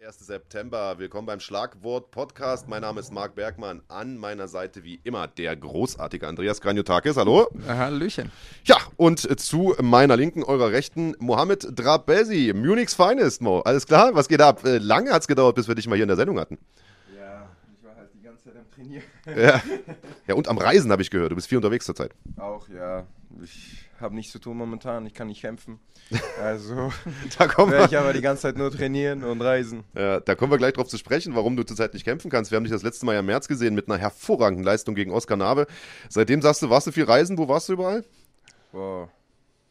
Der 0.00 0.08
1. 0.08 0.18
September. 0.26 0.98
Willkommen 0.98 1.26
beim 1.26 1.40
Schlagwort 1.40 2.10
Podcast. 2.10 2.68
Mein 2.68 2.82
Name 2.82 3.00
ist 3.00 3.12
Marc 3.12 3.34
Bergmann. 3.34 3.82
An 3.88 4.16
meiner 4.16 4.48
Seite 4.48 4.82
wie 4.82 5.00
immer 5.04 5.28
der 5.28 5.54
großartige 5.56 6.26
Andreas 6.26 6.60
Graniotakis. 6.60 7.16
Hallo. 7.16 7.48
Hallöchen. 7.66 8.32
Ja, 8.64 8.76
und 8.96 9.20
zu 9.40 9.74
meiner 9.80 10.16
Linken, 10.16 10.42
eurer 10.42 10.72
Rechten, 10.72 11.14
Mohamed 11.18 11.68
Drabesi, 11.78 12.52
Munich's 12.54 12.94
Finest, 12.94 13.40
Mo. 13.42 13.60
Alles 13.60 13.86
klar? 13.86 14.14
Was 14.14 14.28
geht 14.28 14.40
ab? 14.40 14.64
Äh, 14.64 14.78
lange 14.78 15.12
hat 15.12 15.22
es 15.22 15.28
gedauert, 15.28 15.54
bis 15.54 15.68
wir 15.68 15.74
dich 15.74 15.86
mal 15.86 15.94
hier 15.96 16.04
in 16.04 16.08
der 16.08 16.16
Sendung 16.16 16.40
hatten. 16.40 16.58
Ja, 17.16 17.48
ich 17.72 17.86
war 17.86 17.96
halt 17.96 18.10
die 18.14 18.22
ganze 18.22 18.44
Zeit 18.44 18.56
am 18.56 18.70
Trainieren. 18.70 19.04
Ja, 19.26 19.62
ja 20.26 20.34
und 20.34 20.48
am 20.48 20.58
Reisen 20.58 20.90
habe 20.90 21.02
ich 21.02 21.10
gehört. 21.10 21.30
Du 21.30 21.36
bist 21.36 21.48
viel 21.48 21.58
unterwegs 21.58 21.84
zurzeit. 21.84 22.12
Auch, 22.36 22.68
ja. 22.68 23.06
Ich 23.42 23.83
habe 24.04 24.14
nichts 24.14 24.30
zu 24.32 24.38
tun 24.38 24.56
momentan, 24.56 25.04
ich 25.06 25.14
kann 25.14 25.26
nicht 25.26 25.40
kämpfen. 25.40 25.80
Also 26.40 26.92
Da 27.38 27.48
kommen 27.48 27.72
werde 27.72 27.86
ich 27.86 27.90
wir, 27.92 28.00
aber 28.00 28.12
die 28.12 28.20
ganze 28.20 28.42
Zeit 28.42 28.56
nur 28.56 28.70
trainieren 28.70 29.24
und 29.24 29.40
reisen. 29.40 29.84
ja, 29.94 30.20
da 30.20 30.34
kommen 30.34 30.52
wir 30.52 30.58
gleich 30.58 30.74
drauf 30.74 30.86
zu 30.88 30.98
sprechen, 30.98 31.34
warum 31.34 31.56
du 31.56 31.64
zurzeit 31.64 31.94
nicht 31.94 32.04
kämpfen 32.04 32.30
kannst. 32.30 32.50
Wir 32.50 32.56
haben 32.56 32.64
dich 32.64 32.72
das 32.72 32.82
letzte 32.82 33.06
Mal 33.06 33.14
ja 33.14 33.20
im 33.20 33.26
März 33.26 33.48
gesehen 33.48 33.74
mit 33.74 33.88
einer 33.88 33.98
hervorragenden 33.98 34.64
Leistung 34.64 34.94
gegen 34.94 35.10
Oskar 35.10 35.36
Nabe. 35.36 35.66
Seitdem 36.08 36.42
sagst 36.42 36.62
du, 36.62 36.70
warst 36.70 36.86
du 36.86 36.92
viel 36.92 37.04
reisen? 37.04 37.38
Wo 37.38 37.48
warst 37.48 37.68
du 37.68 37.72
überall? 37.72 38.04
Boah. 38.72 39.08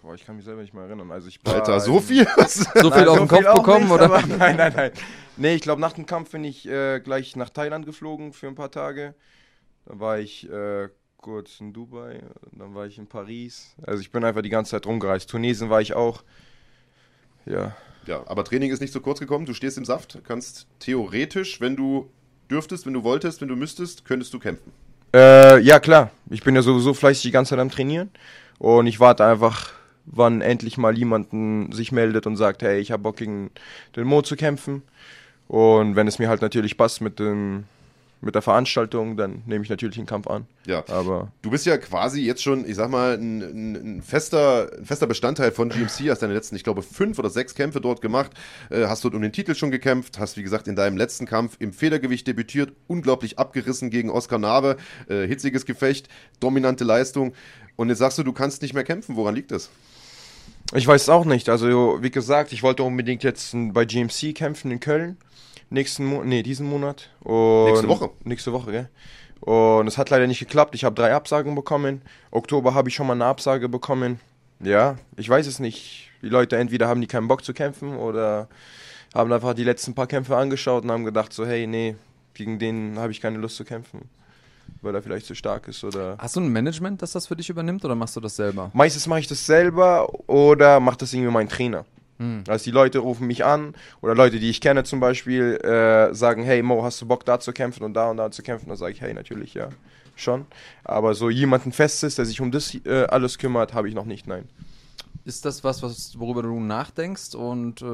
Boah, 0.02 0.16
ich 0.16 0.26
kann 0.26 0.36
mich 0.36 0.44
selber 0.44 0.62
nicht 0.62 0.74
mehr 0.74 0.84
erinnern. 0.84 1.12
Also 1.12 1.30
ich 1.30 1.40
war 1.46 1.54
Alter, 1.56 1.80
so 1.80 2.02
viel? 2.02 2.28
So 2.48 2.66
viel 2.74 2.90
Nein, 2.90 3.08
auf 3.08 3.18
so 3.20 3.26
den 3.26 3.28
Kopf 3.30 3.54
bekommen, 3.54 3.84
nicht, 3.86 3.94
oder? 3.94 4.08
Nein, 4.38 4.58
nein, 4.58 4.74
nein. 4.76 4.92
Nee, 5.38 5.56
ich 5.56 5.62
glaube, 5.62 5.80
nach 5.80 5.94
dem 5.94 6.06
Kampf 6.06 6.32
bin 6.32 6.44
ich 6.44 6.68
äh, 6.68 7.00
gleich 7.00 7.38
nach 7.38 7.50
Thailand 7.50 7.86
geflogen 7.86 8.34
für 8.34 8.48
ein 8.48 8.56
paar 8.56 8.70
Tage. 8.72 9.16
Dann 9.86 10.00
war 10.02 10.20
ich 10.20 10.50
äh, 10.50 10.90
kurz 11.24 11.62
in 11.62 11.74
Dubai, 11.74 12.20
dann 12.52 12.76
war 12.76 12.86
ich 12.86 13.00
in 13.00 13.08
Paris. 13.08 13.74
Also 13.88 14.02
ich 14.02 14.12
bin 14.12 14.24
einfach 14.24 14.42
die 14.42 14.50
ganze 14.50 14.72
Zeit 14.72 14.86
rumgereist. 14.86 15.30
Tunesien 15.30 15.70
war 15.70 15.82
ich 15.82 15.94
auch. 15.94 16.22
Ja. 17.46 17.76
Ja, 18.06 18.22
aber 18.28 18.44
Training 18.44 18.72
ist 18.72 18.82
nicht 18.82 18.92
so 18.92 19.00
kurz 19.00 19.20
gekommen. 19.20 19.46
Du 19.46 19.54
stehst 19.54 19.78
im 19.78 19.86
Saft, 19.86 20.20
kannst 20.28 20.68
theoretisch, 20.80 21.62
wenn 21.62 21.78
du 21.78 22.10
dürftest, 22.52 22.86
wenn 22.86 22.94
du 22.94 23.04
wolltest, 23.04 23.40
wenn 23.40 23.48
du 23.48 23.56
müsstest, 23.56 24.04
könntest 24.04 24.34
du 24.34 24.40
kämpfen. 24.40 24.74
Äh, 25.16 25.60
ja, 25.62 25.80
klar. 25.80 26.12
Ich 26.30 26.44
bin 26.44 26.56
ja 26.56 26.62
sowieso 26.62 26.94
fleißig 26.94 27.24
die 27.24 27.32
ganze 27.32 27.52
Zeit 27.52 27.60
am 27.60 27.72
Trainieren. 27.72 28.12
Und 28.60 28.88
ich 28.88 29.00
warte 29.00 29.24
einfach, 29.26 29.72
wann 30.06 30.42
endlich 30.42 30.78
mal 30.78 30.98
jemanden 30.98 31.72
sich 31.72 31.94
meldet 31.94 32.28
und 32.28 32.36
sagt, 32.36 32.64
hey, 32.64 32.80
ich 32.80 32.92
habe 32.92 33.04
Bock 33.04 33.16
gegen 33.16 33.50
den 33.96 34.08
Mo 34.08 34.22
zu 34.22 34.36
kämpfen. 34.36 34.82
Und 35.48 35.96
wenn 35.96 36.08
es 36.08 36.20
mir 36.20 36.28
halt 36.28 36.42
natürlich 36.42 36.76
passt 36.76 37.00
mit 37.00 37.18
dem 37.20 37.64
mit 38.24 38.36
der 38.36 38.42
Veranstaltung, 38.42 39.18
dann 39.18 39.44
nehme 39.46 39.64
ich 39.64 39.70
natürlich 39.70 39.96
den 39.96 40.06
Kampf 40.06 40.28
an. 40.28 40.46
Ja. 40.66 40.84
Aber 40.88 41.32
Du 41.42 41.50
bist 41.50 41.66
ja 41.66 41.78
quasi 41.78 42.22
jetzt 42.22 42.42
schon, 42.42 42.68
ich 42.68 42.76
sag 42.76 42.90
mal, 42.90 43.18
ein, 43.18 43.42
ein, 43.42 43.76
ein, 43.76 44.02
fester, 44.02 44.72
ein 44.78 44.86
fester 44.86 45.08
Bestandteil 45.08 45.52
von 45.52 45.70
GMC. 45.70 46.10
Hast 46.10 46.22
deine 46.22 46.34
letzten, 46.34 46.56
ich 46.56 46.64
glaube, 46.64 46.82
fünf 46.82 47.20
oder 47.20 47.30
sechs 47.30 47.56
Kämpfe 47.56 47.82
dort 47.82 48.02
gemacht. 48.02 48.32
Äh, 48.70 48.86
hast 48.88 49.04
dort 49.04 49.14
um 49.14 49.22
den 49.22 49.32
Titel 49.32 49.56
schon 49.56 49.72
gekämpft. 49.72 50.20
Hast, 50.20 50.38
wie 50.38 50.44
gesagt, 50.44 50.68
in 50.68 50.76
deinem 50.76 50.98
letzten 50.98 51.26
Kampf 51.26 51.58
im 51.60 51.74
Federgewicht 51.74 52.26
debütiert. 52.28 52.74
Unglaublich 52.88 53.40
abgerissen 53.40 53.90
gegen 53.90 54.10
Oskar 54.10 54.40
Nabe. 54.40 54.78
Äh, 55.10 55.28
hitziges 55.28 55.66
Gefecht, 55.66 56.08
dominante 56.40 56.84
Leistung. 56.84 57.34
Und 57.76 57.90
jetzt 57.90 58.00
sagst 58.00 58.18
du, 58.18 58.24
du 58.24 58.34
kannst 58.34 58.62
nicht 58.62 58.74
mehr 58.74 58.84
kämpfen. 58.84 59.16
Woran 59.16 59.36
liegt 59.36 59.52
das? 59.52 59.70
ich 60.74 60.88
weiß 60.88 61.04
es 61.04 61.10
auch 61.10 61.26
nicht. 61.26 61.50
Also, 61.50 62.02
wie 62.02 62.12
gesagt, 62.12 62.52
ich 62.54 62.64
wollte 62.64 62.84
unbedingt 62.84 63.24
jetzt 63.24 63.56
bei 63.74 63.86
GMC 63.86 64.34
kämpfen 64.34 64.72
in 64.72 64.80
Köln. 64.80 65.18
Nächsten 65.74 66.06
Monat, 66.06 66.28
nee, 66.28 66.44
diesen 66.44 66.68
Monat. 66.68 67.10
Und 67.22 67.66
Nächste 67.66 67.88
Woche. 67.88 68.10
Nächste 68.24 68.54
Woche, 68.54 68.72
gell? 68.72 68.90
Und 69.40 69.88
es 69.88 69.98
hat 69.98 70.12
leider 70.12 70.28
nicht 70.28 70.38
geklappt. 70.38 70.76
Ich 70.76 70.84
habe 70.84 70.94
drei 70.94 71.16
Absagen 71.16 71.56
bekommen. 71.56 72.04
Oktober 72.30 72.76
habe 72.76 72.90
ich 72.90 72.96
schon 72.96 73.08
mal 73.08 73.14
eine 73.14 73.26
Absage 73.26 73.68
bekommen. 73.68 74.20
Ja, 74.60 74.98
ich 75.18 75.28
weiß 75.28 75.48
es 75.48 75.58
nicht. 75.58 76.12
Die 76.22 76.30
Leute 76.30 76.58
entweder 76.58 76.88
haben 76.88 77.02
die 77.02 77.08
keinen 77.08 77.28
Bock 77.28 77.44
zu 77.44 77.56
kämpfen 77.56 77.98
oder 77.98 78.50
haben 79.16 79.34
einfach 79.34 79.56
die 79.56 79.64
letzten 79.64 79.96
paar 79.96 80.06
Kämpfe 80.06 80.38
angeschaut 80.38 80.84
und 80.84 80.92
haben 80.92 81.06
gedacht 81.06 81.34
so, 81.34 81.44
hey, 81.44 81.66
nee, 81.66 81.96
gegen 82.36 82.60
den 82.60 83.00
habe 83.00 83.12
ich 83.12 83.20
keine 83.20 83.40
Lust 83.40 83.56
zu 83.56 83.66
kämpfen. 83.66 84.08
Weil 84.84 84.94
er 84.94 85.02
vielleicht 85.02 85.26
zu 85.26 85.34
stark 85.34 85.68
ist 85.68 85.84
oder... 85.84 86.18
Hast 86.20 86.36
du 86.36 86.40
ein 86.40 86.50
Management, 86.50 87.02
das 87.02 87.14
das 87.14 87.26
für 87.26 87.36
dich 87.36 87.50
übernimmt 87.50 87.84
oder 87.84 87.96
machst 87.96 88.16
du 88.16 88.20
das 88.20 88.36
selber? 88.36 88.70
Meistens 88.74 89.08
mache 89.08 89.22
ich 89.22 89.28
das 89.28 89.44
selber 89.44 90.08
oder 90.30 90.80
macht 90.80 91.02
das 91.02 91.14
irgendwie 91.14 91.32
mein 91.32 91.50
Trainer. 91.50 91.84
Also 92.48 92.66
die 92.66 92.72
Leute 92.72 93.00
rufen 93.00 93.28
mich 93.28 93.46
an 93.46 93.74
oder 94.02 94.16
Leute, 94.16 94.40
die 94.40 94.50
ich 94.50 94.62
kenne 94.62 94.84
zum 94.84 95.00
Beispiel, 95.00 95.56
äh, 95.58 96.14
sagen, 96.14 96.44
hey 96.44 96.62
Mo, 96.62 96.84
hast 96.84 97.02
du 97.02 97.08
Bock 97.08 97.26
da 97.26 97.40
zu 97.40 97.52
kämpfen 97.54 97.84
und 97.84 97.94
da 97.94 98.10
und 98.10 98.18
da 98.18 98.32
zu 98.32 98.44
kämpfen? 98.44 98.68
Dann 98.70 98.78
sage 98.78 98.94
ich, 98.94 99.02
hey, 99.02 99.14
natürlich, 99.14 99.54
ja, 99.54 99.70
schon. 100.16 100.46
Aber 100.84 101.14
so 101.14 101.30
jemanden 101.30 101.72
Festes, 101.72 102.16
der 102.16 102.26
sich 102.26 102.42
um 102.42 102.52
das 102.52 102.76
äh, 102.86 103.06
alles 103.06 103.38
kümmert, 103.38 103.74
habe 103.74 103.90
ich 103.90 103.96
noch 103.96 104.06
nicht, 104.06 104.28
nein. 104.28 104.48
Ist 105.26 105.46
das 105.46 105.64
was, 105.64 105.82
was 105.82 106.20
worüber 106.20 106.44
du 106.44 106.60
nachdenkst? 106.60 107.34
Und 107.36 107.82
äh, 107.82 107.86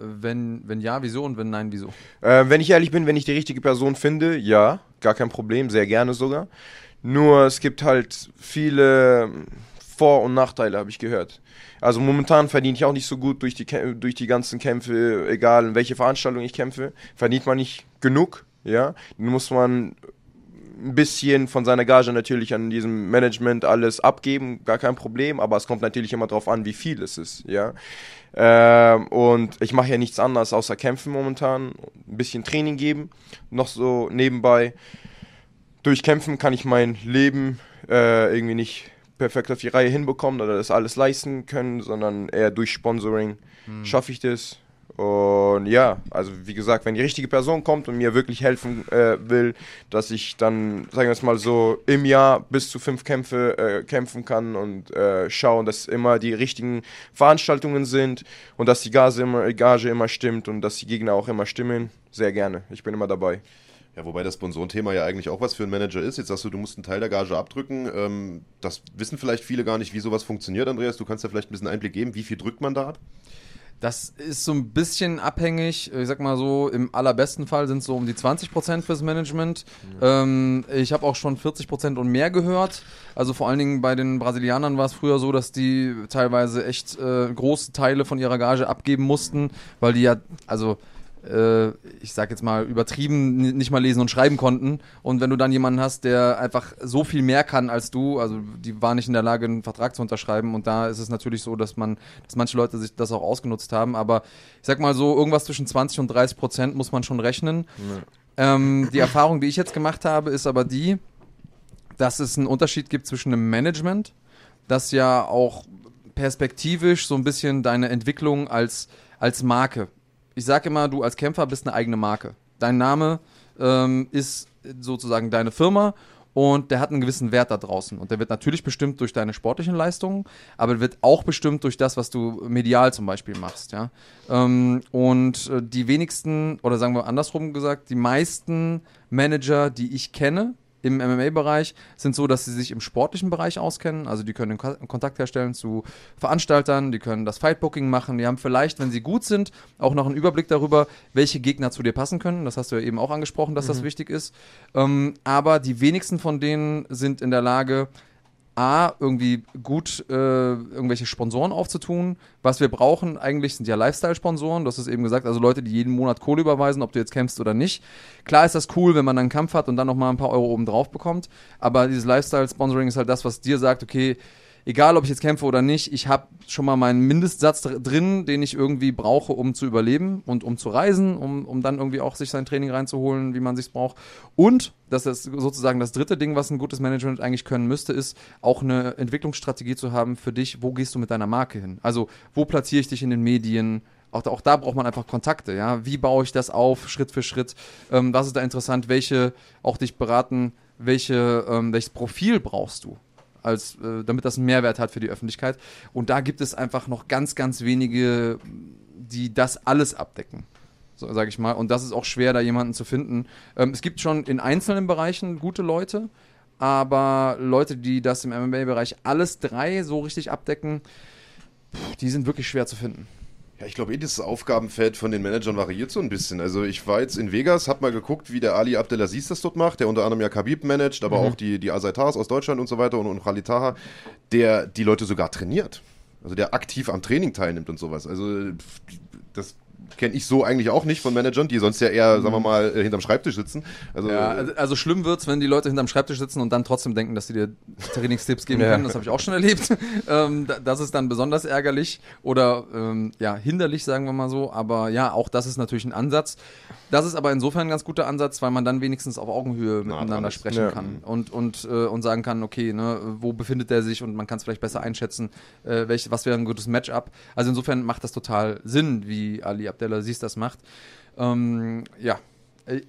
wenn, 0.00 0.62
wenn 0.66 0.80
ja, 0.80 1.02
wieso? 1.02 1.24
Und 1.24 1.38
wenn 1.38 1.48
nein, 1.48 1.72
wieso? 1.72 1.88
Äh, 2.20 2.44
wenn 2.48 2.60
ich 2.60 2.70
ehrlich 2.70 2.90
bin, 2.90 3.06
wenn 3.06 3.16
ich 3.16 3.24
die 3.24 3.32
richtige 3.32 3.62
Person 3.62 3.96
finde, 3.96 4.36
ja, 4.36 4.80
gar 5.00 5.14
kein 5.14 5.30
Problem, 5.30 5.70
sehr 5.70 5.86
gerne 5.86 6.12
sogar. 6.12 6.48
Nur 7.02 7.46
es 7.46 7.60
gibt 7.60 7.82
halt 7.82 8.30
viele 8.36 9.30
Vor- 10.02 10.22
und 10.22 10.34
Nachteile, 10.34 10.78
habe 10.78 10.90
ich 10.90 10.98
gehört. 10.98 11.40
Also 11.80 12.00
momentan 12.00 12.48
verdiene 12.48 12.74
ich 12.74 12.84
auch 12.84 12.92
nicht 12.92 13.06
so 13.06 13.18
gut 13.18 13.40
durch 13.40 13.54
die, 13.54 13.64
durch 13.94 14.16
die 14.16 14.26
ganzen 14.26 14.58
Kämpfe, 14.58 15.28
egal 15.30 15.64
in 15.68 15.74
welche 15.76 15.94
Veranstaltung 15.94 16.42
ich 16.42 16.52
kämpfe, 16.52 16.92
verdient 17.14 17.46
man 17.46 17.56
nicht 17.56 17.86
genug, 18.00 18.44
ja. 18.64 18.96
Dann 19.16 19.28
muss 19.28 19.52
man 19.52 19.94
ein 20.82 20.96
bisschen 20.96 21.46
von 21.46 21.64
seiner 21.64 21.84
Gage 21.84 22.12
natürlich 22.12 22.52
an 22.52 22.68
diesem 22.68 23.12
Management 23.12 23.64
alles 23.64 24.00
abgeben, 24.00 24.64
gar 24.64 24.78
kein 24.78 24.96
Problem, 24.96 25.38
aber 25.38 25.56
es 25.56 25.68
kommt 25.68 25.82
natürlich 25.82 26.12
immer 26.12 26.26
darauf 26.26 26.48
an, 26.48 26.64
wie 26.64 26.72
viel 26.72 27.00
es 27.00 27.16
ist, 27.16 27.44
ja. 27.46 27.72
Ähm, 28.34 29.06
und 29.06 29.54
ich 29.60 29.72
mache 29.72 29.90
ja 29.90 29.98
nichts 29.98 30.18
anderes 30.18 30.52
außer 30.52 30.74
kämpfen 30.74 31.12
momentan, 31.12 31.74
ein 32.08 32.16
bisschen 32.16 32.42
Training 32.42 32.76
geben, 32.76 33.10
noch 33.50 33.68
so 33.68 34.08
nebenbei. 34.10 34.74
Durch 35.84 36.02
Kämpfen 36.02 36.38
kann 36.38 36.52
ich 36.52 36.64
mein 36.64 36.98
Leben 37.04 37.60
äh, 37.88 38.34
irgendwie 38.34 38.56
nicht 38.56 38.91
perfekt 39.22 39.52
auf 39.52 39.60
die 39.60 39.68
Reihe 39.68 39.88
hinbekommen 39.88 40.40
oder 40.40 40.56
das 40.56 40.72
alles 40.72 40.96
leisten 40.96 41.46
können, 41.46 41.80
sondern 41.80 42.28
eher 42.28 42.50
durch 42.50 42.72
Sponsoring 42.72 43.38
schaffe 43.84 44.10
ich 44.10 44.18
das. 44.18 44.58
Und 44.96 45.66
ja, 45.66 46.02
also 46.10 46.32
wie 46.44 46.54
gesagt, 46.54 46.84
wenn 46.84 46.94
die 46.94 47.00
richtige 47.00 47.28
Person 47.28 47.64
kommt 47.64 47.88
und 47.88 47.96
mir 47.96 48.14
wirklich 48.14 48.42
helfen 48.42 48.86
äh, 48.90 49.16
will, 49.30 49.54
dass 49.90 50.10
ich 50.10 50.36
dann, 50.36 50.86
sagen 50.90 51.08
wir 51.08 51.12
es 51.12 51.22
mal 51.22 51.38
so, 51.38 51.78
im 51.86 52.04
Jahr 52.04 52.44
bis 52.50 52.68
zu 52.68 52.78
fünf 52.78 53.04
Kämpfe 53.04 53.56
äh, 53.56 53.84
kämpfen 53.84 54.24
kann 54.24 54.54
und 54.54 54.94
äh, 54.94 55.30
schauen, 55.30 55.64
dass 55.66 55.86
immer 55.86 56.18
die 56.18 56.34
richtigen 56.34 56.82
Veranstaltungen 57.14 57.86
sind 57.86 58.24
und 58.56 58.68
dass 58.68 58.82
die 58.82 58.90
Gage 58.90 59.22
immer, 59.22 59.50
Gage 59.54 59.88
immer 59.88 60.08
stimmt 60.08 60.48
und 60.48 60.60
dass 60.60 60.76
die 60.76 60.86
Gegner 60.86 61.14
auch 61.14 61.28
immer 61.28 61.46
stimmen, 61.46 61.90
sehr 62.10 62.32
gerne. 62.32 62.62
Ich 62.70 62.82
bin 62.82 62.92
immer 62.92 63.06
dabei. 63.06 63.40
Ja, 63.94 64.06
wobei 64.06 64.22
das 64.22 64.34
Sponsorenthema 64.34 64.94
ja 64.94 65.04
eigentlich 65.04 65.28
auch 65.28 65.40
was 65.40 65.52
für 65.52 65.64
einen 65.64 65.72
Manager 65.72 66.00
ist. 66.00 66.16
Jetzt 66.16 66.28
sagst 66.28 66.44
du, 66.44 66.50
du 66.50 66.56
musst 66.56 66.78
einen 66.78 66.84
Teil 66.84 67.00
der 67.00 67.10
Gage 67.10 67.36
abdrücken. 67.36 67.90
Ähm, 67.94 68.44
das 68.60 68.82
wissen 68.94 69.18
vielleicht 69.18 69.44
viele 69.44 69.64
gar 69.64 69.76
nicht, 69.76 69.92
wie 69.92 70.00
sowas 70.00 70.22
funktioniert, 70.22 70.66
Andreas. 70.66 70.96
Du 70.96 71.04
kannst 71.04 71.24
ja 71.24 71.30
vielleicht 71.30 71.50
ein 71.50 71.52
bisschen 71.52 71.68
Einblick 71.68 71.92
geben. 71.92 72.14
Wie 72.14 72.22
viel 72.22 72.38
drückt 72.38 72.62
man 72.62 72.72
da 72.72 72.88
ab? 72.88 72.98
Das 73.82 74.14
ist 74.16 74.44
so 74.44 74.52
ein 74.52 74.70
bisschen 74.70 75.18
abhängig. 75.18 75.92
Ich 75.92 76.06
sag 76.06 76.20
mal 76.20 76.36
so, 76.36 76.68
im 76.68 76.94
allerbesten 76.94 77.48
Fall 77.48 77.66
sind 77.66 77.78
es 77.78 77.84
so 77.84 77.96
um 77.96 78.06
die 78.06 78.14
20% 78.14 78.82
fürs 78.82 79.02
Management. 79.02 79.64
Ähm, 80.00 80.64
ich 80.72 80.92
habe 80.92 81.04
auch 81.04 81.16
schon 81.16 81.36
40% 81.36 81.96
und 81.98 82.06
mehr 82.06 82.30
gehört. 82.30 82.84
Also 83.16 83.34
vor 83.34 83.48
allen 83.48 83.58
Dingen 83.58 83.80
bei 83.80 83.96
den 83.96 84.20
Brasilianern 84.20 84.78
war 84.78 84.84
es 84.84 84.92
früher 84.92 85.18
so, 85.18 85.32
dass 85.32 85.50
die 85.50 85.96
teilweise 86.08 86.64
echt 86.64 86.96
äh, 86.96 87.32
große 87.34 87.72
Teile 87.72 88.04
von 88.04 88.20
ihrer 88.20 88.38
Gage 88.38 88.68
abgeben 88.68 89.02
mussten, 89.02 89.50
weil 89.80 89.94
die 89.94 90.02
ja, 90.02 90.16
also 90.46 90.78
ich 92.00 92.12
sag 92.14 92.30
jetzt 92.30 92.42
mal, 92.42 92.64
übertrieben 92.64 93.36
ni- 93.36 93.52
nicht 93.52 93.70
mal 93.70 93.80
lesen 93.80 94.00
und 94.00 94.10
schreiben 94.10 94.36
konnten. 94.36 94.80
Und 95.02 95.20
wenn 95.20 95.30
du 95.30 95.36
dann 95.36 95.52
jemanden 95.52 95.78
hast, 95.80 96.04
der 96.04 96.38
einfach 96.40 96.72
so 96.80 97.04
viel 97.04 97.22
mehr 97.22 97.44
kann 97.44 97.70
als 97.70 97.90
du, 97.90 98.18
also 98.18 98.40
die 98.58 98.82
war 98.82 98.94
nicht 98.94 99.06
in 99.06 99.12
der 99.12 99.22
Lage, 99.22 99.44
einen 99.46 99.62
Vertrag 99.62 99.94
zu 99.94 100.02
unterschreiben. 100.02 100.54
Und 100.54 100.66
da 100.66 100.88
ist 100.88 100.98
es 100.98 101.08
natürlich 101.08 101.42
so, 101.42 101.54
dass 101.54 101.76
man, 101.76 101.96
dass 102.26 102.34
manche 102.36 102.56
Leute 102.56 102.78
sich 102.78 102.94
das 102.96 103.12
auch 103.12 103.22
ausgenutzt 103.22 103.72
haben. 103.72 103.94
Aber 103.94 104.22
ich 104.60 104.66
sag 104.66 104.80
mal 104.80 104.94
so, 104.94 105.16
irgendwas 105.16 105.44
zwischen 105.44 105.66
20 105.66 106.00
und 106.00 106.08
30 106.08 106.36
Prozent 106.36 106.74
muss 106.74 106.90
man 106.90 107.02
schon 107.04 107.20
rechnen. 107.20 107.66
Ähm, 108.36 108.88
die 108.92 108.98
Erfahrung, 108.98 109.40
die 109.40 109.46
ich 109.46 109.56
jetzt 109.56 109.74
gemacht 109.74 110.04
habe, 110.04 110.30
ist 110.30 110.46
aber 110.46 110.64
die, 110.64 110.98
dass 111.98 112.18
es 112.18 112.36
einen 112.38 112.46
Unterschied 112.46 112.90
gibt 112.90 113.06
zwischen 113.06 113.32
einem 113.32 113.48
Management, 113.50 114.12
das 114.66 114.90
ja 114.90 115.24
auch 115.24 115.64
perspektivisch 116.14 117.06
so 117.06 117.14
ein 117.14 117.24
bisschen 117.24 117.62
deine 117.62 117.88
Entwicklung 117.90 118.48
als, 118.48 118.88
als 119.18 119.42
Marke. 119.42 119.88
Ich 120.34 120.44
sage 120.44 120.68
immer, 120.68 120.88
du 120.88 121.02
als 121.02 121.16
Kämpfer 121.16 121.46
bist 121.46 121.66
eine 121.66 121.74
eigene 121.74 121.96
Marke. 121.96 122.34
Dein 122.58 122.78
Name 122.78 123.20
ähm, 123.58 124.08
ist 124.10 124.48
sozusagen 124.80 125.30
deine 125.30 125.50
Firma 125.50 125.94
und 126.34 126.70
der 126.70 126.80
hat 126.80 126.90
einen 126.90 127.00
gewissen 127.00 127.32
Wert 127.32 127.50
da 127.50 127.56
draußen. 127.56 127.98
Und 127.98 128.10
der 128.10 128.18
wird 128.18 128.30
natürlich 128.30 128.64
bestimmt 128.64 129.00
durch 129.00 129.12
deine 129.12 129.34
sportlichen 129.34 129.74
Leistungen, 129.74 130.24
aber 130.56 130.80
wird 130.80 130.98
auch 131.02 131.24
bestimmt 131.24 131.64
durch 131.64 131.76
das, 131.76 131.96
was 131.96 132.10
du 132.10 132.42
medial 132.48 132.92
zum 132.92 133.06
Beispiel 133.06 133.36
machst. 133.36 133.72
Ja? 133.72 133.90
Ähm, 134.30 134.80
und 134.90 135.50
äh, 135.50 135.62
die 135.62 135.88
wenigsten, 135.88 136.58
oder 136.62 136.78
sagen 136.78 136.94
wir 136.94 137.06
andersrum 137.06 137.52
gesagt, 137.52 137.90
die 137.90 137.94
meisten 137.94 138.82
Manager, 139.10 139.70
die 139.70 139.94
ich 139.94 140.12
kenne, 140.12 140.54
im 140.82 140.98
MMA-Bereich 140.98 141.74
sind 141.96 142.14
so, 142.14 142.26
dass 142.26 142.44
sie 142.44 142.52
sich 142.52 142.70
im 142.70 142.80
sportlichen 142.80 143.30
Bereich 143.30 143.58
auskennen. 143.58 144.06
Also 144.06 144.22
die 144.22 144.32
können 144.32 144.58
Ko 144.58 144.74
Kontakt 144.86 145.18
herstellen 145.18 145.54
zu 145.54 145.84
Veranstaltern, 146.16 146.92
die 146.92 146.98
können 146.98 147.24
das 147.24 147.38
Fightbooking 147.38 147.88
machen. 147.88 148.18
Die 148.18 148.26
haben 148.26 148.38
vielleicht, 148.38 148.78
wenn 148.78 148.90
sie 148.90 149.00
gut 149.00 149.24
sind, 149.24 149.52
auch 149.78 149.94
noch 149.94 150.06
einen 150.06 150.16
Überblick 150.16 150.48
darüber, 150.48 150.86
welche 151.12 151.40
Gegner 151.40 151.70
zu 151.70 151.82
dir 151.82 151.92
passen 151.92 152.18
können. 152.18 152.44
Das 152.44 152.56
hast 152.56 152.72
du 152.72 152.76
ja 152.76 152.82
eben 152.82 152.98
auch 152.98 153.10
angesprochen, 153.10 153.54
dass 153.54 153.66
das 153.66 153.82
wichtig 153.82 154.10
ist. 154.10 154.34
Ähm, 154.74 155.14
aber 155.24 155.58
die 155.58 155.80
wenigsten 155.80 156.18
von 156.18 156.40
denen 156.40 156.86
sind 156.88 157.22
in 157.22 157.30
der 157.30 157.42
Lage, 157.42 157.88
A, 158.54 158.92
irgendwie 159.00 159.44
gut 159.62 160.04
äh, 160.10 160.12
irgendwelche 160.12 161.06
Sponsoren 161.06 161.52
aufzutun. 161.52 162.16
Was 162.42 162.60
wir 162.60 162.68
brauchen 162.68 163.16
eigentlich 163.16 163.56
sind 163.56 163.66
ja 163.66 163.76
Lifestyle-Sponsoren. 163.76 164.66
Hast 164.66 164.78
es 164.78 164.88
eben 164.88 165.02
gesagt, 165.02 165.26
also 165.26 165.40
Leute, 165.40 165.62
die 165.62 165.70
jeden 165.70 165.94
Monat 165.94 166.20
Kohle 166.20 166.42
überweisen, 166.42 166.82
ob 166.82 166.92
du 166.92 166.98
jetzt 166.98 167.12
kämpfst 167.12 167.40
oder 167.40 167.54
nicht. 167.54 167.82
Klar 168.24 168.44
ist 168.44 168.54
das 168.54 168.68
cool, 168.76 168.94
wenn 168.94 169.04
man 169.04 169.16
dann 169.16 169.24
einen 169.24 169.30
Kampf 169.30 169.54
hat 169.54 169.68
und 169.68 169.76
dann 169.76 169.86
nochmal 169.86 170.10
ein 170.10 170.18
paar 170.18 170.30
Euro 170.30 170.46
oben 170.46 170.66
drauf 170.66 170.90
bekommt. 170.90 171.28
Aber 171.60 171.88
dieses 171.88 172.04
Lifestyle-Sponsoring 172.04 172.88
ist 172.88 172.96
halt 172.96 173.08
das, 173.08 173.24
was 173.24 173.40
dir 173.40 173.58
sagt, 173.58 173.82
okay, 173.82 174.16
egal 174.64 174.96
ob 174.96 175.04
ich 175.04 175.10
jetzt 175.10 175.20
kämpfe 175.20 175.44
oder 175.44 175.62
nicht, 175.62 175.92
ich 175.92 176.08
habe 176.08 176.28
schon 176.46 176.64
mal 176.64 176.76
meinen 176.76 177.00
Mindestsatz 177.00 177.62
dr- 177.62 177.80
drin, 177.80 178.26
den 178.26 178.42
ich 178.42 178.54
irgendwie 178.54 178.92
brauche, 178.92 179.32
um 179.32 179.54
zu 179.54 179.66
überleben 179.66 180.22
und 180.26 180.44
um 180.44 180.56
zu 180.56 180.68
reisen, 180.68 181.16
um, 181.16 181.44
um 181.44 181.62
dann 181.62 181.78
irgendwie 181.78 182.00
auch 182.00 182.16
sich 182.16 182.30
sein 182.30 182.44
Training 182.44 182.70
reinzuholen, 182.70 183.34
wie 183.34 183.40
man 183.40 183.56
sich's 183.56 183.68
braucht. 183.68 183.96
Und 184.36 184.72
das 184.90 185.06
ist 185.06 185.24
sozusagen 185.24 185.80
das 185.80 185.92
dritte 185.92 186.16
Ding, 186.16 186.36
was 186.36 186.50
ein 186.50 186.58
gutes 186.58 186.80
Management 186.80 187.20
eigentlich 187.20 187.44
können 187.44 187.66
müsste, 187.66 187.92
ist 187.92 188.16
auch 188.40 188.62
eine 188.62 188.96
Entwicklungsstrategie 188.98 189.76
zu 189.76 189.92
haben 189.92 190.16
für 190.16 190.32
dich, 190.32 190.62
wo 190.62 190.72
gehst 190.72 190.94
du 190.94 190.98
mit 190.98 191.10
deiner 191.10 191.26
Marke 191.26 191.58
hin? 191.58 191.78
Also 191.82 192.08
wo 192.34 192.44
platziere 192.44 192.80
ich 192.80 192.88
dich 192.88 193.02
in 193.02 193.10
den 193.10 193.22
Medien? 193.22 193.82
Auch 194.10 194.20
da, 194.20 194.30
auch 194.30 194.42
da 194.42 194.56
braucht 194.56 194.76
man 194.76 194.86
einfach 194.86 195.06
Kontakte, 195.06 195.54
ja. 195.54 195.86
Wie 195.86 195.96
baue 195.96 196.24
ich 196.24 196.32
das 196.32 196.50
auf, 196.50 196.90
Schritt 196.90 197.12
für 197.12 197.22
Schritt? 197.22 197.54
Ähm, 197.90 198.12
was 198.12 198.26
ist 198.26 198.36
da 198.36 198.42
interessant? 198.42 198.88
Welche 198.88 199.32
auch 199.62 199.78
dich 199.78 199.96
beraten, 199.96 200.52
welche, 200.76 201.46
ähm, 201.48 201.72
welches 201.72 201.90
Profil 201.90 202.38
brauchst 202.38 202.84
du? 202.84 202.98
Als 203.42 203.76
äh, 203.76 204.04
damit 204.04 204.24
das 204.24 204.36
einen 204.36 204.46
Mehrwert 204.46 204.78
hat 204.78 204.90
für 204.90 205.00
die 205.00 205.08
Öffentlichkeit. 205.08 205.58
Und 205.92 206.10
da 206.10 206.20
gibt 206.20 206.40
es 206.40 206.54
einfach 206.54 206.88
noch 206.88 207.08
ganz, 207.08 207.34
ganz 207.34 207.62
wenige, 207.62 208.38
die 209.12 209.32
das 209.32 209.66
alles 209.66 209.94
abdecken. 209.94 210.44
So 210.94 211.12
sage 211.12 211.28
ich 211.28 211.38
mal. 211.38 211.52
Und 211.52 211.70
das 211.70 211.84
ist 211.84 211.92
auch 211.92 212.04
schwer, 212.04 212.32
da 212.32 212.40
jemanden 212.40 212.74
zu 212.74 212.84
finden. 212.84 213.26
Ähm, 213.56 213.70
es 213.70 213.80
gibt 213.80 214.00
schon 214.00 214.24
in 214.24 214.40
einzelnen 214.40 214.86
Bereichen 214.86 215.38
gute 215.38 215.62
Leute, 215.62 216.08
aber 216.58 217.36
Leute, 217.40 217.76
die 217.76 218.00
das 218.02 218.24
im 218.24 218.30
MMA-Bereich 218.30 218.96
alles 219.02 219.38
drei 219.40 219.82
so 219.82 220.00
richtig 220.00 220.30
abdecken, 220.30 220.82
pff, 221.74 221.96
die 221.96 222.10
sind 222.10 222.26
wirklich 222.26 222.48
schwer 222.48 222.66
zu 222.66 222.76
finden. 222.76 223.06
Ja, 223.62 223.68
ich 223.68 223.74
glaube, 223.74 223.94
eh 223.94 223.96
das 223.96 224.18
Aufgabenfeld 224.18 224.96
von 224.96 225.12
den 225.12 225.22
Managern 225.22 225.56
variiert 225.56 225.92
so 225.92 226.00
ein 226.00 226.08
bisschen. 226.08 226.40
Also 226.40 226.64
ich 226.64 226.84
war 226.88 227.00
jetzt 227.00 227.16
in 227.16 227.30
Vegas, 227.30 227.68
hab 227.68 227.80
mal 227.80 227.92
geguckt, 227.92 228.32
wie 228.32 228.40
der 228.40 228.56
Ali 228.56 228.76
Abdelaziz 228.76 229.28
das 229.28 229.40
dort 229.40 229.54
macht, 229.54 229.78
der 229.78 229.86
unter 229.86 230.02
anderem 230.02 230.20
ja 230.20 230.28
Khabib 230.28 230.64
managt, 230.64 231.04
aber 231.04 231.20
auch 231.20 231.36
die, 231.36 231.60
die 231.60 231.70
Asaitars 231.70 232.16
aus 232.16 232.26
Deutschland 232.26 232.60
und 232.60 232.68
so 232.68 232.76
weiter 232.76 232.98
und, 232.98 233.06
und 233.06 233.22
Khalid 233.22 233.46
Taha, 233.46 233.76
der 234.32 234.66
die 234.66 234.82
Leute 234.82 235.04
sogar 235.04 235.30
trainiert. 235.30 235.80
Also 236.24 236.34
der 236.34 236.54
aktiv 236.54 236.88
am 236.88 237.02
Training 237.02 237.34
teilnimmt 237.34 237.70
und 237.70 237.78
sowas. 237.78 238.04
Also 238.04 238.50
das 239.32 239.54
kenne 239.96 240.14
ich 240.14 240.26
so 240.26 240.44
eigentlich 240.44 240.70
auch 240.70 240.84
nicht 240.84 241.00
von 241.00 241.14
Managern, 241.14 241.48
die 241.48 241.58
sonst 241.58 241.80
ja 241.80 241.88
eher, 241.88 242.20
sagen 242.20 242.34
wir 242.34 242.40
mal, 242.40 242.72
äh, 242.76 242.82
hinterm 242.82 243.00
Schreibtisch 243.00 243.34
sitzen. 243.36 243.64
Also 243.94 244.10
Ja, 244.10 244.28
also, 244.30 244.52
also 244.54 244.76
schlimm 244.76 245.04
wird's, 245.04 245.26
wenn 245.26 245.40
die 245.40 245.46
Leute 245.46 245.68
hinterm 245.68 245.88
Schreibtisch 245.88 246.18
sitzen 246.18 246.40
und 246.40 246.50
dann 246.52 246.64
trotzdem 246.64 246.94
denken, 246.94 247.14
dass 247.14 247.26
sie 247.26 247.32
dir 247.34 247.48
Trainingstipps 247.94 248.46
geben 248.46 248.60
können. 248.62 248.84
Das 248.84 248.94
habe 248.94 249.02
ich 249.04 249.10
auch 249.10 249.20
schon 249.20 249.34
erlebt. 249.34 249.68
ähm, 250.08 250.46
da- 250.46 250.58
das 250.60 250.80
ist 250.80 250.94
dann 250.94 251.08
besonders 251.08 251.44
ärgerlich 251.44 252.00
oder 252.22 252.64
ähm, 252.74 253.12
ja, 253.18 253.36
hinderlich, 253.36 253.84
sagen 253.84 254.04
wir 254.04 254.12
mal 254.12 254.28
so. 254.28 254.52
Aber 254.52 254.88
ja, 254.88 255.12
auch 255.12 255.28
das 255.28 255.46
ist 255.46 255.56
natürlich 255.56 255.84
ein 255.84 255.92
Ansatz. 255.92 256.36
Das 256.90 257.06
ist 257.06 257.14
aber 257.14 257.32
insofern 257.32 257.62
ein 257.62 257.70
ganz 257.70 257.84
guter 257.84 258.06
Ansatz, 258.06 258.42
weil 258.42 258.50
man 258.50 258.66
dann 258.66 258.82
wenigstens 258.82 259.16
auf 259.16 259.28
Augenhöhe 259.30 259.78
miteinander 259.82 260.14
dran 260.16 260.24
ist. 260.26 260.34
sprechen 260.34 260.58
Ja. 260.58 260.70
kann 260.70 260.98
und, 261.02 261.30
und, 261.32 261.64
äh, 261.64 261.86
und 261.86 262.02
sagen 262.02 262.22
kann, 262.22 262.42
okay, 262.42 262.74
ne, 262.74 262.98
wo 263.18 263.32
befindet 263.32 263.70
er 263.70 263.82
sich 263.82 264.02
und 264.02 264.14
man 264.14 264.26
kann 264.26 264.36
es 264.36 264.44
vielleicht 264.44 264.60
besser 264.60 264.82
einschätzen, 264.82 265.30
äh, 265.64 265.88
welch, 265.88 266.10
was 266.10 266.26
wäre 266.26 266.36
ein 266.36 266.44
gutes 266.44 266.66
Matchup. 266.66 267.10
Also 267.34 267.48
insofern 267.48 267.82
macht 267.82 268.04
das 268.04 268.12
total 268.12 268.60
Sinn, 268.64 269.04
wie 269.06 269.42
Ali 269.42 269.68
Abdelaziz 269.72 270.18
das 270.18 270.36
macht. 270.36 270.58
Ähm, 271.16 271.84
ja, 272.00 272.18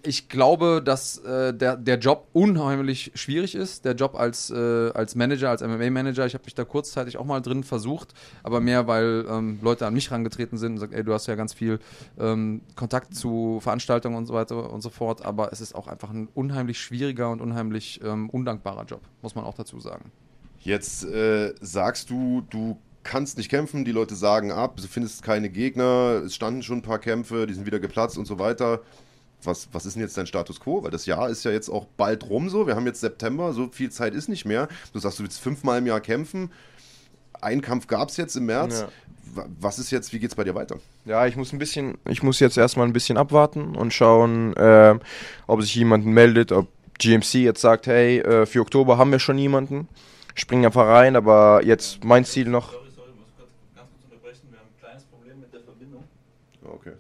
ich 0.04 0.30
glaube, 0.30 0.82
dass 0.84 1.18
äh, 1.20 1.54
der, 1.54 1.78
der 1.78 1.98
Job 1.98 2.28
unheimlich 2.34 3.12
schwierig 3.16 3.56
ist. 3.56 3.86
Der 3.86 3.96
Job 3.96 4.16
als, 4.16 4.52
äh, 4.52 4.92
als 4.94 5.16
Manager, 5.16 5.50
als 5.50 5.62
MMA-Manager. 5.62 6.26
Ich 6.26 6.34
habe 6.36 6.44
mich 6.46 6.54
da 6.54 6.64
kurzzeitig 6.64 7.18
auch 7.18 7.26
mal 7.26 7.42
drin 7.42 7.64
versucht, 7.64 8.14
aber 8.44 8.60
mehr, 8.60 8.88
weil 8.88 9.26
ähm, 9.28 9.60
Leute 9.62 9.88
an 9.88 9.94
mich 9.94 10.12
rangetreten 10.12 10.58
sind 10.58 10.74
und 10.74 10.78
sagen, 10.78 10.94
ey, 10.94 11.04
du 11.04 11.14
hast 11.14 11.28
ja 11.28 11.36
ganz 11.36 11.54
viel 11.54 11.80
ähm, 12.20 12.62
Kontakt 12.76 13.16
zu 13.16 13.60
Veranstaltungen 13.62 14.16
und 14.16 14.28
so 14.28 14.34
weiter 14.34 14.72
und 14.72 14.82
so 14.82 14.90
fort. 14.90 15.26
Aber 15.26 15.52
es 15.52 15.60
ist 15.60 15.74
auch 15.74 15.88
einfach 15.88 16.12
ein 16.12 16.28
unheimlich 16.36 16.80
schwieriger 16.80 17.32
und 17.32 17.42
unheimlich 17.42 18.00
ähm, 18.04 18.30
undankbarer 18.30 18.86
Job, 18.86 19.02
muss 19.22 19.34
man 19.34 19.44
auch 19.44 19.56
dazu 19.56 19.80
sagen. 19.80 20.12
Jetzt 20.60 21.04
äh, 21.04 21.54
sagst 21.60 22.10
du, 22.10 22.44
du 22.50 22.78
kannst 23.04 23.38
nicht 23.38 23.50
kämpfen, 23.50 23.86
die 23.86 23.92
Leute 23.92 24.16
sagen 24.16 24.52
ab, 24.52 24.78
du 24.78 24.84
findest 24.88 25.24
keine 25.24 25.50
Gegner, 25.50 26.22
es 26.26 26.36
standen 26.36 26.64
schon 26.64 26.80
ein 26.80 26.82
paar 26.84 27.00
Kämpfe, 27.00 27.46
die 27.48 27.54
sind 27.54 27.66
wieder 27.66 27.80
geplatzt 27.80 28.18
und 28.18 28.26
so 28.26 28.40
weiter. 28.40 28.82
Was, 29.44 29.68
was 29.74 29.86
ist 29.86 29.96
denn 29.96 30.02
jetzt 30.04 30.18
dein 30.18 30.26
Status 30.28 30.60
quo? 30.62 30.84
Weil 30.84 30.92
das 30.92 31.06
Jahr 31.06 31.30
ist 31.30 31.44
ja 31.44 31.52
jetzt 31.52 31.68
auch 31.70 31.86
bald 31.98 32.30
rum 32.30 32.48
so. 32.50 32.66
Wir 32.66 32.76
haben 32.78 32.86
jetzt 32.86 33.02
September, 33.02 33.52
so 33.52 33.68
viel 33.72 33.92
Zeit 33.92 34.14
ist 34.14 34.30
nicht 34.30 34.46
mehr. 34.46 34.70
Du 34.94 35.00
sagst, 35.00 35.20
du 35.20 35.24
willst 35.24 35.40
fünfmal 35.42 35.80
im 35.80 35.86
Jahr 35.88 36.00
kämpfen. 36.00 36.50
Einen 37.42 37.62
Kampf 37.62 37.88
gab 37.88 38.08
es 38.08 38.16
jetzt 38.16 38.38
im 38.38 38.46
März. 38.46 38.82
Ja. 38.82 38.88
Wa- 39.36 39.48
Was 39.60 39.80
ist 39.80 39.92
jetzt, 39.92 40.14
wie 40.14 40.20
geht's 40.20 40.36
bei 40.36 40.46
dir 40.46 40.56
weiter? 40.56 40.78
Ja, 41.04 41.26
ich 41.28 41.36
muss 41.36 41.52
ein 41.52 41.60
bisschen, 41.60 41.98
ich 42.08 42.24
muss 42.24 42.40
jetzt 42.40 42.58
erstmal 42.58 42.88
ein 42.88 42.94
bisschen 42.94 43.18
abwarten 43.18 43.76
und 43.76 43.94
schauen, 43.94 44.54
ähm, 44.56 45.02
ob 45.48 45.62
sich 45.62 45.76
jemand 45.76 46.06
meldet, 46.06 46.54
ob 46.54 46.68
GMC 47.00 47.34
jetzt 47.44 47.60
sagt, 47.60 47.88
hey, 47.88 48.20
äh, 48.20 48.46
für 48.46 48.62
Oktober 48.62 48.98
haben 48.98 49.12
wir 49.12 49.20
schon 49.20 49.38
jemanden. 49.38 49.90
Springen 50.36 50.66
einfach 50.66 50.86
rein, 50.88 51.18
aber 51.18 51.62
jetzt 51.66 52.06
mein 52.06 52.24
Ziel 52.24 52.48
noch. 52.48 52.72
Sorry, 52.72 52.86
sorry, 52.96 53.10
ich 53.12 53.18
muss 53.20 53.28
kurz, 53.38 53.50
ganz 53.76 53.90
kurz 53.92 54.04
unterbrechen. 54.06 54.48
Wir 54.52 54.60
haben 54.60 54.68
ein 54.70 54.80
kleines 54.80 55.04
Problem 55.04 55.40
mit 55.42 55.54
der 55.54 55.60
Verbindung. 55.62 56.04
Okay. 56.66 56.94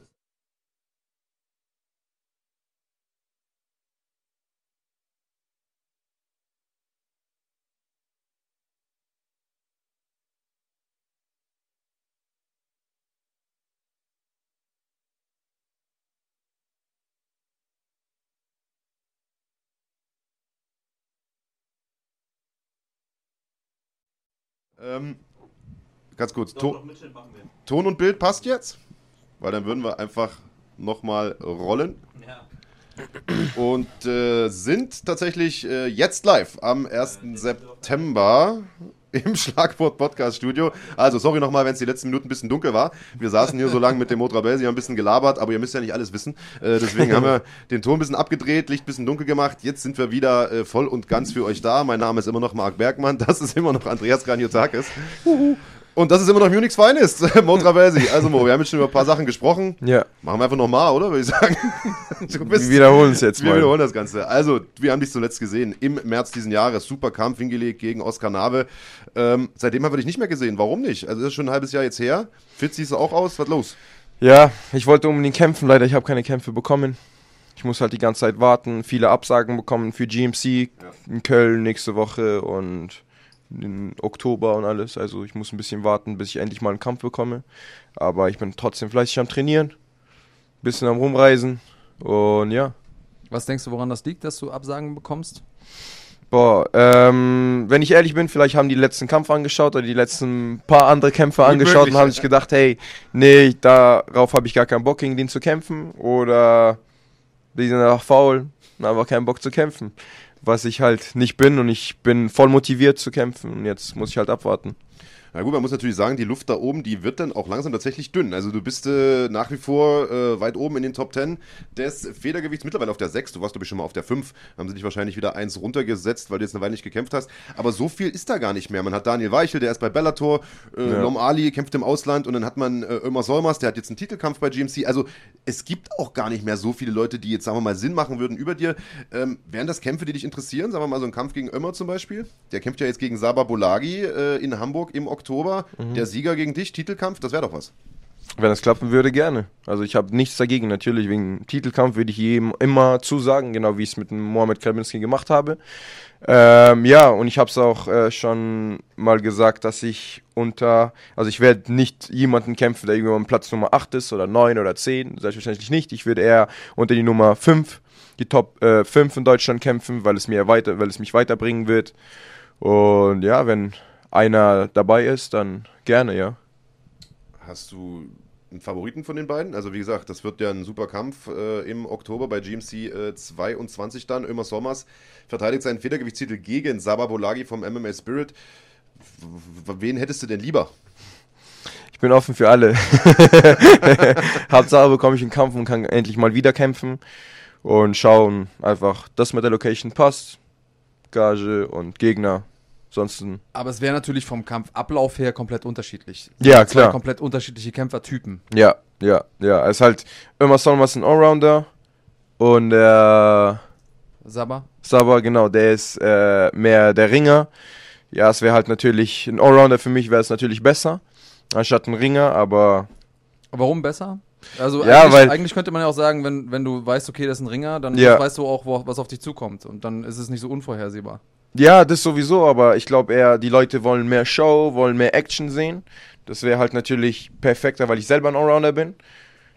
Ähm, 24.84 25.16
ganz 26.18 26.34
kurz, 26.34 26.54
Doch, 26.54 26.74
doch. 26.74 26.84
Ton 27.66 27.88
und 27.88 27.98
Bild 27.98 28.20
passt 28.20 28.46
jetzt? 28.46 28.78
Weil 29.40 29.52
dann 29.52 29.66
würden 29.66 29.84
wir 29.84 30.00
einfach 30.00 30.38
nochmal 30.78 31.32
rollen. 31.42 31.96
Ja. 32.26 32.48
Und 33.56 34.06
äh, 34.06 34.50
sind 34.50 35.06
tatsächlich 35.06 35.66
äh, 35.66 35.88
jetzt 35.88 36.26
live 36.26 36.62
am 36.62 36.86
1. 36.86 37.20
September 37.34 38.64
im 39.14 39.36
Schlagwort 39.38 39.98
Podcast 39.98 40.38
Studio. 40.38 40.72
Also 40.98 41.20
sorry 41.20 41.40
nochmal, 41.40 41.66
wenn 41.66 41.74
es 41.74 41.80
die 41.80 41.86
letzten 41.86 42.10
Minuten 42.10 42.26
ein 42.26 42.30
bisschen 42.30 42.50
dunkel 42.50 42.74
war. 42.74 42.92
Wir 43.18 43.30
saßen 43.30 43.58
hier 43.58 43.70
so 43.70 43.80
lange 43.80 43.98
mit 43.98 44.10
dem 44.10 44.20
Motrabel, 44.20 44.58
sie 44.58 44.66
haben 44.66 44.74
ein 44.74 44.76
bisschen 44.76 44.96
gelabert, 44.96 45.40
aber 45.40 45.52
ihr 45.52 45.60
müsst 45.60 45.74
ja 45.74 45.82
nicht 45.82 45.94
alles 45.94 46.14
wissen. 46.14 46.36
Äh, 46.62 46.80
deswegen 46.80 47.14
haben 47.14 47.24
wir 47.24 47.42
den 47.72 47.82
Ton 47.82 47.96
ein 47.96 48.00
bisschen 48.00 48.16
abgedreht, 48.16 48.70
Licht 48.70 48.84
ein 48.84 48.86
bisschen 48.86 49.06
dunkel 49.06 49.26
gemacht. 49.26 49.60
Jetzt 49.62 49.84
sind 49.84 49.98
wir 49.98 50.12
wieder 50.12 50.52
äh, 50.52 50.66
voll 50.66 50.88
und 50.88 51.08
ganz 51.08 51.32
für 51.32 51.46
euch 51.46 51.62
da. 51.62 51.84
Mein 51.84 52.00
Name 52.00 52.20
ist 52.20 52.28
immer 52.28 52.40
noch 52.40 52.54
Marc 52.54 52.78
Bergmann, 52.78 53.18
das 53.18 53.42
ist 53.42 53.56
immer 53.56 53.74
noch 53.74 53.86
Andreas 53.86 54.24
Graniotakis. 54.24 54.86
Und 55.96 56.10
das 56.12 56.22
ist 56.24 56.28
immer 56.30 56.40
noch 56.40 56.50
Munich's 56.50 56.76
Finest, 56.76 57.22
Mo 57.44 57.58
Traversi. 57.58 58.08
Also 58.12 58.28
Mo, 58.30 58.44
wir 58.46 58.54
haben 58.54 58.62
jetzt 58.62 58.70
schon 58.70 58.80
über 58.80 58.88
ein 58.88 58.92
paar 58.92 59.06
Sachen 59.06 59.26
gesprochen. 59.28 59.76
Ja, 59.82 60.06
Machen 60.24 60.40
wir 60.40 60.46
einfach 60.46 60.58
nochmal, 60.58 60.92
oder? 60.92 61.10
Würde 61.12 61.20
ich 61.22 61.28
sagen. 61.28 61.56
Wir 62.20 62.70
wiederholen 62.70 63.12
es 63.12 63.22
jetzt 63.22 63.44
wir 63.44 63.50
mal. 63.50 63.58
wiederholen 63.58 63.80
das 63.80 63.92
Ganze. 63.92 64.28
Also, 64.28 64.62
wir 64.80 64.92
haben 64.92 65.02
dich 65.02 65.12
zuletzt 65.12 65.40
gesehen 65.40 65.76
im 65.82 66.00
März 66.06 66.32
diesen 66.32 66.52
Jahres. 66.54 66.86
Super 66.86 67.12
Kampf 67.12 67.38
hingelegt 67.40 67.80
gegen 67.80 68.02
Oskar 68.02 68.30
Nave. 68.30 68.66
Ähm, 69.14 69.50
seitdem 69.56 69.84
haben 69.84 69.92
wir 69.92 69.98
dich 69.98 70.06
nicht 70.06 70.18
mehr 70.18 70.30
gesehen. 70.30 70.58
Warum 70.58 70.82
nicht? 70.82 71.08
Also, 71.10 71.22
das 71.22 71.28
ist 71.30 71.34
schon 71.34 71.48
ein 71.48 71.52
halbes 71.52 71.74
Jahr 71.74 71.84
jetzt 71.84 72.00
her. 72.00 72.28
Fit 72.56 72.74
siehst 72.74 72.92
du 72.92 72.98
auch 72.98 73.12
aus. 73.12 73.38
Was 73.38 73.48
los? 73.48 73.76
Ja, 74.22 74.52
ich 74.72 74.88
wollte 74.88 75.10
unbedingt 75.10 75.36
kämpfen, 75.36 75.68
leider 75.68 75.86
ich 75.86 75.94
habe 75.94 76.06
keine 76.06 76.24
Kämpfe 76.24 76.54
bekommen. 76.54 76.98
Ich 77.58 77.66
muss 77.66 77.82
halt 77.82 77.92
die 77.94 77.98
ganze 77.98 78.22
Zeit 78.22 78.40
warten, 78.40 78.84
viele 78.84 79.10
Absagen 79.10 79.58
bekommen 79.58 79.92
für 79.92 80.08
GMC 80.08 80.70
in 81.08 81.24
Köln 81.24 81.62
nächste 81.64 81.94
Woche 81.96 82.42
und 82.42 83.04
im 83.50 83.94
Oktober 84.02 84.56
und 84.56 84.66
alles. 84.66 84.98
Also 84.98 85.24
ich 85.24 85.36
muss 85.36 85.52
ein 85.52 85.58
bisschen 85.58 85.84
warten, 85.84 86.18
bis 86.18 86.30
ich 86.30 86.38
endlich 86.38 86.62
mal 86.62 86.70
einen 86.70 86.80
Kampf 86.80 87.02
bekomme. 87.02 87.44
Aber 87.96 88.30
ich 88.30 88.38
bin 88.38 88.54
trotzdem 88.56 88.90
fleißig 88.90 89.20
am 89.20 89.28
Trainieren, 89.28 89.74
bisschen 90.62 90.88
am 90.88 90.98
Rumreisen 90.98 91.60
und 92.00 92.52
ja. 92.52 92.74
Was 93.30 93.46
denkst 93.46 93.64
du, 93.66 93.72
woran 93.72 93.90
das 93.90 94.06
liegt, 94.06 94.24
dass 94.24 94.38
du 94.38 94.52
Absagen 94.52 94.96
bekommst? 94.96 95.44
Boah, 96.34 96.68
ähm, 96.74 97.66
wenn 97.68 97.84
ich 97.84 97.92
ehrlich 97.92 98.16
bin, 98.16 98.28
vielleicht 98.28 98.56
haben 98.56 98.68
die 98.68 98.74
letzten 98.74 99.08
Kampf 99.08 99.30
angeschaut 99.30 99.76
oder 99.76 99.86
die 99.86 99.94
letzten 99.94 100.64
paar 100.66 100.88
andere 100.88 101.12
Kämpfe 101.12 101.46
angeschaut 101.46 101.90
und 101.90 101.96
haben 101.96 102.10
sich 102.10 102.24
gedacht, 102.24 102.52
hey, 102.52 102.80
nee, 103.12 103.56
darauf 103.62 104.34
habe 104.34 104.48
ich 104.48 104.56
gar 104.56 104.66
keinen 104.66 104.84
Bock, 104.84 104.98
gegen 104.98 105.16
den 105.16 105.30
zu 105.30 105.40
kämpfen. 105.40 105.92
Oder 105.92 106.80
die 107.54 107.68
sind 107.68 107.80
einfach 107.80 108.04
faul 108.04 108.48
haben 108.80 108.98
einfach 108.98 109.08
keinen 109.08 109.26
Bock 109.26 109.42
zu 109.42 109.52
kämpfen. 109.52 109.92
was 110.42 110.66
ich 110.66 110.82
halt 110.82 111.16
nicht 111.16 111.38
bin 111.38 111.58
und 111.58 111.70
ich 111.70 112.00
bin 112.00 112.30
voll 112.30 112.50
motiviert 112.50 113.00
zu 113.00 113.12
kämpfen 113.12 113.54
und 113.54 113.66
jetzt 113.66 113.96
muss 113.96 114.10
ich 114.10 114.18
halt 114.18 114.30
abwarten. 114.30 114.76
Na 115.34 115.42
gut, 115.42 115.52
man 115.52 115.62
muss 115.62 115.72
natürlich 115.72 115.96
sagen, 115.96 116.16
die 116.16 116.24
Luft 116.26 116.50
da 116.50 116.56
oben, 116.56 116.84
die 116.84 117.02
wird 117.02 117.20
dann 117.20 117.32
auch 117.32 117.48
langsam 117.48 117.72
tatsächlich 117.72 118.12
dünn. 118.12 118.34
Also 118.34 118.52
du 118.52 118.62
bist 118.62 118.86
äh, 118.86 119.30
nach 119.30 119.50
wie 119.50 119.58
vor 119.58 120.12
äh, 120.12 120.40
weit 120.40 120.56
oben 120.56 120.78
in 120.78 120.84
den 120.84 120.94
Top 120.94 121.12
10 121.14 121.40
des 121.76 122.08
Federgewichts, 122.20 122.64
mittlerweile 122.64 122.92
auf 122.92 122.98
der 122.98 123.10
6. 123.10 123.32
Du 123.32 123.42
warst, 123.42 123.54
glaube 123.54 123.64
ich, 123.64 123.70
schon 123.70 123.80
mal 123.80 123.84
auf 123.84 123.94
der 123.94 124.04
5. 124.04 124.32
Haben 124.58 124.70
sie 124.70 124.76
dich 124.76 124.84
wahrscheinlich 124.84 125.18
wieder 125.18 125.36
eins 125.36 125.60
runtergesetzt, 125.60 126.30
weil 126.30 126.38
du 126.38 126.46
jetzt 126.46 126.54
eine 126.54 126.62
Weile 126.62 126.72
nicht 126.72 126.84
gekämpft 126.84 127.16
hast. 127.16 127.30
Aber 127.56 127.72
so 127.72 127.90
viel 127.90 128.10
ist 128.10 128.30
da 128.30 128.38
gar 128.38 128.54
nicht 128.54 128.70
mehr. 128.70 128.84
Man 128.84 128.94
hat 128.94 129.08
Daniel 129.08 129.32
Weichel, 129.32 129.60
der 129.60 129.72
ist 129.72 129.80
bei 129.80 129.90
Bellator, 129.90 130.42
äh, 130.78 130.88
Ja. 130.88 131.02
Lom 131.02 131.18
Ali 131.18 131.50
kämpft 131.50 131.74
im 131.74 131.84
Ausland 131.84 132.28
und 132.28 132.34
dann 132.34 132.46
hat 132.46 132.58
man 132.58 132.84
äh, 132.84 132.98
Ömer 132.98 133.24
Solmers, 133.24 133.58
der 133.58 133.70
hat 133.70 133.78
jetzt 133.78 133.90
einen 133.90 133.98
Titelkampf 133.98 134.40
bei 134.40 134.50
GMC. 134.52 134.86
Also 134.86 135.06
es 135.46 135.66
gibt 135.66 135.92
auch 135.98 136.14
gar 136.14 136.30
nicht 136.30 136.46
mehr 136.46 136.58
so 136.58 136.74
viele 136.74 136.92
Leute, 136.92 137.18
die 137.18 137.32
jetzt, 137.32 137.46
sagen 137.46 137.58
wir 137.58 137.62
mal, 137.62 137.76
Sinn 137.76 137.96
machen 137.96 138.20
würden 138.20 138.38
über 138.38 138.54
dir. 138.54 138.76
Ähm, 139.12 139.40
wären 139.50 139.66
das 139.66 139.82
Kämpfe, 139.82 140.06
die 140.06 140.14
dich 140.14 140.26
interessieren? 140.26 140.72
Sagen 140.72 140.84
wir 140.84 140.88
mal 140.88 141.00
so 141.00 141.06
ein 141.06 141.12
Kampf 141.12 141.34
gegen 141.34 141.50
Ömer 141.50 141.74
zum 141.74 141.88
Beispiel. 141.88 142.28
Der 142.52 142.60
kämpft 142.60 142.82
ja 142.82 142.86
jetzt 142.86 143.00
gegen 143.00 143.18
Saba 143.18 143.44
Bolagi 143.44 144.02
äh, 144.04 144.38
in 144.38 144.60
Hamburg 144.60 144.94
im 144.94 145.08
Oktober. 145.08 145.23
Der 145.96 146.06
Sieger 146.06 146.36
gegen 146.36 146.54
dich, 146.54 146.72
Titelkampf, 146.72 147.20
das 147.20 147.32
wäre 147.32 147.44
doch 147.44 147.54
was. 147.54 147.74
Wenn 148.38 148.52
es 148.52 148.62
klappen 148.62 148.90
würde, 148.92 149.12
gerne. 149.12 149.46
Also 149.68 149.84
ich 149.84 149.96
habe 149.96 150.16
nichts 150.16 150.38
dagegen. 150.38 150.68
Natürlich, 150.68 151.08
wegen 151.08 151.46
Titelkampf 151.46 151.96
würde 151.96 152.10
ich 152.10 152.18
jedem 152.18 152.54
immer 152.60 153.00
zusagen, 153.02 153.54
genau 153.54 153.78
wie 153.78 153.84
ich 153.84 153.90
es 153.90 153.98
mit 153.98 154.12
dem 154.12 154.22
Mohamed 154.22 154.60
Krabinski 154.60 155.00
gemacht 155.00 155.30
habe. 155.30 155.58
Ähm, 156.26 156.86
ja, 156.86 157.10
und 157.10 157.28
ich 157.28 157.38
habe 157.38 157.50
es 157.50 157.58
auch 157.58 157.88
äh, 157.88 158.10
schon 158.10 158.80
mal 158.96 159.20
gesagt, 159.20 159.66
dass 159.66 159.84
ich 159.84 160.24
unter, 160.34 160.94
also 161.16 161.30
ich 161.30 161.42
werde 161.42 161.72
nicht 161.72 162.10
jemanden 162.10 162.56
kämpfen, 162.56 162.88
der 162.88 162.96
irgendwo 162.96 163.16
am 163.16 163.26
Platz 163.26 163.52
Nummer 163.52 163.74
8 163.74 163.94
ist 163.96 164.14
oder 164.14 164.26
9 164.26 164.58
oder 164.58 164.74
10, 164.74 165.18
selbstverständlich 165.20 165.70
nicht. 165.70 165.92
Ich 165.92 166.06
würde 166.06 166.22
eher 166.22 166.48
unter 166.76 166.96
die 166.96 167.04
Nummer 167.04 167.36
5, 167.36 167.82
die 168.20 168.26
Top 168.26 168.64
äh, 168.64 168.86
5 168.86 169.18
in 169.18 169.26
Deutschland 169.26 169.62
kämpfen, 169.62 170.06
weil 170.06 170.16
es 170.16 170.28
mir 170.28 170.48
weiter, 170.48 170.80
weil 170.80 170.88
es 170.88 170.98
mich 170.98 171.14
weiterbringen 171.14 171.68
wird. 171.68 171.94
Und 172.60 173.22
ja, 173.24 173.46
wenn 173.46 173.74
einer 174.14 174.68
dabei 174.68 175.06
ist, 175.06 175.34
dann 175.34 175.68
gerne, 175.86 176.16
ja. 176.16 176.36
Hast 177.40 177.72
du 177.72 178.06
einen 178.52 178.62
Favoriten 178.62 179.04
von 179.04 179.16
den 179.16 179.28
beiden? 179.28 179.56
Also 179.56 179.74
wie 179.74 179.80
gesagt, 179.80 180.10
das 180.10 180.24
wird 180.24 180.40
ja 180.40 180.50
ein 180.52 180.64
super 180.64 180.88
Kampf 180.88 181.28
äh, 181.28 181.62
im 181.62 181.86
Oktober 181.86 182.28
bei 182.28 182.40
GMC 182.40 182.74
äh, 182.94 183.16
22 183.16 184.08
dann. 184.08 184.24
Ömer 184.26 184.44
Sommers 184.44 184.86
verteidigt 185.28 185.64
seinen 185.64 185.80
Federgewichtstitel 185.80 186.38
gegen 186.38 186.80
Saba 186.80 187.08
Bolagi 187.08 187.46
vom 187.46 187.62
MMA 187.62 187.94
Spirit. 187.94 188.34
W- 189.66 189.74
wen 189.80 189.98
hättest 189.98 190.24
du 190.24 190.28
denn 190.28 190.40
lieber? 190.40 190.70
Ich 191.92 192.00
bin 192.00 192.12
offen 192.12 192.36
für 192.36 192.50
alle. 192.50 192.76
Hauptsache 194.52 194.90
bekomme 194.90 195.16
ich 195.16 195.22
einen 195.22 195.32
Kampf 195.32 195.56
und 195.56 195.66
kann 195.66 195.86
endlich 195.86 196.18
mal 196.18 196.34
wieder 196.34 196.54
kämpfen 196.54 197.00
und 197.64 197.96
schauen 197.98 198.50
einfach, 198.62 199.08
dass 199.16 199.34
mit 199.34 199.44
der 199.44 199.52
Location 199.52 199.94
passt, 199.94 200.38
Gage 201.12 201.68
und 201.68 202.00
Gegner. 202.00 202.44
Ansonsten, 202.98 203.40
Aber 203.54 203.72
es 203.72 203.82
wäre 203.82 203.92
natürlich 203.92 204.24
vom 204.24 204.46
Kampfablauf 204.46 205.18
her 205.18 205.34
komplett 205.34 205.66
unterschiedlich. 205.66 206.30
Ja, 206.40 206.64
Zwei 206.68 206.82
klar. 206.82 206.92
komplett 206.92 207.22
unterschiedliche 207.22 207.72
Kämpfertypen. 207.72 208.40
ja, 208.54 208.76
ja, 209.02 209.24
ja. 209.40 209.66
Es 209.68 209.78
ist 209.78 209.82
halt 209.82 210.06
immer 210.38 210.60
Solmas 210.60 210.96
ein 210.96 211.04
Allrounder 211.04 211.66
und 212.38 212.70
der 212.70 213.60
Saba? 214.26 214.64
Saba, 214.84 215.22
genau, 215.22 215.50
der 215.50 215.72
ist 215.74 215.98
äh, 216.02 216.52
mehr 216.54 216.94
der 216.94 217.10
Ringer. 217.10 217.48
Ja, 218.12 218.30
es 218.30 218.44
wäre 218.44 218.54
halt 218.54 218.68
natürlich, 218.68 219.26
ein 219.26 219.40
Allrounder 219.40 219.80
für 219.80 219.90
mich 219.90 220.12
wäre 220.12 220.22
es 220.22 220.30
natürlich 220.30 220.62
besser, 220.62 221.02
anstatt 221.56 221.88
ein 221.88 221.96
Ringer, 221.96 222.36
aber 222.36 222.88
Warum 223.50 223.82
besser? 223.82 224.20
Also 224.60 224.86
Ja, 224.86 225.04
eigentlich, 225.06 225.32
eigentlich 225.32 225.54
könnte 225.56 225.72
man 225.72 225.82
ja 225.82 225.88
auch 225.88 225.94
sagen, 225.94 226.24
wenn, 226.24 226.52
wenn 226.52 226.64
du 226.64 226.86
weißt, 226.86 227.10
okay, 227.10 227.26
das 227.26 227.40
ist 227.40 227.42
ein 227.44 227.48
Ringer, 227.48 227.80
dann 227.80 227.98
Ja. 227.98 228.20
weißt 228.20 228.38
du 228.38 228.46
auch, 228.46 228.66
wo, 228.68 228.86
was 228.86 229.00
auf 229.00 229.08
dich 229.08 229.20
zukommt. 229.20 229.66
Und 229.66 229.84
dann 229.84 230.04
ist 230.04 230.18
es 230.20 230.30
nicht 230.30 230.42
so 230.42 230.50
unvorhersehbar. 230.50 231.22
Ja, 231.56 231.86
das 231.86 232.02
sowieso, 232.02 232.48
aber 232.48 232.78
ich 232.78 232.86
glaube 232.86 233.14
eher, 233.14 233.38
die 233.38 233.50
Leute 233.50 233.84
wollen 233.84 234.08
mehr 234.08 234.26
Show, 234.26 234.74
wollen 234.74 234.98
mehr 234.98 235.14
Action 235.14 235.50
sehen. 235.50 235.84
Das 236.26 236.42
wäre 236.42 236.58
halt 236.58 236.74
natürlich 236.74 237.30
perfekter, 237.42 237.88
weil 237.90 238.00
ich 238.00 238.08
selber 238.08 238.30
ein 238.30 238.36
Allrounder 238.36 238.72
bin. 238.72 238.96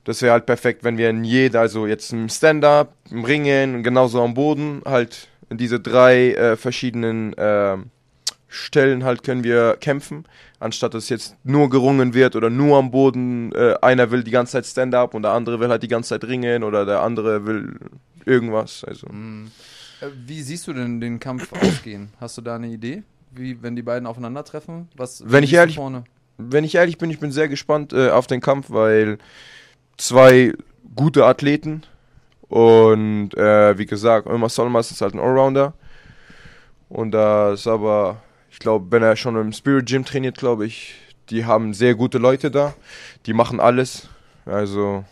Das 0.04 0.20
wäre 0.20 0.32
halt 0.32 0.46
perfekt, 0.46 0.84
wenn 0.84 0.98
wir 0.98 1.10
in 1.10 1.24
jeder, 1.24 1.60
also 1.60 1.86
jetzt 1.86 2.12
im 2.12 2.28
Stand-Up, 2.28 2.92
im 3.10 3.24
Ringen 3.24 3.82
genauso 3.82 4.22
am 4.22 4.34
Boden, 4.34 4.82
halt 4.84 5.28
in 5.48 5.56
diese 5.58 5.80
drei 5.80 6.32
äh, 6.32 6.56
verschiedenen 6.56 7.34
ähm, 7.38 7.90
Stellen 8.48 9.04
halt 9.04 9.22
können 9.22 9.42
wir 9.42 9.76
kämpfen, 9.80 10.24
anstatt 10.60 10.94
dass 10.94 11.08
jetzt 11.08 11.36
nur 11.44 11.70
gerungen 11.70 12.14
wird 12.14 12.36
oder 12.36 12.50
nur 12.50 12.76
am 12.78 12.90
Boden. 12.90 13.52
Äh, 13.52 13.74
einer 13.80 14.10
will 14.10 14.22
die 14.22 14.30
ganze 14.30 14.52
Zeit 14.52 14.66
Stand-Up 14.66 15.14
und 15.14 15.22
der 15.22 15.32
andere 15.32 15.60
will 15.60 15.68
halt 15.68 15.82
die 15.82 15.88
ganze 15.88 16.10
Zeit 16.10 16.24
ringen 16.24 16.62
oder 16.62 16.84
der 16.84 17.00
andere 17.00 17.46
will 17.46 17.78
irgendwas. 18.26 18.84
Also. 18.84 19.06
Äh, 19.06 19.50
Wie 20.26 20.42
siehst 20.42 20.66
du 20.66 20.72
denn 20.72 21.00
den 21.00 21.20
Kampf 21.20 21.52
ausgehen? 21.62 22.10
Hast 22.20 22.36
du 22.38 22.42
da 22.42 22.56
eine 22.56 22.68
Idee? 22.68 23.02
Wie, 23.30 23.62
wenn 23.62 23.76
die 23.76 23.82
beiden 23.82 24.06
aufeinandertreffen? 24.06 24.88
Was, 24.96 25.22
Wenn 25.26 25.44
ich 25.44 25.52
ehrlich- 25.52 25.76
vorne? 25.76 26.04
wenn 26.38 26.64
ich 26.64 26.74
ehrlich 26.74 26.98
bin, 26.98 27.08
ich 27.10 27.18
bin 27.18 27.32
sehr 27.32 27.48
gespannt 27.48 27.94
äh, 27.94 28.10
auf 28.10 28.26
den 28.26 28.42
Kampf, 28.42 28.66
weil 28.68 29.16
zwei 29.96 30.52
gute 30.94 31.24
Athleten 31.24 31.82
und 32.48 33.34
äh, 33.34 33.78
wie 33.78 33.86
gesagt, 33.86 34.26
Ömer 34.28 34.50
Solmas 34.50 34.90
ist 34.90 35.00
halt 35.00 35.14
ein 35.14 35.18
Allrounder 35.20 35.72
und 36.90 37.12
da 37.12 37.54
ist 37.54 37.66
aber, 37.66 38.22
ich 38.50 38.58
glaube, 38.58 38.86
wenn 38.90 39.02
er 39.02 39.16
schon 39.16 39.34
im 39.36 39.52
Spirit 39.54 39.86
Gym 39.86 40.04
trainiert, 40.04 40.36
glaube 40.36 40.66
ich, 40.66 40.94
die 41.30 41.46
haben 41.46 41.72
sehr 41.72 41.94
gute 41.94 42.18
Leute 42.18 42.50
da, 42.50 42.74
die 43.24 43.32
machen 43.32 43.58
alles, 43.58 44.08
also 44.44 45.04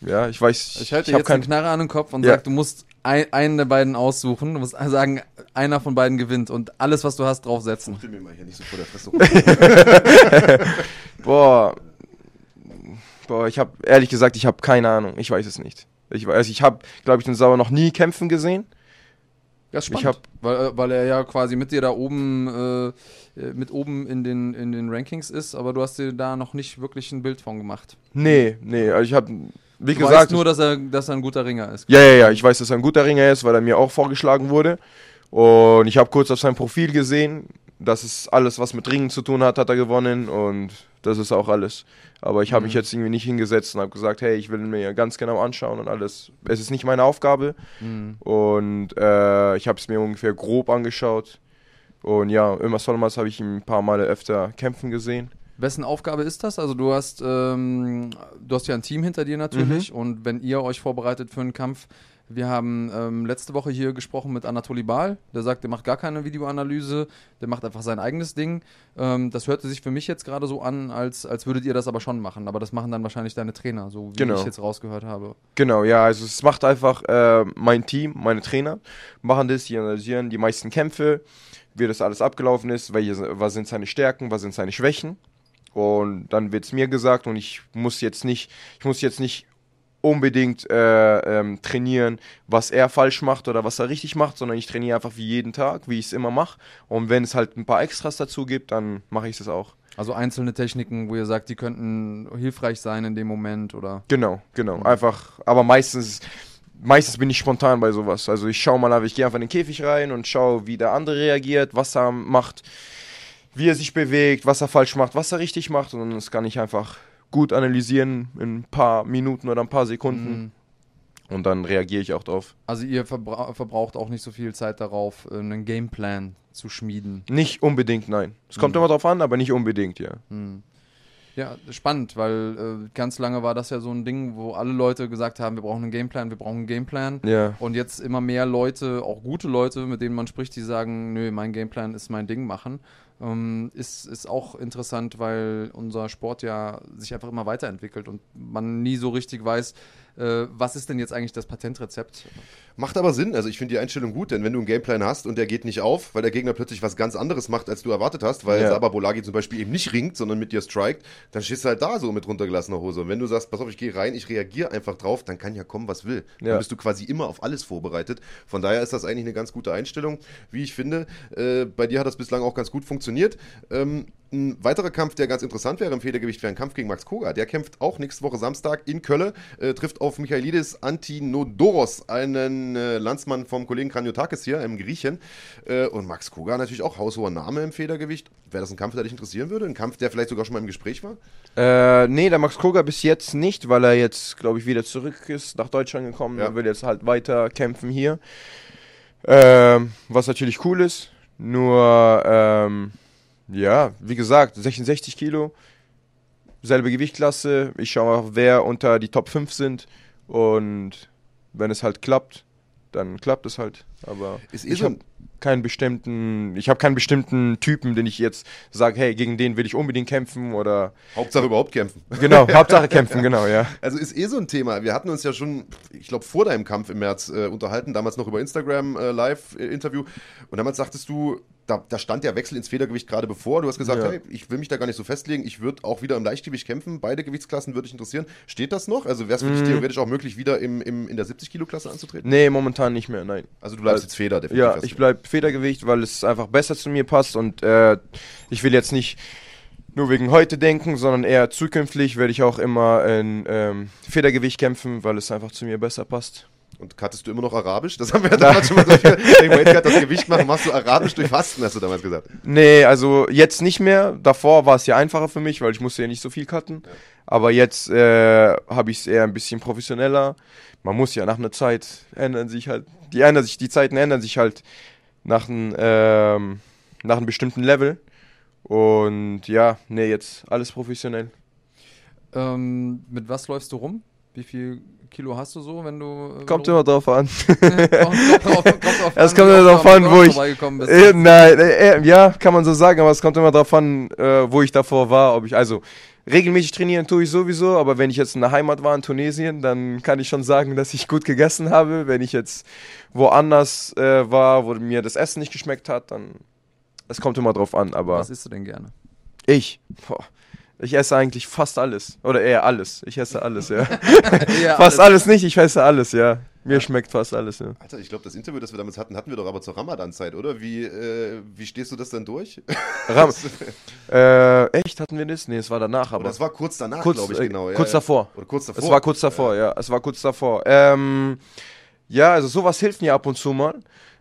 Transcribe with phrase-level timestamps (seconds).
[0.00, 2.32] ja, ich weiß, Ich halte hab jetzt eine Knarre an den Kopf und Ja.
[2.32, 4.54] sag, du musst ein, einen der beiden aussuchen.
[4.54, 5.20] Du musst sagen,
[5.54, 7.94] einer von beiden gewinnt und alles, was du hast, draufsetzen.
[7.94, 9.10] Fuchtel mir mal hier nicht so vor der Fresse.
[11.22, 11.76] Boah,
[13.28, 15.86] boah, ich habe ehrlich gesagt, ich habe keine Ahnung, ich weiß es nicht.
[16.10, 18.66] Ich weiß, ich habe, glaube ich, den Sauer noch nie kämpfen gesehen.
[19.70, 22.48] Ja, ist Ich spannend, hab- weil, äh, weil er ja quasi mit dir da oben,
[22.48, 26.36] äh, äh, mit oben in den, in den Rankings ist, aber du hast dir da
[26.36, 27.96] noch nicht wirklich ein Bild von gemacht.
[28.12, 29.32] Nee, nee, also ich habe,
[29.82, 31.88] wie Du gesagt, weißt nur, dass er, dass er ein guter Ringer ist.
[31.88, 33.90] ja, ja, ja, ich weiß, dass er ein guter Ringer ist, weil er mir auch
[33.90, 34.78] vorgeschlagen wurde.
[35.30, 37.46] Und ich habe kurz auf sein Profil gesehen,
[37.78, 40.70] das ist alles, was mit Ringen zu tun hat, hat er gewonnen und
[41.02, 41.84] das ist auch alles.
[42.20, 42.78] Aber ich habe mich Mhm.
[42.78, 45.88] jetzt irgendwie nicht hingesetzt und habe gesagt, hey, ich will mir ganz genau anschauen und
[45.88, 46.30] alles.
[46.48, 48.16] Es ist nicht meine Aufgabe Mhm.
[48.20, 51.40] und äh, ich habe es mir ungefähr grob angeschaut.
[52.02, 55.30] Und ja, Ömer Solmas habe ich ihn ein paar Male öfter kämpfen gesehen.
[55.62, 56.58] Wessen Aufgabe ist das?
[56.58, 59.98] Also du hast, ähm, du hast ja ein Team hinter dir natürlich Mhm.
[59.98, 61.86] und wenn ihr euch vorbereitet für einen Kampf,
[62.28, 65.98] wir haben ähm, letzte Woche hier gesprochen mit Anatoli Bahl, der sagt, der macht gar
[65.98, 67.06] keine Videoanalyse,
[67.42, 68.62] der macht einfach sein eigenes Ding.
[68.96, 71.88] Ähm, das hörte sich für mich jetzt gerade so an, als, als würdet ihr das
[71.88, 74.36] aber schon machen, aber das machen dann wahrscheinlich deine Trainer, so wie Genau.
[74.36, 75.34] ich jetzt rausgehört habe.
[75.56, 78.78] Genau, ja, also es macht einfach äh, mein Team, meine Trainer
[79.20, 81.20] machen das, die analysieren die meisten Kämpfe,
[81.74, 85.18] wie das alles abgelaufen ist, welche, was sind seine Stärken, was sind seine Schwächen.
[85.74, 89.46] Und dann wird es mir gesagt und ich muss jetzt nicht, ich muss jetzt nicht
[90.02, 94.66] unbedingt äh, ähm, trainieren, was er falsch macht oder was er richtig macht, sondern ich
[94.66, 96.58] trainiere einfach wie jeden Tag, wie ich es immer mache.
[96.88, 99.74] Und wenn es halt ein paar Extras dazu gibt, dann mache ich es auch.
[99.96, 104.02] Also einzelne Techniken, wo ihr sagt, die könnten hilfreich sein in dem Moment oder.
[104.08, 104.82] Genau, genau.
[104.82, 106.20] Einfach, aber meistens,
[106.82, 108.28] meistens bin ich spontan bei sowas.
[108.28, 110.92] Also ich schaue mal, ich gehe einfach in den Käfig rein und schaue, wie der
[110.92, 112.62] andere reagiert, was er macht,
[113.54, 115.94] wie er sich bewegt, was er falsch macht, was er richtig macht.
[115.94, 116.96] Und das kann ich einfach
[117.30, 120.30] gut analysieren in ein paar Minuten oder ein paar Sekunden.
[120.30, 120.50] Mhm.
[121.34, 122.54] Und dann reagiere ich auch drauf.
[122.66, 127.24] Also ihr verbra verbraucht auch nicht so viel Zeit darauf, äh, einen Gameplan zu schmieden.
[127.30, 128.34] Nicht unbedingt, nein.
[128.50, 130.12] Es kommt immer drauf an, aber nicht unbedingt, ja.
[130.28, 130.62] Hm.
[131.34, 135.08] Ja, spannend, weil äh, ganz lange war das ja so ein Ding, wo alle Leute
[135.08, 137.20] gesagt haben, wir brauchen einen Gameplan, wir brauchen einen Gameplan.
[137.24, 137.54] Ja.
[137.58, 141.30] Und jetzt immer mehr Leute, auch gute Leute, mit denen man spricht, die sagen, nö,
[141.30, 142.80] mein Gameplan ist mein Ding machen.
[143.22, 148.82] Ähm, ist, ist auch interessant, weil unser Sport ja sich einfach immer weiterentwickelt und man
[148.82, 149.74] nie so richtig weiß,
[150.16, 152.26] äh, was ist denn jetzt eigentlich das Patentrezept.
[152.76, 153.34] Macht aber Sinn.
[153.36, 155.64] Also ich finde die Einstellung gut, denn wenn du einen Gameplan hast und der geht
[155.66, 158.62] nicht auf, weil der Gegner plötzlich was ganz anderes macht, als du erwartet hast, weil
[158.62, 158.68] Ja.
[158.70, 161.82] Saba Bolagi zum Beispiel eben nicht ringt, sondern mit dir strikt, dann stehst du halt
[161.82, 163.02] da so mit runtergelassener Hose.
[163.02, 165.54] Und wenn du sagst, pass auf, ich gehe rein, ich reagiere einfach drauf, dann kann
[165.54, 166.24] ja kommen, was will.
[166.40, 166.58] Dann Ja.
[166.58, 168.20] bist du quasi immer auf alles vorbereitet.
[168.46, 170.18] Von daher ist das eigentlich eine ganz gute Einstellung,
[170.50, 171.06] wie ich finde.
[171.36, 173.36] Äh, bei dir hat das bislang auch ganz gut funktioniert.
[173.70, 177.04] Ähm, ein weiterer Kampf, der ganz interessant wäre im Federgewicht, wäre ein Kampf gegen Max
[177.04, 177.32] Koga.
[177.32, 182.98] Der kämpft auch nächste Woche Samstag in Köln, äh, trifft auf Michailidis Antinodoros, einen äh,
[182.98, 185.20] Landsmann vom Kollegen Kranjotakis hier, einem Griechen.
[185.66, 188.30] Äh, und Max Koga natürlich auch haushoher Name im Federgewicht.
[188.50, 189.66] Wäre das ein Kampf, der dich interessieren würde?
[189.66, 191.16] Ein Kampf, der vielleicht sogar schon mal im Gespräch war?
[191.56, 195.28] Äh, nee, der Max Koga bis jetzt nicht, weil er jetzt, glaube ich, wieder zurück
[195.28, 196.38] ist, nach Deutschland gekommen.
[196.38, 196.46] Ja.
[196.46, 198.18] Er will jetzt halt weiter kämpfen hier.
[199.24, 201.10] Ähm, was natürlich cool ist.
[201.38, 202.92] Nur, ähm,
[203.52, 205.52] ja, wie gesagt, 66 Kilo,
[206.62, 207.72] selbe Gewichtklasse.
[207.78, 209.86] Ich schaue mal, wer unter die Top 5 sind.
[210.26, 211.10] Und
[211.52, 212.44] wenn es halt klappt,
[212.92, 213.84] dann klappt es halt.
[214.06, 215.00] Aber Ist ich habe ein-
[215.40, 219.66] keinen bestimmten, ich habe keinen bestimmten Typen, den ich jetzt sage, hey, gegen den will
[219.66, 222.02] ich unbedingt kämpfen oder Hauptsache überhaupt kämpfen.
[222.20, 223.66] genau, Hauptsache kämpfen, genau, ja.
[223.80, 224.82] Also ist eh so ein Thema.
[224.84, 228.16] Wir hatten uns ja schon, ich glaube, vor deinem Kampf im März äh, unterhalten, damals
[228.16, 230.04] noch über Instagram äh, Live-Interview.
[230.50, 233.62] Und damals sagtest du, da, da stand der Wechsel ins Federgewicht gerade bevor.
[233.62, 234.10] Du hast gesagt, Ja.
[234.10, 235.46] hey, ich will mich da gar nicht so festlegen.
[235.46, 237.00] Ich würde auch wieder im Leichtgewicht kämpfen.
[237.00, 238.26] Beide Gewichtsklassen würde ich interessieren.
[238.46, 239.06] Steht das noch?
[239.06, 239.58] Also wäre es für Mhm.
[239.58, 242.28] dich theoretisch auch möglich, wieder im, im, in der 70-Kilo-Klasse anzutreten?
[242.28, 243.44] Nee, momentan nicht mehr, nein.
[243.60, 244.58] Also du bleibst Weil- jetzt Feder, definitiv.
[244.64, 245.14] Ja, ich mal.
[245.14, 247.96] bleib Federgewicht, weil es einfach besser zu mir passt und äh,
[248.50, 249.18] ich will jetzt nicht
[249.94, 255.04] nur wegen heute denken, sondern eher zukünftig werde ich auch immer in ähm, Federgewicht kämpfen,
[255.04, 256.48] weil es einfach zu mir besser passt.
[256.78, 257.96] Und kattest du immer noch Arabisch?
[257.96, 259.16] Das haben wir ja damals schon mal so viel.
[259.64, 262.28] Cut das Gewicht machen, machst du Arabisch durch Fasten, hast du damals gesagt.
[262.42, 264.18] Nee, also jetzt nicht mehr.
[264.20, 266.82] Davor war es ja einfacher für mich, weil ich musste ja nicht so viel cutten.
[267.26, 270.34] Aber jetzt äh, habe ich es eher ein bisschen professioneller.
[270.82, 274.20] Man muss ja nach einer Zeit ändern sich halt, die ändern sich, die Zeiten ändern
[274.20, 274.62] sich halt
[275.22, 276.60] nach einem ähm,
[277.04, 278.00] nach einem bestimmten Level.
[278.62, 281.30] Und ja, nee, jetzt alles professionell.
[282.34, 284.02] Ähm, mit was läufst du rum?
[284.34, 286.46] Wie viel Kilo hast du so, wenn du.
[286.46, 287.26] Kommt immer drauf an.
[287.46, 290.36] drauf, drauf Es kommt immer drauf an, wo ich-.
[290.36, 294.10] Äh, nein, äh, äh, ja, kann man so sagen, aber es kommt immer darauf an,
[294.12, 295.82] äh, wo ich davor war, ob ich, also
[296.30, 299.60] regelmäßig trainieren tue ich sowieso, aber wenn ich jetzt in der Heimat war in Tunesien,
[299.60, 302.06] dann kann ich schon sagen, dass ich gut gegessen habe.
[302.06, 302.66] Wenn ich jetzt
[303.12, 306.36] woanders äh, war, wo mir das Essen nicht geschmeckt hat, dann,
[307.08, 308.92] es kommt immer drauf an, aber Was isst du denn gerne?
[309.44, 310.24] ich, boah,
[310.82, 313.86] ich esse eigentlich fast alles, oder eher alles, ich esse alles, ja.
[314.62, 316.38] Ja, fast alles nicht, ich esse alles, ja.
[316.64, 317.72] Mir schmeckt fast alles, ja.
[317.78, 320.34] Alter, ich glaube, das Interview, das wir damals hatten, hatten wir doch aber zur Ramadan-Zeit,
[320.34, 320.60] oder?
[320.60, 322.60] Wie, äh, wie stehst du das denn durch?
[323.08, 323.32] Ram
[324.12, 325.48] äh, echt, hatten wir das?
[325.48, 326.16] Nee, es war danach, aber.
[326.16, 327.70] Aber das war kurz danach, glaube ich, äh, genau.
[327.70, 327.98] ja, kurz ja.
[327.98, 328.28] davor.
[328.36, 328.84] Oder kurz davor.
[328.84, 329.74] Es war kurz davor, ja.
[329.76, 330.62] Es war kurz davor.
[330.66, 331.38] Ähm,
[332.08, 333.80] ja, also sowas hilft mir ab und zu mal,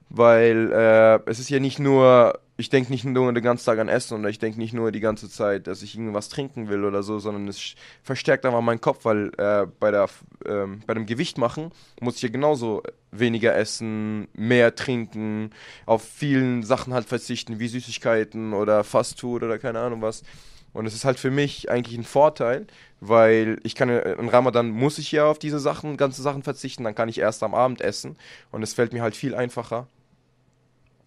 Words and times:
weil 0.10 0.71
äh, 0.71 1.30
es 1.30 1.39
ist 1.39 1.50
ja 1.50 1.60
nicht 1.60 1.78
nur, 1.78 2.39
ich 2.58 2.70
denke 2.70 2.92
nicht 2.92 3.06
nur 3.06 3.34
den 3.34 3.44
ganzen 3.44 3.66
Tag 3.66 3.80
an 3.80 3.90
Essen 3.90 4.20
oder 4.20 4.30
ich 4.30 4.38
denke 4.38 4.60
nicht 4.60 4.74
nur 4.74 4.92
die 4.92 5.00
ganze 5.00 5.30
Zeit, 5.30 5.66
dass 5.68 5.82
ich 5.82 5.96
irgendwas 5.96 6.30
trinken 6.30 6.70
will 6.70 6.84
oder 6.86 7.02
so, 7.02 7.18
sondern 7.18 7.48
es 7.48 7.76
verstärkt 8.04 8.46
einfach 8.46 8.62
meinen 8.62 8.82
Kopf, 8.82 9.06
weil 9.06 9.32
äh, 9.38 9.66
bei, 9.80 9.90
der, 9.90 10.10
ähm, 10.46 10.82
bei 10.86 10.94
dem 10.94 11.08
Gewicht 11.08 11.38
machen 11.40 11.72
muss 12.02 12.18
ich 12.18 12.22
ja 12.24 12.30
genauso 12.30 12.84
weniger 13.12 13.56
essen, 13.56 14.28
mehr 14.34 14.76
trinken, 14.76 15.50
auf 15.86 16.04
vielen 16.04 16.62
Sachen 16.64 16.94
halt 16.94 17.08
verzichten, 17.08 17.60
wie 17.60 17.68
Süßigkeiten 17.68 18.54
oder 18.54 18.84
Fastfood 18.84 19.44
oder 19.44 19.58
keine 19.58 19.80
Ahnung 19.80 20.02
was. 20.02 20.24
Und 20.74 20.86
es 20.86 20.94
ist 20.94 21.04
halt 21.04 21.20
für 21.20 21.32
mich 21.32 21.70
eigentlich 21.70 21.98
ein 21.98 22.04
Vorteil, 22.06 22.66
weil 23.02 23.60
ich 23.64 23.76
kann, 23.76 23.90
ja- 23.90 24.00
in 24.00 24.30
Ramadan 24.30 24.70
muss 24.70 24.98
ich 25.00 25.12
ja 25.12 25.26
auf 25.26 25.40
diese 25.40 25.60
Sachen, 25.60 25.98
ganze 25.98 26.22
Sachen 26.22 26.44
verzichten, 26.44 26.84
dann 26.84 26.96
kann 26.96 27.10
ich 27.10 27.20
erst 27.20 27.44
am 27.44 27.54
Abend 27.54 27.82
essen 27.82 28.18
und 28.52 28.64
es 28.64 28.74
fällt 28.74 28.94
mir 28.94 29.02
halt 29.02 29.16
viel 29.16 29.36
einfacher, 29.36 29.88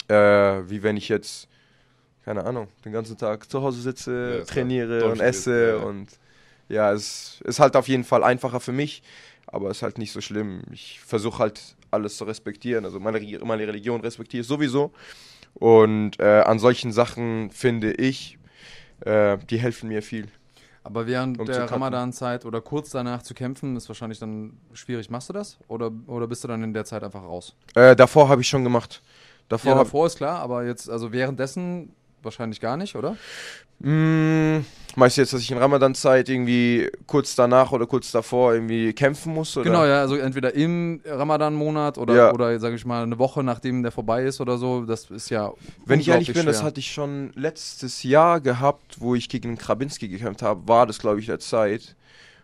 äh, 0.08 0.68
wie 0.68 0.82
wenn 0.82 0.96
ich 0.96 1.08
jetzt, 1.08 1.48
keine 2.24 2.44
Ahnung, 2.44 2.68
den 2.84 2.92
ganzen 2.92 3.16
Tag 3.18 3.50
zu 3.50 3.62
Hause 3.62 3.78
Ja, 3.78 3.82
sitze, 3.82 4.10
ist 4.42 4.48
trainiere 4.50 4.98
klar. 4.98 5.12
und 5.12 5.20
esse 5.20 5.70
ja, 5.70 5.76
ja. 5.78 5.84
und 5.86 6.08
ja, 6.68 6.92
es 6.92 7.40
ist 7.44 7.60
halt 7.60 7.76
auf 7.76 7.88
jeden 7.88 8.04
Fall 8.04 8.24
einfacher 8.24 8.60
für 8.60 8.72
mich, 8.72 9.02
aber 9.46 9.70
es 9.70 9.78
ist 9.78 9.82
halt 9.82 9.98
nicht 9.98 10.12
so 10.12 10.20
schlimm. 10.20 10.62
Ich 10.72 11.00
versuche 11.00 11.38
halt 11.40 11.76
alles 11.90 12.16
zu 12.16 12.24
respektieren, 12.24 12.84
also 12.84 13.00
meine, 13.00 13.20
meine 13.44 13.66
Religion 13.66 14.00
respektiere 14.00 14.40
ich 14.42 14.46
sowieso 14.46 14.92
und 15.54 16.18
äh, 16.20 16.42
an 16.42 16.58
solchen 16.58 16.92
Sachen 16.92 17.50
finde 17.50 17.92
ich, 17.92 18.38
äh, 19.00 19.38
die 19.50 19.58
helfen 19.58 19.88
mir 19.88 20.02
viel. 20.02 20.28
Aber 20.82 21.06
während 21.06 21.40
Um 21.40 21.46
der. 21.46 21.70
Ramadan-Zeit 21.70 22.44
oder 22.44 22.60
kurz 22.60 22.90
danach 22.90 23.22
zu 23.22 23.34
kämpfen, 23.34 23.76
ist 23.76 23.88
wahrscheinlich 23.88 24.18
dann 24.18 24.58
schwierig. 24.74 25.08
Machst 25.10 25.28
du 25.30 25.32
das? 25.32 25.58
Oder, 25.68 25.90
oder 26.06 26.26
bist 26.26 26.44
du 26.44 26.48
dann 26.48 26.62
in 26.62 26.74
der 26.74 26.84
Zeit 26.84 27.02
einfach 27.02 27.22
raus? 27.22 27.56
Äh, 27.74 27.96
davor 27.96 28.28
habe 28.28 28.40
ich 28.42 28.48
schon 28.48 28.64
gemacht. 28.64 29.02
Davor 29.48 29.72
Ja, 29.72 29.78
davor 29.78 30.07
ist 30.07 30.16
klar, 30.16 30.40
aber 30.40 30.64
jetzt, 30.64 30.88
also 30.90 31.12
währenddessen 31.12 31.90
wahrscheinlich 32.22 32.61
gar 32.61 32.76
nicht, 32.76 32.96
oder? 32.96 33.16
mh, 33.80 34.62
meinst 34.96 35.16
du 35.16 35.20
jetzt, 35.20 35.33
dass 35.33 35.40
ich 35.42 35.50
in 35.50 35.59
Ramadan-Zeit 35.59 36.28
irgendwie 36.28 36.90
kurz 37.07 37.35
danach 37.35 37.72
oder 37.72 37.87
kurz 37.87 38.11
davor 38.12 38.54
irgendwie 38.54 38.92
kämpfen 38.92 39.35
muss? 39.35 39.57
Oder? 39.57 39.64
Genau, 39.64 39.85
ja, 39.85 40.00
also 40.00 40.16
entweder 40.16 40.54
im 40.54 41.00
Ramadan-Monat 41.04 41.98
oder, 41.98 42.14
Ja. 42.14 42.33
oder 42.33 42.59
sage 42.61 42.76
ich 42.76 42.87
mal, 42.87 43.02
eine 43.02 43.18
Woche 43.18 43.42
nachdem 43.42 43.83
der 43.83 43.92
vorbei 43.92 44.24
ist 44.24 44.40
oder 44.40 44.57
so. 44.59 44.85
Das 44.87 45.11
ist 45.11 45.28
ja. 45.30 45.52
Wenn 45.85 46.00
ich 46.00 46.09
ehrlich 46.09 46.33
bin, 46.33 46.46
das 46.46 46.59
schwer. 46.59 46.66
hatte 46.66 46.80
ich 46.80 46.92
schon 46.92 47.33
letztes 47.35 48.02
Jahr 48.04 48.40
gehabt, 48.40 49.00
wo 49.00 49.14
ich 49.14 49.28
gegen 49.28 49.59
Krabinski 49.59 50.09
gekämpft 50.09 50.42
habe, 50.42 50.66
war 50.68 50.87
das, 50.87 50.98
glaube 50.98 51.20
ich, 51.20 51.26
der 51.26 51.40
Zeit. 51.40 51.96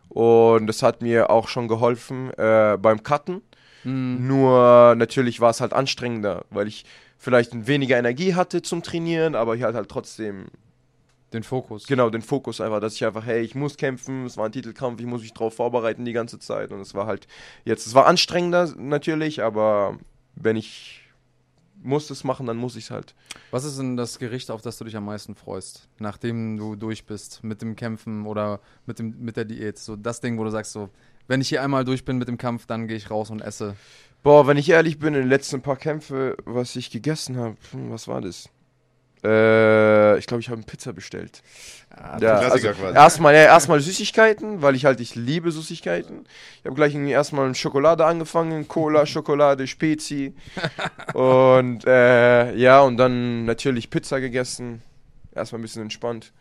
Und 0.08 0.66
das 0.66 0.82
hat 0.82 1.02
mir 1.02 1.30
auch 1.30 1.46
schon 1.48 1.68
geholfen 1.68 2.32
äh, 2.36 2.76
beim 2.80 3.02
Cutten, 3.02 3.42
Mhm. 3.82 4.26
Nur 4.28 4.49
natürlich 5.00 5.40
war 5.40 5.50
es 5.50 5.60
halt 5.60 5.72
anstrengender, 5.72 6.44
weil 6.50 6.68
ich 6.68 6.84
vielleicht 7.18 7.66
weniger 7.66 7.98
Energie 7.98 8.34
hatte 8.34 8.62
zum 8.62 8.82
Trainieren, 8.82 9.34
aber 9.34 9.56
ich 9.56 9.62
hatte 9.62 9.76
halt 9.76 9.88
trotzdem 9.88 10.46
Den 11.32 11.42
Fokus. 11.42 11.86
genau 11.86 12.08
den 12.10 12.22
Fokus 12.22 12.60
einfach, 12.60 12.80
dass 12.80 12.94
ich 12.94 13.04
einfach, 13.04 13.26
hey, 13.26 13.40
ich 13.40 13.54
muss 13.54 13.76
kämpfen, 13.76 14.26
es 14.26 14.36
war 14.36 14.46
ein 14.46 14.52
Titelkampf, 14.52 15.00
ich 15.00 15.06
muss 15.06 15.22
mich 15.22 15.34
drauf 15.34 15.54
vorbereiten 15.54 16.04
die 16.04 16.12
ganze 16.12 16.38
Zeit 16.38 16.70
und 16.70 16.80
es 16.80 16.94
war 16.94 17.06
halt 17.06 17.26
jetzt, 17.64 17.86
es 17.86 17.94
war 17.94 18.06
anstrengender 18.06 18.72
natürlich, 18.76 19.42
aber 19.42 19.98
wenn 20.36 20.56
ich 20.56 21.00
muss 21.82 22.10
es 22.10 22.24
machen, 22.24 22.46
dann 22.46 22.56
muss 22.56 22.76
ich 22.76 22.84
es 22.84 22.90
halt. 22.90 23.14
Was 23.50 23.64
ist 23.64 23.78
denn 23.78 23.96
das 23.96 24.18
Gericht, 24.18 24.50
auf 24.50 24.60
das 24.62 24.78
du 24.78 24.84
dich 24.84 24.96
am 24.96 25.04
meisten 25.04 25.34
freust, 25.34 25.88
nachdem 25.98 26.56
du 26.56 26.76
durch 26.76 27.06
bist 27.06 27.42
mit 27.42 27.62
dem 27.62 27.74
Kämpfen 27.76 28.26
oder 28.26 28.60
mit, 28.86 28.98
dem, 28.98 29.18
mit 29.18 29.36
der 29.36 29.44
Diät? 29.46 29.78
So 29.78 29.96
das 29.96 30.20
Ding, 30.20 30.38
wo 30.38 30.44
du 30.44 30.50
sagst, 30.50 30.72
so, 30.72 30.90
wenn 31.26 31.40
ich 31.40 31.48
hier 31.48 31.62
einmal 31.62 31.84
durch 31.84 32.04
bin 32.04 32.18
mit 32.18 32.28
dem 32.28 32.38
Kampf, 32.38 32.66
dann 32.66 32.86
gehe 32.86 32.96
ich 32.96 33.10
raus 33.10 33.30
und 33.30 33.40
esse. 33.40 33.76
Boah, 34.22 34.46
wenn 34.46 34.56
ich 34.56 34.68
ehrlich 34.68 34.98
bin, 34.98 35.14
in 35.14 35.22
den 35.22 35.28
letzten 35.28 35.62
paar 35.62 35.76
Kämpfe, 35.76 36.36
was 36.44 36.76
ich 36.76 36.90
gegessen 36.90 37.36
habe, 37.38 37.56
hm, 37.72 37.90
was 37.90 38.06
war 38.06 38.20
das? 38.20 38.48
Äh, 39.22 40.18
ich 40.18 40.26
glaube, 40.26 40.40
ich 40.40 40.48
habe 40.48 40.56
eine 40.58 40.66
Pizza 40.66 40.92
bestellt. 40.92 41.42
Ja, 42.20 42.38
Klassiker 42.38 42.68
also 42.70 42.94
erstmal 42.94 43.34
ja, 43.34 43.42
erstmal 43.42 43.80
Süßigkeiten, 43.80 44.62
weil 44.62 44.74
ich 44.74 44.84
halt 44.84 45.00
ich 45.00 45.14
liebe 45.14 45.50
Süßigkeiten. 45.50 46.24
Ich 46.60 46.64
habe 46.64 46.74
gleich 46.74 46.94
erstmal 46.94 47.48
mit 47.48 47.56
Schokolade 47.56 48.06
angefangen, 48.06 48.68
Cola, 48.68 49.04
Schokolade, 49.06 49.66
Spezi 49.66 50.34
und 51.14 51.84
äh, 51.86 52.54
ja 52.54 52.80
und 52.80 52.96
dann 52.96 53.44
natürlich 53.44 53.90
Pizza 53.90 54.20
gegessen. 54.20 54.82
Erstmal 55.34 55.58
ein 55.58 55.62
bisschen 55.62 55.82
entspannt 55.82 56.32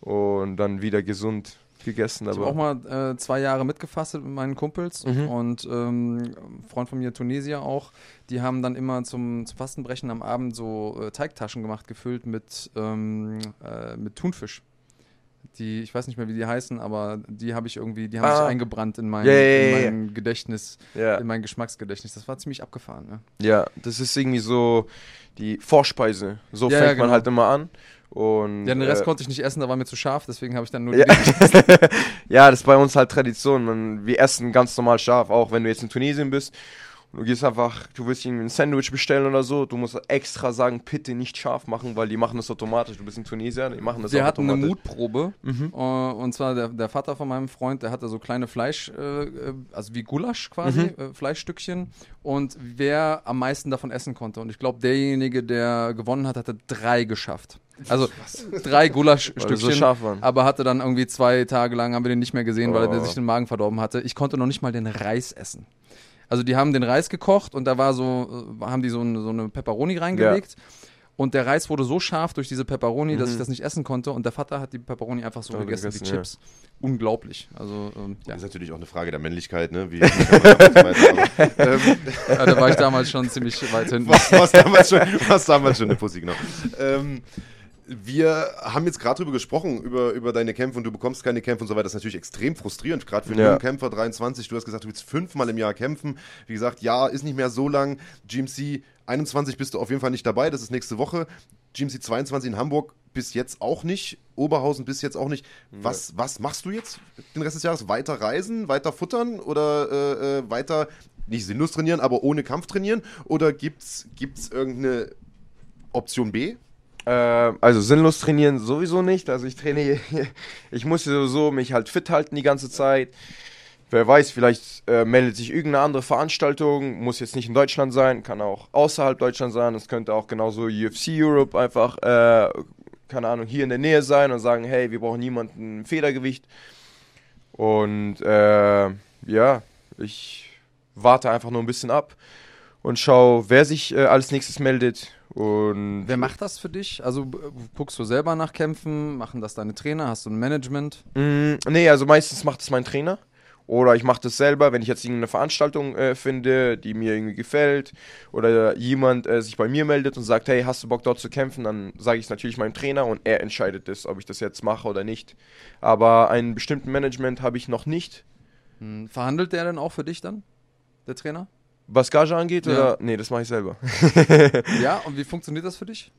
und 0.00 0.56
dann 0.56 0.82
wieder 0.82 1.02
gesund 1.02 1.56
gegessen. 1.84 2.28
Ich 2.28 2.36
habe 2.36 2.46
auch 2.46 2.54
mal 2.54 3.12
äh, 3.12 3.16
zwei 3.16 3.40
Jahre 3.40 3.64
mitgefastet 3.64 4.22
mit 4.22 4.32
meinen 4.32 4.54
Kumpels 4.54 5.04
Mhm. 5.06 5.28
und 5.28 5.64
ähm, 5.70 6.34
Freund 6.68 6.88
von 6.88 6.98
mir, 6.98 7.12
Tunesier 7.12 7.62
auch, 7.62 7.92
die 8.30 8.40
haben 8.40 8.62
dann 8.62 8.76
immer 8.76 9.02
zum, 9.04 9.46
zum 9.46 9.56
Fastenbrechen 9.58 10.10
am 10.10 10.22
Abend 10.22 10.54
so 10.56 10.98
äh, 11.02 11.10
Teigtaschen 11.10 11.62
gemacht, 11.62 11.86
gefüllt 11.88 12.26
mit, 12.26 12.70
ähm, 12.76 13.38
äh, 13.64 13.96
mit 13.96 14.16
Thunfisch. 14.16 14.62
Die, 15.58 15.82
ich 15.82 15.94
weiß 15.94 16.06
nicht 16.06 16.16
mehr, 16.16 16.28
wie 16.28 16.34
die 16.34 16.46
heißen, 16.46 16.80
aber 16.80 17.18
die 17.28 17.52
habe 17.54 17.66
ich 17.66 17.76
irgendwie, 17.76 18.08
die 18.08 18.18
haben 18.20 18.26
Ah. 18.26 18.36
sich 18.36 18.46
eingebrannt 18.46 18.96
in 18.96 19.10
mein, 19.10 19.26
Ja, 19.26 19.32
ja, 19.32 19.40
ja, 19.40 19.56
in 19.66 19.70
mein 19.72 20.14
Gedächtnis, 20.14 20.78
in 20.94 21.26
mein 21.26 21.42
Geschmacksgedächtnis. 21.42 22.14
Das 22.14 22.26
war 22.26 22.38
ziemlich 22.38 22.62
abgefahren. 22.62 23.06
Ne? 23.06 23.20
Ja, 23.42 23.66
das 23.76 24.00
ist 24.00 24.16
irgendwie 24.16 24.38
so 24.38 24.86
die 25.36 25.58
Vorspeise. 25.58 26.38
So 26.52 26.70
Ja, 26.70 26.78
fängt 26.78 26.86
ja, 26.86 26.92
genau. 26.94 27.04
man 27.04 27.12
halt 27.12 27.26
immer 27.26 27.46
an. 27.48 27.68
Und, 28.12 28.66
Ja, 28.66 28.74
den 28.74 28.82
Rest 28.82 29.00
äh, 29.00 29.04
konnte 29.06 29.22
ich 29.22 29.28
nicht 29.28 29.38
essen, 29.38 29.60
da 29.60 29.70
war 29.70 29.76
mir 29.76 29.86
zu 29.86 29.96
scharf, 29.96 30.26
deswegen 30.26 30.54
habe 30.54 30.64
ich 30.64 30.70
dann 30.70 30.84
nur 30.84 30.94
Ja. 30.94 31.06
ja, 32.28 32.50
das 32.50 32.60
ist 32.60 32.66
bei 32.66 32.76
uns 32.76 32.94
halt 32.94 33.10
Tradition. 33.10 33.64
Man, 33.64 34.06
wir 34.06 34.20
essen 34.20 34.52
ganz 34.52 34.76
normal 34.76 34.98
scharf, 34.98 35.30
auch 35.30 35.50
wenn 35.50 35.62
du 35.64 35.70
jetzt 35.70 35.82
in 35.82 35.88
Tunesien 35.88 36.28
bist. 36.28 36.54
Du 37.14 37.24
gehst 37.24 37.44
einfach, 37.44 37.86
du 37.88 38.06
willst 38.06 38.24
irgendwie 38.24 38.44
ein 38.44 38.48
Sandwich 38.48 38.90
bestellen 38.90 39.26
oder 39.26 39.42
so, 39.42 39.66
du 39.66 39.76
musst 39.76 40.00
extra 40.08 40.50
sagen, 40.50 40.80
bitte 40.82 41.14
nicht 41.14 41.36
scharf 41.36 41.66
machen, 41.66 41.94
weil 41.94 42.08
die 42.08 42.16
machen 42.16 42.38
das 42.38 42.50
automatisch. 42.50 42.96
Du 42.96 43.04
bist 43.04 43.18
in 43.18 43.24
Tunesien, 43.24 43.74
die 43.74 43.82
machen 43.82 44.02
das 44.02 44.12
Wir 44.12 44.22
auch 44.22 44.26
hatten 44.28 44.48
eine 44.48 44.52
automatisch. 44.54 44.84
Mutprobe 44.96 45.32
Mhm. 45.42 45.72
äh, 45.74 45.76
und 45.76 46.32
zwar 46.32 46.54
der, 46.54 46.68
der 46.68 46.88
Vater 46.88 47.14
von 47.14 47.28
meinem 47.28 47.48
Freund, 47.48 47.82
der 47.82 47.90
hatte 47.90 48.08
so 48.08 48.18
kleine 48.18 48.46
Fleisch, 48.46 48.90
äh, 48.98 49.24
äh, 49.24 49.54
also 49.72 49.94
wie 49.94 50.02
Gulasch 50.04 50.48
quasi, 50.48 50.80
Mhm. 50.96 51.10
äh, 51.10 51.12
Fleischstückchen 51.12 51.88
und 52.22 52.56
wer 52.58 53.20
am 53.26 53.38
meisten 53.38 53.70
davon 53.70 53.90
essen 53.90 54.14
konnte. 54.14 54.40
Und 54.40 54.48
ich 54.48 54.58
glaube, 54.58 54.80
derjenige, 54.80 55.42
der 55.42 55.92
gewonnen 55.94 56.26
hat, 56.26 56.38
hatte 56.38 56.56
drei 56.66 57.04
geschafft. 57.04 57.58
Also 57.90 58.08
drei 58.62 58.70
Weil 58.72 58.86
die 58.88 58.92
Gulaschstückchen. 58.94 59.56
so 59.74 60.16
aber 60.22 60.44
hatte 60.44 60.64
dann 60.64 60.80
irgendwie 60.80 61.06
zwei 61.06 61.44
Tage 61.44 61.76
lang, 61.76 61.94
haben 61.94 62.04
wir 62.06 62.08
den 62.10 62.20
nicht 62.20 62.32
mehr 62.32 62.44
gesehen, 62.44 62.72
weil 62.72 62.84
er 62.84 63.00
Oh. 63.00 63.04
sich 63.04 63.12
den 63.14 63.24
Magen 63.24 63.46
verdorben 63.46 63.80
hatte. 63.80 64.00
Ich 64.00 64.14
konnte 64.14 64.38
noch 64.38 64.46
nicht 64.46 64.62
mal 64.62 64.72
den 64.72 64.86
Reis 64.86 65.32
essen. 65.32 65.66
Also 66.32 66.42
die 66.44 66.56
haben 66.56 66.72
den 66.72 66.82
Reis 66.82 67.10
gekocht 67.10 67.54
und 67.54 67.66
da 67.66 67.76
war 67.76 67.92
so, 67.92 68.56
äh, 68.60 68.64
haben 68.64 68.82
die 68.82 68.88
so, 68.88 69.02
ein, 69.02 69.20
so 69.22 69.28
eine 69.28 69.50
Pepperoni 69.50 69.98
reingelegt. 69.98 70.56
Und 71.14 71.34
der 71.34 71.44
Reis 71.46 71.68
wurde 71.68 71.84
so 71.84 72.00
scharf 72.00 72.32
durch 72.32 72.48
diese 72.48 72.64
Pepperoni, 72.64 73.18
dass 73.18 73.28
Mhm. 73.28 73.32
ich 73.34 73.38
das 73.38 73.48
nicht 73.48 73.62
essen 73.62 73.84
konnte. 73.84 74.12
Und 74.12 74.24
der 74.24 74.32
Vater 74.32 74.60
hat 74.60 74.72
die 74.72 74.78
Pepperoni 74.78 75.22
einfach 75.22 75.42
so 75.42 75.52
Oh, 75.54 75.58
gegessen, 75.58 75.92
wie 75.92 75.98
gegessen, 75.98 76.06
ja. 76.06 76.22
Chips. 76.22 76.38
Unglaublich. 76.80 77.50
Also, 77.54 77.92
ähm, 77.96 78.16
ja. 78.26 78.32
Das 78.32 78.36
ist 78.38 78.42
natürlich 78.44 78.72
auch 78.72 78.76
eine 78.76 78.86
Frage 78.86 79.10
der 79.10 79.20
Männlichkeit, 79.20 79.72
ne? 79.72 79.92
Wie, 79.92 80.00
wie 80.00 80.02
ähm, 81.58 81.98
ja, 82.28 82.46
da 82.46 82.56
war 82.60 82.70
ich 82.70 82.76
damals 82.76 83.10
schon 83.10 83.28
ziemlich 83.28 83.60
weit 83.74 83.90
hinten. 83.90 84.08
was, 84.08 84.32
was, 84.32 84.52
damals 84.52 84.88
schon, 84.88 85.00
was 85.28 85.44
damals 85.44 85.76
schon 85.78 85.90
eine 85.90 85.96
Pussy, 85.96 86.20
genau. 86.22 86.32
Ähm, 86.78 87.22
wir 87.86 88.48
haben 88.60 88.86
jetzt 88.86 89.00
gerade 89.00 89.18
drüber 89.18 89.32
gesprochen, 89.32 89.82
über, 89.82 90.12
über 90.12 90.32
deine 90.32 90.54
Kämpfe 90.54 90.78
und 90.78 90.84
du 90.84 90.92
bekommst 90.92 91.24
keine 91.24 91.42
Kämpfe 91.42 91.64
und 91.64 91.68
so 91.68 91.74
weiter. 91.74 91.84
Das 91.84 91.92
ist 91.92 91.96
natürlich 91.96 92.16
extrem 92.16 92.54
frustrierend, 92.56 93.06
gerade 93.06 93.26
für 93.26 93.32
einen 93.32 93.40
Ja. 93.40 93.46
jungen 93.48 93.58
Kämpfer, 93.60 93.90
23. 93.90 94.48
Du 94.48 94.56
hast 94.56 94.64
gesagt, 94.64 94.84
du 94.84 94.88
willst 94.88 95.02
fünfmal 95.02 95.48
im 95.48 95.58
Jahr 95.58 95.74
kämpfen. 95.74 96.18
Wie 96.46 96.52
gesagt, 96.52 96.80
ja, 96.82 97.06
ist 97.08 97.24
nicht 97.24 97.36
mehr 97.36 97.50
so 97.50 97.68
lang. 97.68 97.98
GMC 98.28 98.82
21 99.06 99.56
bist 99.56 99.74
du 99.74 99.80
auf 99.80 99.90
jeden 99.90 100.00
Fall 100.00 100.12
nicht 100.12 100.24
dabei, 100.26 100.48
das 100.50 100.62
ist 100.62 100.70
nächste 100.70 100.96
Woche. 100.96 101.26
GMC 101.74 102.00
22 102.02 102.50
in 102.50 102.56
Hamburg 102.56 102.94
bis 103.14 103.34
jetzt 103.34 103.60
auch 103.60 103.82
nicht. 103.84 104.18
Oberhausen 104.36 104.84
bis 104.84 105.02
jetzt 105.02 105.16
auch 105.16 105.28
nicht. 105.28 105.44
Was, 105.70 106.16
was 106.16 106.38
machst 106.38 106.64
du 106.64 106.70
jetzt 106.70 106.98
den 107.34 107.42
Rest 107.42 107.56
des 107.56 107.62
Jahres? 107.62 107.88
Weiter 107.88 108.14
reisen, 108.14 108.68
weiter 108.68 108.92
futtern 108.92 109.38
oder 109.40 109.90
äh, 109.90 110.38
äh, 110.38 110.50
weiter 110.50 110.88
nicht 111.26 111.44
sinnlos 111.46 111.72
trainieren, 111.72 112.00
aber 112.00 112.22
ohne 112.22 112.42
Kampf 112.42 112.66
trainieren? 112.66 113.02
Oder 113.24 113.52
gibt's, 113.52 114.06
gibt's 114.16 114.48
irgendeine 114.48 115.10
Option 115.92 116.32
B? 116.32 116.56
Äh, 117.04 117.10
also 117.60 117.80
sinnlos 117.80 118.20
trainieren 118.20 118.58
sowieso 118.58 119.02
nicht. 119.02 119.28
Also 119.30 119.46
ich 119.46 119.56
trainiere, 119.56 120.00
ich 120.70 120.84
muss 120.84 121.04
sowieso 121.04 121.50
mich 121.50 121.72
halt 121.72 121.88
fit 121.88 122.10
halten 122.10 122.36
die 122.36 122.42
ganze 122.42 122.70
Zeit. 122.70 123.08
Wer 123.90 124.06
weiß, 124.06 124.30
vielleicht 124.30 124.84
äh, 124.86 125.04
meldet 125.04 125.36
sich 125.36 125.50
irgendeine 125.50 125.84
andere 125.84 126.02
Veranstaltung, 126.02 127.02
muss 127.02 127.20
jetzt 127.20 127.36
nicht 127.36 127.48
in 127.48 127.54
Deutschland 127.54 127.92
sein, 127.92 128.22
kann 128.22 128.40
auch 128.40 128.68
außerhalb 128.72 129.18
Deutschland 129.18 129.52
sein. 129.52 129.74
Es 129.74 129.86
könnte 129.86 130.14
auch 130.14 130.28
genauso 130.28 130.62
UFC 130.62 131.08
Europe 131.18 131.58
einfach, 131.58 131.98
äh, 131.98 132.48
keine 133.08 133.28
Ahnung, 133.28 133.46
hier 133.46 133.64
in 133.64 133.68
der 133.68 133.76
Nähe 133.76 134.00
sein 134.00 134.32
und 134.32 134.38
sagen, 134.38 134.64
hey, 134.64 134.90
wir 134.90 135.00
brauchen 135.00 135.20
niemanden 135.20 135.80
im 135.80 135.84
Federgewicht. 135.84 136.46
Und 137.52 138.22
äh, 138.22 138.88
ja, 139.26 139.62
ich 139.98 140.48
warte 140.94 141.30
einfach 141.30 141.50
nur 141.50 141.62
ein 141.62 141.66
bisschen 141.66 141.90
ab 141.90 142.16
und 142.82 142.98
schau, 142.98 143.44
wer 143.48 143.64
sich 143.64 143.94
äh, 143.94 144.06
als 144.06 144.30
nächstes 144.30 144.58
meldet. 144.58 145.12
Und 145.34 146.04
Wer 146.06 146.18
macht 146.18 146.42
das 146.42 146.58
für 146.58 146.68
dich? 146.68 147.02
Also 147.04 147.22
äh, 147.22 147.50
guckst 147.74 147.98
du 147.98 148.04
selber 148.04 148.36
nach 148.36 148.52
Kämpfen? 148.52 149.16
Machen 149.16 149.40
das 149.40 149.54
deine 149.54 149.74
Trainer? 149.74 150.08
Hast 150.08 150.26
du 150.26 150.30
ein 150.30 150.36
Management? 150.36 151.04
Mm, 151.14 151.54
nee, 151.68 151.88
also 151.88 152.04
meistens 152.04 152.44
macht 152.44 152.60
es 152.60 152.70
mein 152.70 152.84
Trainer. 152.84 153.18
Oder 153.66 153.94
ich 153.94 154.02
mache 154.02 154.20
das 154.20 154.36
selber, 154.36 154.72
wenn 154.72 154.82
ich 154.82 154.88
jetzt 154.88 155.04
irgendeine 155.04 155.28
Veranstaltung 155.28 155.96
äh, 155.96 156.14
finde, 156.14 156.76
die 156.76 156.92
mir 156.92 157.14
irgendwie 157.14 157.34
gefällt. 157.34 157.92
Oder 158.32 158.76
jemand 158.76 159.26
äh, 159.26 159.40
sich 159.40 159.56
bei 159.56 159.68
mir 159.68 159.84
meldet 159.84 160.16
und 160.18 160.24
sagt, 160.24 160.48
hey, 160.48 160.64
hast 160.64 160.82
du 160.82 160.88
Bock 160.88 161.02
dort 161.04 161.18
zu 161.18 161.30
kämpfen? 161.30 161.64
Dann 161.64 161.92
sage 161.96 162.18
ich 162.18 162.26
es 162.26 162.30
natürlich 162.30 162.58
meinem 162.58 162.74
Trainer 162.74 163.06
und 163.06 163.22
er 163.24 163.40
entscheidet 163.40 163.88
es, 163.88 164.04
ob 164.04 164.18
ich 164.18 164.26
das 164.26 164.40
jetzt 164.40 164.62
mache 164.62 164.86
oder 164.88 165.04
nicht. 165.04 165.36
Aber 165.80 166.30
einen 166.30 166.54
bestimmten 166.54 166.90
Management 166.90 167.40
habe 167.40 167.56
ich 167.56 167.68
noch 167.68 167.86
nicht. 167.86 168.24
Hm, 168.80 169.08
verhandelt 169.08 169.52
der 169.52 169.64
denn 169.64 169.78
auch 169.78 169.92
für 169.92 170.04
dich 170.04 170.20
dann? 170.20 170.42
Der 171.06 171.14
Trainer? 171.14 171.46
Was 171.86 172.10
Gage 172.10 172.34
angeht, 172.36 172.66
Ja. 172.66 172.72
oder? 172.72 172.98
Nee, 173.00 173.16
das 173.16 173.30
mache 173.30 173.42
ich 173.42 173.48
selber. 173.48 173.76
Ja, 174.82 174.98
und 175.04 175.16
wie 175.16 175.24
funktioniert 175.24 175.64
das 175.64 175.76
für 175.76 175.86
dich? 175.86 176.12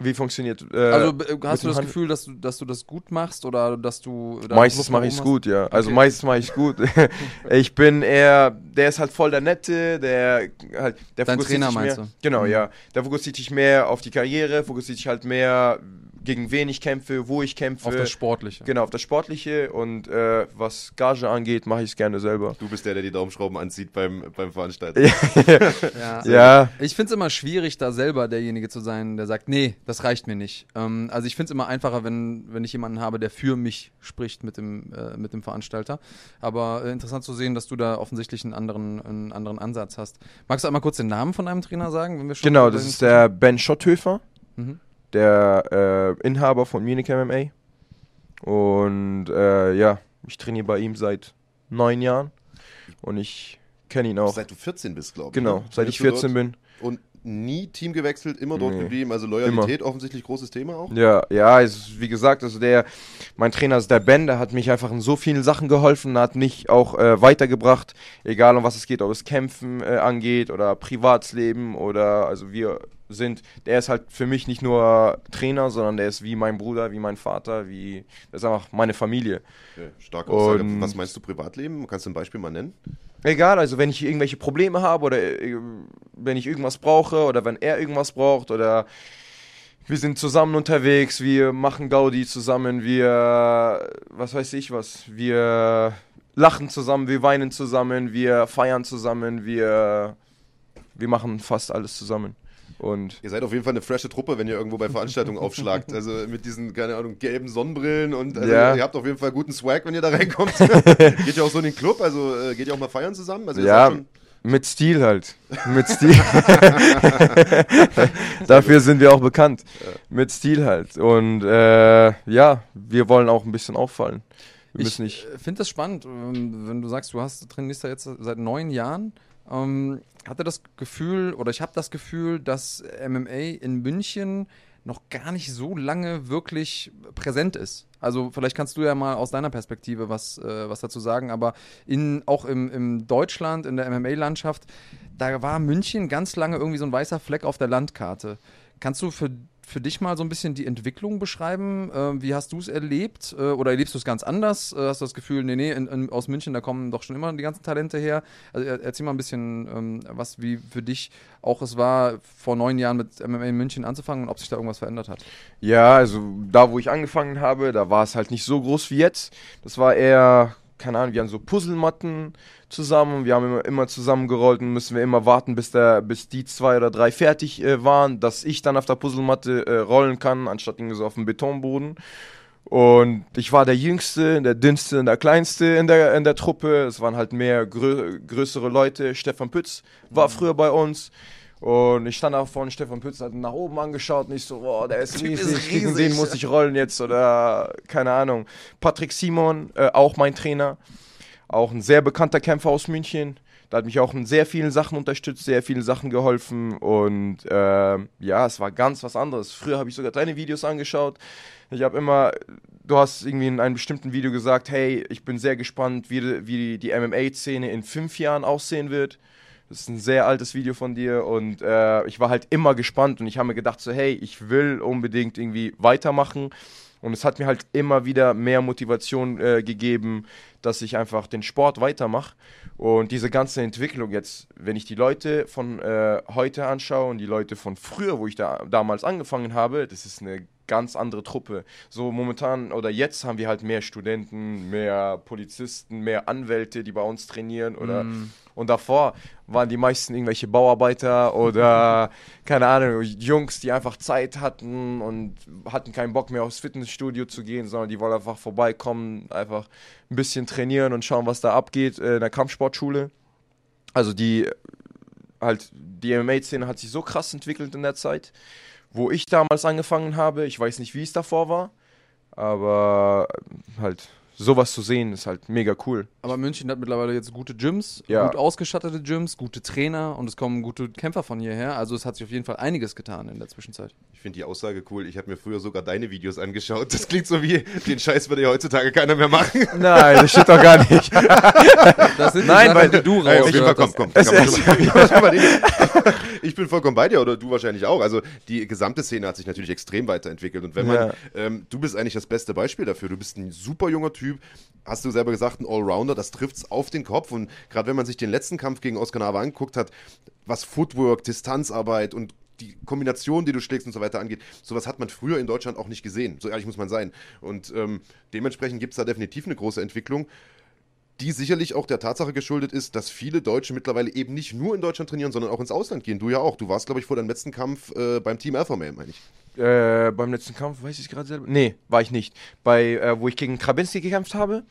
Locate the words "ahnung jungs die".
252.66-253.72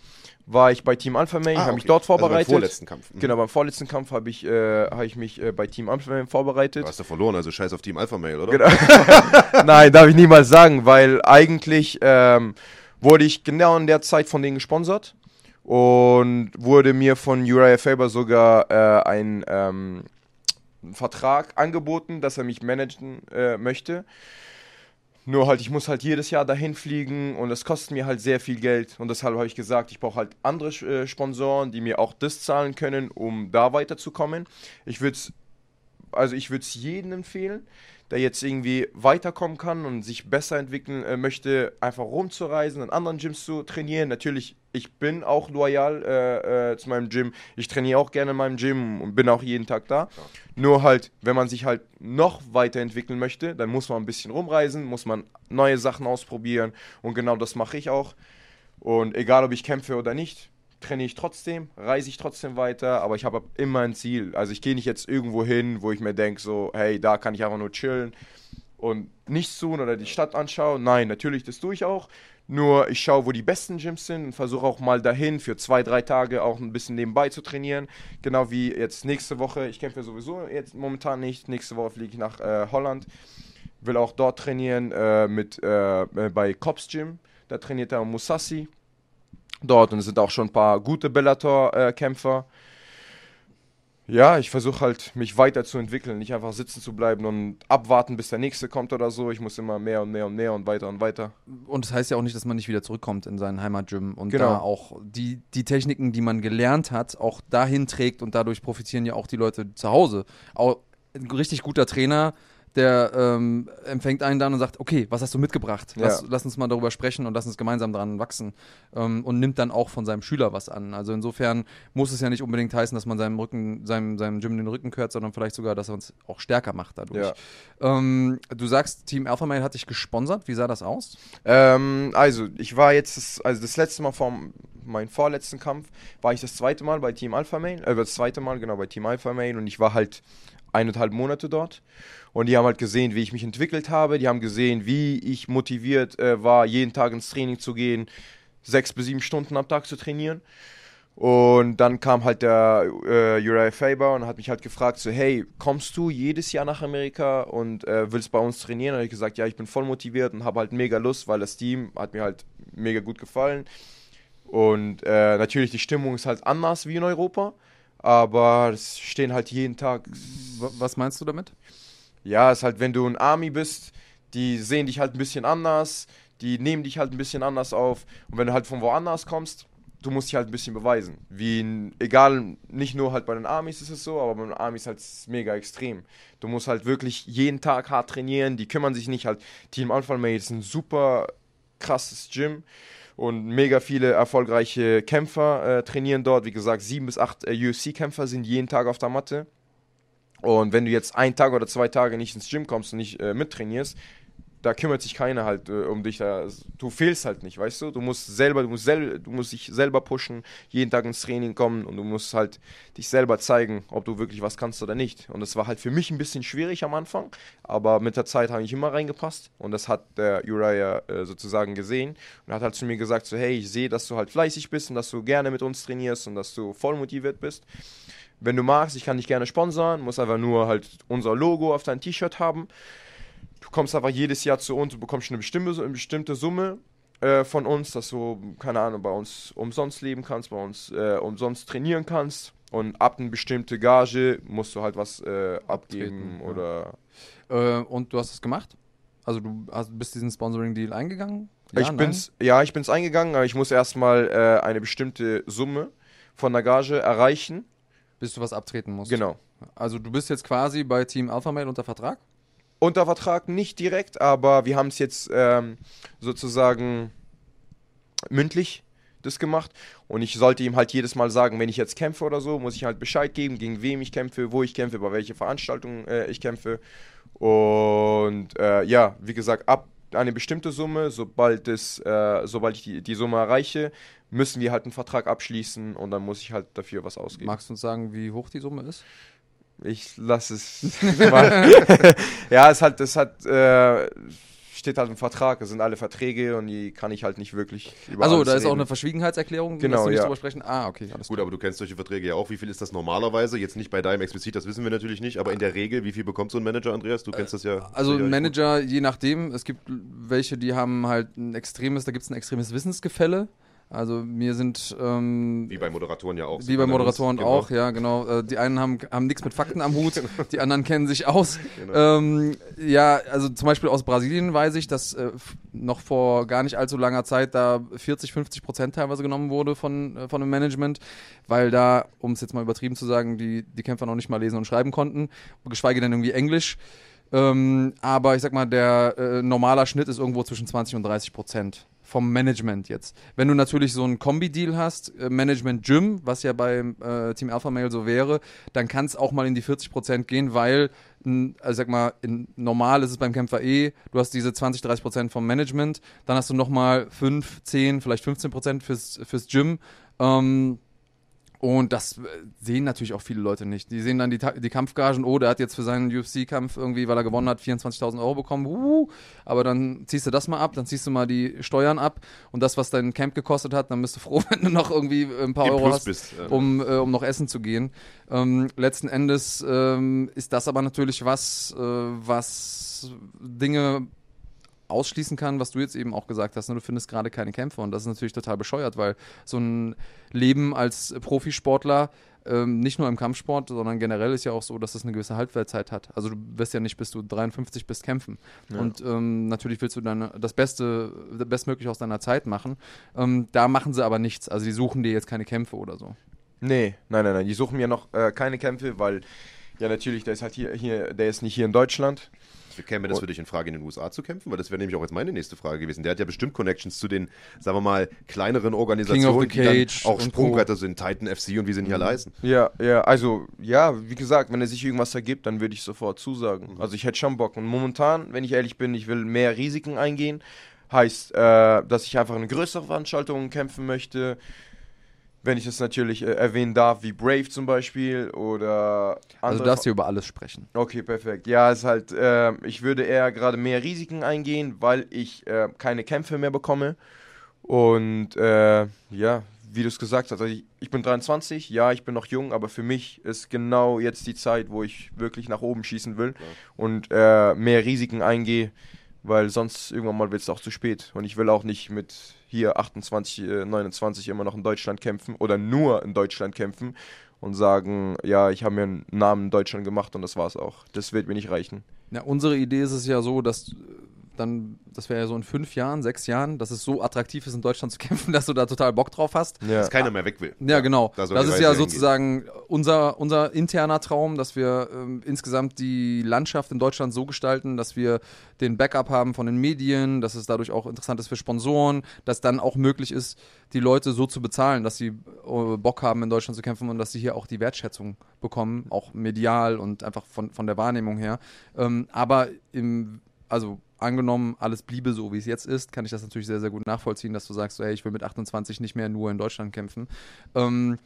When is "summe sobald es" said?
280.73-281.99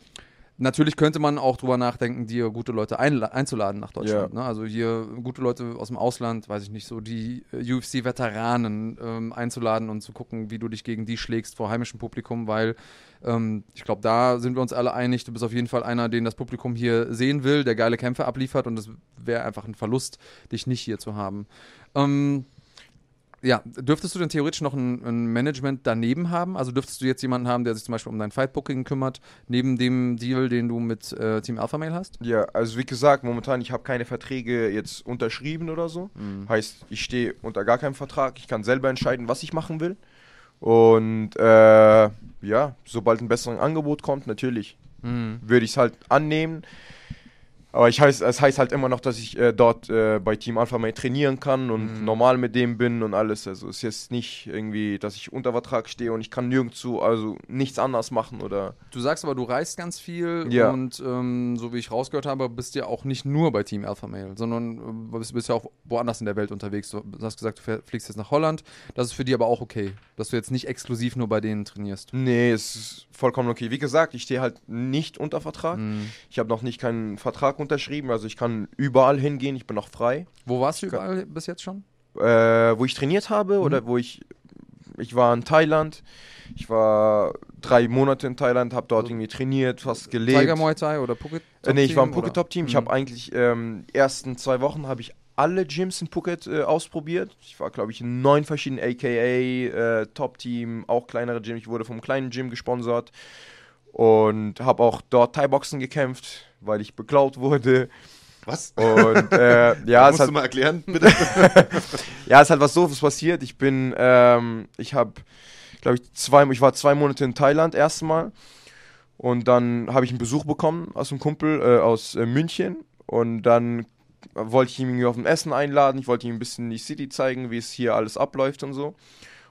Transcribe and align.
natürlich 0.57 0.95
könnte 0.95 1.19
man 1.19 1.37
auch 1.37 1.57
drüber 1.57 1.77
nachdenken, 1.77 2.25
dir 2.25 2.49
gute 2.49 2.71
Leute 2.71 2.99
einzuladen 2.99 3.79
nach 3.79 3.91
Deutschland. 3.91 4.33
Ja. 4.33 4.39
Ne? 4.39 4.45
Also 4.45 4.65
hier 4.65 5.07
gute 5.23 5.41
Leute 5.41 5.75
aus 5.77 5.87
dem 5.87 5.97
Ausland, 5.97 6.49
weiß 6.49 6.63
ich 6.63 6.69
nicht, 6.69 6.87
so 6.87 6.99
die 6.99 7.43
äh, 7.51 7.73
UFC-Veteranen 7.73 8.97
ähm, 9.01 9.33
einzuladen 9.33 9.89
und 9.89 10.01
zu 10.01 10.11
gucken, 10.11 10.49
wie 10.49 10.59
du 10.59 10.67
dich 10.67 10.83
gegen 10.83 11.05
die 11.05 11.17
schlägst 11.17 11.55
vor 11.55 11.69
heimischem 11.69 11.99
Publikum, 11.99 12.47
weil 12.47 12.75
ähm, 13.23 13.63
ich 13.73 13.83
glaube, 13.83 14.01
da 14.01 14.39
sind 14.39 14.55
wir 14.55 14.61
uns 14.61 14.73
alle 14.73 14.93
einig. 14.93 15.23
Du 15.23 15.31
bist 15.31 15.43
auf 15.43 15.53
jeden 15.53 15.67
Fall 15.67 15.83
einer, 15.83 16.09
den 16.09 16.23
das 16.23 16.35
Publikum 16.35 16.75
hier 16.75 17.13
sehen 17.13 17.43
will, 17.43 17.63
der 17.63 17.75
geile 17.75 17.97
Kämpfe 17.97 18.25
abliefert 18.25 18.67
und 18.67 18.77
es 18.77 18.89
wäre 19.17 19.43
einfach 19.43 19.67
ein 19.67 19.75
Verlust, 19.75 20.17
dich 20.51 20.67
nicht 20.67 20.81
hier 20.81 20.97
zu 20.97 21.15
haben. 21.15 21.47
Ähm, 21.95 22.45
ja, 23.43 23.61
dürftest 23.65 24.15
du 24.15 24.19
denn 24.19 24.29
theoretisch 24.29 24.61
noch 24.61 24.73
ein, 24.73 25.03
ein 25.05 25.27
Management 25.27 25.81
daneben 25.83 26.29
haben? 26.29 26.57
Also 26.57 26.71
dürftest 26.71 27.01
du 27.01 27.05
jetzt 27.05 27.21
jemanden 27.21 27.47
haben, 27.47 27.63
der 27.63 27.75
sich 27.75 27.83
zum 27.83 27.91
Beispiel 27.91 28.11
um 28.11 28.19
dein 28.19 28.31
Fightbooking 28.31 28.83
kümmert, 28.83 29.21
neben 29.47 29.77
dem 29.77 30.17
Deal, 30.17 30.49
den 30.49 30.67
du 30.67 30.79
mit 30.79 31.13
äh, 31.13 31.41
Team 31.41 31.59
Alpha 31.59 31.77
Mail 31.77 31.93
hast? 31.93 32.17
Ja, 32.21 32.45
also 32.53 32.77
wie 32.77 32.85
gesagt, 32.85 33.23
momentan, 33.23 33.61
ich 33.61 33.71
habe 33.71 33.83
keine 33.83 34.05
Verträge 34.05 34.69
jetzt 34.69 35.05
unterschrieben 35.05 35.69
oder 35.69 35.87
so. 35.87 36.09
Heißt, 36.49 36.85
ich 36.89 37.03
stehe 37.03 37.35
unter 37.41 37.63
gar 37.63 37.77
keinem 37.77 37.95
Vertrag. 37.95 38.39
Ich 38.39 38.47
kann 38.47 38.63
selber 38.63 38.89
entscheiden, 38.89 39.27
was 39.27 39.43
ich 39.43 39.53
machen 39.53 39.79
will. 39.79 39.97
Und 40.59 41.35
äh, 41.37 42.09
ja, 42.41 42.75
sobald 42.85 43.21
ein 43.21 43.27
besseres 43.27 43.59
Angebot 43.59 44.01
kommt, 44.01 44.25
natürlich 44.25 44.77
würde 45.01 45.63
ich 45.63 45.71
es 45.71 45.77
halt 45.77 45.93
annehmen. 46.09 46.63
Aber 47.77 47.89
ich 47.89 48.01
heißt, 48.01 48.23
es 48.23 48.41
heißt 48.41 48.57
halt 48.57 48.71
immer 48.71 48.89
noch, 48.89 48.99
dass 48.99 49.19
ich 49.19 49.37
äh, 49.37 49.53
dort 49.53 49.87
äh, 49.87 50.17
bei 50.17 50.35
Team 50.35 50.57
Alpha 50.57 50.79
Male 50.79 50.95
trainieren 50.95 51.39
kann 51.39 51.69
und 51.69 52.03
normal 52.03 52.39
mit 52.39 52.55
dem 52.55 52.75
bin 52.79 53.03
und 53.03 53.13
alles. 53.13 53.47
Also 53.47 53.69
es 53.69 53.75
ist 53.77 53.81
jetzt 53.83 54.11
nicht 54.11 54.47
irgendwie, 54.47 54.97
dass 54.97 55.15
ich 55.15 55.31
unter 55.31 55.51
Vertrag 55.51 55.87
stehe 55.87 56.11
und 56.11 56.19
ich 56.19 56.31
kann 56.31 56.49
nirgendwo, 56.49 57.01
also 57.01 57.37
nichts 57.47 57.77
anders 57.77 58.09
machen 58.09 58.41
oder. 58.41 58.73
Du 58.89 58.99
sagst 58.99 59.23
aber, 59.23 59.35
du 59.35 59.43
reist 59.43 59.77
ganz 59.77 59.99
viel 59.99 60.47
Ja. 60.49 60.71
und 60.71 60.99
ähm, 61.05 61.55
so 61.57 61.71
wie 61.71 61.77
ich 61.77 61.91
rausgehört 61.91 62.25
habe, 62.25 62.49
bist 62.49 62.73
du 62.73 62.79
ja 62.79 62.87
auch 62.87 63.03
nicht 63.03 63.25
nur 63.25 63.51
bei 63.51 63.61
Team 63.61 63.85
Alpha 63.85 64.07
Mail, 64.07 64.31
sondern 64.35 65.11
äh, 65.13 65.17
bist, 65.19 65.35
bist 65.35 65.49
ja 65.49 65.53
auch 65.53 65.69
woanders 65.83 66.19
in 66.19 66.25
der 66.25 66.35
Welt 66.35 66.51
unterwegs. 66.51 66.89
Du 66.89 67.03
hast 67.21 67.37
gesagt, 67.37 67.61
du 67.63 67.83
fliegst 67.85 68.07
jetzt 68.07 68.17
nach 68.17 68.31
Holland. 68.31 68.63
Das 68.95 69.05
ist 69.05 69.13
für 69.13 69.23
dich 69.23 69.35
aber 69.35 69.45
auch 69.45 69.61
okay, 69.61 69.91
dass 70.15 70.29
du 70.29 70.35
jetzt 70.35 70.49
nicht 70.49 70.67
exklusiv 70.67 71.15
nur 71.15 71.29
bei 71.29 71.41
denen 71.41 71.63
trainierst. 71.63 72.11
Nee, 72.11 72.49
es 72.49 72.75
ist 72.75 73.07
vollkommen 73.11 73.49
okay. 73.49 73.69
Wie 73.69 73.77
gesagt, 73.77 74.15
ich 74.15 74.23
stehe 74.23 74.41
halt 74.41 74.61
nicht 74.67 75.19
unter 75.19 75.41
Vertrag. 75.41 75.79
Ich 76.31 76.39
habe 76.39 76.49
noch 76.49 76.63
nicht 76.63 76.79
keinen 76.79 77.19
Vertrag 77.19 77.59
unterschrieben, 77.67 78.09
also 78.11 78.25
ich 78.27 78.37
kann 78.37 78.67
überall 78.77 79.19
hingehen, 79.19 79.55
ich 79.55 79.67
bin 79.67 79.75
noch 79.75 79.89
frei. 79.89 80.25
Wo 80.45 80.61
warst 80.61 80.81
du 80.81 80.87
überall 80.87 81.25
bis 81.25 81.45
jetzt 81.47 81.61
schon? 81.61 81.83
Äh, 82.15 82.77
wo 82.79 82.85
ich 82.85 82.93
trainiert 82.93 83.29
habe 83.29 83.59
oder 83.59 83.85
wo 83.85 83.97
ich. 83.97 84.21
Ich 84.97 85.13
war 85.13 85.31
in 85.33 85.43
Thailand. 85.43 86.01
Ich 86.55 86.69
war 86.71 87.33
drei 87.61 87.87
Monate 87.87 88.25
in 88.25 88.35
Thailand, 88.35 88.73
habe 88.73 88.87
dort 88.87 89.09
irgendwie 89.09 89.27
trainiert, 89.27 89.81
fast 89.81 90.09
gelebt. 90.09 90.39
Tiger 90.39 90.55
Muay 90.55 90.73
Thai 90.73 90.99
oder 90.99 91.15
Phuket? 91.15 91.43
Äh, 91.63 91.73
nee, 91.73 91.83
ich 91.83 91.95
war 91.95 92.03
im 92.03 92.09
Team, 92.09 92.15
Phuket 92.15 92.33
Top 92.33 92.49
Team. 92.49 92.65
Ich 92.65 92.73
Mhm. 92.73 92.77
habe 92.77 92.91
eigentlich 92.91 93.31
ähm, 93.35 93.85
die 93.91 93.95
ersten 93.95 94.37
zwei 94.37 94.59
Wochen 94.61 94.87
habe 94.87 95.01
ich 95.01 95.13
alle 95.35 95.67
Gyms 95.67 96.01
in 96.01 96.07
Phuket 96.07 96.47
äh, 96.47 96.63
ausprobiert. 96.63 97.37
Ich 97.41 97.59
war, 97.59 97.69
glaube 97.69 97.91
ich, 97.91 98.01
in 98.01 98.23
neun 98.23 98.43
verschiedenen 98.43 98.83
AKA, 98.83 100.01
äh, 100.01 100.07
Top-Team, 100.15 100.85
auch 100.87 101.05
kleinere 101.05 101.41
Gyms. 101.41 101.59
Ich 101.59 101.67
wurde 101.67 101.85
vom 101.85 102.01
kleinen 102.01 102.31
Gym 102.31 102.49
gesponsert 102.49 103.11
und 103.91 104.59
habe 104.59 104.81
auch 104.81 105.01
dort 105.11 105.35
Thai-Boxen 105.35 105.79
gekämpft, 105.79 106.46
weil 106.61 106.81
ich 106.81 106.95
beklaut 106.95 107.37
wurde. 107.37 107.89
Was? 108.45 108.71
Und 108.77 109.33
äh, 109.33 109.75
ja, 109.85 110.07
Musst 110.07 110.21
hat, 110.21 110.29
du 110.29 110.31
mal 110.31 110.41
erklären, 110.41 110.83
bitte? 110.87 111.07
ja, 112.27 112.41
es 112.41 112.49
hat 112.49 112.59
was 112.59 112.73
so 112.73 112.89
was 112.89 112.99
passiert. 112.99 113.43
Ich 113.43 113.57
bin, 113.57 113.93
ähm, 113.97 114.69
ich 114.77 114.93
habe, 114.93 115.13
glaube 115.81 115.97
ich, 115.97 116.13
zwei, 116.13 116.45
ich 116.49 116.61
war 116.61 116.73
zwei 116.73 116.95
Monate 116.95 117.25
in 117.25 117.35
Thailand 117.35 117.75
erstmal 117.75 118.31
und 119.17 119.47
dann 119.49 119.93
habe 119.93 120.05
ich 120.05 120.11
einen 120.11 120.19
Besuch 120.19 120.45
bekommen 120.45 120.91
aus 120.93 121.11
einem 121.11 121.19
Kumpel 121.19 121.61
äh, 121.61 121.79
aus 121.81 122.15
äh, 122.15 122.25
München 122.25 122.77
und 123.05 123.41
dann 123.41 123.85
wollte 124.33 124.71
ich 124.71 124.79
ihn 124.79 124.87
irgendwie 124.87 125.05
auf 125.05 125.17
ein 125.17 125.25
Essen 125.25 125.51
einladen. 125.51 125.99
Ich 125.99 126.07
wollte 126.07 126.27
ihm 126.27 126.35
ein 126.35 126.39
bisschen 126.39 126.69
die 126.69 126.77
City 126.77 127.09
zeigen, 127.09 127.51
wie 127.51 127.57
es 127.57 127.71
hier 127.71 127.95
alles 127.95 128.17
abläuft 128.17 128.63
und 128.63 128.73
so. 128.73 128.95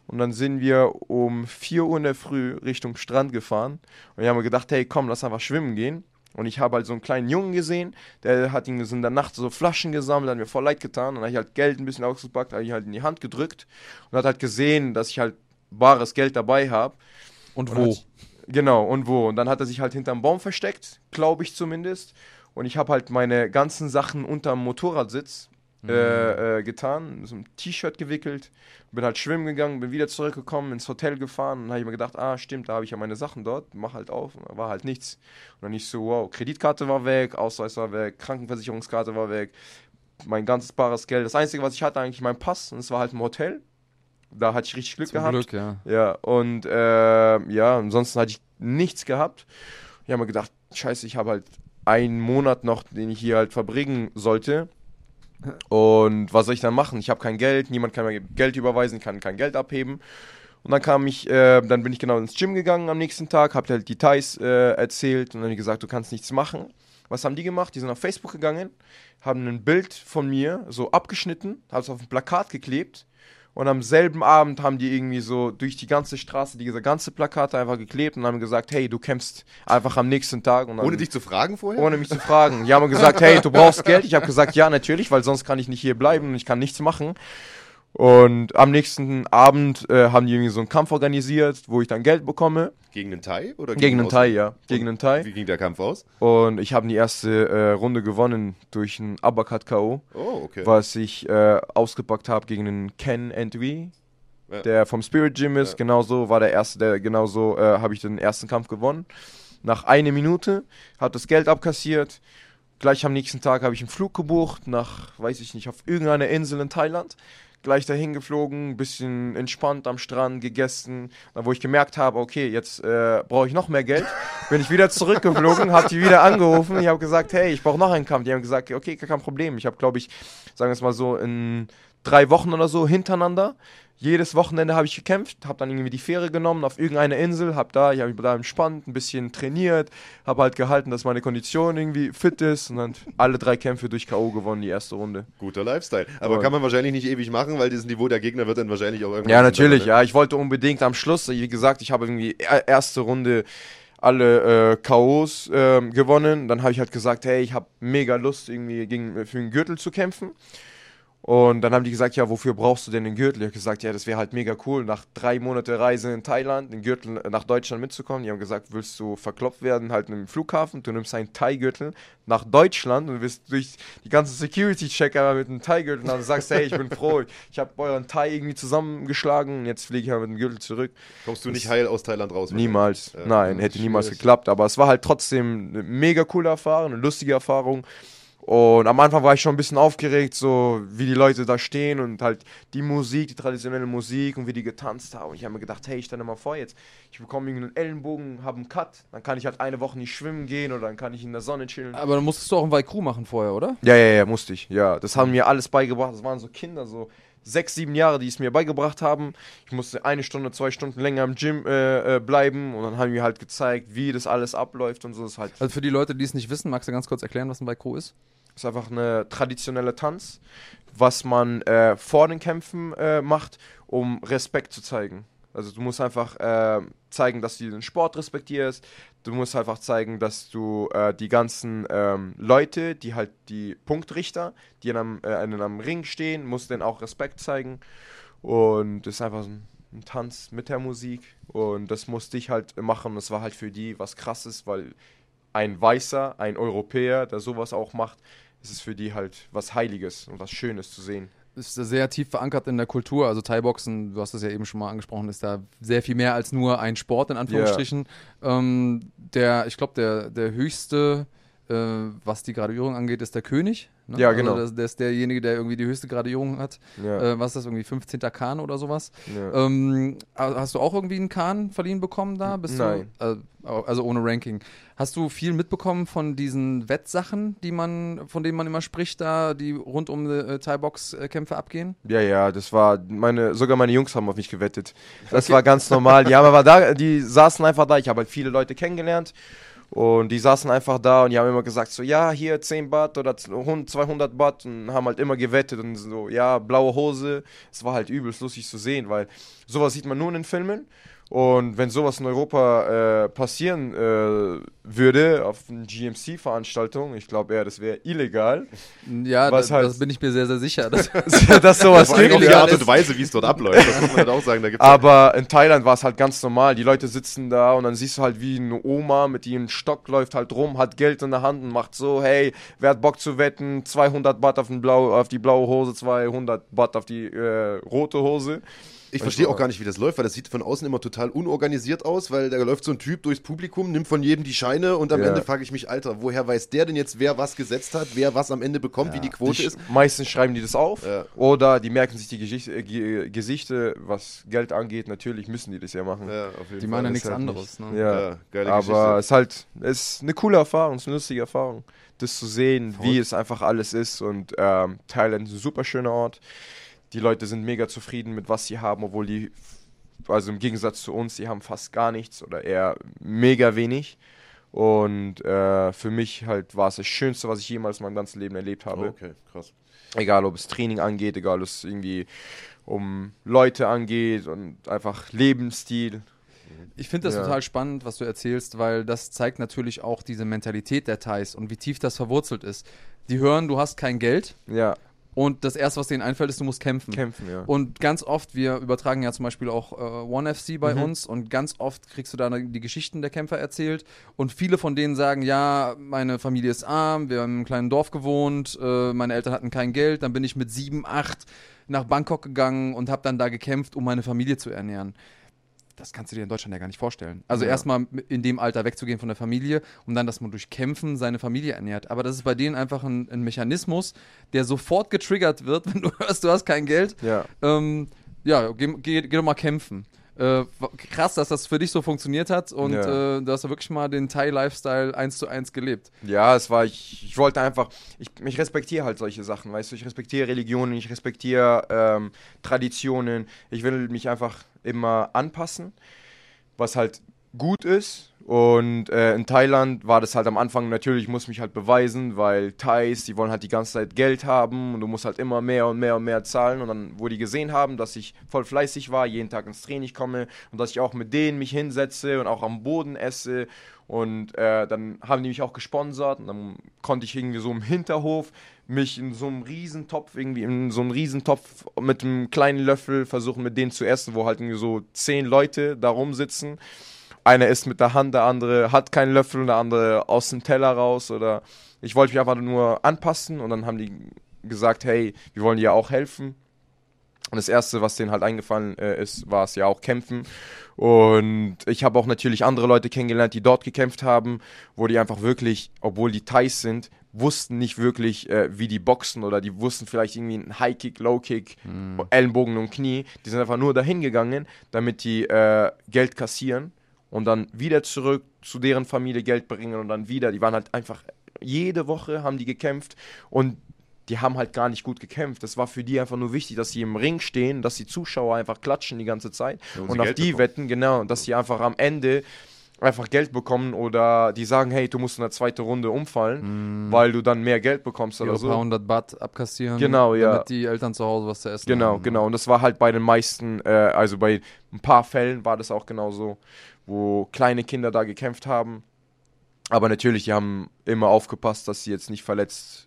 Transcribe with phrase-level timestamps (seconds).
[0.06, 3.80] Und dann sind wir um 4 Uhr in der Früh Richtung Strand gefahren
[4.14, 6.04] und wir haben gedacht, hey, komm, lass einfach schwimmen gehen.
[6.36, 9.34] Und ich habe halt so einen kleinen Jungen gesehen, der hat ihn in der Nacht
[9.34, 11.08] so Flaschen gesammelt, hat mir voll leid getan.
[11.08, 13.20] Und dann habe ich halt Geld ein bisschen ausgepackt, habe ich halt in die Hand
[13.20, 13.66] gedrückt
[14.10, 15.34] und hat halt gesehen, dass ich halt
[15.70, 16.94] bares Geld dabei habe.
[17.54, 17.90] Und Und wo?
[17.92, 18.04] hat-
[18.48, 19.28] Genau, und wo?
[19.28, 22.14] Und dann hat er sich halt hinterm Baum versteckt, glaube ich zumindest.
[22.54, 25.48] Und ich habe halt meine ganzen Sachen unterm Motorradsitz
[25.88, 28.50] äh, äh, getan, so ein T-Shirt gewickelt,
[28.92, 32.18] bin halt schwimmen gegangen, bin wieder zurückgekommen, ins Hotel gefahren und habe ich mir gedacht,
[32.18, 34.84] ah stimmt, da habe ich ja meine Sachen dort, mach halt auf, und war halt
[34.84, 35.18] nichts.
[35.56, 39.52] Und dann ich so, wow, Kreditkarte war weg, Ausweis war weg, Krankenversicherungskarte war weg,
[40.24, 41.26] mein ganzes bares Geld.
[41.26, 43.60] Das Einzige, was ich hatte, eigentlich mein Pass und es war halt im Hotel.
[44.30, 45.32] Da hatte ich richtig Glück Zum gehabt.
[45.32, 45.76] Glück, ja.
[45.84, 49.46] Ja, und äh, ja, ansonsten hatte ich nichts gehabt.
[50.04, 51.44] Ich habe mir gedacht, scheiße, ich habe halt
[51.84, 54.68] einen Monat noch, den ich hier halt verbringen sollte.
[55.68, 56.98] Und was soll ich dann machen?
[56.98, 60.00] Ich habe kein Geld, niemand kann mir Geld überweisen, kann kein Geld abheben.
[60.62, 63.54] Und dann kam ich, äh, dann bin ich genau ins Gym gegangen am nächsten Tag,
[63.54, 66.72] hab halt Details äh, erzählt und dann die gesagt, du kannst nichts machen.
[67.08, 67.74] Was haben die gemacht?
[67.74, 68.70] Die sind auf Facebook gegangen,
[69.20, 73.06] haben ein Bild von mir so abgeschnitten, haben es auf ein Plakat geklebt
[73.56, 77.56] und am selben Abend haben die irgendwie so durch die ganze Straße diese ganze Plakate
[77.56, 80.66] einfach geklebt und haben gesagt, hey, du kämpfst einfach am nächsten Tag.
[80.66, 81.82] Dann, Ohne dich zu fragen vorher?
[81.82, 82.66] ohne mich zu fragen.
[82.66, 84.04] Die haben gesagt, hey, du brauchst Geld.
[84.04, 86.58] Ich habe gesagt, ja, natürlich, weil sonst kann ich nicht hier bleiben und ich kann
[86.58, 87.14] nichts machen.
[87.96, 92.02] Und am nächsten Abend äh, haben die irgendwie so einen Kampf organisiert, wo ich dann
[92.02, 92.72] Geld bekomme.
[92.92, 93.54] Gegen einen Thai?
[93.56, 94.54] Oder Gegen einen Aus- Thai, ja.
[94.68, 95.24] Gegen einen Thai.
[95.24, 96.04] Wie ging der Kampf aus?
[96.18, 100.62] Und ich habe die erste äh, Runde gewonnen durch einen Uppercut K.O., Oh, okay.
[100.66, 103.90] was ich äh, ausgepackt habe gegen einen Ken Entry,
[104.52, 104.60] Ja.
[104.60, 105.70] der vom Spirit Gym ist.
[105.70, 105.76] Ja.
[105.76, 109.06] Genauso war der erste, der genauso äh, habe ich den ersten Kampf gewonnen.
[109.62, 110.64] Nach einer Minute
[110.98, 112.20] hat das Geld abkassiert.
[112.78, 116.28] Gleich am nächsten Tag habe ich einen Flug gebucht nach, weiß ich nicht, auf irgendeiner
[116.28, 117.16] Insel in Thailand.
[117.66, 121.10] Gleich dahin geflogen, ein bisschen entspannt am Strand gegessen.
[121.34, 124.06] Wo ich gemerkt habe, okay, jetzt äh, brauche ich noch mehr Geld,
[124.50, 126.78] bin ich wieder zurückgeflogen, habe die wieder angerufen.
[126.78, 128.24] Ich habe gesagt, hey, ich brauche noch einen Kampf.
[128.24, 129.58] Die haben gesagt, okay, kein Problem.
[129.58, 130.08] Ich habe, glaube ich,
[130.54, 131.66] sagen wir es mal so, in
[132.04, 133.56] drei Wochen oder so hintereinander.
[133.98, 137.70] Jedes Wochenende habe ich gekämpft, habe dann irgendwie die Fähre genommen auf irgendeine Insel, habe
[137.72, 139.88] da, ich habe mich da entspannt, ein bisschen trainiert,
[140.26, 144.06] habe halt gehalten, dass meine Kondition irgendwie fit ist und dann alle drei Kämpfe durch
[144.06, 144.32] K.O.
[144.32, 145.24] gewonnen, die erste Runde.
[145.38, 146.06] Guter Lifestyle.
[146.20, 148.68] Aber Und- kann man wahrscheinlich nicht ewig machen, weil dieses Niveau der Gegner wird dann
[148.68, 149.30] wahrscheinlich auch irgendwann.
[149.32, 149.88] Ja, natürlich, ne?
[149.88, 150.02] ja.
[150.02, 153.44] Ich wollte unbedingt am Schluss, wie gesagt, ich habe irgendwie e- erste Runde
[153.98, 156.48] alle äh, K.O.s ähm, gewonnen.
[156.48, 159.78] Dann habe ich halt gesagt, hey, ich habe mega Lust, irgendwie gegen, für den Gürtel
[159.78, 160.32] zu kämpfen.
[161.26, 163.42] Und dann haben die gesagt, ja, wofür brauchst du denn den Gürtel?
[163.42, 166.72] Ich habe gesagt, ja, das wäre halt mega cool, nach drei Monate Reise in Thailand,
[166.72, 168.22] den Gürtel nach Deutschland mitzukommen.
[168.22, 171.94] Die haben gesagt, willst du verkloppt werden, halt im Flughafen, du nimmst einen Thai-Gürtel
[172.26, 173.74] nach Deutschland und wirst durch
[174.04, 177.72] die ganzen Security-Checker mit einem Thai-Gürtel und dann sagst, hey, ich bin froh, ich habe
[177.78, 180.92] euren Thai irgendwie zusammengeschlagen und jetzt fliege ich ja mit dem Gürtel zurück.
[181.24, 182.52] Kommst du nicht heil aus Thailand raus?
[182.52, 183.14] Niemals.
[183.14, 184.48] Ja, Nein, hätte niemals geklappt.
[184.48, 187.84] Aber es war halt trotzdem eine mega coole Erfahrung, eine lustige Erfahrung.
[188.46, 191.98] Und am Anfang war ich schon ein bisschen aufgeregt, so wie die Leute da stehen
[191.98, 192.44] und halt
[192.74, 195.30] die Musik, die traditionelle Musik und wie die getanzt haben.
[195.30, 196.76] Und ich habe mir gedacht, hey, stell dir mal vor jetzt,
[197.10, 200.46] ich bekomme irgendeinen Ellenbogen, habe einen Cut, dann kann ich halt eine Woche nicht schwimmen
[200.46, 201.96] gehen oder dann kann ich in der Sonne chillen.
[201.96, 203.76] Aber dann musstest du auch ein Vaikru machen vorher, oder?
[203.82, 204.68] Ja, ja, ja, musste ich.
[204.68, 206.14] Ja, das haben mir alles beigebracht.
[206.14, 207.08] Das waren so Kinder, so
[207.46, 209.32] sechs, sieben Jahre, die es mir beigebracht haben.
[209.66, 213.12] Ich musste eine Stunde, zwei Stunden länger im Gym äh, äh, bleiben und dann haben
[213.12, 215.22] mir halt gezeigt, wie das alles abläuft und so.
[215.22, 217.22] Das ist halt Also für die Leute, die es nicht wissen, magst du ganz kurz
[217.22, 218.14] erklären, was ein Vaikru ist?
[218.56, 220.40] das ist einfach eine traditionelle Tanz,
[220.96, 225.26] was man äh, vor den Kämpfen äh, macht, um Respekt zu zeigen.
[225.52, 226.80] Also du musst einfach äh,
[227.16, 228.86] zeigen, dass du den Sport respektierst.
[229.24, 234.54] Du musst einfach zeigen, dass du äh, die ganzen ähm, Leute, die halt die Punktrichter,
[234.82, 237.80] die in einem, äh, in einem Ring stehen, musst denen auch Respekt zeigen.
[238.42, 241.22] Und das ist einfach so ein, ein Tanz mit der Musik.
[241.48, 243.14] Und das musste ich halt machen.
[243.14, 244.94] Das war halt für die was krasses, weil
[245.52, 248.18] ein Weißer, ein Europäer, der sowas auch macht,
[248.62, 251.30] ist es für die halt was Heiliges und was Schönes zu sehen.
[251.56, 253.26] Ist sehr tief verankert in der Kultur.
[253.26, 256.34] Also Thai-Boxen, du hast es ja eben schon mal angesprochen, ist da sehr viel mehr
[256.34, 258.06] als nur ein Sport, in Anführungsstrichen.
[258.42, 261.26] Ähm, der, ich glaube, der, der höchste
[261.68, 261.74] äh,
[262.24, 263.90] was die Graduierung angeht, ist der König.
[264.06, 264.18] Ne?
[264.18, 264.52] Ja, genau.
[264.52, 266.78] Also das, der ist derjenige, der irgendwie die höchste Graduierung hat.
[267.02, 267.32] Ja.
[267.32, 268.20] Äh, was ist das, irgendwie 15.
[268.32, 269.10] Kahn oder sowas?
[269.34, 269.66] ja.
[269.66, 272.56] Ähm, hast du auch irgendwie einen Kahn verliehen bekommen da?
[272.56, 273.10] Bist Nein.
[273.18, 274.60] Du, äh, also ohne Ranking.
[274.96, 279.54] Hast du viel mitbekommen von diesen Wettsachen, die man, von denen man immer spricht, da,
[279.54, 281.96] die rund um äh, Thai-Box-Kämpfe abgehen?
[282.08, 284.94] Ja, ja, das war meine, sogar meine Jungs haben auf mich gewettet.
[285.30, 286.24] Das war ganz normal.
[286.24, 287.98] Die haben aber da, die saßen einfach da.
[287.98, 289.34] Ich habe halt viele Leute kennengelernt
[289.90, 293.16] und die saßen einfach da und die haben immer gesagt so, ja, hier 10 Baht
[293.18, 297.44] oder 100, 200 Baht und haben halt immer gewettet und so, ja, blaue Hose.
[297.72, 299.28] Es war halt übelst lustig zu sehen, weil
[299.66, 300.86] sowas sieht man nur in den Filmen.
[301.28, 307.64] Und wenn sowas in Europa äh, passieren äh, würde, auf einer GMC-Veranstaltung, ich glaube eher,
[307.64, 308.66] das wäre illegal,
[309.24, 310.88] Ja, das, halt- das bin ich mir sehr, sehr sicher.
[310.88, 311.10] Das,
[311.60, 312.48] dass sowas allem auch gibt.
[312.48, 312.60] die ja.
[312.62, 313.88] Art und Weise, wie es dort abläuft.
[313.88, 314.62] Das muss man halt auch sagen.
[314.62, 316.76] Da gibt's Aber in Thailand war es halt ganz normal.
[316.76, 320.06] Die Leute sitzen da und dann siehst du halt, wie eine Oma mit ihrem Stock
[320.06, 323.18] läuft halt rum, hat Geld in der Hand und macht so, hey, wer hat Bock
[323.18, 323.84] zu wetten?
[323.84, 328.20] 200 Baht auf, den Blau, auf die blaue Hose, 200 Baht auf die äh, rote
[328.20, 328.62] Hose.
[329.12, 331.30] Ich verstehe auch gar nicht, wie das läuft, weil das sieht von außen immer total
[331.30, 334.96] unorganisiert aus, weil da läuft so ein Typ durchs Publikum, nimmt von jedem die Scheine
[334.96, 335.28] und am Ja.
[335.28, 338.34] Ende frage ich mich, Alter, woher weiß der denn jetzt, wer was gesetzt hat, wer
[338.34, 339.78] was am Ende bekommt, wie die Quote Die, ist?
[339.88, 341.24] meistens schreiben die das auf Ja.
[341.36, 345.08] oder die merken sich die Geschichte, äh, Ge- Gesichter, was Geld angeht.
[345.08, 346.28] Natürlich müssen die das ja machen.
[346.28, 346.88] Ja, auf jeden die Fall.
[346.88, 347.78] machen ja nichts halt anderes.
[347.78, 347.86] Ne?
[347.98, 348.20] Ja.
[348.30, 349.18] Ja, geile Aber Geschichte.
[349.18, 351.84] es ist halt, es ist eine coole Erfahrung, es ist eine lustige Erfahrung,
[352.18, 353.20] das zu sehen, wie Verrückt.
[353.20, 354.20] es einfach alles ist.
[354.20, 356.40] Und ähm, Thailand ist ein super schöner Ort.
[357.12, 359.50] Die Leute sind mega zufrieden mit was sie haben, obwohl die,
[360.28, 364.18] also im Gegensatz zu uns, die haben fast gar nichts oder eher mega wenig.
[364.72, 368.40] Und äh, für mich halt war es das Schönste, was ich jemals in meinem ganzen
[368.40, 369.08] Leben erlebt habe.
[369.08, 369.72] okay, krass.
[370.14, 372.26] Egal, ob es Training angeht, egal, ob es irgendwie
[372.84, 376.22] um Leute angeht und einfach Lebensstil.
[376.96, 377.42] Ich finde das Ja.
[377.42, 381.70] total spannend, was du erzählst, weil das zeigt natürlich auch diese Mentalität der Thais und
[381.70, 382.86] wie tief das verwurzelt ist.
[383.28, 384.94] Die hören, du hast kein Geld Ja,
[385.36, 387.12] und das erste, was denen einfällt, ist, du musst kämpfen.
[387.12, 387.60] kämpfen, ja.
[387.66, 391.02] Und ganz oft, wir übertragen ja zum Beispiel auch äh, One FC bei Mhm.
[391.02, 394.04] uns und ganz oft kriegst du da die Geschichten der Kämpfer erzählt
[394.36, 397.90] und viele von denen sagen, ja, meine Familie ist arm, wir haben in einem kleinen
[397.90, 401.44] Dorf gewohnt, äh, meine Eltern hatten kein Geld, dann bin ich mit sieben, acht
[401.86, 405.14] nach Bangkok gegangen und habe dann da gekämpft, um meine Familie zu ernähren.
[405.96, 407.42] Das kannst du dir in Deutschland ja gar nicht vorstellen.
[407.48, 407.70] Also Ja.
[407.70, 411.38] erstmal in dem Alter wegzugehen von der Familie und dann, dass man durch Kämpfen seine
[411.38, 412.10] Familie ernährt.
[412.10, 414.12] Aber das ist bei denen einfach ein, ein Mechanismus,
[414.52, 417.16] der sofort getriggert wird, wenn du hörst, du hast kein Geld.
[417.22, 417.44] ja.
[417.62, 418.08] Ähm,
[418.44, 420.06] ja, geh, geh, geh doch mal kämpfen.
[420.38, 420.64] Äh,
[420.98, 423.38] krass, dass das für dich so funktioniert hat und Ja.
[423.38, 426.12] äh, du hast ja wirklich mal den Thai-Lifestyle eins zu eins gelebt.
[426.22, 427.88] Ja, es war, ich, ich wollte einfach,
[428.18, 432.32] ich, ich respektiere halt solche Sachen, weißt du, ich respektiere Religionen, ich respektiere ähm,
[432.62, 435.92] Traditionen, ich will mich einfach immer anpassen,
[436.76, 437.20] was halt
[437.56, 438.32] gut ist.
[438.46, 442.36] Und äh, in Thailand war das halt am Anfang natürlich, ich muss mich halt beweisen,
[442.36, 445.60] weil Thais, die wollen halt die ganze Zeit Geld haben und du musst halt immer
[445.60, 446.80] mehr und mehr und mehr zahlen.
[446.80, 450.12] Und dann, wo die gesehen haben, dass ich voll fleißig war, jeden Tag ins Training
[450.12, 453.66] komme und dass ich auch mit denen mich hinsetze und auch am Boden esse.
[454.06, 457.82] Und äh, dann haben die mich auch gesponsert und dann konnte ich irgendwie so im
[457.82, 458.52] Hinterhof
[458.88, 463.62] mich in so einem Riesentopf, irgendwie in so einem Riesentopf mit einem kleinen Löffel versuchen
[463.62, 466.78] mit denen zu essen, wo halt so zehn Leute da rumsitzen
[467.46, 470.64] einer isst mit der Hand, der andere hat keinen Löffel und der andere aus dem
[470.64, 471.62] Teller raus oder
[472.00, 474.12] ich wollte mich einfach nur anpassen und dann haben die
[474.64, 476.56] gesagt, hey, wir wollen dir auch helfen.
[477.52, 480.42] Und das erste, was denen halt eingefallen äh, ist, war es ja auch kämpfen.
[480.96, 484.58] Und ich habe auch natürlich andere Leute kennengelernt, die dort gekämpft haben,
[484.96, 487.08] wo die einfach wirklich, obwohl die Thais sind,
[487.38, 491.76] wussten nicht wirklich, äh, wie die boxen oder die wussten vielleicht irgendwie einen High-Kick, Low-Kick,
[492.30, 493.24] Ellenbogen und Knie.
[493.44, 496.92] Die sind einfach nur dahin gegangen, damit die äh, Geld kassieren
[497.30, 500.52] und dann wieder zurück zu deren Familie Geld bringen und dann wieder.
[500.52, 501.22] Die waren halt einfach,
[501.60, 503.16] jede Woche haben die gekämpft
[503.50, 503.76] und
[504.28, 505.62] die haben halt gar nicht gut gekämpft.
[505.62, 508.56] Das war für die einfach nur wichtig, dass sie im Ring stehen, dass die Zuschauer
[508.56, 510.58] einfach klatschen die ganze Zeit Ja, und und, auf Geld die bekommen.
[510.58, 512.42] wetten, genau, dass sie einfach am Ende
[513.00, 517.30] einfach Geld bekommen oder die sagen, hey, du musst in der zweiten Runde umfallen, weil
[517.32, 518.78] du dann mehr Geld bekommst Ihre oder paar so.
[518.78, 520.52] hundert Baht abkassieren, Genau, ja.
[520.52, 522.22] damit die Eltern zu Hause was zu essen Genau, haben.
[522.22, 522.46] genau.
[522.46, 524.60] Und das war halt bei den meisten, äh, also bei
[524.92, 526.56] ein paar Fällen war das auch genau so,
[527.04, 529.02] wo kleine Kinder da gekämpft haben.
[529.90, 533.05] Aber natürlich, die haben immer aufgepasst, dass sie jetzt nicht verletzt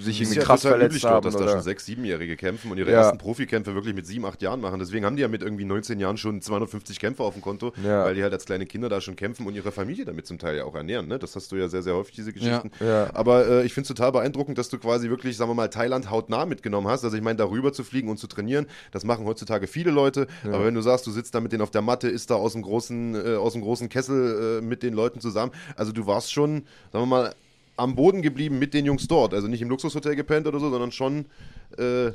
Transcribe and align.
sich 0.00 0.20
irgendwie 0.20 0.38
ja 0.38 0.44
krass 0.44 0.62
total 0.62 0.78
verletzt 0.78 0.92
üblich 0.92 1.02
dort, 1.02 1.14
haben. 1.14 1.24
dass 1.24 1.34
da 1.36 1.42
Oder? 1.44 1.52
schon 1.52 1.62
sechs, 1.62 1.86
siebenjährige 1.86 2.36
kämpfen 2.36 2.70
und 2.70 2.78
ihre 2.78 2.90
Ja. 2.90 3.02
ersten 3.02 3.18
Profikämpfe 3.18 3.74
wirklich 3.74 3.94
mit 3.94 4.06
sieben, 4.06 4.24
acht 4.24 4.42
Jahren 4.42 4.60
machen. 4.60 4.78
Deswegen 4.80 5.04
haben 5.04 5.16
die 5.16 5.22
ja 5.22 5.28
mit 5.28 5.42
irgendwie 5.42 5.64
19 5.64 6.00
Jahren 6.00 6.16
schon 6.16 6.40
250 6.40 6.98
Kämpfe 6.98 7.22
auf 7.22 7.34
dem 7.34 7.42
Konto, 7.42 7.72
Ja. 7.84 8.04
weil 8.04 8.14
die 8.14 8.22
halt 8.22 8.32
als 8.32 8.46
kleine 8.46 8.66
Kinder 8.66 8.88
da 8.88 9.00
schon 9.00 9.16
kämpfen 9.16 9.46
und 9.46 9.54
ihre 9.54 9.70
Familie 9.70 10.04
damit 10.04 10.26
zum 10.26 10.38
Teil 10.38 10.56
ja 10.56 10.64
auch 10.64 10.74
ernähren. 10.74 11.06
Ne? 11.06 11.18
Das 11.18 11.36
hast 11.36 11.52
du 11.52 11.56
ja 11.56 11.68
sehr, 11.68 11.82
sehr 11.82 11.94
häufig, 11.94 12.14
diese 12.14 12.32
Geschichten. 12.32 12.70
Ja. 12.80 13.10
Aber 13.14 13.46
äh, 13.46 13.64
ich 13.66 13.74
finde 13.74 13.82
es 13.84 13.88
total 13.88 14.12
beeindruckend, 14.12 14.58
dass 14.58 14.68
du 14.70 14.78
quasi 14.78 15.08
wirklich, 15.08 15.36
sagen 15.36 15.50
wir 15.50 15.54
mal, 15.54 15.68
Thailand 15.68 16.10
hautnah 16.10 16.46
mitgenommen 16.46 16.88
hast. 16.88 17.04
Also 17.04 17.16
ich 17.16 17.22
meine, 17.22 17.36
darüber 17.36 17.72
zu 17.72 17.84
fliegen 17.84 18.08
und 18.08 18.18
zu 18.18 18.26
trainieren, 18.26 18.66
das 18.92 19.04
machen 19.04 19.24
heutzutage 19.26 19.66
viele 19.66 19.90
Leute. 19.90 20.26
Aber 20.44 20.64
wenn 20.64 20.74
du 20.74 20.80
sagst, 20.80 21.06
du 21.06 21.10
sitzt 21.10 21.34
da 21.34 21.40
mit 21.40 21.52
denen 21.52 21.62
auf 21.62 21.70
der 21.70 21.82
Matte, 21.82 22.08
ist 22.08 22.30
da 22.30 22.34
aus 22.34 22.52
dem 22.54 22.62
großen, 22.62 23.14
äh, 23.14 23.36
aus 23.36 23.52
dem 23.52 23.62
großen 23.62 23.88
Kessel 23.88 24.58
äh, 24.60 24.64
mit 24.64 24.82
den 24.82 24.94
Leuten 24.94 25.20
zusammen. 25.20 25.52
Also 25.76 25.92
du 25.92 26.06
warst 26.06 26.32
schon, 26.32 26.64
sagen 26.92 27.02
wir 27.04 27.06
mal, 27.06 27.34
am 27.76 27.94
Boden 27.94 28.22
geblieben 28.22 28.58
mit 28.58 28.74
den 28.74 28.84
Jungs 28.86 29.08
dort. 29.08 29.34
Also 29.34 29.48
nicht 29.48 29.62
im 29.62 29.68
Luxushotel 29.68 30.16
gepennt 30.16 30.46
oder 30.46 30.60
so, 30.60 30.70
sondern 30.70 30.92
schon 30.92 31.26
äh, 31.78 31.80
Wenn 31.80 32.12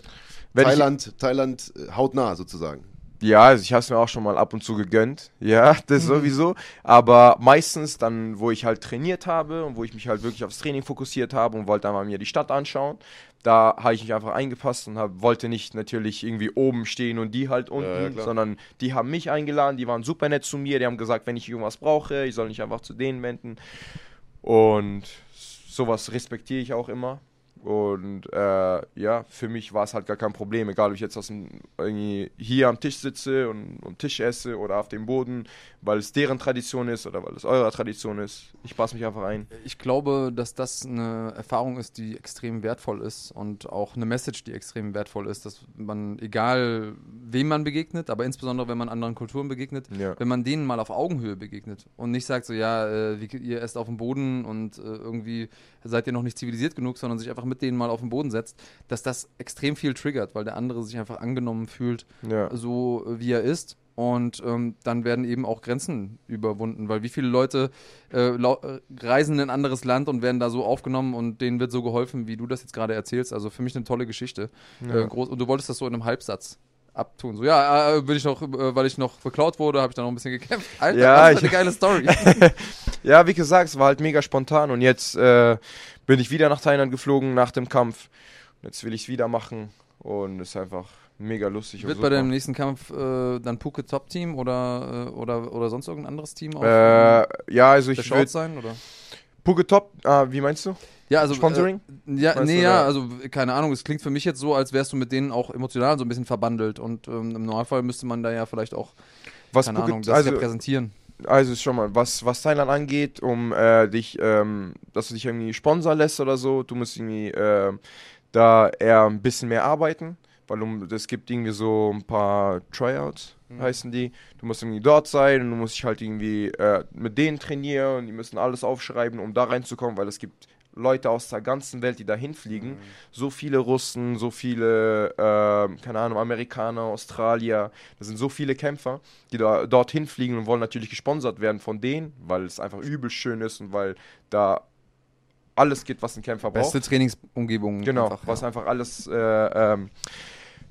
ich- 0.56 0.64
Thailand, 0.64 1.18
Thailand 1.20 1.74
äh, 1.76 1.92
hautnah 1.92 2.36
sozusagen. 2.36 2.84
Ja, 3.22 3.42
also 3.42 3.62
ich 3.64 3.74
habe 3.74 3.82
es 3.82 3.90
mir 3.90 3.98
auch 3.98 4.08
schon 4.08 4.24
mal 4.24 4.38
ab 4.38 4.54
und 4.54 4.64
zu 4.64 4.76
gegönnt. 4.76 5.32
Ja, 5.42 5.76
das 5.88 6.06
sowieso. 6.06 6.56
Aber 6.84 7.36
meistens 7.42 7.98
dann, 7.98 8.40
wo 8.40 8.50
ich 8.50 8.64
halt 8.64 8.80
trainiert 8.82 9.28
habe 9.28 9.66
und 9.66 9.76
wo 9.76 9.84
ich 9.84 9.94
mich 9.94 10.08
halt 10.08 10.24
wirklich 10.24 10.46
aufs 10.46 10.60
Training 10.60 10.84
fokussiert 10.84 11.34
habe 11.34 11.58
und 11.58 11.68
wollte 11.68 11.90
einmal 11.90 12.06
mir 12.06 12.18
die 12.18 12.26
Stadt 12.26 12.50
anschauen, 12.50 12.98
da 13.44 13.76
habe 13.78 13.94
ich 13.94 14.02
mich 14.04 14.14
einfach 14.14 14.34
eingepasst 14.34 14.88
und 14.88 14.98
hab, 14.98 15.22
wollte 15.22 15.50
nicht 15.50 15.74
natürlich 15.74 16.24
irgendwie 16.26 16.50
oben 16.52 16.86
stehen 16.86 17.20
und 17.20 17.32
die 17.32 17.50
halt 17.50 17.70
unten, 17.70 17.90
ja, 17.90 18.10
klar. 18.10 18.24
sondern 18.26 18.58
die 18.80 18.94
haben 18.94 19.10
mich 19.10 19.30
eingeladen, 19.32 19.76
die 19.78 19.88
waren 19.88 20.04
super 20.04 20.30
nett 20.30 20.46
zu 20.46 20.58
mir, 20.58 20.80
die 20.80 20.86
haben 20.86 20.98
gesagt, 20.98 21.28
wenn 21.28 21.36
ich 21.38 21.48
irgendwas 21.50 21.78
brauche, 21.78 22.26
ich 22.26 22.36
soll 22.36 22.48
mich 22.48 22.62
einfach 22.62 22.82
zu 22.82 22.94
denen 22.94 23.22
wenden. 23.22 23.58
Und 24.42 25.04
sowas 25.70 26.12
respektiere 26.12 26.62
ich 26.62 26.74
auch 26.74 26.90
immer. 26.90 27.22
Und 27.64 28.32
äh, 28.32 28.82
ja, 28.96 29.24
für 29.28 29.50
mich 29.50 29.74
war 29.74 29.84
es 29.84 29.94
halt 29.94 30.06
gar 30.06 30.16
kein 30.16 30.32
Problem, 30.32 30.70
egal 30.70 30.90
ob 30.90 30.96
ich 30.96 31.02
jetzt 31.02 31.18
aus 31.18 31.28
dem, 31.28 31.50
irgendwie 31.78 32.32
hier 32.38 32.70
am 32.70 32.80
Tisch 32.80 32.98
sitze 32.98 33.50
und 33.50 33.80
am 33.86 33.98
Tisch 33.98 34.20
esse 34.22 34.58
oder 34.58 34.78
auf 34.80 34.88
dem 34.88 35.06
Boden, 35.06 35.44
weil 35.82 35.98
es 35.98 36.14
deren 36.14 36.40
Tradition 36.40 36.88
ist 36.88 37.06
oder 37.06 37.24
weil 37.24 37.34
es 37.34 37.44
eure 37.44 37.70
Tradition 37.72 38.20
ist. 38.20 38.54
Ich 38.64 38.78
passe 38.78 38.96
mich 38.96 39.06
einfach 39.06 39.24
ein. 39.24 39.48
Ich 39.66 39.78
glaube, 39.78 40.32
dass 40.34 40.54
das 40.56 40.86
eine 40.86 41.34
Erfahrung 41.36 41.78
ist, 41.78 41.98
die 41.98 42.16
extrem 42.18 42.64
wertvoll 42.64 43.02
ist 43.02 43.32
und 43.32 43.68
auch 43.70 43.96
eine 43.96 44.06
Message, 44.06 44.46
die 44.46 44.54
extrem 44.54 44.94
wertvoll 44.94 45.28
ist, 45.28 45.46
dass 45.46 45.60
man, 45.76 46.18
egal 46.20 46.96
wem 47.30 47.50
man 47.50 47.66
begegnet, 47.66 48.10
aber 48.10 48.24
insbesondere 48.26 48.70
wenn 48.70 48.78
man 48.78 48.88
anderen 48.88 49.16
Kulturen 49.16 49.50
begegnet, 49.50 49.88
Ja. 49.98 50.18
wenn 50.18 50.28
man 50.30 50.44
denen 50.46 50.66
mal 50.66 50.80
auf 50.80 50.90
Augenhöhe 50.90 51.36
begegnet 51.36 51.86
und 51.98 52.12
nicht 52.12 52.26
sagt 52.26 52.46
so, 52.46 52.54
ja, 52.54 52.88
äh, 52.88 53.20
wie, 53.20 53.38
ihr 53.38 53.62
esst 53.62 53.78
auf 53.78 53.88
dem 53.88 53.98
Boden 53.98 54.46
und 54.46 54.78
äh, 54.78 54.82
irgendwie 54.82 55.50
seid 55.84 56.08
ihr 56.08 56.14
noch 56.14 56.24
nicht 56.24 56.38
zivilisiert 56.38 56.76
genug, 56.76 56.98
sondern 56.98 57.20
sich 57.20 57.30
einfach 57.30 57.49
mit 57.50 57.62
denen 57.62 57.78
mal 57.78 57.90
auf 57.90 58.00
den 58.00 58.10
Boden 58.10 58.32
setzt, 58.32 58.56
dass 58.88 59.04
das 59.04 59.28
extrem 59.40 59.76
viel 59.76 59.94
triggert, 59.94 60.36
weil 60.36 60.44
der 60.46 60.56
andere 60.56 60.84
sich 60.84 60.98
einfach 60.98 61.18
angenommen 61.20 61.68
fühlt, 61.68 62.06
Ja. 62.30 62.56
so 62.56 63.06
äh, 63.08 63.20
wie 63.20 63.32
er 63.34 63.42
ist. 63.42 63.76
Und 63.96 64.42
ähm, 64.46 64.76
dann 64.86 65.04
werden 65.04 65.26
eben 65.26 65.46
auch 65.46 65.60
Grenzen 65.62 66.20
überwunden, 66.28 66.88
weil 66.88 67.04
wie 67.04 67.10
viele 67.10 67.28
Leute 67.28 67.70
äh, 68.14 68.30
äh, 68.30 68.80
reisen 69.02 69.36
in 69.36 69.42
ein 69.42 69.50
anderes 69.50 69.84
Land 69.84 70.08
und 70.08 70.22
werden 70.22 70.40
da 70.40 70.50
so 70.50 70.64
aufgenommen 70.64 71.14
und 71.14 71.42
denen 71.42 71.60
wird 71.60 71.74
so 71.74 71.84
geholfen, 71.84 72.26
wie 72.26 72.38
du 72.38 72.48
das 72.48 72.62
jetzt 72.62 72.72
gerade 72.72 72.94
erzählst. 72.94 73.34
Also 73.34 73.50
für 73.50 73.62
mich 73.62 73.76
eine 73.76 73.84
tolle 73.84 74.06
Geschichte. 74.06 74.50
Äh, 74.90 75.06
groß, 75.06 75.28
und 75.28 75.38
du 75.42 75.48
wolltest 75.48 75.68
das 75.68 75.80
so 75.80 75.86
in 75.86 75.94
einem 75.94 76.06
Halbsatz 76.06 76.58
abtun. 76.94 77.36
So, 77.36 77.44
ja, 77.44 77.96
äh, 77.96 78.08
will 78.08 78.16
ich 78.16 78.24
noch, 78.24 78.42
äh, 78.42 78.74
weil 78.74 78.86
ich 78.86 78.98
noch 78.98 79.16
beklaut 79.20 79.60
wurde, 79.60 79.82
habe 79.82 79.92
ich 79.92 79.96
da 79.96 80.02
noch 80.04 80.10
ein 80.10 80.16
bisschen 80.16 80.32
gekämpft. 80.32 80.70
Alter, 80.80 80.98
Ja, 80.98 81.16
das 81.32 81.32
ist 81.32 81.38
ich- 81.44 81.44
eine 81.44 81.52
geile 81.66 81.72
Story. 81.74 82.08
Ja, 83.04 83.26
wie 83.28 83.34
gesagt, 83.34 83.70
es 83.70 83.80
war 83.80 83.88
halt 83.88 84.02
mega 84.02 84.22
spontan 84.22 84.72
und 84.72 84.82
jetzt 84.82 85.16
äh, 85.16 85.58
bin 86.10 86.20
ich 86.20 86.32
wieder 86.32 86.50
nach 86.50 86.60
Thailand 86.60 86.92
geflogen 86.92 87.36
nach 87.36 87.52
dem 87.52 87.70
Kampf. 87.70 88.10
Jetzt 88.64 88.84
will 88.84 88.94
ich 88.96 89.04
es 89.04 89.08
wieder 89.10 89.28
machen 89.28 89.70
und 90.00 90.40
es 90.40 90.50
ist 90.50 90.58
einfach 90.58 90.88
mega 91.20 91.48
lustig. 91.50 91.86
Wird 91.86 92.02
bei 92.02 92.10
dem 92.10 92.30
nächsten 92.30 92.56
Kampf 92.56 92.90
äh, 92.90 93.40
dann 93.40 93.60
Puke 93.60 93.86
Top 93.86 94.10
Team 94.10 94.36
oder, 94.36 95.06
äh, 95.08 95.10
oder, 95.12 95.54
oder 95.54 95.70
sonst 95.70 95.88
irgendein 95.88 96.10
anderes 96.14 96.34
Team 96.34 96.56
auf 96.58 96.64
Äh, 96.64 97.54
ja, 97.54 97.72
also 97.74 97.92
ich 97.92 98.10
würde. 98.10 98.28
sein? 98.28 98.58
Oder? 98.58 98.76
Puke 99.44 99.68
Top, 99.68 99.92
ah, 100.04 100.26
wie 100.32 100.42
meinst 100.42 100.66
du? 100.66 100.76
Ja, 101.10 101.22
also 101.22 101.36
Sponsoring? 101.36 101.80
Äh, 102.08 102.14
ja, 102.16 102.34
Meinst 102.34 102.52
nee, 102.52 102.58
du, 102.58 102.64
ja, 102.64 102.84
also 102.84 103.08
keine 103.30 103.54
Ahnung, 103.54 103.72
es 103.72 103.84
klingt 103.84 104.02
für 104.02 104.10
mich 104.10 104.26
jetzt 104.26 104.40
so, 104.40 104.56
als 104.56 104.74
wärst 104.74 104.92
du 104.94 104.98
mit 104.98 105.12
denen 105.12 105.32
auch 105.32 105.52
emotional 105.52 106.00
so 106.00 106.06
ein 106.06 106.08
bisschen 106.08 106.26
verbandelt 106.26 106.80
und 106.80 107.08
ähm, 107.08 107.36
im 107.36 107.46
Normalfall 107.46 107.84
müsste 107.84 108.08
man 108.08 108.24
da 108.24 108.32
ja 108.32 108.48
vielleicht 108.48 108.74
auch, 108.74 108.94
Was 109.52 109.68
keine 109.68 109.78
Puke- 109.80 109.92
Ahnung, 109.92 110.02
das 110.02 110.16
also, 110.16 110.32
repräsentieren. 110.32 110.92
Also 111.26 111.56
schon 111.56 111.76
mal, 111.76 111.94
was, 111.94 112.24
was 112.26 112.42
Thailand 112.42 112.70
angeht, 112.70 113.20
um 113.22 113.54
äh, 113.54 113.88
dich, 113.88 114.18
ähm, 114.22 114.74
dass 114.94 115.10
du 115.10 115.14
dich 115.14 115.26
irgendwie 115.26 115.54
sponsern 115.54 115.98
lässt 115.98 116.20
oder 116.20 116.38
so, 116.38 116.64
du 116.64 116.76
musst 116.76 116.98
irgendwie 116.98 117.30
äh, 117.30 117.74
da 118.32 118.70
eher 118.70 119.06
ein 119.06 119.22
bisschen 119.22 119.50
mehr 119.50 119.64
arbeiten, 119.64 120.18
weil 120.48 120.62
um, 120.62 120.84
es 120.84 121.08
gibt 121.08 121.30
irgendwie 121.30 121.52
so 121.52 121.92
ein 121.94 122.04
paar 122.04 122.62
Tryouts, 122.72 123.36
heißen 123.60 123.92
die. 123.92 124.12
Du 124.38 124.46
musst 124.46 124.62
irgendwie 124.62 124.80
dort 124.80 125.08
sein 125.08 125.42
und 125.42 125.50
du 125.52 125.56
musst 125.56 125.76
dich 125.76 125.84
halt 125.84 126.02
irgendwie 126.02 126.48
äh, 126.48 126.84
mit 126.92 127.18
denen 127.18 127.40
trainieren 127.40 127.98
und 127.98 128.08
die 128.08 128.14
müssen 128.14 128.38
alles 128.38 128.64
aufschreiben, 128.64 129.20
um 129.20 129.34
da 129.34 129.46
reinzukommen, 129.46 129.98
weil 129.98 130.08
es 130.08 130.20
gibt 130.20 130.48
Leute 130.76 131.10
aus 131.10 131.30
der 131.30 131.42
ganzen 131.42 131.82
Welt, 131.82 132.00
die 132.00 132.06
da 132.06 132.16
hinfliegen. 132.16 132.78
So 133.12 133.30
viele 133.30 133.58
Russen, 133.58 134.18
so 134.18 134.32
viele, 134.32 135.14
ähm, 135.18 135.78
keine 135.82 136.00
Ahnung, 136.00 136.18
Amerikaner, 136.18 136.82
Australier. 136.82 137.72
Das 137.98 138.08
sind 138.08 138.18
so 138.18 138.30
viele 138.30 138.56
Kämpfer, 138.56 139.02
die 139.32 139.38
da 139.38 139.66
dorthin 139.66 140.08
fliegen 140.08 140.38
und 140.38 140.46
wollen 140.46 140.60
natürlich 140.60 140.90
gesponsert 140.90 141.40
werden 141.40 141.60
von 141.60 141.82
denen, 141.82 142.14
weil 142.26 142.46
es 142.46 142.60
einfach 142.60 142.80
übel 142.80 143.10
schön 143.10 143.42
ist 143.42 143.60
und 143.62 143.74
weil 143.74 143.96
da 144.30 144.62
alles 145.56 145.84
geht, 145.84 146.02
was 146.02 146.16
ein 146.16 146.24
Kämpfer 146.24 146.52
braucht. 146.52 146.72
Beste 146.72 146.82
Trainingsumgebung. 146.82 147.82
Genau, 147.82 148.06
einfach, 148.06 148.22
was 148.26 148.42
ja. 148.42 148.48
einfach 148.48 148.66
alles, 148.66 149.08
äh, 149.08 149.14
ähm, 149.16 149.90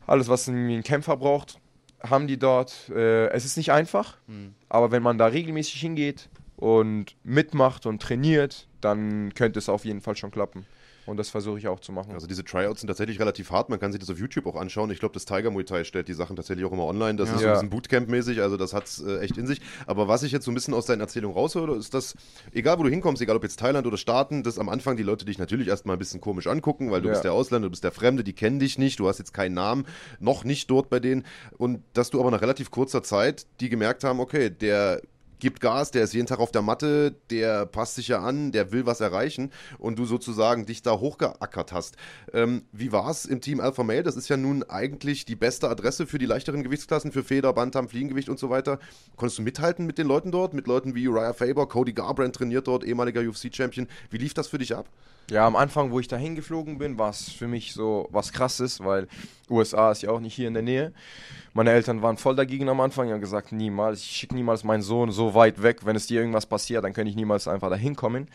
alles, 0.06 0.28
was 0.28 0.46
ein 0.48 0.82
Kämpfer 0.82 1.16
braucht, 1.16 1.58
haben 2.02 2.26
die 2.26 2.38
dort. 2.38 2.88
Äh, 2.88 3.28
es 3.28 3.44
ist 3.44 3.56
nicht 3.56 3.72
einfach, 3.72 4.16
Hm. 4.26 4.54
aber 4.68 4.90
wenn 4.90 5.02
man 5.02 5.18
da 5.18 5.26
regelmäßig 5.26 5.80
hingeht 5.80 6.28
und 6.56 7.16
mitmacht 7.24 7.84
und 7.84 8.00
trainiert, 8.00 8.67
dann 8.80 9.34
könnte 9.34 9.58
es 9.58 9.68
auf 9.68 9.84
jeden 9.84 10.00
Fall 10.00 10.16
schon 10.16 10.30
klappen. 10.30 10.64
Und 11.06 11.16
das 11.16 11.30
versuche 11.30 11.58
ich 11.58 11.66
auch 11.68 11.80
zu 11.80 11.90
machen. 11.90 12.12
Also 12.12 12.26
diese 12.26 12.44
Tryouts 12.44 12.82
sind 12.82 12.88
tatsächlich 12.88 13.18
relativ 13.18 13.50
hart. 13.50 13.70
Man 13.70 13.80
kann 13.80 13.92
sich 13.92 13.98
das 13.98 14.10
auf 14.10 14.18
YouTube 14.18 14.44
auch 14.44 14.56
anschauen. 14.56 14.90
Ich 14.90 14.98
glaube, 14.98 15.14
das 15.14 15.24
Tiger 15.24 15.50
Muay 15.50 15.64
Thai 15.64 15.84
stellt 15.84 16.06
die 16.06 16.12
Sachen 16.12 16.36
tatsächlich 16.36 16.66
auch 16.66 16.72
immer 16.72 16.84
online. 16.84 17.16
Das 17.16 17.30
Ja. 17.30 17.36
ist 17.36 17.40
so 17.40 17.46
ein 17.46 17.52
bisschen 17.54 17.70
Bootcamp-mäßig, 17.70 18.42
also 18.42 18.58
das 18.58 18.74
hat 18.74 18.84
es 18.88 19.00
äh, 19.02 19.20
echt 19.20 19.38
in 19.38 19.46
sich. 19.46 19.62
Aber 19.86 20.06
was 20.06 20.22
ich 20.22 20.32
jetzt 20.32 20.44
so 20.44 20.50
ein 20.50 20.54
bisschen 20.54 20.74
aus 20.74 20.84
deinen 20.84 21.00
Erzählungen 21.00 21.34
raushöre, 21.34 21.76
ist, 21.78 21.94
dass, 21.94 22.14
egal 22.52 22.78
wo 22.78 22.82
du 22.82 22.90
hinkommst, 22.90 23.22
egal 23.22 23.36
ob 23.36 23.42
jetzt 23.42 23.58
Thailand 23.58 23.86
oder 23.86 23.96
Staaten, 23.96 24.42
dass 24.42 24.58
am 24.58 24.68
Anfang 24.68 24.98
die 24.98 25.02
Leute 25.02 25.24
dich 25.24 25.38
natürlich 25.38 25.68
erstmal 25.68 25.96
ein 25.96 25.98
bisschen 25.98 26.20
komisch 26.20 26.46
angucken, 26.46 26.90
weil 26.90 27.00
du 27.00 27.08
Ja. 27.08 27.14
bist 27.14 27.24
der 27.24 27.32
Ausländer, 27.32 27.68
du 27.68 27.70
bist 27.70 27.84
der 27.84 27.92
Fremde, 27.92 28.22
die 28.22 28.34
kennen 28.34 28.58
dich 28.58 28.76
nicht, 28.76 29.00
du 29.00 29.08
hast 29.08 29.16
jetzt 29.18 29.32
keinen 29.32 29.54
Namen, 29.54 29.86
noch 30.20 30.44
nicht 30.44 30.70
dort 30.70 30.90
bei 30.90 31.00
denen. 31.00 31.24
Und 31.56 31.82
dass 31.94 32.10
du 32.10 32.20
aber 32.20 32.30
nach 32.30 32.42
relativ 32.42 32.70
kurzer 32.70 33.02
Zeit 33.02 33.46
die 33.60 33.70
gemerkt 33.70 34.04
haben, 34.04 34.20
okay, 34.20 34.50
der 34.50 35.00
gibt 35.38 35.60
Gas, 35.60 35.90
der 35.90 36.04
ist 36.04 36.14
jeden 36.14 36.26
Tag 36.26 36.38
auf 36.38 36.52
der 36.52 36.62
Matte, 36.62 37.14
der 37.30 37.66
passt 37.66 37.96
sich 37.96 38.08
ja 38.08 38.20
an, 38.20 38.52
der 38.52 38.72
will 38.72 38.86
was 38.86 39.00
erreichen 39.00 39.52
und 39.78 39.98
du 39.98 40.04
sozusagen 40.04 40.66
dich 40.66 40.82
da 40.82 40.98
hochgeackert 40.98 41.72
hast. 41.72 41.96
Ähm, 42.32 42.62
wie 42.72 42.92
war 42.92 43.10
es 43.10 43.24
im 43.24 43.40
Team 43.40 43.60
Alpha 43.60 43.82
Male? 43.82 44.02
Das 44.02 44.16
ist 44.16 44.28
ja 44.28 44.36
nun 44.36 44.62
eigentlich 44.64 45.24
die 45.24 45.36
beste 45.36 45.68
Adresse 45.68 46.06
für 46.06 46.18
die 46.18 46.26
leichteren 46.26 46.62
Gewichtsklassen, 46.62 47.12
für 47.12 47.24
Feder, 47.24 47.52
Bantam, 47.52 47.88
Fliegengewicht 47.88 48.28
und 48.28 48.38
so 48.38 48.50
weiter. 48.50 48.78
Konntest 49.16 49.38
du 49.38 49.42
mithalten 49.42 49.86
mit 49.86 49.98
den 49.98 50.06
Leuten 50.06 50.30
dort? 50.30 50.54
Mit 50.54 50.66
Leuten 50.66 50.94
wie 50.94 51.08
Uriah 51.08 51.32
Faber, 51.32 51.66
Cody 51.66 51.92
Garbrandt 51.92 52.36
trainiert 52.36 52.66
dort, 52.66 52.84
ehemaliger 52.84 53.20
UFC-Champion. 53.20 53.86
Wie 54.10 54.18
lief 54.18 54.34
das 54.34 54.48
für 54.48 54.58
dich 54.58 54.74
ab? 54.74 54.88
Ja, 55.30 55.46
am 55.46 55.56
Anfang, 55.56 55.90
wo 55.90 56.00
ich 56.00 56.08
da 56.08 56.16
hingeflogen 56.16 56.78
bin, 56.78 56.98
war 56.98 57.10
es 57.10 57.28
für 57.28 57.48
mich 57.48 57.74
so 57.74 58.08
was 58.10 58.32
krasses, 58.32 58.80
weil 58.80 59.08
USA 59.50 59.92
ist 59.92 60.00
ja 60.02 60.10
auch 60.10 60.20
nicht 60.20 60.34
hier 60.34 60.48
in 60.48 60.54
der 60.54 60.62
Nähe. 60.62 60.92
Meine 61.52 61.70
Eltern 61.70 62.00
waren 62.00 62.16
voll 62.16 62.34
dagegen 62.34 62.68
am 62.70 62.80
Anfang, 62.80 63.10
haben 63.10 63.20
gesagt, 63.20 63.52
niemals, 63.52 64.00
ich 64.00 64.10
schicke 64.10 64.34
niemals 64.34 64.64
meinen 64.64 64.82
Sohn 64.82 65.10
so 65.10 65.27
weit 65.34 65.62
weg, 65.62 65.84
wenn 65.84 65.96
es 65.96 66.06
dir 66.06 66.20
irgendwas 66.20 66.46
passiert, 66.46 66.84
dann 66.84 66.92
könnte 66.92 67.10
ich 67.10 67.16
niemals 67.16 67.48
einfach 67.48 67.70
da 67.70 67.76
hinkommen. 67.76 68.28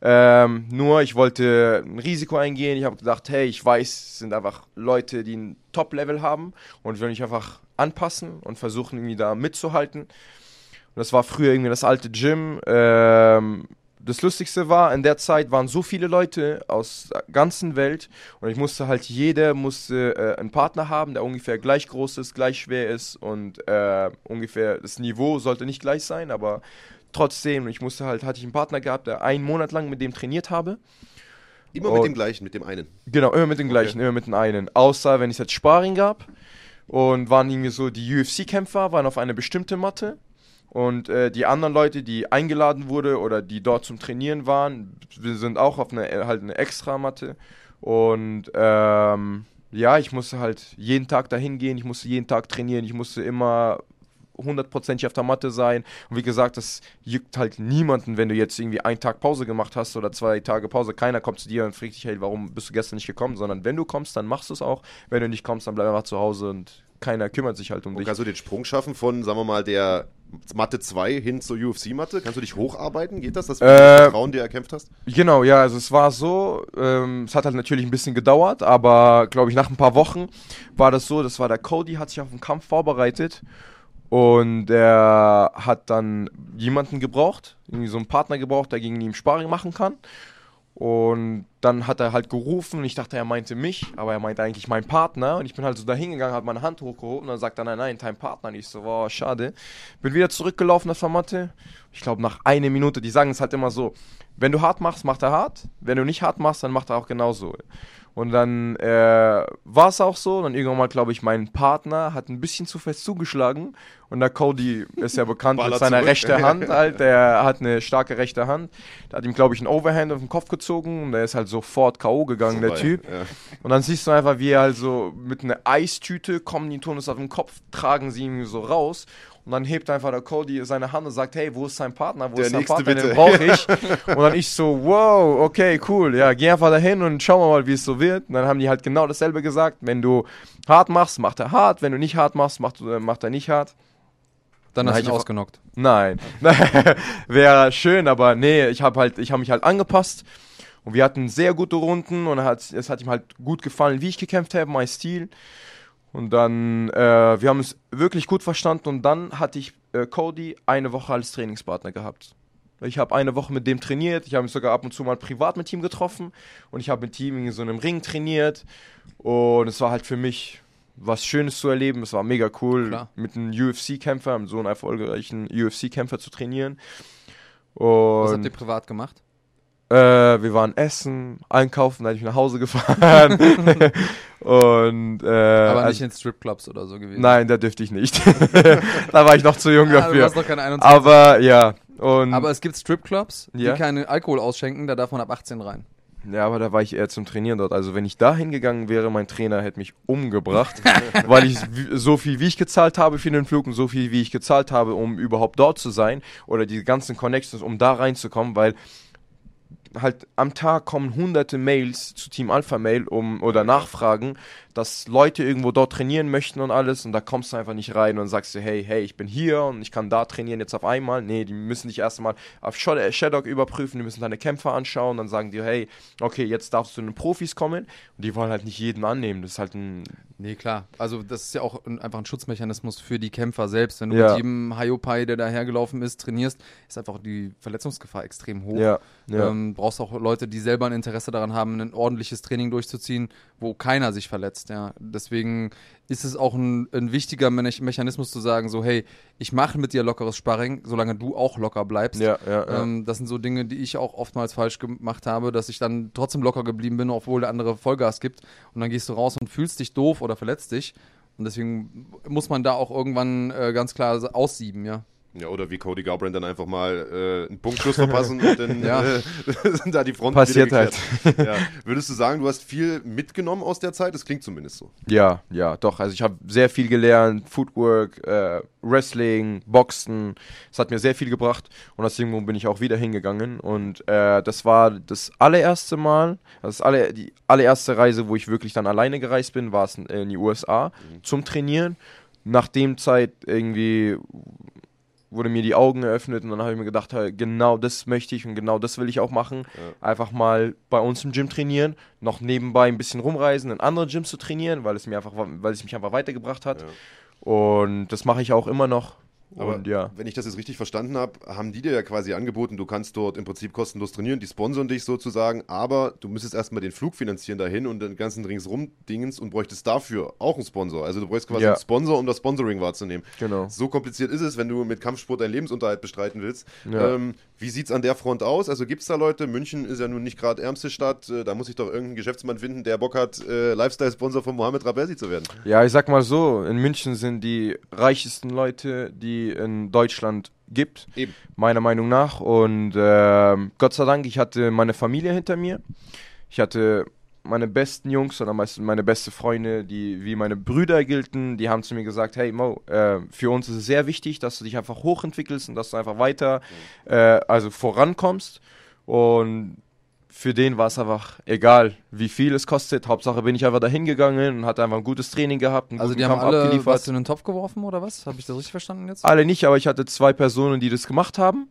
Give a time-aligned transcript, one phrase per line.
[0.00, 4.32] Ähm, nur, ich wollte ein Risiko eingehen, ich habe gedacht, hey, ich weiß, es sind
[4.32, 9.34] einfach Leute, die ein Top-Level haben und will mich einfach anpassen und versuchen, irgendwie da
[9.34, 10.02] mitzuhalten.
[10.02, 10.10] Und
[10.96, 12.60] das war früher irgendwie das alte Gym.
[12.66, 13.68] Ähm,
[14.08, 18.08] das Lustigste war, in der Zeit waren so viele Leute aus der ganzen Welt
[18.40, 22.34] und ich musste halt, jeder musste äh, einen Partner haben, der ungefähr gleich groß ist,
[22.34, 26.62] gleich schwer ist und äh, ungefähr das Niveau sollte nicht gleich sein, aber
[27.12, 30.12] trotzdem, ich musste halt, hatte ich einen Partner gehabt, der einen Monat lang mit dem
[30.12, 30.78] trainiert habe.
[31.72, 32.86] Immer Und- mit dem gleichen, mit dem einen.
[33.06, 34.74] Genau, immer mit dem gleichen, immer mit dem einen.
[34.74, 36.26] Außer wenn es jetzt Sparring gab
[36.86, 40.16] und waren irgendwie so, die UFC-Kämpfer waren auf eine bestimmte Matte
[40.70, 45.58] Und äh, die anderen Leute, die eingeladen wurde oder die dort zum Trainieren waren, sind
[45.58, 47.36] auch auf eine halt eine Extramatte.
[47.80, 52.84] Und ähm, ja, ich musste halt jeden Tag dahin gehen, ich musste jeden Tag trainieren,
[52.84, 53.80] ich musste immer
[54.36, 55.84] hundertprozentig auf der Matte sein.
[56.10, 59.76] Und wie gesagt, das juckt halt niemanden, wenn du jetzt irgendwie einen Tag Pause gemacht
[59.76, 60.94] hast oder zwei Tage Pause.
[60.94, 63.36] Keiner kommt zu dir und fragt dich, hey, warum bist du gestern nicht gekommen?
[63.36, 64.82] Sondern wenn du kommst, dann machst du es auch.
[65.10, 67.92] Wenn du nicht kommst, dann bleib einfach zu Hause und keiner kümmert sich halt um
[67.92, 68.06] Und dich.
[68.06, 70.08] kannst du den Sprung schaffen von, sagen wir mal, der
[70.54, 72.20] Matte 2 hin zur UFC-Matte?
[72.20, 73.20] Kannst du dich hocharbeiten?
[73.20, 74.90] Geht das, dass du Äh, das Vertrauen dir erkämpft hast?
[75.06, 79.26] Genau, ja, also es war so, ähm, es hat halt natürlich ein bisschen gedauert, aber
[79.28, 80.28] glaube ich nach ein paar Wochen
[80.76, 83.42] war das so, das war der Cody, hat sich auf den Kampf vorbereitet
[84.10, 89.48] und er hat dann jemanden gebraucht, irgendwie so einen Partner gebraucht, der gegen ihn Sparring
[89.50, 89.94] machen kann.
[90.78, 94.44] Und dann hat er halt gerufen und ich dachte, er meinte mich, aber er meinte
[94.44, 95.38] eigentlich meinen Partner.
[95.38, 97.64] Und ich bin halt so da hingegangen, hat meine Hand hochgehoben und dann sagt er,
[97.64, 98.50] nein, nein, dein Partner.
[98.50, 99.54] Und ich so, wow, schade.
[100.02, 101.52] Bin wieder zurückgelaufen auf der Matte.
[101.92, 103.92] Ich glaube, nach einer Minute, die sagen es halt immer so,
[104.36, 105.66] wenn du hart machst, macht er hart.
[105.80, 107.56] Wenn du nicht hart machst, dann macht er auch genauso.
[108.18, 110.42] Und dann äh, war es auch so.
[110.42, 113.76] Dann irgendwann mal, glaube ich, mein Partner hat ein bisschen zu fest zugeschlagen.
[114.10, 116.98] Und der Cody ist ja bekannt mit seiner rechten Hand halt.
[116.98, 118.72] Der hat eine starke rechte Hand.
[119.12, 121.04] Der hat ihm, glaube ich, einen Overhand auf den Kopf gezogen.
[121.04, 122.24] Und der ist halt sofort K.O.
[122.24, 122.82] gegangen, der Vorbei.
[122.82, 123.04] Typ.
[123.04, 123.24] Ja.
[123.62, 126.96] Und dann siehst du einfach, wie er halt so mit einer Eistüte kommen, die tun
[126.96, 129.06] es auf den Kopf, tragen sie ihn so raus.
[129.48, 132.30] Und dann hebt einfach der Cody seine Hand und sagt, hey, wo ist sein Partner?
[132.30, 132.94] Wo Der ist sein nächste Partner?
[132.94, 133.06] bitte.
[133.06, 133.68] Den brauche ich.
[134.14, 136.14] und dann ich so, wow, okay, cool.
[136.14, 138.28] Ja, geh einfach dahin und schauen wir mal, wie es so wird.
[138.28, 139.78] Und dann haben die halt genau dasselbe gesagt.
[139.80, 140.24] Wenn du
[140.68, 141.80] hart machst, macht er hart.
[141.80, 143.74] Wenn du nicht hart machst, macht, äh, macht er nicht hart.
[144.74, 145.60] Dann Na, hast ich du ihn hab- ausgenockt.
[145.76, 146.20] Nein.
[147.26, 150.24] Wäre schön, aber nee, ich habe halt, ich habe mich halt angepasst.
[150.84, 154.08] Und wir hatten sehr gute Runden und hat, es hat ihm halt gut gefallen, wie
[154.08, 155.28] ich gekämpft habe, mein Stil.
[156.12, 160.56] Und dann, äh, wir haben es wirklich gut verstanden und dann hatte ich äh, Cody
[160.66, 162.34] eine Woche als Trainingspartner gehabt.
[162.80, 165.16] Ich habe eine Woche mit dem trainiert, ich habe mich sogar ab und zu mal
[165.16, 166.32] privat mit ihm getroffen
[166.70, 168.64] und ich habe mit ihm in so einem Ring trainiert
[169.18, 170.62] und es war halt für mich
[170.94, 173.08] was Schönes zu erleben, es war mega cool, Klar.
[173.16, 176.78] mit einem UFC-Kämpfer, mit so einem erfolgreichen UFC-Kämpfer zu trainieren.
[177.74, 179.22] Was habt ihr Und privat gemacht?
[179.90, 179.94] Äh,
[180.42, 183.32] wir waren essen, einkaufen, dann bin ich nach Hause gefahren.
[184.40, 187.20] und äh, Aber also- nicht in Stripclubs oder so gewesen.
[187.20, 188.20] Nein, da dürfte ich nicht.
[189.12, 190.22] da war ich noch zu jung Ah, du dafür.
[190.22, 190.96] warst doch keine 21.
[190.96, 193.72] Aber ja, und Aber es gibt Stripclubs, Ja.
[193.72, 195.84] die keinen Alkohol ausschenken, da darf man ab 18 rein.
[196.30, 197.72] ja, aber da war ich eher zum Trainieren dort.
[197.72, 200.80] Also wenn ich da hingegangen wäre, mein Trainer hätte mich umgebracht,
[201.26, 201.58] weil ich
[201.92, 204.70] so viel wie ich gezahlt habe für den Flug und so viel wie ich gezahlt
[204.70, 208.74] habe, um überhaupt dort zu sein oder die ganzen Connections, um da reinzukommen, weil
[210.02, 214.38] halt am Tag kommen hunderte Mails zu Team Alpha Mail um oder Nachfragen,
[214.78, 218.16] dass Leute irgendwo dort trainieren möchten und alles und da kommst du einfach nicht rein
[218.16, 220.84] und sagst du, hey, hey, ich bin hier und ich kann da trainieren jetzt auf
[220.84, 221.20] einmal.
[221.20, 225.26] Nee, die müssen dich erstmal auf äh, Shadok überprüfen, die müssen deine Kämpfer anschauen, dann
[225.26, 225.88] sagen die, hey,
[226.20, 229.42] okay, jetzt darfst du zu den Profis kommen und die wollen halt nicht jeden annehmen.
[229.42, 230.04] Das ist halt ein
[230.40, 230.86] Nee, klar.
[230.98, 234.00] Also das ist ja auch ein, einfach ein Schutzmechanismus für die Kämpfer selbst.
[234.00, 234.28] Wenn du Ja.
[234.28, 238.78] mit jedem Hayopai, der da hergelaufen ist, trainierst, ist einfach die Verletzungsgefahr extrem hoch.
[238.78, 239.48] ja, ja.
[239.48, 243.74] Ähm, brauchst auch Leute, die selber ein Interesse daran haben, ein ordentliches Training durchzuziehen, wo
[243.74, 244.67] keiner sich verletzt.
[244.68, 244.94] Ja.
[244.98, 245.70] Deswegen
[246.08, 249.04] ist es auch ein, ein wichtiger Me Mechanismus zu sagen, so hey,
[249.38, 252.20] ich mache mit dir lockeres Sparring, solange du auch locker bleibst.
[252.20, 252.82] ja, ja, ja.
[252.82, 256.12] Ähm, das sind so Dinge, die ich auch oftmals falsch gemacht habe, dass ich dann
[256.14, 258.40] trotzdem locker geblieben bin, obwohl der andere Vollgas gibt.
[258.74, 260.94] Und dann gehst du raus und fühlst dich doof oder verletzt dich.
[261.36, 265.04] Und deswegen muss man da auch irgendwann äh, ganz klar aussieben, ja.
[265.40, 267.06] Ja, oder wie Cody Garbrandt dann einfach mal
[267.46, 269.02] äh, einen Punktschuss verpassen und dann Ja.
[269.02, 269.20] äh,
[269.64, 270.94] sind da die Fronten Passiert geklärt.
[271.36, 271.56] Ja.
[271.84, 274.14] Würdest du sagen, du hast viel mitgenommen aus der Zeit?
[274.14, 274.90] Das klingt zumindest so.
[275.06, 276.00] Ja, ja, doch.
[276.00, 280.34] Also ich habe sehr viel gelernt, Footwork, äh, Wrestling, Boxen.
[280.72, 283.60] Es hat mir sehr viel gebracht und deswegen bin ich auch wieder hingegangen.
[283.60, 288.72] Und äh, das war das allererste Mal, das alle, die allererste Reise, wo ich wirklich
[288.72, 291.96] dann alleine gereist bin, war es in, in die USA zum Trainieren.
[292.44, 294.16] Nach dem Zeit irgendwie
[295.30, 298.34] wurde mir die Augen eröffnet und dann habe ich mir gedacht, hey, genau das möchte
[298.34, 299.66] ich und genau das will ich auch machen.
[300.00, 304.30] Einfach mal bei uns im Gym trainieren, noch nebenbei ein bisschen rumreisen, in andere Gyms
[304.30, 306.84] zu trainieren, weil es mir einfach, weil es mich einfach weitergebracht hat.
[307.40, 309.16] Und das mache ich auch immer noch.
[309.56, 310.10] Aber und ja.
[310.16, 313.16] wenn ich das jetzt richtig verstanden habe, haben die dir ja quasi angeboten, du kannst
[313.16, 317.14] dort im Prinzip kostenlos trainieren, die sponsern dich sozusagen, aber du müsstest erstmal den Flug
[317.14, 321.04] finanzieren dahin und den ganzen ringsrum Dingens und bräuchtest dafür auch einen Sponsor.
[321.06, 321.70] Also du bräuchst quasi Ja.
[321.70, 323.24] einen Sponsor, um das Sponsoring wahrzunehmen.
[323.38, 323.68] Genau.
[323.68, 326.66] So kompliziert ist es, wenn du mit Kampfsport deinen Lebensunterhalt bestreiten willst.
[326.90, 327.14] Ja.
[327.14, 328.68] Ähm, wie sieht es an der Front aus?
[328.68, 329.46] Also gibt es da Leute?
[329.46, 331.28] München ist ja nun nicht gerade ärmste Stadt.
[331.28, 334.84] Äh, da muss ich doch irgendeinen Geschäftsmann finden, der Bock hat, äh, Lifestyle-Sponsor von Mohamed
[334.84, 335.44] Rabesi zu werden.
[335.64, 341.06] Ja, ich sag mal so, in München sind die reichesten Leute, die in Deutschland gibt,
[341.16, 341.34] Eben.
[341.56, 342.40] meiner Meinung nach.
[342.40, 345.80] Und ähm, Gott sei Dank, ich hatte meine Familie hinter mir.
[346.50, 347.06] Ich hatte
[347.42, 351.82] meine besten Jungs oder meistens meine beste Freunde, die wie meine Brüder gelten, die haben
[351.82, 354.76] zu mir gesagt, hey Mo, äh, für uns ist es sehr wichtig, dass du dich
[354.76, 356.60] einfach hochentwickelst und dass du einfach weiter,
[357.06, 358.60] äh, also vorankommst.
[359.06, 359.78] Und
[360.40, 363.08] für den war es einfach egal, wie viel es kostet.
[363.08, 366.10] Hauptsache bin ich einfach dahin gegangen und hatte einfach ein gutes Training gehabt, einen Also
[366.12, 366.86] guten die haben Kampf alle abgeliefert.
[366.94, 368.24] was in den Topf geworfen oder was?
[368.24, 369.24] Habe ich das richtig verstanden jetzt?
[369.24, 371.68] Alle nicht, aber ich hatte zwei Personen, die das gemacht haben.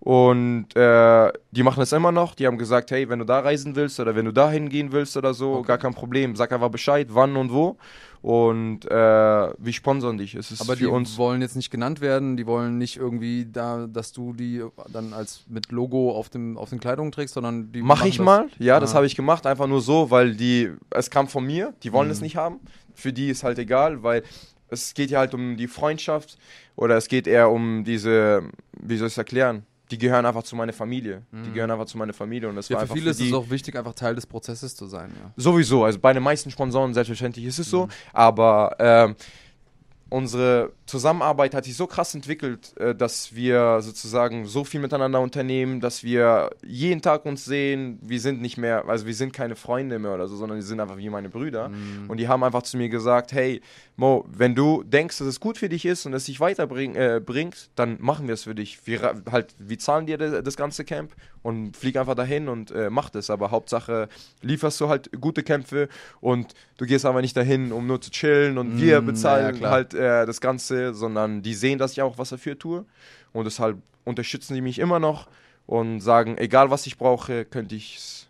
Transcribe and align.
Und 0.00 0.74
äh, 0.74 1.32
die 1.52 1.62
machen 1.62 1.80
es 1.80 1.92
immer 1.92 2.10
noch. 2.10 2.34
Die 2.34 2.48
haben 2.48 2.58
gesagt, 2.58 2.90
hey, 2.90 3.08
wenn 3.08 3.20
du 3.20 3.24
da 3.24 3.38
reisen 3.38 3.76
willst 3.76 4.00
oder 4.00 4.16
wenn 4.16 4.24
du 4.24 4.32
da 4.32 4.50
hingehen 4.50 4.90
willst 4.90 5.16
oder 5.16 5.32
so, 5.32 5.52
Okay. 5.54 5.68
gar 5.68 5.78
kein 5.78 5.94
Problem. 5.94 6.34
Sag 6.34 6.50
einfach 6.50 6.70
Bescheid, 6.70 7.06
wann 7.10 7.36
und 7.36 7.52
wo. 7.52 7.76
Und 8.20 8.84
äh, 8.86 8.90
wir 8.90 9.72
sponsern 9.72 10.18
dich. 10.18 10.34
Es 10.34 10.50
ist 10.50 10.60
Aber 10.60 10.72
für 10.74 10.78
die 10.80 10.86
uns. 10.86 11.16
wollen 11.18 11.40
jetzt 11.40 11.54
nicht 11.56 11.70
genannt 11.70 12.00
werden, 12.00 12.36
die 12.36 12.46
wollen 12.46 12.76
nicht 12.76 12.96
irgendwie 12.96 13.46
da, 13.50 13.86
dass 13.86 14.12
du 14.12 14.32
die 14.32 14.64
dann 14.92 15.12
als 15.12 15.44
mit 15.48 15.70
Logo 15.70 16.10
auf 16.12 16.28
dem 16.28 16.56
auf 16.58 16.70
den 16.70 16.80
Kleidungen 16.80 17.12
trägst, 17.12 17.34
sondern 17.34 17.70
die 17.72 17.80
Mach 17.82 18.04
ich 18.04 18.16
das- 18.16 18.24
mal, 18.24 18.48
ja, 18.58 18.80
das 18.80 18.92
Ah. 18.92 18.96
habe 18.96 19.06
ich 19.06 19.14
gemacht, 19.14 19.46
einfach 19.46 19.66
nur 19.68 19.80
so, 19.80 20.10
weil 20.10 20.34
die, 20.34 20.72
es 20.90 21.10
kam 21.10 21.28
von 21.28 21.46
mir, 21.46 21.74
die 21.84 21.92
wollen 21.92 22.08
Mhm. 22.08 22.12
es 22.12 22.20
nicht 22.20 22.36
haben. 22.36 22.58
Für 22.94 23.12
die 23.12 23.28
ist 23.28 23.44
halt 23.44 23.58
egal, 23.58 24.02
weil 24.02 24.24
es 24.68 24.94
geht 24.94 25.10
ja 25.10 25.20
halt 25.20 25.32
um 25.34 25.56
die 25.56 25.68
Freundschaft 25.68 26.36
oder 26.76 26.96
es 26.96 27.08
geht 27.08 27.26
eher 27.26 27.50
um 27.50 27.84
diese, 27.84 28.42
wie 28.80 28.96
soll 28.96 29.06
ich 29.06 29.14
es 29.14 29.18
erklären? 29.18 29.62
Die 29.90 29.98
gehören 29.98 30.26
einfach 30.26 30.42
zu 30.42 30.54
meiner 30.54 30.72
Familie. 30.72 31.22
Die 31.32 31.50
gehören 31.52 31.70
einfach 31.70 31.86
zu 31.86 31.96
meiner 31.96 32.12
Familie 32.12 32.48
und 32.48 32.56
das 32.56 32.68
Mhm. 32.68 32.74
Ja, 32.74 32.80
war 32.80 32.86
für 32.86 32.92
einfach 32.92 32.94
viele 32.96 33.10
ist 33.12 33.20
die, 33.20 33.28
es 33.28 33.34
auch 33.34 33.48
wichtig, 33.50 33.76
einfach 33.76 33.94
Teil 33.94 34.14
des 34.14 34.26
Prozesses 34.26 34.76
zu 34.76 34.86
sein. 34.86 35.10
Ja. 35.22 35.32
Sowieso, 35.36 35.84
also 35.84 35.98
bei 35.98 36.12
den 36.12 36.22
meisten 36.22 36.50
Sponsoren 36.50 36.92
selbstverständlich 36.94 37.46
ist 37.46 37.58
es 37.58 37.70
so, 37.70 37.86
Mhm. 37.86 37.90
aber 38.12 38.76
ähm, 38.78 39.16
unsere 40.10 40.72
Zusammenarbeit 40.88 41.54
hat 41.54 41.64
sich 41.64 41.76
so 41.76 41.86
krass 41.86 42.14
entwickelt, 42.14 42.76
äh, 42.78 42.94
dass 42.94 43.34
wir 43.34 43.80
sozusagen 43.80 44.46
so 44.46 44.64
viel 44.64 44.80
miteinander 44.80 45.20
unternehmen, 45.20 45.80
dass 45.80 46.02
wir 46.02 46.50
jeden 46.66 47.02
Tag 47.02 47.24
uns 47.24 47.44
sehen. 47.44 47.98
Wir 48.02 48.20
sind 48.20 48.40
nicht 48.40 48.58
mehr, 48.58 48.88
also 48.88 49.06
wir 49.06 49.14
sind 49.14 49.32
keine 49.32 49.56
Freunde 49.56 49.98
mehr 49.98 50.14
oder 50.14 50.28
so, 50.28 50.36
sondern 50.36 50.56
wir 50.56 50.62
sind 50.62 50.80
einfach 50.80 50.96
wie 50.96 51.10
meine 51.10 51.28
Brüder. 51.28 51.68
Mhm. 51.68 52.08
Und 52.08 52.18
die 52.18 52.28
haben 52.28 52.42
einfach 52.42 52.62
zu 52.62 52.76
mir 52.76 52.88
gesagt, 52.88 53.32
hey 53.32 53.60
Mo, 53.96 54.24
wenn 54.30 54.54
du 54.54 54.84
denkst, 54.84 55.18
dass 55.18 55.26
es 55.26 55.40
gut 55.40 55.58
für 55.58 55.68
dich 55.68 55.84
ist 55.84 56.06
und 56.06 56.14
es 56.14 56.24
dich 56.24 56.38
weiterbringt, 56.38 56.96
äh, 56.96 57.20
bringt, 57.24 57.70
dann 57.74 57.96
machen 58.00 58.28
wir 58.28 58.34
es 58.34 58.44
für 58.44 58.54
dich. 58.54 58.86
Wir, 58.86 59.22
halt, 59.30 59.54
wir 59.58 59.78
zahlen 59.78 60.06
dir 60.06 60.18
das 60.18 60.56
ganze 60.56 60.84
Camp 60.84 61.12
und 61.42 61.76
flieg 61.76 61.96
einfach 61.96 62.14
dahin 62.14 62.48
und 62.48 62.70
äh, 62.70 62.90
mach 62.90 63.10
das. 63.10 63.28
Aber 63.28 63.50
Hauptsache 63.50 64.08
lieferst 64.40 64.80
du 64.80 64.88
halt 64.88 65.10
gute 65.20 65.42
Kämpfe 65.42 65.88
und 66.20 66.54
du 66.76 66.86
gehst 66.86 67.04
aber 67.04 67.22
nicht 67.22 67.36
dahin, 67.36 67.72
um 67.72 67.88
nur 67.88 68.00
zu 68.00 68.12
chillen 68.12 68.56
und 68.56 68.80
wir 68.80 69.00
Mm, 69.00 69.06
bezahlen 69.06 69.60
ja, 69.60 69.70
halt 69.70 69.94
äh, 69.94 70.26
das 70.26 70.40
Ganze, 70.40 70.77
sondern 70.92 71.42
die 71.42 71.54
sehen, 71.54 71.78
dass 71.78 71.92
ich 71.92 72.02
auch 72.02 72.18
was 72.18 72.30
dafür 72.30 72.58
tue. 72.58 72.84
Und 73.32 73.44
deshalb 73.44 73.78
unterstützen 74.04 74.54
die 74.54 74.60
mich 74.60 74.78
immer 74.78 74.98
noch 74.98 75.28
und 75.66 76.00
sagen, 76.00 76.38
egal 76.38 76.70
was 76.70 76.86
ich 76.86 76.96
brauche, 76.98 77.44
könnte 77.44 77.74
ich 77.74 77.96
es 77.96 78.28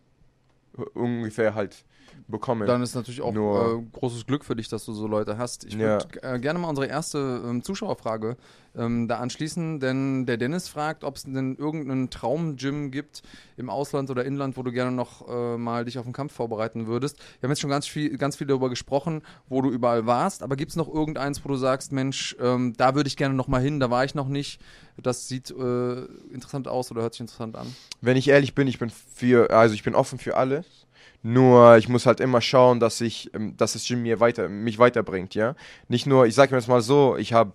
ungefähr 0.95 1.55
halt 1.55 1.85
bekommen. 2.29 2.67
Dann 2.67 2.83
ist 2.83 2.95
natürlich 2.95 3.21
auch 3.23 3.33
Nur- 3.33 3.79
äh, 3.79 3.99
großes 3.99 4.27
Glück 4.27 4.45
für 4.45 4.55
dich, 4.55 4.69
dass 4.69 4.85
du 4.85 4.93
so 4.93 5.07
Leute 5.07 5.39
hast. 5.39 5.65
Ich 5.65 5.75
Ja. 5.75 5.99
würde 6.03 6.23
äh, 6.23 6.39
gerne 6.39 6.59
mal 6.59 6.69
unsere 6.69 6.87
erste 6.87 7.43
ähm, 7.45 7.63
Zuschauerfrage 7.63 8.37
ähm, 8.77 9.09
da 9.09 9.19
anschließen, 9.19 9.81
denn 9.81 10.27
der 10.27 10.37
Dennis 10.37 10.69
fragt, 10.69 11.03
ob 11.03 11.17
es 11.17 11.23
denn 11.25 11.57
irgendeinen 11.57 12.11
Traum-Gym 12.11 12.91
gibt 12.91 13.23
im 13.57 13.71
Ausland 13.71 14.11
oder 14.11 14.25
Inland, 14.25 14.57
wo 14.57 14.63
du 14.63 14.71
gerne 14.73 14.93
noch 14.93 15.27
äh, 15.29 15.57
mal 15.57 15.85
dich 15.87 15.99
auf 15.99 16.05
den 16.05 16.13
Kampf 16.13 16.33
vorbereiten 16.35 16.87
würdest. 16.87 17.19
Wir 17.41 17.47
haben 17.47 17.51
jetzt 17.51 17.61
schon 17.61 17.71
ganz 17.71 17.87
viel, 17.87 18.17
ganz 18.19 18.37
viel 18.37 18.47
darüber 18.47 18.69
gesprochen, 18.69 19.23
wo 19.49 19.63
du 19.63 19.71
überall 19.71 20.07
warst, 20.07 20.43
aber 20.43 20.55
gibt 20.57 20.71
es 20.71 20.77
noch 20.77 20.93
irgendeins, 20.93 21.45
wo 21.45 21.49
du 21.49 21.57
sagst, 21.57 21.93
Mensch, 21.93 22.37
ähm, 22.41 22.75
da 22.77 22.95
würde 22.95 23.09
ich 23.09 23.17
gerne 23.17 23.35
noch 23.35 23.49
mal 23.49 23.61
hin, 23.63 23.81
da 23.81 23.91
war 23.91 24.05
ich 24.05 24.15
noch 24.15 24.29
nicht, 24.29 24.61
das 25.03 25.29
sieht 25.29 25.51
äh, 25.51 26.05
interessant 26.33 26.69
aus 26.69 26.91
oder 26.91 27.03
hört 27.03 27.15
sich 27.15 27.21
interessant 27.23 27.57
an? 27.57 27.75
Wenn 28.01 28.17
ich 28.17 28.29
ehrlich 28.29 28.55
bin, 28.55 28.69
ich 28.69 28.79
bin 28.79 28.91
für, 28.91 29.51
also 29.51 29.75
ich 29.75 29.83
bin 29.83 29.95
offen 29.95 30.19
für 30.19 30.37
alles. 30.37 30.78
Nur 31.23 31.77
ich 31.77 31.89
muss 31.89 32.07
halt 32.07 32.21
immer 32.21 32.41
schauen, 32.41 32.81
dass 32.81 33.01
ich, 33.01 33.33
ähm, 33.35 33.57
dass 33.57 33.73
das 33.73 33.87
Gym 33.87 34.03
mir 34.03 34.21
weiter, 34.21 34.49
mich 34.49 34.79
weiterbringt, 34.79 35.35
ja. 35.35 35.55
Nicht 35.89 36.07
nur, 36.07 36.27
ich 36.27 36.35
sage 36.35 36.53
mir 36.53 36.59
jetzt 36.59 36.69
mal 36.69 36.81
so, 36.81 37.17
ich 37.17 37.33
habe, 37.33 37.53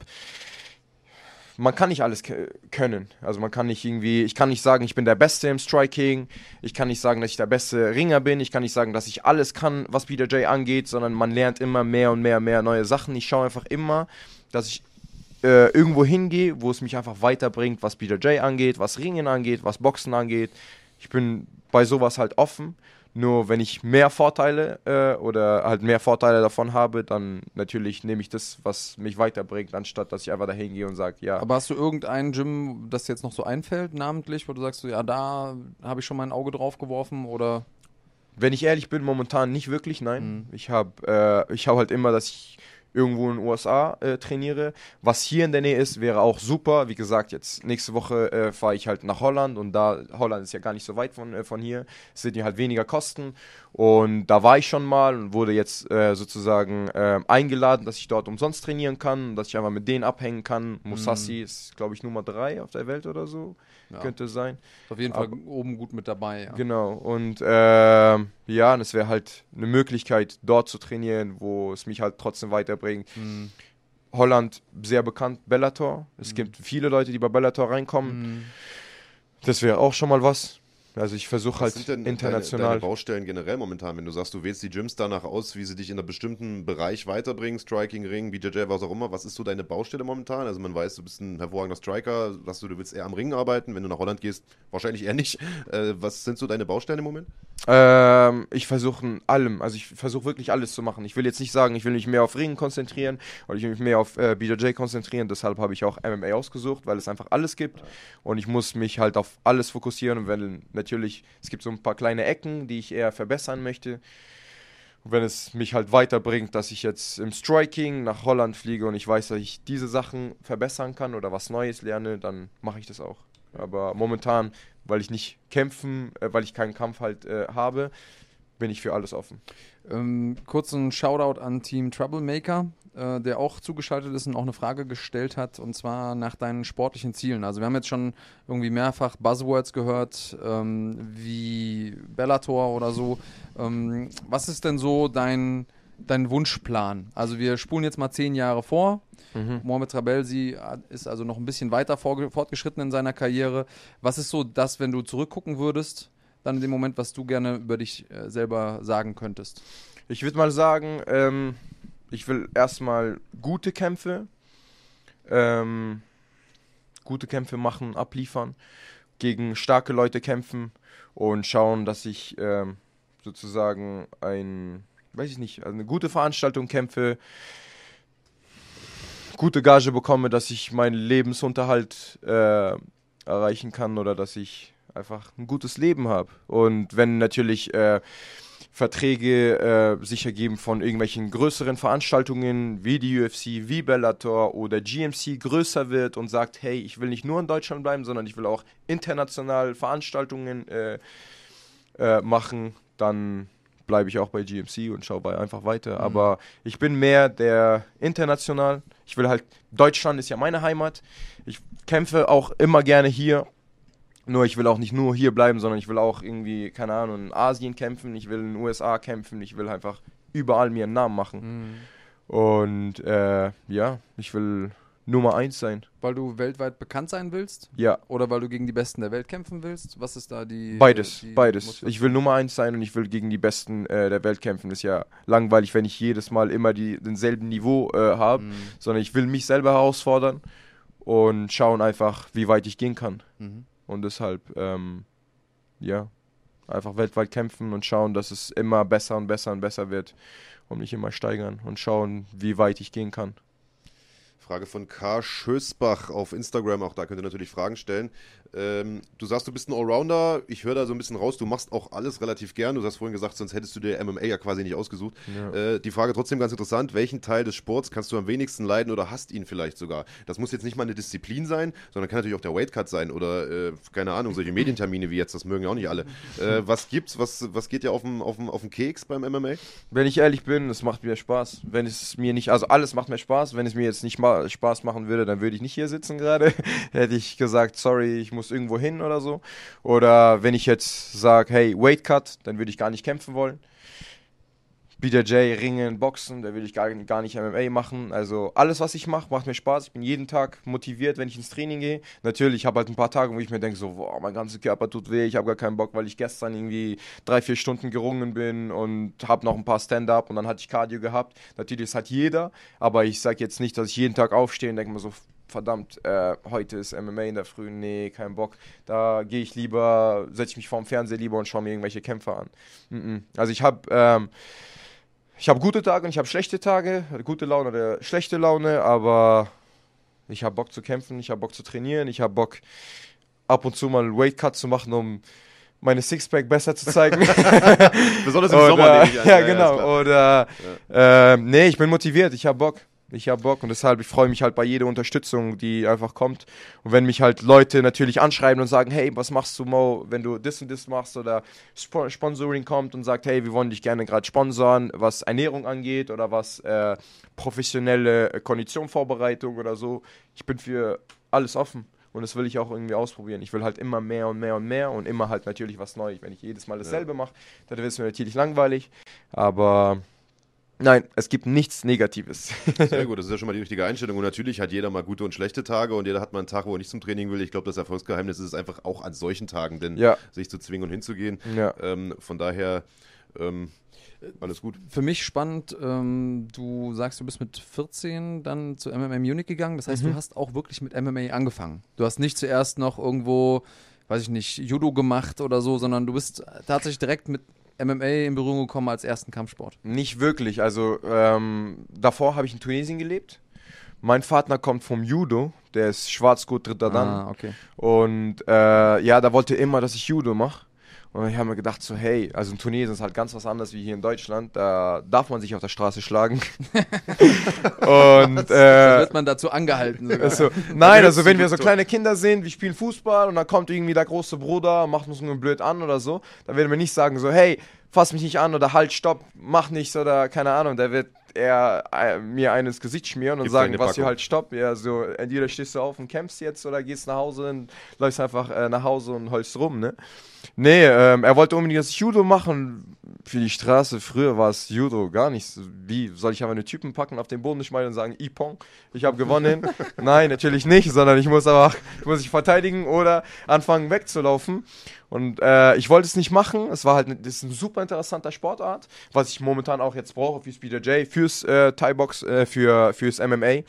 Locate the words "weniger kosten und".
52.58-54.28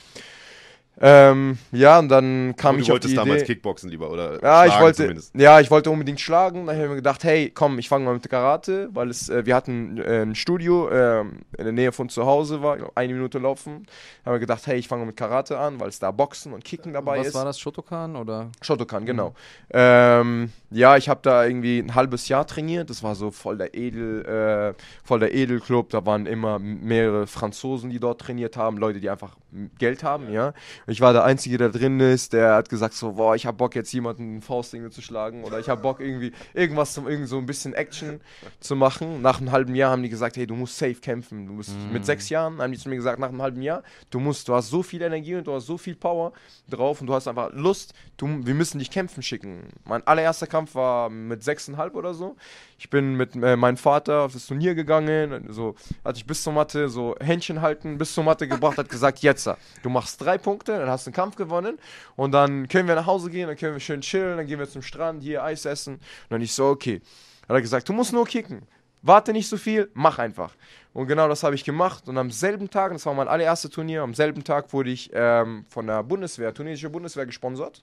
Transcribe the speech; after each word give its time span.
Ähm, 1.01 1.59
ja, 1.73 1.99
und 1.99 2.09
dann 2.09 2.55
kam 2.57 2.77
du 2.77 2.83
ich 2.83 2.93
auf 2.93 3.01
die 3.01 3.09
wolltest 3.09 3.17
damals 3.17 3.43
Idee. 3.43 3.55
Kickboxen 3.55 3.91
lieber 3.91 4.11
oder 4.11 4.41
Ja, 4.43 4.65
ich 4.65 4.79
wollte, 4.81 5.03
zumindest. 5.03 5.35
ja, 5.35 5.59
ich 5.61 5.71
wollte 5.71 5.91
unbedingt 5.91 6.21
schlagen. 6.21 6.67
Dann 6.67 6.77
habe 6.77 6.85
ich 6.85 6.91
mir 6.91 6.97
gedacht, 6.97 7.25
hey, 7.25 7.51
komm, 7.51 7.79
ich 7.81 7.89
fange 7.89 8.05
mal 8.05 8.15
mit 8.15 8.29
Karate, 8.31 8.89
weil 8.93 9.11
es, 9.11 9.29
äh, 9.29 9.45
wir 9.45 9.57
hatten 9.57 9.99
äh, 9.99 10.23
ein 10.23 10.35
Studio 10.37 10.89
ähm, 10.91 11.41
in 11.59 11.65
der 11.65 11.73
Nähe 11.73 11.91
von 11.93 12.09
zu 12.09 12.25
Hause 12.27 12.63
war, 12.63 12.79
eine 12.95 13.13
Minute 13.13 13.39
laufen. 13.41 13.87
Dann 14.23 14.27
habe 14.27 14.37
ich 14.37 14.41
gedacht, 14.43 14.67
hey, 14.67 14.79
ich 14.79 14.87
fange 14.87 15.05
mit 15.05 15.17
Karate 15.17 15.59
an, 15.59 15.81
weil 15.81 15.89
es 15.89 15.99
da 15.99 16.13
Boxen 16.13 16.53
und 16.53 16.65
Kicken 16.65 16.93
dabei 16.93 17.19
Was 17.19 17.29
ist. 17.29 17.35
war 17.35 17.45
das, 17.45 17.59
Shotokan 17.59 18.15
oder? 18.15 18.51
Shotokan, 18.63 19.05
genau. 19.05 19.35
Ähm, 19.73 20.53
ja, 20.71 20.97
ich 20.97 21.09
habe 21.09 21.21
da 21.23 21.45
irgendwie 21.45 21.81
ein 21.81 21.95
halbes 21.95 22.29
Jahr 22.29 22.47
trainiert. 22.47 22.89
Das 22.89 23.03
war 23.03 23.15
so 23.17 23.31
voll 23.33 23.59
der 23.59 23.75
Edel, 23.75 24.25
äh, 24.25 24.75
voll 25.05 25.19
der 25.21 25.35
Edelclub. 25.35 25.91
Da 25.91 26.07
waren 26.07 26.27
immer 26.27 26.59
mehrere 26.61 27.27
Franzosen, 27.27 27.91
die 27.91 27.99
dort 27.99 28.21
trainiert 28.21 28.57
haben, 28.57 28.79
Leute, 28.79 29.01
die 29.01 29.11
einfach 29.11 29.37
Geld 29.79 30.03
haben, 30.03 30.33
ja. 30.33 30.53
Ich 30.87 31.01
war 31.01 31.13
der 31.13 31.25
Einzige, 31.25 31.57
der 31.57 31.71
drin 31.71 31.99
ist, 32.01 32.33
der 32.33 32.55
hat 32.55 32.69
gesagt 32.69 32.95
so, 32.95 33.13
boah, 33.13 33.35
ich 33.35 33.47
habe 33.47 33.57
Bock 33.57 33.75
jetzt 33.75 33.93
jemanden 33.93 34.37
ein 34.37 34.43
Faustding 34.43 34.91
zu 34.91 35.01
schlagen 35.01 35.45
oder 35.45 35.59
ich 35.59 35.69
habe 35.69 35.81
Bock 35.81 36.01
irgendwie 36.01 36.33
irgendwas 36.53 36.93
zum 36.93 37.09
irgend 37.09 37.29
so 37.29 37.39
ein 37.39 37.47
bisschen 37.47 37.73
Action 37.73 38.21
zu 38.61 38.77
machen. 38.77 39.23
Nach 39.23 39.41
einem 39.41 39.51
halben 39.51 39.75
Jahr 39.75 39.93
haben 39.93 40.03
die 40.03 40.11
gesagt, 40.11 40.37
hey, 40.37 40.47
du 40.47 40.55
musst 40.55 40.77
safe 40.77 40.97
kämpfen. 40.97 41.47
Du 41.47 41.55
musst 41.55 41.73
mit 41.91 42.05
sechs 42.05 42.29
Jahren 42.29 42.61
haben 42.61 42.73
die 42.73 42.79
zu 42.79 42.89
mir 42.89 42.97
gesagt, 42.97 43.19
nach 43.19 43.29
einem 43.29 43.41
halben 43.41 43.63
Jahr, 43.63 43.83
du 44.11 44.21
musst, 44.21 44.49
du 44.49 44.55
hast 44.55 44.69
so 44.69 44.83
viel 44.83 45.01
Energie 45.01 45.37
und 45.37 45.47
du 45.47 45.55
hast 45.55 45.67
so 45.67 45.79
viel 45.79 45.97
Power 45.97 46.33
drauf 46.69 47.01
und 47.01 47.07
du 47.07 47.15
hast 47.15 47.29
einfach 47.29 47.53
Lust. 47.53 47.95
Du, 48.17 48.29
wir 48.45 48.55
müssen 48.55 48.79
dich 48.79 48.91
kämpfen 48.91 49.23
schicken. 49.23 49.69
Mein 49.85 50.07
allererster 50.07 50.47
Kampf 50.47 50.75
war 50.75 51.09
mit 51.09 51.43
sechseinhalb 51.43 51.95
oder 51.95 52.15
so. 52.15 52.37
Ich 52.85 52.91
bin 52.91 53.15
mit 53.15 53.35
äh, 53.35 53.57
meinem 53.57 53.79
Vater 53.79 54.21
auf 54.21 54.35
das 54.35 54.47
Turnier 54.47 54.75
gegangen, 54.75 55.47
so 55.49 55.75
hatte 56.05 56.19
ich 56.19 56.27
bis 56.27 56.43
zur 56.43 56.53
Matte 56.53 56.91
so 56.91 57.15
Händchen 57.19 57.63
halten, 57.63 57.97
bis 57.97 58.13
zur 58.13 58.25
Matte 58.25 58.47
gebracht, 58.47 58.77
hat 58.77 58.91
gesagt, 58.91 59.21
jetzt, 59.21 59.49
du 59.83 59.89
machst 59.89 60.21
drei 60.21 60.37
Punkte, 60.37 60.79
dann 60.79 60.91
hast 60.91 61.07
du 61.07 61.09
einen 61.09 61.15
Kampf 61.15 61.37
gewonnen 61.37 61.79
und 62.15 62.33
dann 62.33 62.69
können 62.69 62.87
wir 62.87 62.95
nach 62.95 63.07
Hause 63.07 63.31
gehen, 63.31 63.47
dann 63.49 63.57
können 63.57 63.73
wir 63.73 63.81
schön 63.81 64.03
chillen, 64.03 64.37
dann 64.37 64.47
gehen 64.47 64.59
wir 64.59 64.69
zum 64.69 64.83
Strand, 64.83 65.23
hier 65.23 65.43
Eis 65.43 65.65
essen. 65.65 65.95
Und 65.95 66.03
dann 66.29 66.43
ich 66.43 66.53
so, 66.53 66.67
okay. 66.67 67.01
Hat 67.49 67.57
er 67.57 67.63
gesagt, 67.63 67.89
du 67.89 67.95
musst 67.95 68.13
nur 68.13 68.27
kicken. 68.27 68.67
Warte 69.01 69.33
nicht 69.33 69.49
so 69.49 69.57
viel, 69.57 69.91
mach 69.95 70.19
einfach. 70.19 70.55
Und 70.93 71.07
genau 71.07 71.27
das 71.27 71.43
habe 71.43 71.55
ich 71.55 71.65
gemacht. 71.65 72.07
Und 72.07 72.19
am 72.19 72.31
selben 72.31 72.69
Tag, 72.69 72.93
das 72.93 73.07
war 73.07 73.15
mein 73.15 73.29
allererstes 73.29 73.71
Turnier, 73.71 74.03
am 74.03 74.13
selben 74.13 74.45
Tag 74.45 74.71
wurde 74.75 74.91
ich 74.91 75.11
ähm, 75.15 75.65
von 75.71 75.87
der 75.87 76.03
Bundeswehr, 76.03 76.53
tunesische 76.53 76.91
Bundeswehr 76.91 77.25
gesponsert. 77.25 77.83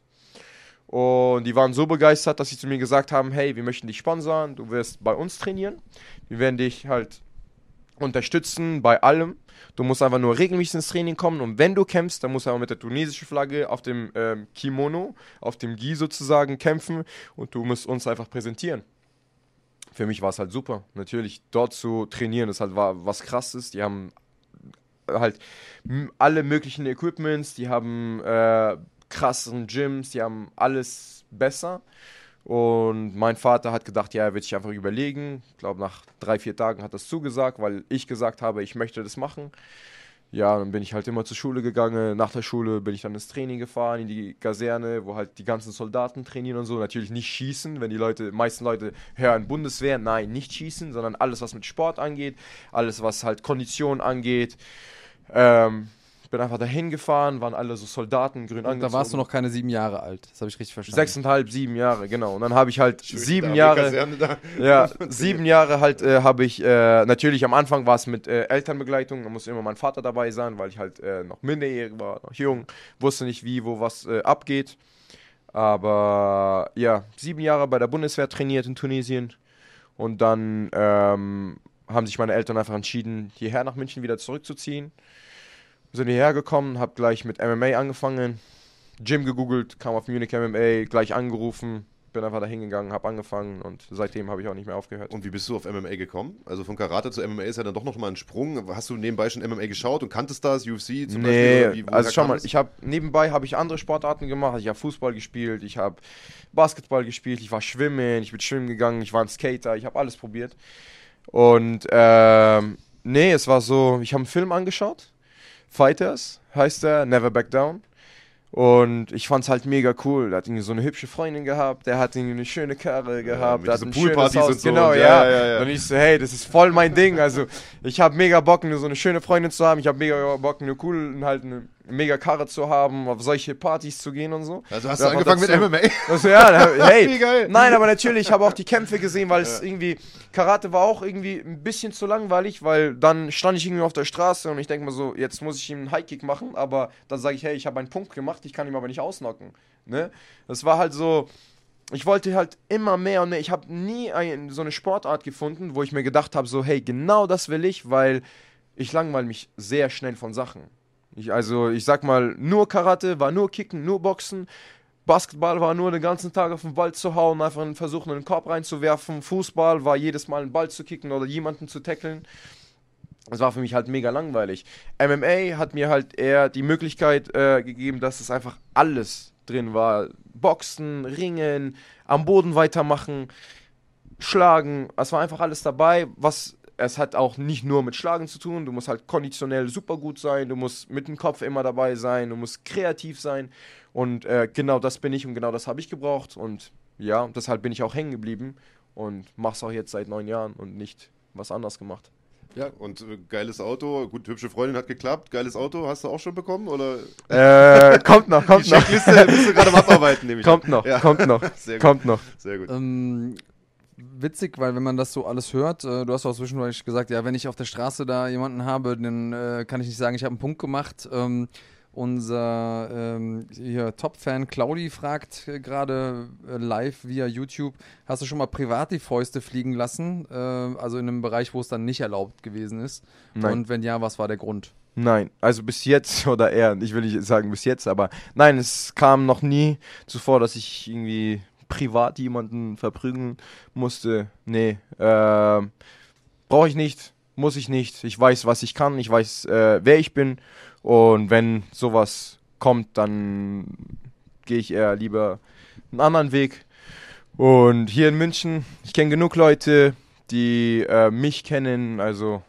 Und 0.91 1.45
die 1.45 1.55
waren 1.55 1.73
so 1.73 1.87
begeistert, 1.87 2.41
dass 2.41 2.49
sie 2.49 2.57
zu 2.57 2.67
mir 2.67 2.77
gesagt 2.77 3.13
haben, 3.13 3.31
hey, 3.31 3.55
wir 3.55 3.63
möchten 3.63 3.87
dich 3.87 3.97
sponsern, 3.97 4.57
du 4.57 4.69
wirst 4.69 5.01
bei 5.01 5.13
uns 5.13 5.39
trainieren. 5.39 5.81
Wir 6.27 6.37
werden 6.37 6.57
dich 6.57 6.85
halt 6.85 7.21
unterstützen 7.97 8.81
bei 8.81 9.01
allem. 9.01 9.37
Du 9.77 9.83
musst 9.83 10.03
einfach 10.03 10.19
nur 10.19 10.37
regelmäßig 10.37 10.75
ins 10.75 10.89
Training 10.89 11.15
kommen 11.15 11.39
und 11.39 11.57
wenn 11.57 11.75
du 11.75 11.85
kämpfst, 11.85 12.21
dann 12.21 12.33
musst 12.33 12.45
du 12.45 12.49
aber 12.49 12.59
mit 12.59 12.71
der 12.71 12.79
tunesischen 12.79 13.25
Flagge 13.25 13.69
auf 13.69 13.81
dem 13.81 14.11
ähm, 14.15 14.47
Kimono, 14.53 15.15
auf 15.39 15.55
dem 15.55 15.77
Gi 15.77 15.95
sozusagen 15.95 16.57
kämpfen 16.57 17.05
und 17.37 17.55
du 17.55 17.63
musst 17.63 17.85
uns 17.85 18.05
einfach 18.05 18.29
präsentieren. 18.29 18.83
Für 19.93 20.05
mich 20.05 20.21
war 20.21 20.29
es 20.29 20.39
halt 20.39 20.51
super. 20.51 20.83
Natürlich, 20.93 21.41
dort 21.51 21.71
zu 21.71 22.05
trainieren, 22.05 22.47
das 22.47 22.59
halt 22.59 22.75
war 22.75 23.05
was 23.05 23.21
krasses. 23.21 23.71
Die 23.71 23.81
haben 23.81 24.11
halt 25.07 25.39
alle 26.17 26.43
möglichen 26.43 26.85
Equipments, 26.85 27.53
die 27.53 27.69
haben 27.69 28.19
äh, 28.25 28.75
krassen 29.11 29.67
Gyms, 29.67 30.09
die 30.09 30.21
haben 30.21 30.51
alles 30.55 31.25
besser. 31.29 31.81
Und 32.43 33.15
mein 33.15 33.35
Vater 33.35 33.71
hat 33.71 33.85
gedacht, 33.85 34.15
ja, 34.15 34.23
er 34.23 34.33
wird 34.33 34.43
sich 34.43 34.55
einfach 34.55 34.71
überlegen. 34.71 35.43
Ich 35.51 35.57
glaube, 35.57 35.79
nach 35.79 36.05
drei, 36.19 36.39
vier 36.39 36.55
Tagen 36.55 36.81
hat 36.81 36.93
er 36.93 36.95
es 36.95 37.07
zugesagt, 37.07 37.59
weil 37.59 37.83
ich 37.89 38.07
gesagt 38.07 38.41
habe, 38.41 38.63
ich 38.63 38.73
möchte 38.73 39.03
das 39.03 39.15
machen. 39.15 39.51
Ja, 40.31 40.57
dann 40.57 40.71
bin 40.71 40.81
ich 40.81 40.93
halt 40.93 41.07
immer 41.09 41.25
zur 41.25 41.35
Schule 41.35 41.61
gegangen. 41.61 42.15
Nach 42.15 42.31
der 42.31 42.41
Schule 42.41 42.79
bin 42.79 42.95
ich 42.95 43.01
dann 43.01 43.13
ins 43.13 43.27
Training 43.27 43.59
gefahren, 43.59 44.01
in 44.01 44.07
die 44.07 44.33
Kaserne, 44.33 45.05
wo 45.05 45.15
halt 45.15 45.37
die 45.37 45.43
ganzen 45.43 45.73
Soldaten 45.73 46.23
trainieren 46.23 46.57
und 46.57 46.65
so. 46.65 46.79
Natürlich 46.79 47.11
nicht 47.11 47.27
schießen, 47.27 47.81
wenn 47.81 47.89
die 47.89 47.97
Leute, 47.97 48.31
meisten 48.31 48.63
Leute 48.63 48.93
hören 49.15 49.47
Bundeswehr. 49.47 49.97
Nein, 49.97 50.31
nicht 50.31 50.53
schießen, 50.53 50.93
sondern 50.93 51.15
alles, 51.15 51.41
was 51.41 51.53
mit 51.53 51.65
Sport 51.65 51.99
angeht, 51.99 52.37
alles, 52.71 53.03
was 53.03 53.25
halt 53.25 53.43
Kondition 53.43 53.99
angeht. 53.99 54.55
Ähm, 55.33 55.89
bin 56.31 56.39
einfach 56.39 56.57
dahin 56.57 56.89
gefahren, 56.89 57.41
waren 57.41 57.53
alle 57.53 57.75
so 57.75 57.85
Soldaten, 57.85 58.47
grün 58.47 58.65
angezogen. 58.65 58.79
Da 58.79 58.93
warst 58.93 59.11
du 59.11 59.17
noch 59.17 59.27
keine 59.27 59.49
sieben 59.49 59.69
Jahre 59.69 60.01
alt. 60.01 60.29
Das 60.31 60.41
habe 60.41 60.49
ich 60.49 60.57
richtig 60.59 60.73
verstanden. 60.73 60.95
Sechseinhalb, 60.95 61.49
sieben 61.49 61.75
Jahre, 61.75 62.07
genau. 62.07 62.35
Und 62.35 62.41
dann 62.41 62.53
habe 62.53 62.69
ich 62.69 62.79
halt 62.79 63.01
sieben 63.01 63.49
Da, 63.49 63.53
Jahre. 63.53 64.07
Ja, 64.57 64.89
sieben 65.09 65.45
Jahre 65.45 65.81
halt 65.81 66.01
äh, 66.01 66.21
habe 66.21 66.45
ich, 66.45 66.63
äh, 66.63 67.05
natürlich 67.05 67.43
am 67.43 67.53
Anfang 67.53 67.85
war 67.85 67.95
es 67.95 68.07
mit 68.07 68.27
äh, 68.27 68.45
Elternbegleitung, 68.45 69.23
da 69.23 69.29
musste 69.29 69.51
immer 69.51 69.61
mein 69.61 69.75
Vater 69.75 70.01
dabei 70.01 70.31
sein, 70.31 70.57
weil 70.57 70.69
ich 70.69 70.79
halt 70.79 71.01
äh, 71.01 71.23
noch 71.23 71.41
minderjährig 71.43 71.99
war, 71.99 72.21
noch 72.23 72.33
jung, 72.33 72.65
wusste 72.99 73.25
nicht 73.25 73.43
wie, 73.43 73.63
wo 73.65 73.79
was 73.81 74.05
äh, 74.05 74.21
abgeht. 74.23 74.77
Aber 75.53 76.71
ja, 76.75 77.03
sieben 77.17 77.41
Jahre 77.41 77.67
bei 77.67 77.77
der 77.77 77.87
Bundeswehr 77.87 78.29
trainiert 78.29 78.65
in 78.65 78.75
Tunesien 78.75 79.33
und 79.97 80.21
dann 80.21 80.69
ähm, 80.73 81.57
haben 81.89 82.07
sich 82.07 82.17
meine 82.17 82.33
Eltern 82.33 82.57
einfach 82.57 82.73
entschieden, 82.73 83.33
hierher 83.35 83.65
nach 83.65 83.75
München 83.75 84.01
wieder 84.01 84.17
zurückzuziehen. 84.17 84.93
Sind 85.93 86.07
hierher 86.07 86.33
gekommen, 86.33 86.79
hab 86.79 86.95
gleich 86.95 87.25
mit 87.25 87.39
MMA 87.39 87.77
angefangen, 87.77 88.39
Gym 89.03 89.25
gegoogelt, 89.25 89.79
kam 89.79 89.95
auf 89.95 90.07
Munich 90.07 90.31
MMA, 90.31 90.85
gleich 90.85 91.13
angerufen, 91.13 91.85
bin 92.13 92.23
einfach 92.23 92.39
da 92.39 92.45
hingegangen, 92.45 92.91
hab 92.93 93.05
angefangen 93.05 93.61
und 93.61 93.87
seitdem 93.89 94.29
habe 94.29 94.41
ich 94.41 94.47
auch 94.47 94.53
nicht 94.53 94.67
mehr 94.67 94.75
aufgehört. 94.75 95.13
Und 95.13 95.23
wie 95.25 95.29
bist 95.29 95.47
du 95.49 95.55
auf 95.55 95.65
MMA 95.65 95.95
gekommen? 95.95 96.35
Also 96.45 96.63
von 96.63 96.75
Karate 96.75 97.09
zu 97.11 97.21
MMA 97.25 97.43
ist 97.43 97.55
ja 97.57 97.63
dann 97.63 97.73
doch 97.73 97.83
noch 97.83 97.97
mal 97.97 98.07
ein 98.09 98.15
Sprung. 98.15 98.67
Hast 98.75 98.89
du 98.89 98.95
nebenbei 98.97 99.29
schon 99.29 99.41
MMA 99.43 99.65
geschaut 99.67 100.03
und 100.03 100.09
kanntest 100.09 100.43
das, 100.45 100.67
UFC 100.67 101.09
zum 101.09 101.21
Nee, 101.21 101.63
Beispiel? 101.65 101.85
Wie- 101.87 101.91
also 101.93 102.11
schau 102.11 102.25
mal, 102.27 102.39
ich 102.43 102.55
habe 102.55 102.69
nebenbei 102.81 103.31
habe 103.31 103.45
ich 103.45 103.57
andere 103.57 103.77
Sportarten 103.77 104.27
gemacht. 104.27 104.59
Ich 104.59 104.67
habe 104.67 104.77
Fußball 104.77 105.13
gespielt, 105.13 105.63
ich 105.63 105.77
habe 105.77 105.97
Basketball 106.53 107.03
gespielt, 107.05 107.39
ich 107.41 107.51
war 107.51 107.61
schwimmen, 107.61 108.21
ich 108.23 108.31
bin 108.31 108.39
schwimmen 108.41 108.67
gegangen, 108.67 109.01
ich 109.01 109.13
war 109.13 109.21
ein 109.23 109.29
Skater, 109.29 109.75
ich 109.77 109.85
habe 109.85 109.97
alles 109.97 110.15
probiert. 110.17 110.55
Und 111.27 111.87
ähm, 111.91 112.77
nee, 113.03 113.31
es 113.31 113.47
war 113.47 113.61
so, 113.61 113.99
ich 114.01 114.13
habe 114.13 114.21
einen 114.21 114.27
Film 114.27 114.51
angeschaut, 114.51 115.10
Fighters 115.71 116.39
heißt 116.53 116.83
der, 116.83 117.05
Never 117.05 117.31
Back 117.31 117.49
Down. 117.49 117.81
Und 118.51 119.13
ich 119.13 119.29
fand's 119.29 119.47
halt 119.47 119.65
mega 119.65 119.93
cool. 120.03 120.29
Der 120.29 120.37
hat 120.37 120.47
irgendwie 120.47 120.61
so 120.61 120.73
eine 120.73 120.83
hübsche 120.83 121.07
Freundin 121.07 121.45
gehabt, 121.45 121.87
der 121.87 121.97
hat 121.97 122.17
irgendwie 122.17 122.33
eine 122.33 122.45
schöne 122.45 122.75
Karre 122.75 123.23
gehabt, 123.23 123.65
der 123.65 123.75
hat 123.75 123.81
ein 123.81 123.93
schönes 123.93 124.13
Poolpartys 124.13 124.41
Haus. 124.41 124.49
und 124.49 124.59
so. 124.59 124.69
Genau, 124.69 124.91
Und 124.91 124.97
ja. 124.97 125.23
ja, 125.23 125.29
ja, 125.31 125.45
ja. 125.53 125.61
Und 125.61 125.69
ich 125.69 125.81
so, 125.81 125.95
hey, 125.95 126.19
das 126.19 126.33
ist 126.33 126.45
voll 126.45 126.71
mein 126.73 126.93
Ding. 126.93 127.17
Also 127.17 127.45
ich 127.81 128.01
habe 128.01 128.13
mega 128.13 128.41
Bock, 128.41 128.65
nur 128.65 128.77
so 128.77 128.87
eine 128.87 128.97
schöne 128.97 129.21
Freundin 129.21 129.51
zu 129.51 129.65
haben. 129.65 129.79
Ich 129.79 129.87
habe 129.87 129.97
mega 129.97 130.35
Bock, 130.35 130.61
eine 130.61 130.75
cool, 130.83 131.17
halt 131.23 131.45
eine 131.45 131.61
mega 131.87 132.17
Karre 132.17 132.47
zu 132.47 132.69
haben, 132.69 133.07
auf 133.07 133.21
solche 133.21 133.55
Partys 133.55 133.97
zu 133.97 134.11
gehen 134.11 134.33
und 134.33 134.43
so. 134.43 134.63
Also 134.69 134.89
hast 134.89 134.99
Ja, 134.99 135.07
du 135.07 135.11
angefangen 135.17 135.41
dazu- 135.41 135.69
mit 135.69 135.71
MMA? 135.71 135.89
Also, 136.07 136.27
ja, 136.29 136.51
da- 136.51 136.85
hey, 136.87 137.47
nein, 137.49 137.73
aber 137.73 137.87
natürlich, 137.87 138.27
ich 138.27 138.31
habe 138.31 138.45
auch 138.45 138.53
die 138.53 138.63
Kämpfe 138.63 138.99
gesehen, 138.99 139.29
weil 139.29 139.41
es 139.41 139.61
irgendwie, 139.61 139.97
Karate 140.31 140.71
war 140.71 140.81
auch 140.83 141.01
irgendwie 141.01 141.39
ein 141.39 141.63
bisschen 141.63 141.91
zu 141.91 142.05
langweilig, 142.05 142.63
weil 142.63 142.93
dann 142.95 143.31
stand 143.31 143.57
ich 143.57 143.65
irgendwie 143.65 143.83
auf 143.83 143.93
der 143.93 144.05
Straße 144.05 144.49
und 144.51 144.59
ich 144.59 144.67
denke 144.67 144.85
mir 144.85 144.91
so, 144.91 145.15
jetzt 145.15 145.41
muss 145.41 145.57
ich 145.57 145.69
ihm 145.69 145.79
einen 145.79 145.91
Highkick 145.91 146.23
machen, 146.23 146.55
aber 146.55 146.91
dann 147.07 147.19
sage 147.19 147.35
ich, 147.35 147.43
hey, 147.43 147.55
ich 147.55 147.65
habe 147.65 147.79
einen 147.79 147.89
Punkt 147.89 148.13
gemacht, 148.13 148.45
ich 148.45 148.53
kann 148.53 148.67
ihn 148.67 148.75
aber 148.75 148.87
nicht 148.87 148.99
ausnocken. 148.99 149.53
Ne? 149.85 150.11
Das 150.47 150.63
war 150.63 150.77
halt 150.77 150.93
so, 150.93 151.27
ich 151.91 152.05
wollte 152.05 152.35
halt 152.35 152.57
immer 152.69 152.95
mehr 152.97 153.23
und 153.23 153.29
mehr. 153.29 153.39
Ich 153.39 153.49
habe 153.51 153.73
nie 153.73 154.11
ein, 154.13 154.49
so 154.49 154.61
eine 154.61 154.71
Sportart 154.71 155.23
gefunden, 155.23 155.75
wo 155.75 155.83
ich 155.83 155.91
mir 155.91 156.03
gedacht 156.03 156.35
habe, 156.35 156.47
so, 156.47 156.63
hey, 156.63 156.79
genau 156.79 157.27
das 157.27 157.49
will 157.49 157.65
ich, 157.65 157.89
weil 157.89 158.21
ich 158.75 158.93
langweile 158.93 159.25
mich 159.27 159.49
sehr 159.57 159.89
schnell 159.89 160.15
von 160.15 160.33
Sachen. 160.33 160.61
Ich, 161.15 161.31
also, 161.31 161.69
ich 161.69 161.83
sag 161.83 162.03
mal, 162.03 162.35
nur 162.37 162.67
Karate 162.67 163.19
war 163.19 163.31
nur 163.31 163.51
Kicken, 163.51 163.83
nur 163.83 164.01
Boxen. 164.01 164.47
Basketball 165.05 165.59
war 165.59 165.73
nur 165.73 165.91
den 165.91 166.01
ganzen 166.01 166.31
Tag 166.31 166.51
auf 166.51 166.61
den 166.61 166.73
Ball 166.73 166.93
zu 166.93 167.15
hauen, 167.15 167.41
einfach 167.41 167.65
versuchen, 167.73 168.11
in 168.11 168.19
den 168.19 168.25
Korb 168.25 168.47
reinzuwerfen. 168.47 169.21
Fußball 169.21 169.83
war 169.83 169.97
jedes 169.97 170.27
Mal 170.27 170.43
einen 170.43 170.51
Ball 170.51 170.69
zu 170.69 170.83
kicken 170.83 171.11
oder 171.11 171.25
jemanden 171.25 171.67
zu 171.67 171.79
tackeln. 171.79 172.25
Das 173.27 173.39
war 173.39 173.51
für 173.51 173.59
mich 173.59 173.73
halt 173.73 173.87
mega 173.87 174.09
langweilig. 174.09 174.65
MMA 174.99 175.57
hat 175.57 175.73
mir 175.73 175.89
halt 175.89 176.17
eher 176.19 176.49
die 176.49 176.63
Möglichkeit 176.63 177.35
äh, 177.35 177.61
gegeben, 177.63 177.99
dass 177.99 178.19
es 178.19 178.31
einfach 178.31 178.57
alles 178.73 179.33
drin 179.45 179.73
war. 179.73 180.09
Boxen, 180.33 181.05
Ringen, 181.05 181.75
am 182.05 182.25
Boden 182.25 182.55
weitermachen, 182.55 183.27
Schlagen. 184.19 184.89
Es 184.97 185.11
war 185.11 185.21
einfach 185.21 185.39
alles 185.39 185.61
dabei, 185.61 186.07
was 186.15 186.57
es 186.81 186.97
hat 186.97 187.15
auch 187.15 187.37
nicht 187.37 187.63
nur 187.63 187.83
mit 187.83 187.95
Schlagen 187.95 188.27
zu 188.27 188.39
tun. 188.39 188.65
Du 188.65 188.71
musst 188.71 188.87
halt 188.87 189.07
konditionell 189.07 189.67
super 189.69 189.97
gut 189.97 190.19
sein, 190.19 190.49
du 190.49 190.55
musst 190.55 190.89
mit 190.89 191.07
dem 191.07 191.17
Kopf 191.17 191.41
immer 191.41 191.63
dabei 191.63 191.95
sein, 191.95 192.29
du 192.29 192.35
musst 192.35 192.65
kreativ 192.65 193.19
sein. 193.19 193.49
Und 193.93 194.25
äh, 194.25 194.49
genau 194.51 194.79
das 194.79 194.97
bin 194.99 195.13
ich 195.13 195.25
und 195.25 195.33
genau 195.35 195.51
das 195.51 195.67
habe 195.67 195.79
ich 195.79 195.89
gebraucht. 195.89 196.37
Und 196.37 196.71
ja, 196.97 197.27
deshalb 197.35 197.61
bin 197.61 197.71
ich 197.71 197.83
auch 197.83 197.95
hängen 197.95 198.11
geblieben 198.11 198.55
und 198.95 199.25
mach's 199.37 199.63
auch 199.63 199.71
jetzt 199.71 199.91
seit 199.91 200.07
neun 200.07 200.27
Jahren 200.27 200.53
und 200.53 200.75
nicht 200.77 201.09
was 201.33 201.51
anders 201.51 201.79
gemacht. 201.79 202.11
Ja, 202.55 202.69
und 202.79 202.99
äh, 203.01 203.17
geiles 203.29 203.61
Auto, 203.61 204.09
gut, 204.09 204.27
hübsche 204.27 204.49
Freundin 204.49 204.75
hat 204.75 204.87
geklappt, 204.87 205.31
geiles 205.31 205.55
Auto, 205.55 205.87
hast 205.87 206.03
du 206.03 206.09
auch 206.09 206.19
schon 206.19 206.35
bekommen? 206.35 206.67
Oder 206.67 206.97
Äh, 207.29 207.97
kommt 207.99 208.27
noch, 208.27 208.45
kommt 208.45 208.65
die 208.65 208.71
noch. 208.71 208.79
Checkliste 208.83 209.25
bist 209.25 209.47
du 209.49 209.53
gerade 209.53 209.69
am 209.69 209.75
Abarbeiten, 209.75 210.27
nehme 210.27 210.41
ich 210.41 210.45
Kommt 210.45 210.67
noch, 210.67 210.85
Ja. 210.85 210.99
kommt 210.99 211.25
noch, 211.25 211.41
Sehr 211.55 211.75
gut, 211.77 211.81
kommt 211.81 212.03
noch. 212.05 212.19
sehr 212.37 212.57
gut. 212.57 212.69
Ähm, 212.69 213.35
witzig, 214.17 214.57
weil 214.57 214.75
wenn 214.75 214.83
man 214.83 214.97
das 214.97 215.13
so 215.13 215.25
alles 215.25 215.53
hört, 215.53 215.83
äh, 215.83 216.05
du 216.05 216.13
hast 216.13 216.25
auch 216.25 216.35
zwischendurch 216.35 216.85
gesagt, 216.85 217.09
ja, 217.09 217.23
wenn 217.25 217.35
ich 217.35 217.47
auf 217.47 217.55
der 217.55 217.65
Straße 217.65 218.05
da 218.05 218.27
jemanden 218.27 218.65
habe, 218.65 218.97
dann 218.97 219.33
äh, 219.33 219.65
kann 219.67 219.81
ich 219.81 219.87
nicht 219.87 219.97
sagen, 219.97 220.15
ich 220.15 220.23
habe 220.23 220.31
einen 220.31 220.39
Punkt 220.39 220.59
gemacht. 220.59 221.09
Ähm, 221.11 221.47
unser 221.93 222.89
ähm, 222.89 223.47
Top-Fan 223.97 224.47
Claudi 224.47 224.89
fragt 224.89 225.47
äh, 225.47 225.59
gerade 225.59 226.29
äh, 226.47 226.55
live 226.57 227.03
via 227.03 227.25
YouTube, 227.25 227.73
hast 228.05 228.21
du 228.21 228.25
schon 228.25 228.37
mal 228.37 228.47
privat 228.47 228.91
die 228.91 228.99
Fäuste 228.99 229.41
fliegen 229.41 229.73
lassen? 229.73 230.25
Äh, 230.31 230.35
also 230.35 230.97
in 230.97 231.07
einem 231.07 231.21
Bereich, 231.21 231.53
wo 231.53 231.59
es 231.59 231.67
dann 231.67 231.83
nicht 231.83 231.99
erlaubt 231.99 232.43
gewesen 232.43 232.79
ist. 232.79 233.03
Nein. 233.33 233.51
Und 233.51 233.69
wenn 233.69 233.83
ja, 233.83 233.99
was 233.99 234.19
war 234.19 234.29
der 234.29 234.37
Grund? 234.37 234.71
Nein, 234.95 235.31
also 235.41 235.63
bis 235.63 235.83
jetzt 235.83 236.27
oder 236.27 236.51
eher, 236.51 236.77
ich 236.81 236.93
will 236.93 237.01
nicht 237.01 237.23
sagen 237.23 237.51
bis 237.51 237.65
jetzt, 237.65 237.87
aber 237.87 238.09
nein, 238.35 238.57
es 238.57 238.95
kam 238.95 239.25
noch 239.25 239.41
nie 239.41 239.77
zuvor, 240.05 240.39
dass 240.39 240.55
ich 240.55 240.87
irgendwie 240.89 241.41
privat 241.71 242.19
jemanden 242.19 242.75
verprügeln 242.75 243.37
musste. 243.73 244.27
Nee, 244.45 244.77
äh, 244.99 245.61
brauche 246.49 246.67
ich 246.67 246.75
nicht, 246.75 247.13
muss 247.35 247.55
ich 247.55 247.69
nicht. 247.69 248.03
Ich 248.03 248.19
weiß, 248.19 248.45
was 248.45 248.61
ich 248.61 248.73
kann, 248.75 248.99
ich 248.99 249.09
weiß, 249.09 249.45
äh, 249.45 249.79
wer 249.81 249.97
ich 249.97 250.13
bin 250.13 250.37
und 250.83 251.29
wenn 251.29 251.63
sowas 251.71 252.39
kommt, 252.59 252.97
dann 252.97 253.65
gehe 254.45 254.57
ich 254.57 254.73
eher 254.73 254.97
lieber 254.97 255.39
einen 255.91 256.01
anderen 256.01 256.31
Weg. 256.33 256.65
Und 257.37 257.89
hier 257.89 258.09
in 258.09 258.17
München, 258.17 258.65
ich 258.83 258.91
kenne 258.91 259.09
genug 259.09 259.37
Leute, 259.37 259.95
die 260.29 260.85
äh, 260.87 261.09
mich 261.09 261.45
kennen, 261.45 262.01
also 262.01 262.43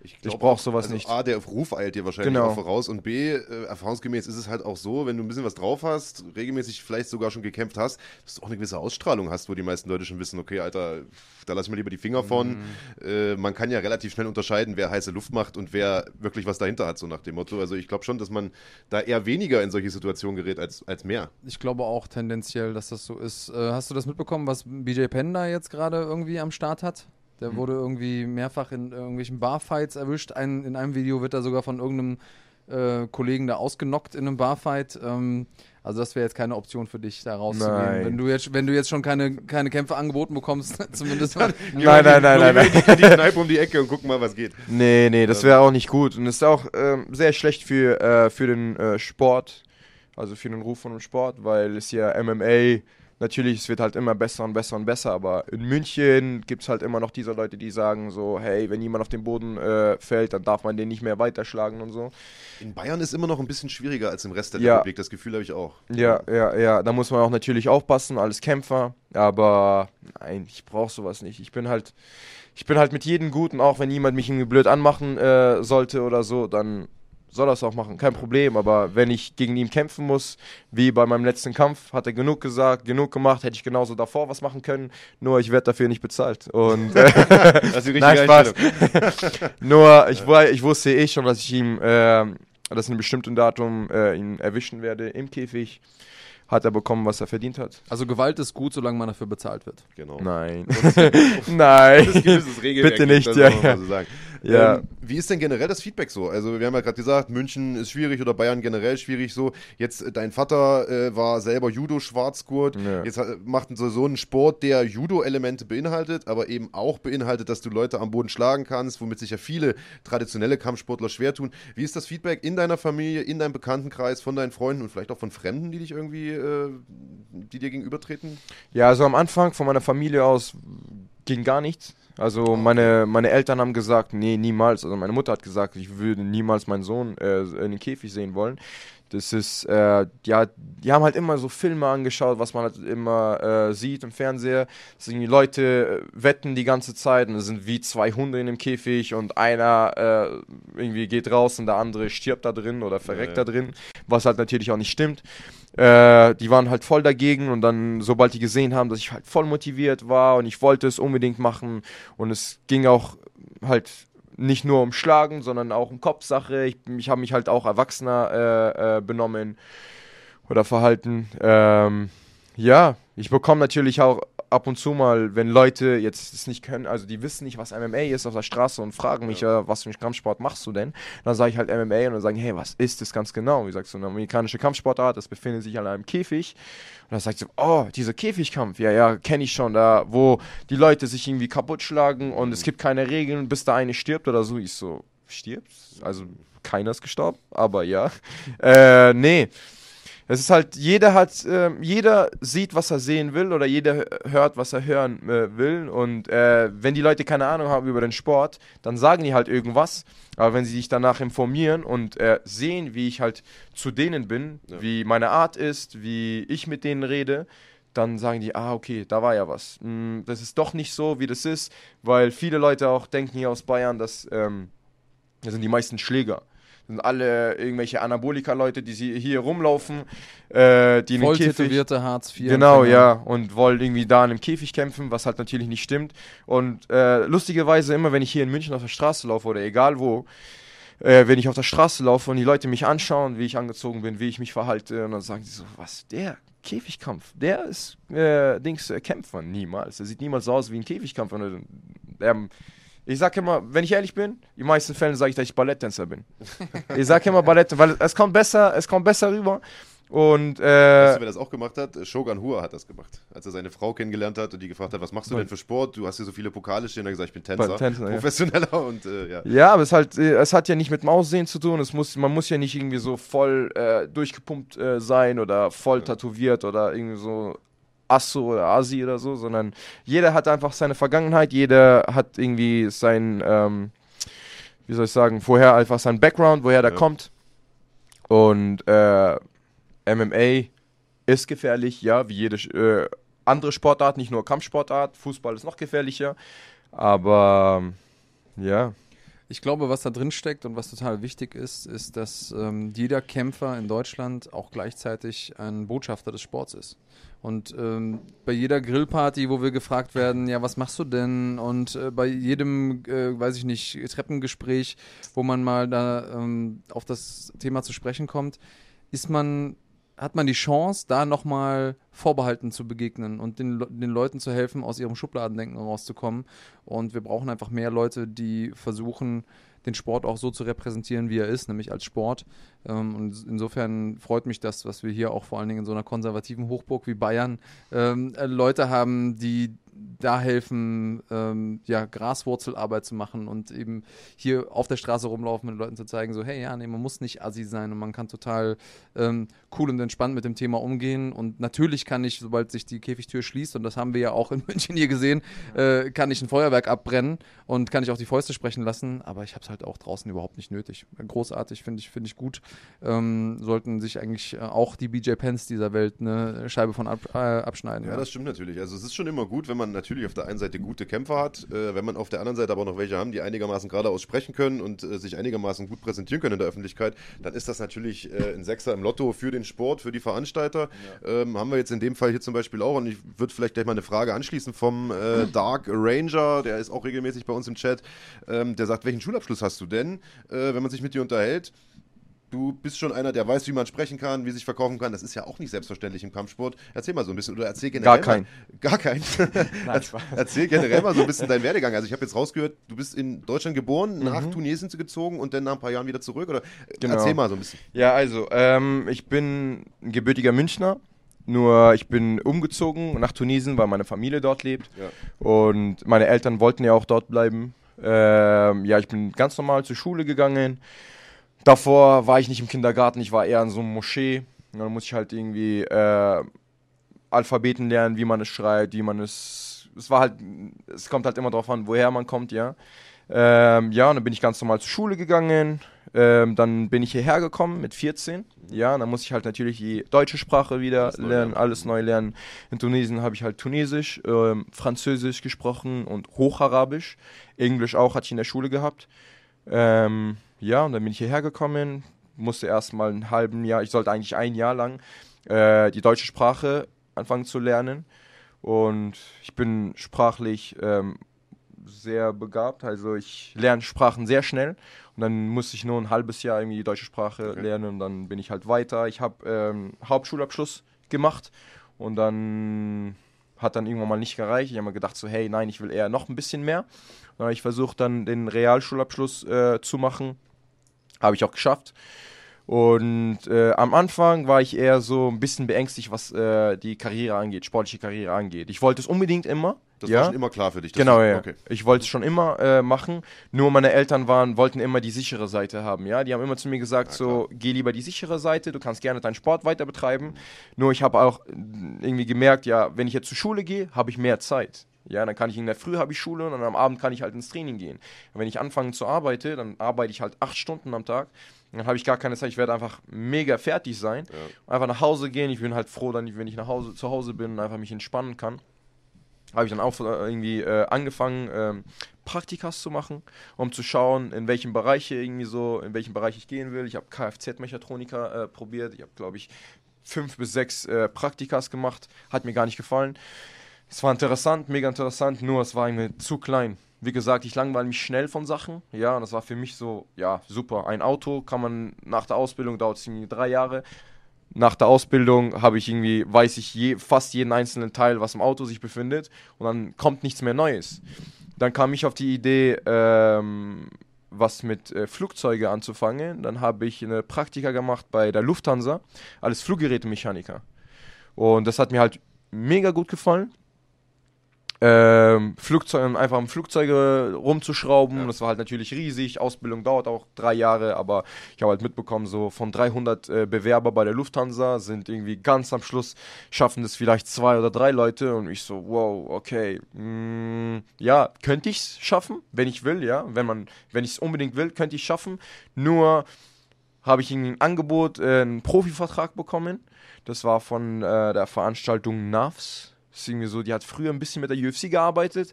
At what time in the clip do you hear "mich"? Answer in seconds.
74.16-74.28, 167.20-167.32, 179.28-179.44, 242.68-242.86, 244.38-244.54, 334.46-334.60, 517.78-517.92, 537.86-538.02, 539.56-539.76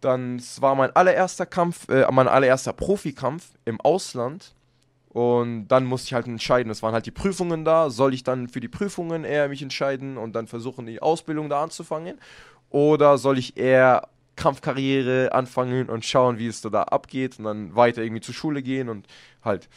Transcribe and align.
Dann, 0.00 0.42
war 0.58 0.74
mein 0.74 0.90
allererster 0.96 1.46
Kampf, 1.46 1.88
äh, 1.88 2.04
mein 2.10 2.26
allererster 2.26 2.72
Profikampf 2.72 3.52
im 3.64 3.80
Ausland. 3.80 4.52
Und 5.10 5.68
dann 5.68 5.84
musste 5.84 6.06
ich 6.06 6.14
halt 6.14 6.26
entscheiden. 6.26 6.72
Es 6.72 6.82
waren 6.82 6.94
halt 6.94 7.06
die 7.06 7.12
Prüfungen 7.12 7.64
da. 7.64 7.88
Soll 7.90 8.14
ich 8.14 8.24
dann 8.24 8.48
für 8.48 8.58
die 8.58 8.66
Prüfungen 8.66 9.22
eher 9.22 9.48
mich 9.48 9.62
entscheiden 9.62 10.18
und 10.18 10.32
dann 10.34 10.48
versuchen, 10.48 10.86
die 10.86 11.00
Ausbildung 11.00 11.48
da 11.48 11.62
anzufangen? 11.62 12.18
Oder 12.68 13.16
soll 13.16 13.38
ich 13.38 13.56
eher 13.56 14.08
Kampfkarriere 14.34 15.30
anfangen 15.30 15.88
und 15.88 16.04
schauen, 16.04 16.38
wie 16.38 16.48
es 16.48 16.62
da 16.62 16.82
abgeht 16.82 17.38
und 17.38 17.44
dann 17.44 17.76
weiter 17.76 18.02
irgendwie 18.02 18.22
zur 18.22 18.34
Schule 18.34 18.60
gehen 18.60 18.88
und 18.88 19.06
halt, 19.44 19.68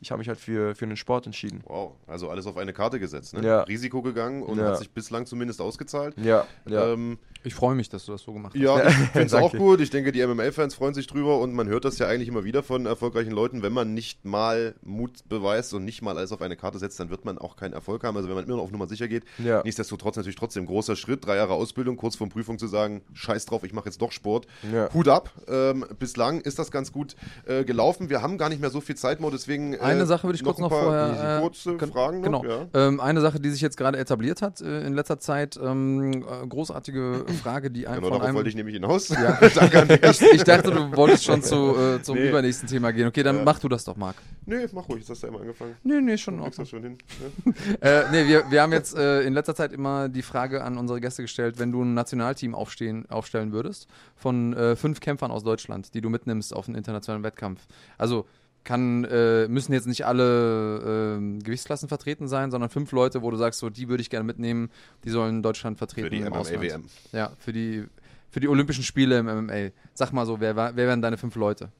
ich 0.00 0.10
habe 0.10 0.18
mich 0.18 0.28
halt 0.28 0.38
für, 0.38 0.74
für 0.74 0.86
den 0.86 0.96
Sport 0.96 1.26
entschieden. 1.26 1.62
Wow, 1.66 1.92
also 2.06 2.28
alles 2.30 2.46
auf 2.46 2.56
eine 2.56 2.72
Karte 2.72 3.00
gesetzt. 3.00 3.34
Ne? 3.34 3.46
Ja. 3.46 3.62
Risiko 3.62 4.02
gegangen 4.02 4.42
und 4.42 4.58
Ja. 4.58 4.66
hat 4.66 4.78
sich 4.78 4.90
bislang 4.90 5.26
zumindest 5.26 5.60
ausgezahlt. 5.60 6.14
Ja, 6.18 6.46
ja. 6.66 6.92
Ähm, 6.92 7.18
Ich 7.44 7.54
freue 7.54 7.74
mich, 7.74 7.88
dass 7.88 8.04
du 8.06 8.12
das 8.12 8.22
so 8.22 8.32
gemacht 8.32 8.54
hast. 8.54 8.60
ja, 8.60 8.76
ich 8.88 8.94
finde 8.94 9.26
es 9.26 9.34
auch 9.34 9.52
gut. 9.52 9.80
Ich 9.80 9.90
denke, 9.90 10.12
die 10.12 10.24
MMA-Fans 10.26 10.74
freuen 10.74 10.94
sich 10.94 11.06
drüber 11.06 11.38
und 11.40 11.54
man 11.54 11.68
hört 11.68 11.84
das 11.84 11.98
ja 11.98 12.08
eigentlich 12.08 12.28
immer 12.28 12.44
wieder 12.44 12.62
von 12.62 12.86
erfolgreichen 12.86 13.30
Leuten. 13.30 13.62
Wenn 13.62 13.72
man 13.72 13.94
nicht 13.94 14.24
mal 14.24 14.74
Mut 14.82 15.28
beweist 15.28 15.72
und 15.74 15.84
nicht 15.84 16.02
mal 16.02 16.16
alles 16.18 16.32
auf 16.32 16.42
eine 16.42 16.56
Karte 16.56 16.78
setzt, 16.78 16.98
dann 17.00 17.08
wird 17.10 17.24
man 17.24 17.38
auch 17.38 17.56
keinen 17.56 17.72
Erfolg 17.72 18.04
haben. 18.04 18.16
Also 18.16 18.28
wenn 18.28 18.34
man 18.36 18.44
immer 18.44 18.56
noch 18.56 18.64
auf 18.64 18.70
Nummer 18.72 18.86
sicher 18.88 19.08
geht, 19.08 19.24
Ja. 19.38 19.62
nichtsdestotrotz 19.64 20.16
natürlich 20.16 20.36
trotzdem 20.36 20.64
ein 20.64 20.66
großer 20.66 20.96
Schritt. 20.96 21.24
Drei 21.24 21.36
Jahre 21.36 21.54
Ausbildung, 21.54 21.96
kurz 21.96 22.16
vor 22.16 22.28
Prüfung 22.28 22.58
zu 22.58 22.66
sagen, 22.66 23.02
scheiß 23.14 23.46
drauf, 23.46 23.64
ich 23.64 23.72
mache 23.72 23.86
jetzt 23.86 24.02
doch 24.02 24.12
Sport. 24.12 24.46
Ja. 24.72 24.92
Hut 24.92 25.08
ab. 25.08 25.30
Ähm, 25.48 25.86
bislang 25.98 26.40
ist 26.40 26.58
das 26.58 26.70
ganz 26.70 26.92
gut 26.92 27.16
äh, 27.46 27.64
gelaufen. 27.64 28.10
Wir 28.10 28.22
haben 28.22 28.36
gar 28.38 28.48
nicht 28.48 28.60
mehr 28.60 28.70
so 28.70 28.80
viel 28.80 28.96
Zeit, 28.96 29.20
Mo, 29.20 29.30
deswegen 29.30 29.74
äh, 29.74 29.78
Eine 29.86 30.06
Sache 30.06 30.24
würde 30.24 30.36
ich 30.36 30.44
kurz 30.44 30.58
noch 30.58 30.68
paar 30.70 30.82
vorher. 30.82 31.36
äh, 31.38 31.40
kurze 31.40 31.76
gen- 31.76 31.90
Fragen 31.92 32.20
noch. 32.22 32.42
Genau. 32.42 32.44
Ja. 32.74 32.86
Ähm, 32.88 33.00
eine 33.00 33.20
Sache, 33.20 33.40
die 33.40 33.50
sich 33.50 33.60
jetzt 33.60 33.76
gerade 33.76 33.98
etabliert 33.98 34.42
hat 34.42 34.60
äh, 34.60 34.86
in 34.86 34.94
letzter 34.94 35.18
Zeit. 35.18 35.58
Ähm, 35.62 36.12
äh, 36.22 36.46
großartige 36.46 37.24
Frage, 37.42 37.70
die 37.70 37.82
Genau, 37.82 37.94
von 37.94 38.02
darauf 38.04 38.22
einem. 38.22 38.34
wollte 38.36 38.48
ich 38.48 38.54
nämlich 38.56 38.74
hinaus. 38.74 39.08
Ja. 39.08 39.38
Ich, 40.10 40.22
ich 40.22 40.44
dachte, 40.44 40.70
du 40.70 40.96
wolltest 40.96 41.24
schon 41.24 41.42
zu, 41.42 41.76
äh, 41.76 42.02
zum 42.02 42.16
Nee. 42.16 42.28
übernächsten 42.28 42.68
Thema 42.68 42.92
gehen. 42.92 43.06
Okay, 43.08 43.22
dann 43.22 43.44
mach 43.44 43.58
du 43.58 43.68
das 43.68 43.84
doch, 43.84 43.96
Marc. 43.96 44.16
Nee, 44.44 44.66
mach 44.72 44.88
ruhig, 44.88 45.00
jetzt 45.00 45.10
hast 45.10 45.22
du 45.22 45.26
ja 45.26 45.32
immer 45.32 45.40
angefangen. 45.42 45.74
Nee, 45.82 46.00
nee, 46.00 46.16
schon 46.16 46.38
das 46.40 46.68
schon 46.68 46.82
hin. 46.82 46.98
Ja. 47.82 48.00
Äh, 48.00 48.04
nee, 48.12 48.26
wir, 48.28 48.44
wir 48.50 48.62
haben 48.62 48.72
jetzt 48.72 48.96
äh, 48.96 49.22
in 49.22 49.32
letzter 49.34 49.54
Zeit 49.54 49.72
immer 49.72 50.08
die 50.08 50.22
Frage 50.22 50.62
an 50.62 50.78
unsere 50.78 51.00
Gäste 51.00 51.22
gestellt, 51.22 51.58
wenn 51.58 51.72
du 51.72 51.82
ein 51.82 51.94
Nationalteam 51.94 52.54
aufstehen, 52.54 53.06
aufstellen 53.10 53.52
würdest, 53.52 53.88
von 54.14 54.52
äh, 54.54 54.76
fünf 54.76 55.00
Kämpfern 55.00 55.30
aus 55.30 55.42
Deutschland, 55.42 55.94
die 55.94 56.00
du 56.00 56.08
mitnimmst 56.10 56.54
auf 56.54 56.68
einen 56.68 56.76
internationalen 56.76 57.24
Wettkampf. 57.24 57.66
Also 57.98 58.26
kann, 58.66 59.04
äh, 59.04 59.48
müssen 59.48 59.72
jetzt 59.72 59.86
nicht 59.86 60.04
alle 60.04 61.16
ähm, 61.16 61.42
Gewichtsklassen 61.42 61.88
vertreten 61.88 62.28
sein, 62.28 62.50
sondern 62.50 62.68
fünf 62.68 62.92
Leute, 62.92 63.22
wo 63.22 63.30
du 63.30 63.36
sagst, 63.36 63.60
so 63.60 63.70
die 63.70 63.88
würde 63.88 64.02
ich 64.02 64.10
gerne 64.10 64.24
mitnehmen, 64.24 64.70
die 65.04 65.10
sollen 65.10 65.42
Deutschland 65.42 65.78
vertreten 65.78 66.08
Für 66.08 66.10
die. 66.10 66.22
MMA-WM. 66.22 66.84
Ja, 67.12 67.32
für 67.38 67.52
die, 67.52 67.84
für 68.28 68.40
die 68.40 68.48
Olympischen 68.48 68.82
Spiele 68.82 69.18
im 69.18 69.26
MMA. 69.26 69.70
Sag 69.94 70.12
mal 70.12 70.26
so, 70.26 70.40
wer, 70.40 70.56
wer 70.56 70.76
wären 70.76 71.00
deine 71.00 71.16
fünf 71.16 71.36
Leute? 71.36 71.70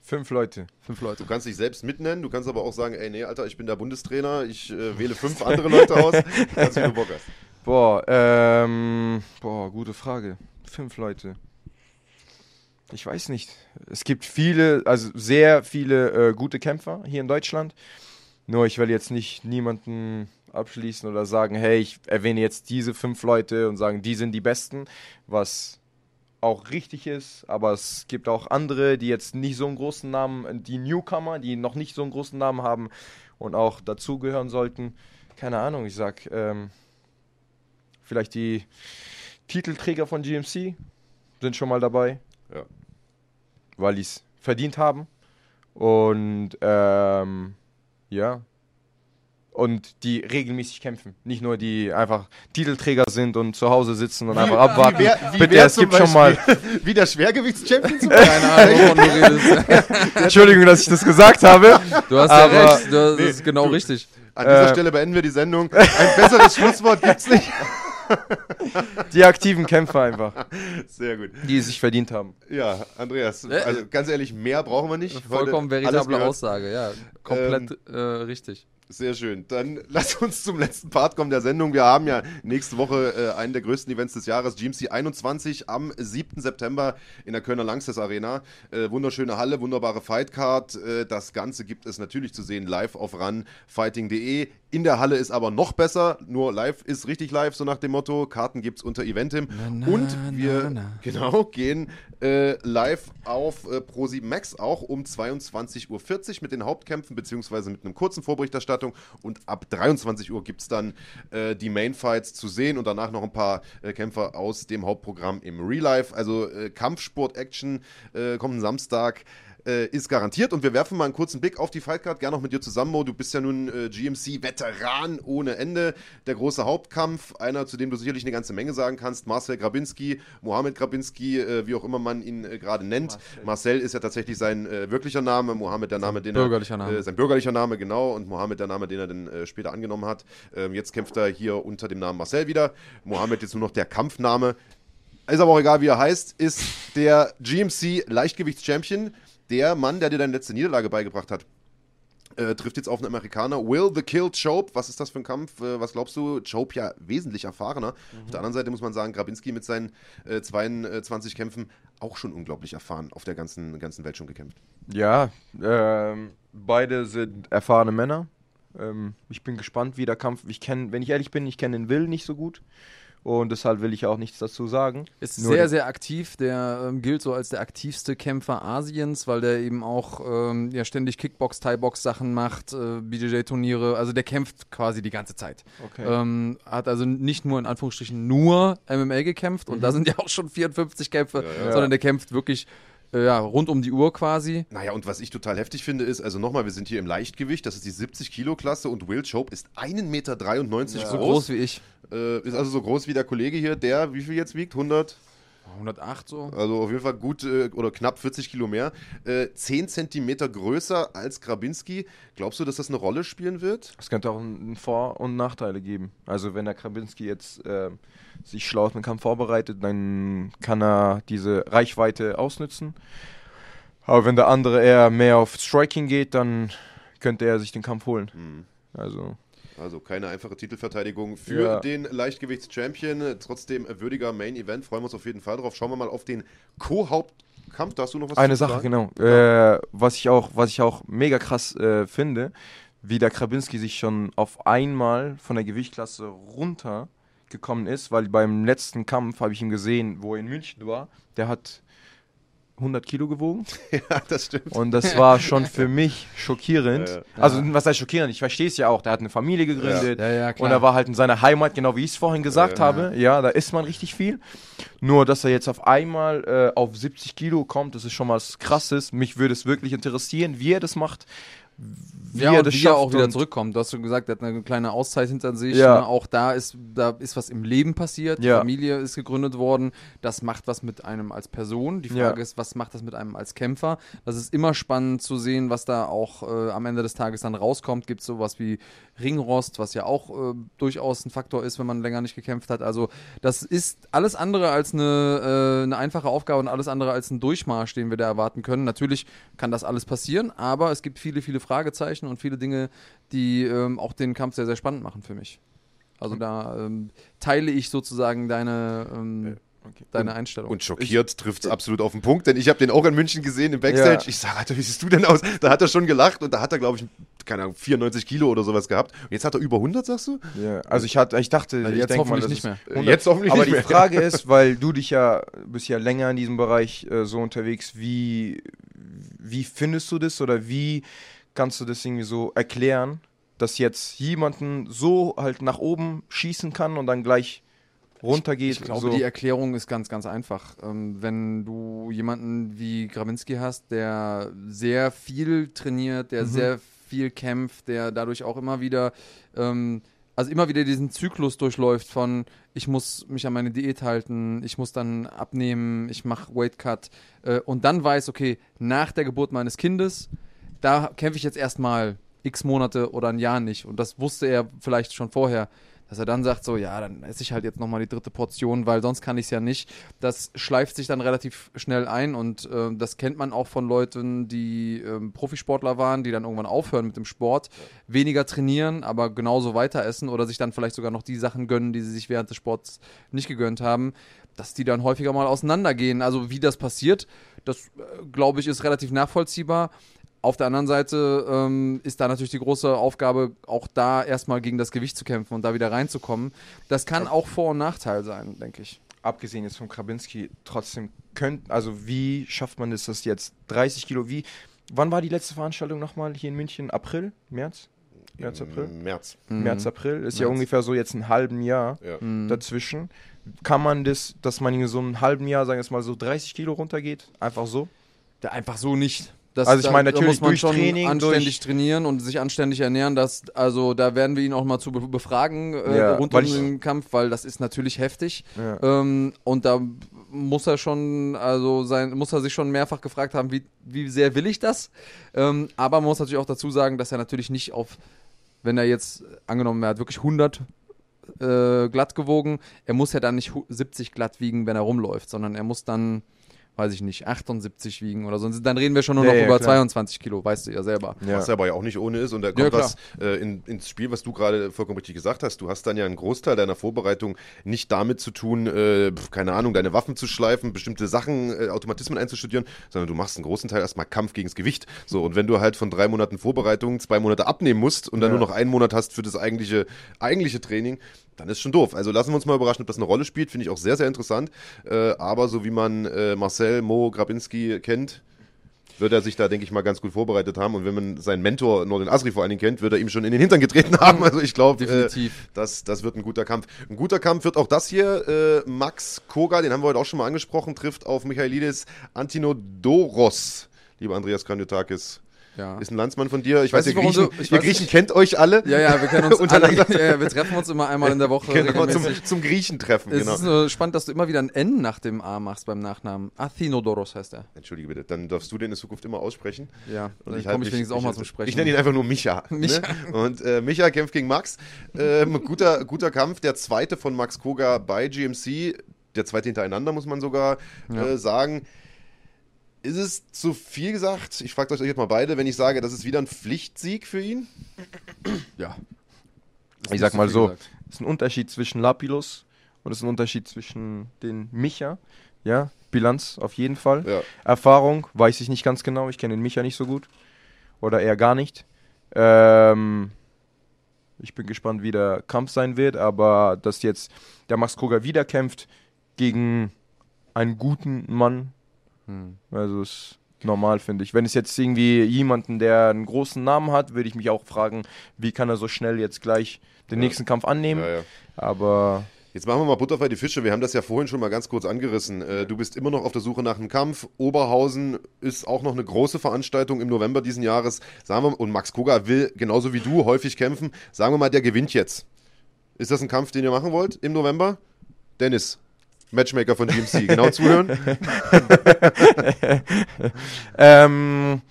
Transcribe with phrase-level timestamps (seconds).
[0.00, 0.66] Fünf Leute.
[0.80, 1.22] Fünf Leute.
[1.22, 3.66] Du kannst dich selbst mitnennen, du kannst aber auch sagen, ey, nee, Alter, ich bin
[3.66, 6.14] der Bundestrainer, ich äh, wähle fünf andere Leute aus,
[6.54, 7.24] kannst du Bock hast.
[7.64, 10.36] Boah, ähm, boah, gute Frage.
[10.70, 11.34] Fünf Leute.
[12.92, 13.50] Ich weiß nicht.
[13.90, 17.74] Es gibt viele, also sehr viele äh, gute Kämpfer hier in Deutschland.
[18.46, 23.22] Nur ich will jetzt nicht niemanden abschließen oder sagen, hey, ich erwähne jetzt diese fünf
[23.22, 24.84] Leute und sagen, die sind die besten,
[25.26, 25.80] was
[26.40, 30.62] auch richtig ist, aber es gibt auch andere, die jetzt nicht so einen großen Namen,
[30.62, 32.90] die Newcomer, die noch nicht so einen großen Namen haben
[33.38, 34.94] und auch dazugehören sollten.
[35.36, 36.70] Keine Ahnung, ich sag, ähm,
[38.02, 38.64] vielleicht die
[39.48, 40.74] Titelträger von GMC
[41.40, 42.18] sind schon mal dabei,
[42.54, 42.62] Ja.
[43.76, 45.06] weil die es verdient haben.
[45.74, 47.54] Und ähm,
[48.10, 48.40] ja.
[49.50, 51.14] Und die regelmäßig kämpfen.
[51.22, 54.98] Nicht nur die einfach Titelträger sind und zu Hause sitzen und einfach abwarten.
[54.98, 56.34] Wie wär, wie Bitte, es zum gibt schon mal.
[56.34, 60.16] Beispiel- Wie der Schwergewichts-Champion zum Keine Ahnung, wovon du redest.
[60.16, 61.80] Entschuldigung, dass ich das gesagt habe.
[62.08, 64.08] Du hast Aber- ja recht, das Nee, ist genau du- richtig.
[64.34, 65.72] An dieser Äh, Stelle beenden wir die Sendung.
[65.72, 65.86] Ein
[66.16, 67.48] besseres Schlusswort gibt's nicht.
[69.12, 70.46] Die aktiven Kämpfer einfach,
[70.88, 71.30] Sehr gut.
[71.48, 72.34] die es sich verdient haben.
[72.50, 75.20] Ja, Andreas, Äh, also ganz ehrlich, mehr brauchen wir nicht.
[75.24, 76.22] Vollkommen veritable.
[76.24, 76.92] Aussage, ja.
[77.22, 78.66] Komplett äh, richtig.
[78.88, 79.46] Sehr schön.
[79.48, 81.72] Dann lass uns zum letzten Part kommen der Sendung.
[81.72, 85.92] Wir haben ja nächste Woche äh, einen der größten Events des Jahres, GMC 21 am
[85.96, 86.40] 7.
[86.40, 88.42] September in der Kölner Langsess Arena.
[88.70, 90.74] Äh, wunderschöne Halle, wunderbare Fightcard.
[90.76, 94.48] Äh, das Ganze gibt es natürlich zu sehen live auf runfighting.de.
[94.74, 96.18] In der Halle ist aber noch besser.
[96.26, 98.26] Nur live ist richtig live, so nach dem Motto.
[98.26, 99.46] Karten gibt es unter Eventim.
[99.48, 100.98] Na, na, Und wir na, na.
[101.00, 101.90] genau gehen
[102.20, 106.00] äh, live auf äh, Pro7 Max auch um 22.40 Uhr
[106.40, 110.94] mit den Hauptkämpfen beziehungsweise mit einem kurzen Vorberichterstattung und ab 23 Uhr gibt es dann
[111.30, 115.40] äh, die Mainfights zu sehen und danach noch ein paar äh, Kämpfer aus dem Hauptprogramm
[115.42, 116.16] im Real Life.
[116.16, 117.80] Also äh, Kampfsport-Action
[118.12, 119.24] äh, kommt Samstag.
[119.66, 120.52] Äh, ist garantiert.
[120.52, 122.90] Und wir werfen mal einen kurzen Blick auf die Fightcard, gerne noch mit dir zusammen,
[122.90, 123.04] Mo.
[123.04, 125.94] Du bist ja nun äh, GMC-Veteran ohne Ende.
[126.26, 129.26] Der große Hauptkampf, einer, zu dem du sicherlich eine ganze Menge sagen kannst.
[129.26, 133.18] Marcel Grabinski, Mohamed Grabinski, äh, wie auch immer man ihn äh, gerade nennt.
[133.44, 133.80] Marcel.
[133.80, 136.96] ist ja tatsächlich sein äh, wirklicher Name, Mohamed der Name, den bürgerlicher er, Name.
[136.96, 140.24] Äh, sein bürgerlicher Name, genau, und Mohamed der Name, den er dann später angenommen hat.
[140.54, 142.72] Ähm, jetzt kämpft er hier unter dem Namen Marcel wieder.
[143.04, 144.56] Mohamed jetzt nur noch der Kampfname.
[145.26, 146.62] Ist aber auch egal, wie er heißt, ist
[146.96, 149.14] der GMC Leichtgewichts-Champion,
[149.50, 151.46] der Mann, der dir deine letzte Niederlage beigebracht hat.
[152.36, 153.64] Äh, trifft jetzt auf einen Amerikaner.
[153.64, 154.74] Will the Kill Chope.
[154.74, 155.60] Was ist das für ein Kampf?
[155.60, 156.40] Äh, was glaubst du?
[156.40, 157.88] Chope ja wesentlich erfahrener.
[158.24, 159.92] Auf der anderen Seite muss man sagen, Grabinski mit seinen
[160.24, 163.10] äh, 22 Kämpfen auch schon unglaublich erfahren.
[163.12, 164.58] Auf der ganzen, ganzen Welt schon gekämpft.
[164.92, 165.30] Ja,
[165.62, 168.26] ähm, beide sind erfahrene Männer.
[168.76, 170.42] Ähm, ich bin gespannt, wie der Kampf.
[170.48, 172.62] Ich kenne, wenn ich ehrlich bin, ich kenne den Will nicht so gut.
[173.24, 175.06] Und deshalb will ich auch nichts dazu sagen.
[175.18, 176.36] Ist Nur sehr, sehr aktiv.
[176.36, 180.84] Der ähm, gilt so als der aktivste Kämpfer Asiens, weil der eben auch ähm, ja,
[180.84, 183.96] ständig Kickbox, Thai-Box-Sachen macht, äh, BJJ-Turniere.
[183.96, 185.64] Also der kämpft quasi die ganze Zeit.
[185.86, 186.04] Okay.
[186.06, 190.28] Ähm, hat also nicht nur in Anführungsstrichen nur MMA gekämpft und da sind ja auch
[190.28, 191.72] schon 54 Kämpfe, Ja, ja.
[191.72, 192.66] sondern der kämpft wirklich
[193.22, 194.66] ja, rund um die Uhr quasi.
[194.70, 197.64] Naja, und was ich total heftig finde, ist, also nochmal, wir sind hier im Leichtgewicht,
[197.66, 201.18] das ist die 70-Kilo-Klasse und Will Chope ist 1,93 Meter So groß.
[201.18, 201.80] groß wie ich.
[202.12, 204.74] Äh, ist also so groß wie der Kollege hier, der, wie viel jetzt wiegt?
[204.74, 205.16] 100?
[205.72, 206.50] 108 so.
[206.56, 208.92] Also auf jeden Fall gut äh, oder knapp 40 Kilo mehr.
[209.24, 212.06] Äh, 10 Zentimeter größer als Grabinski.
[212.36, 213.94] Glaubst du, dass das eine Rolle spielen wird?
[213.98, 216.12] Es könnte auch ein Vor- und Nachteile geben.
[216.26, 217.98] Also wenn der Krabinski jetzt ähm,
[218.44, 222.94] sich schlau auf den Kampf vorbereitet, dann kann er diese Reichweite ausnutzen.
[224.06, 226.70] Aber wenn der andere eher mehr auf Striking geht, dann
[227.20, 228.30] könnte er sich den Kampf holen.
[228.32, 228.64] Hm.
[228.92, 229.36] Also
[229.78, 231.80] Also keine einfache Titelverteidigung für Ja.
[231.80, 233.36] den Leichtgewichts-Champion.
[233.40, 234.84] Trotzdem ein würdiger Main-Event.
[234.84, 235.74] Freuen wir uns auf jeden Fall drauf.
[235.74, 236.44] Schauen wir mal auf den
[236.78, 237.94] Co-Hauptkampf.
[237.94, 239.10] Da hast du noch was eine Sache, genau.
[239.18, 242.52] Äh, was ich auch, was ich auch mega krass äh, finde,
[243.02, 249.06] wie der Krabinski sich schon auf einmal von der Gewichtsklasse runtergekommen ist, weil beim letzten
[249.06, 251.82] Kampf habe ich ihn gesehen, wo er in München war, der hat
[252.76, 254.72] 100 Kilo gewogen Ja, das stimmt.
[254.72, 257.08] und das war schon für mich schockierend.
[257.08, 257.22] Ja, ja.
[257.40, 258.32] Also was heißt schockierend?
[258.32, 259.00] Ich verstehe es ja auch.
[259.02, 260.66] Der hat eine Familie gegründet Ja, ja, klar.
[260.66, 262.84] und er war halt in seiner Heimat, genau wie ich es vorhin gesagt Ja.
[262.84, 263.12] habe.
[263.16, 264.40] Ja, da isst man richtig viel.
[265.00, 266.42] Nur, dass er jetzt auf einmal
[266.74, 269.12] äh, auf 70 Kilo kommt, das ist schon was Krasses.
[269.12, 271.26] Mich würde es wirklich interessieren, wie er das macht.
[271.76, 273.74] Wie ja, er und das wie schafft er auch wieder zurückkommt.
[273.76, 275.76] Du hast schon gesagt, er hat eine kleine Auszeit hinter sich.
[275.76, 276.00] Ja.
[276.00, 276.06] Ne?
[276.06, 278.42] Auch da ist, da ist was im Leben passiert.
[278.42, 278.58] Die Ja.
[278.58, 279.92] Familie ist gegründet worden.
[280.20, 282.02] Das macht was mit einem als Person.
[282.02, 282.42] Die Frage Ja.
[282.42, 283.98] ist, was macht das mit einem als Kämpfer?
[284.24, 287.54] Das ist immer spannend zu sehen, was da auch äh, am Ende des Tages dann
[287.54, 288.06] rauskommt.
[288.08, 288.78] Gibt es sowas wie
[289.20, 292.82] Ringrost, was ja auch äh, durchaus ein Faktor ist, wenn man länger nicht gekämpft hat.
[292.82, 293.08] Also
[293.42, 297.38] das ist alles andere als eine, äh, eine einfache Aufgabe und alles andere als ein
[297.38, 298.82] Durchmarsch, den wir da erwarten können.
[298.84, 299.26] Natürlich
[299.56, 302.90] kann das alles passieren, aber es gibt viele, viele Fragezeichen und viele Dinge,
[303.32, 305.58] die ähm, auch den Kampf sehr, sehr spannend machen für mich.
[306.20, 307.10] Also da ähm,
[307.40, 310.06] teile ich sozusagen deine, ähm, Okay.
[310.12, 310.70] deine Einstellung.
[310.70, 313.42] Und schockiert trifft es absolut auf den Punkt, denn ich habe den auch in München
[313.42, 314.22] gesehen im Backstage.
[314.22, 314.28] Ja.
[314.28, 315.42] Ich sage, Alter, wie siehst du denn aus?
[315.60, 317.04] Da hat er schon gelacht und da hat er, glaube ich,
[317.44, 319.12] keine Ahnung, 94 Kilo oder sowas gehabt.
[319.24, 320.40] Und jetzt hat er über 100, sagst du?
[320.58, 323.02] Ja, also ich hatte, ich dachte, Also ich jetzt denk hoffentlich mal, nicht mehr.
[323.02, 323.82] Jetzt hoffentlich Aber nicht die mehr.
[323.82, 327.94] Frage ist, weil du dich ja bist ja länger in diesem Bereich äh, so unterwegs,
[327.94, 328.62] wie
[329.38, 331.02] wie findest du das oder wie
[331.54, 333.20] kannst du das irgendwie so erklären,
[333.58, 337.62] dass jetzt jemanden so halt nach oben schießen kann und dann gleich
[338.22, 338.72] runtergeht?
[338.72, 339.10] Ich glaube, so.
[339.10, 340.76] die Erklärung ist ganz, ganz einfach.
[340.82, 347.88] Ähm, wenn du jemanden wie Grawinski hast, der sehr viel trainiert, der sehr viel kämpft,
[347.88, 349.12] der dadurch auch immer wieder,
[349.56, 350.02] ähm,
[350.36, 354.78] also immer wieder diesen Zyklus durchläuft von, ich muss mich an meine Diät halten, ich
[354.78, 357.10] muss dann abnehmen, ich mache Weight Cut
[357.42, 360.28] äh, und dann weiß, okay, nach der Geburt meines Kindes,
[360.84, 363.86] da kämpfe ich jetzt erstmal x Monate oder ein Jahr nicht.
[363.86, 365.68] Und das wusste er vielleicht schon vorher.
[366.10, 368.84] Dass er dann sagt, so, ja, dann esse ich halt jetzt nochmal die dritte Portion,
[368.84, 369.90] weil sonst kann ich es ja nicht.
[370.20, 374.46] Das schleift sich dann relativ schnell ein und äh, das kennt man auch von Leuten,
[374.46, 377.70] die ähm, Profisportler waren, die dann irgendwann aufhören mit dem Sport,
[378.06, 381.94] weniger trainieren, aber genauso weiter essen oder sich dann vielleicht sogar noch die Sachen gönnen,
[381.94, 383.00] die sie sich während des Sports
[383.32, 384.12] nicht gegönnt haben,
[384.56, 386.20] dass die dann häufiger mal auseinandergehen.
[386.20, 387.26] Also wie das passiert,
[387.64, 389.90] das äh, glaube ich ist relativ nachvollziehbar.
[390.44, 394.76] Auf der anderen Seite ähm, ist da natürlich die große Aufgabe, auch da erstmal gegen
[394.76, 396.52] das Gewicht zu kämpfen und da wieder reinzukommen.
[396.88, 399.00] Das kann auch Vor- und Nachteil sein, denke ich.
[399.22, 404.28] abgesehen jetzt von Krabinski, trotzdem könnt, also wie schafft man es, das jetzt 30 Kilo,
[404.28, 404.44] wie,
[404.92, 406.90] wann war die letzte Veranstaltung nochmal hier in München?
[406.90, 407.32] April?
[407.48, 407.88] März?
[408.36, 408.84] März, April?
[408.84, 409.38] Im März.
[409.48, 410.54] März, April, ist ja März.
[410.56, 412.18] ungefähr so jetzt ein halben Jahr Ja.
[412.48, 413.08] dazwischen.
[413.62, 416.14] Kann man das, dass man in so einem halben Jahr, sagen wir es mal so
[416.14, 417.30] 30 Kilo runtergeht?
[417.40, 417.88] Einfach so?
[418.40, 419.32] Da einfach so nicht.
[419.54, 422.18] Das, Also ich meine, da natürlich muss man durch schon Training, anständig durch- trainieren und
[422.18, 423.14] sich anständig ernähren.
[423.14, 426.44] Das, also da werden wir ihn auch mal zu be- befragen äh, Ja, rund um
[426.44, 428.44] den Kampf, weil das ist natürlich heftig.
[428.56, 428.82] Ja.
[429.00, 429.80] Ähm, und da
[430.32, 434.34] muss er schon, also sein, muss er sich schon mehrfach gefragt haben, wie, wie sehr
[434.34, 434.90] will ich das?
[435.34, 437.96] Ähm, aber man muss natürlich auch dazu sagen, dass er natürlich nicht auf,
[438.64, 440.62] wenn er jetzt angenommen, er hat wirklich 100
[441.40, 445.30] äh, glatt gewogen, er muss ja dann nicht hu- 70 glatt wiegen, wenn er rumläuft,
[445.30, 446.22] sondern er muss dann,
[446.76, 448.48] weiß ich nicht, 78 wiegen oder so.
[448.48, 449.68] Dann reden wir schon nur Ja, noch ja, über klar.
[449.76, 451.14] 22 Kilo, weißt du ja selber.
[451.26, 451.38] Ja.
[451.38, 452.32] Was aber ja auch nicht ohne ist.
[452.32, 455.60] Und da kommt was äh, in, ins Spiel, was du gerade vollkommen richtig gesagt hast.
[455.60, 459.72] Du hast dann ja einen Großteil deiner Vorbereitung nicht damit zu tun, äh, keine Ahnung,
[459.74, 463.80] deine Waffen zu schleifen, bestimmte Sachen, äh, Automatismen einzustudieren, sondern du machst einen großen Teil
[463.80, 464.86] erstmal Kampf gegens Gewicht.
[465.06, 468.30] So, und wenn du halt von drei Monaten Vorbereitung zwei Monate abnehmen musst und dann
[468.32, 468.38] Ja.
[468.38, 469.86] nur noch einen Monat hast für das eigentliche,
[470.18, 470.98] eigentliche Training,
[471.36, 471.94] dann ist schon doof.
[471.96, 473.50] Also lassen wir uns mal überraschen, ob das eine Rolle spielt.
[473.50, 474.52] Finde ich auch sehr, sehr interessant.
[474.84, 478.22] Äh, aber so wie man äh, Marcel Mo Grabinski kennt,
[478.98, 480.74] wird er sich da, denke ich mal, ganz gut vorbereitet haben.
[480.74, 483.22] Und wenn man seinen Mentor Nordin Asri vor allen Dingen kennt, wird er ihm schon
[483.24, 484.24] in den Hintern getreten haben.
[484.24, 485.48] Also ich glaube, äh, Definitiv.
[485.52, 486.66] das, das wird ein guter Kampf.
[486.88, 488.64] Ein guter Kampf wird auch das hier.
[488.66, 491.84] Äh, Max Koga, den haben wir heute auch schon mal angesprochen, trifft auf Michailidis
[492.14, 493.68] Antinodoros.
[494.00, 495.20] Lieber Andreas Kranjotakis,
[495.56, 495.78] Ja.
[495.78, 496.64] ist ein Landsmann von dir.
[496.64, 498.62] Ich weiß, Weiß ihr Griechen, du- ich ihr weiß Griechen kennt euch alle.
[498.66, 499.86] Ja, ja, wir kennen uns alle, Untereinander.
[500.00, 503.20] ja, ja, wir treffen uns immer einmal in der Woche Genau, zum, zum Griechen-Treffen, Es
[503.20, 503.34] genau.
[503.34, 506.32] ist nur spannend, dass du immer wieder ein N nach dem A machst beim Nachnamen.
[506.36, 507.44] Athinodoros heißt er.
[507.54, 509.68] Entschuldige bitte, dann darfst du den in Zukunft immer aussprechen.
[509.92, 511.48] Ja, Und halt komme ich wenigstens auch mal zum Sprechen.
[511.50, 512.42] Ich nenne ihn einfach nur Micha.
[512.50, 512.80] Micha.
[512.80, 513.12] Ne?
[513.12, 514.56] Und äh, Micha kämpft gegen Max.
[514.98, 518.76] Ähm, guter, guter Kampf, der zweite von Max Koga bei GMC.
[519.14, 520.58] Der zweite hintereinander, muss man sogar
[520.92, 521.06] Ja.
[521.06, 521.62] äh, sagen.
[522.84, 524.42] Ist es zu viel gesagt?
[524.42, 527.20] Ich frage euch jetzt mal beide, wenn ich sage, das ist wieder ein Pflichtsieg für
[527.20, 527.48] ihn?
[528.58, 528.76] Ja.
[529.90, 530.50] Ich sag mal so,
[530.88, 532.44] es ist ein Unterschied zwischen Lapilus
[532.82, 534.98] und es ist ein Unterschied zwischen den Micha.
[535.44, 537.04] Ja, Bilanz auf jeden Fall.
[537.06, 537.22] Ja.
[537.44, 539.08] Erfahrung weiß ich nicht ganz genau.
[539.08, 540.08] Ich kenne den Micha nicht so gut.
[540.80, 541.64] Oder eher gar nicht.
[542.14, 543.12] Ähm,
[544.18, 545.96] ich bin gespannt, wie der Kampf sein wird.
[545.96, 547.10] Aber dass jetzt
[547.48, 548.68] der Max Koga wieder kämpft
[549.16, 549.72] gegen
[550.34, 551.52] einen guten Mann,
[552.06, 552.36] Hm.
[552.50, 554.14] also ist normal, finde ich.
[554.14, 557.82] Wenn es jetzt irgendwie jemanden, der einen großen Namen hat, würde ich mich auch fragen,
[558.16, 559.60] wie kann er so schnell jetzt gleich
[559.90, 560.06] den Ja.
[560.06, 560.80] nächsten Kampf annehmen.
[560.82, 561.02] Ja, ja.
[561.36, 563.44] Aber Jetzt machen wir mal Butter bei die Fische.
[563.44, 565.22] Wir haben das ja vorhin schon mal ganz kurz angerissen.
[565.22, 567.06] Äh, du bist immer noch auf der Suche nach einem Kampf.
[567.16, 570.80] Oberhausen ist auch noch eine große Veranstaltung im November diesen Jahres.
[571.04, 573.70] Sagen wir, und Max Koga will genauso wie du häufig kämpfen.
[573.92, 575.06] Sagen wir mal, der gewinnt jetzt.
[575.78, 577.56] Ist das ein Kampf, den ihr machen wollt im November?
[578.18, 578.58] Dennis,
[579.14, 580.08] Matchmaker von GMC.
[580.08, 580.78] Genau zuhören.
[583.58, 584.42] ähm,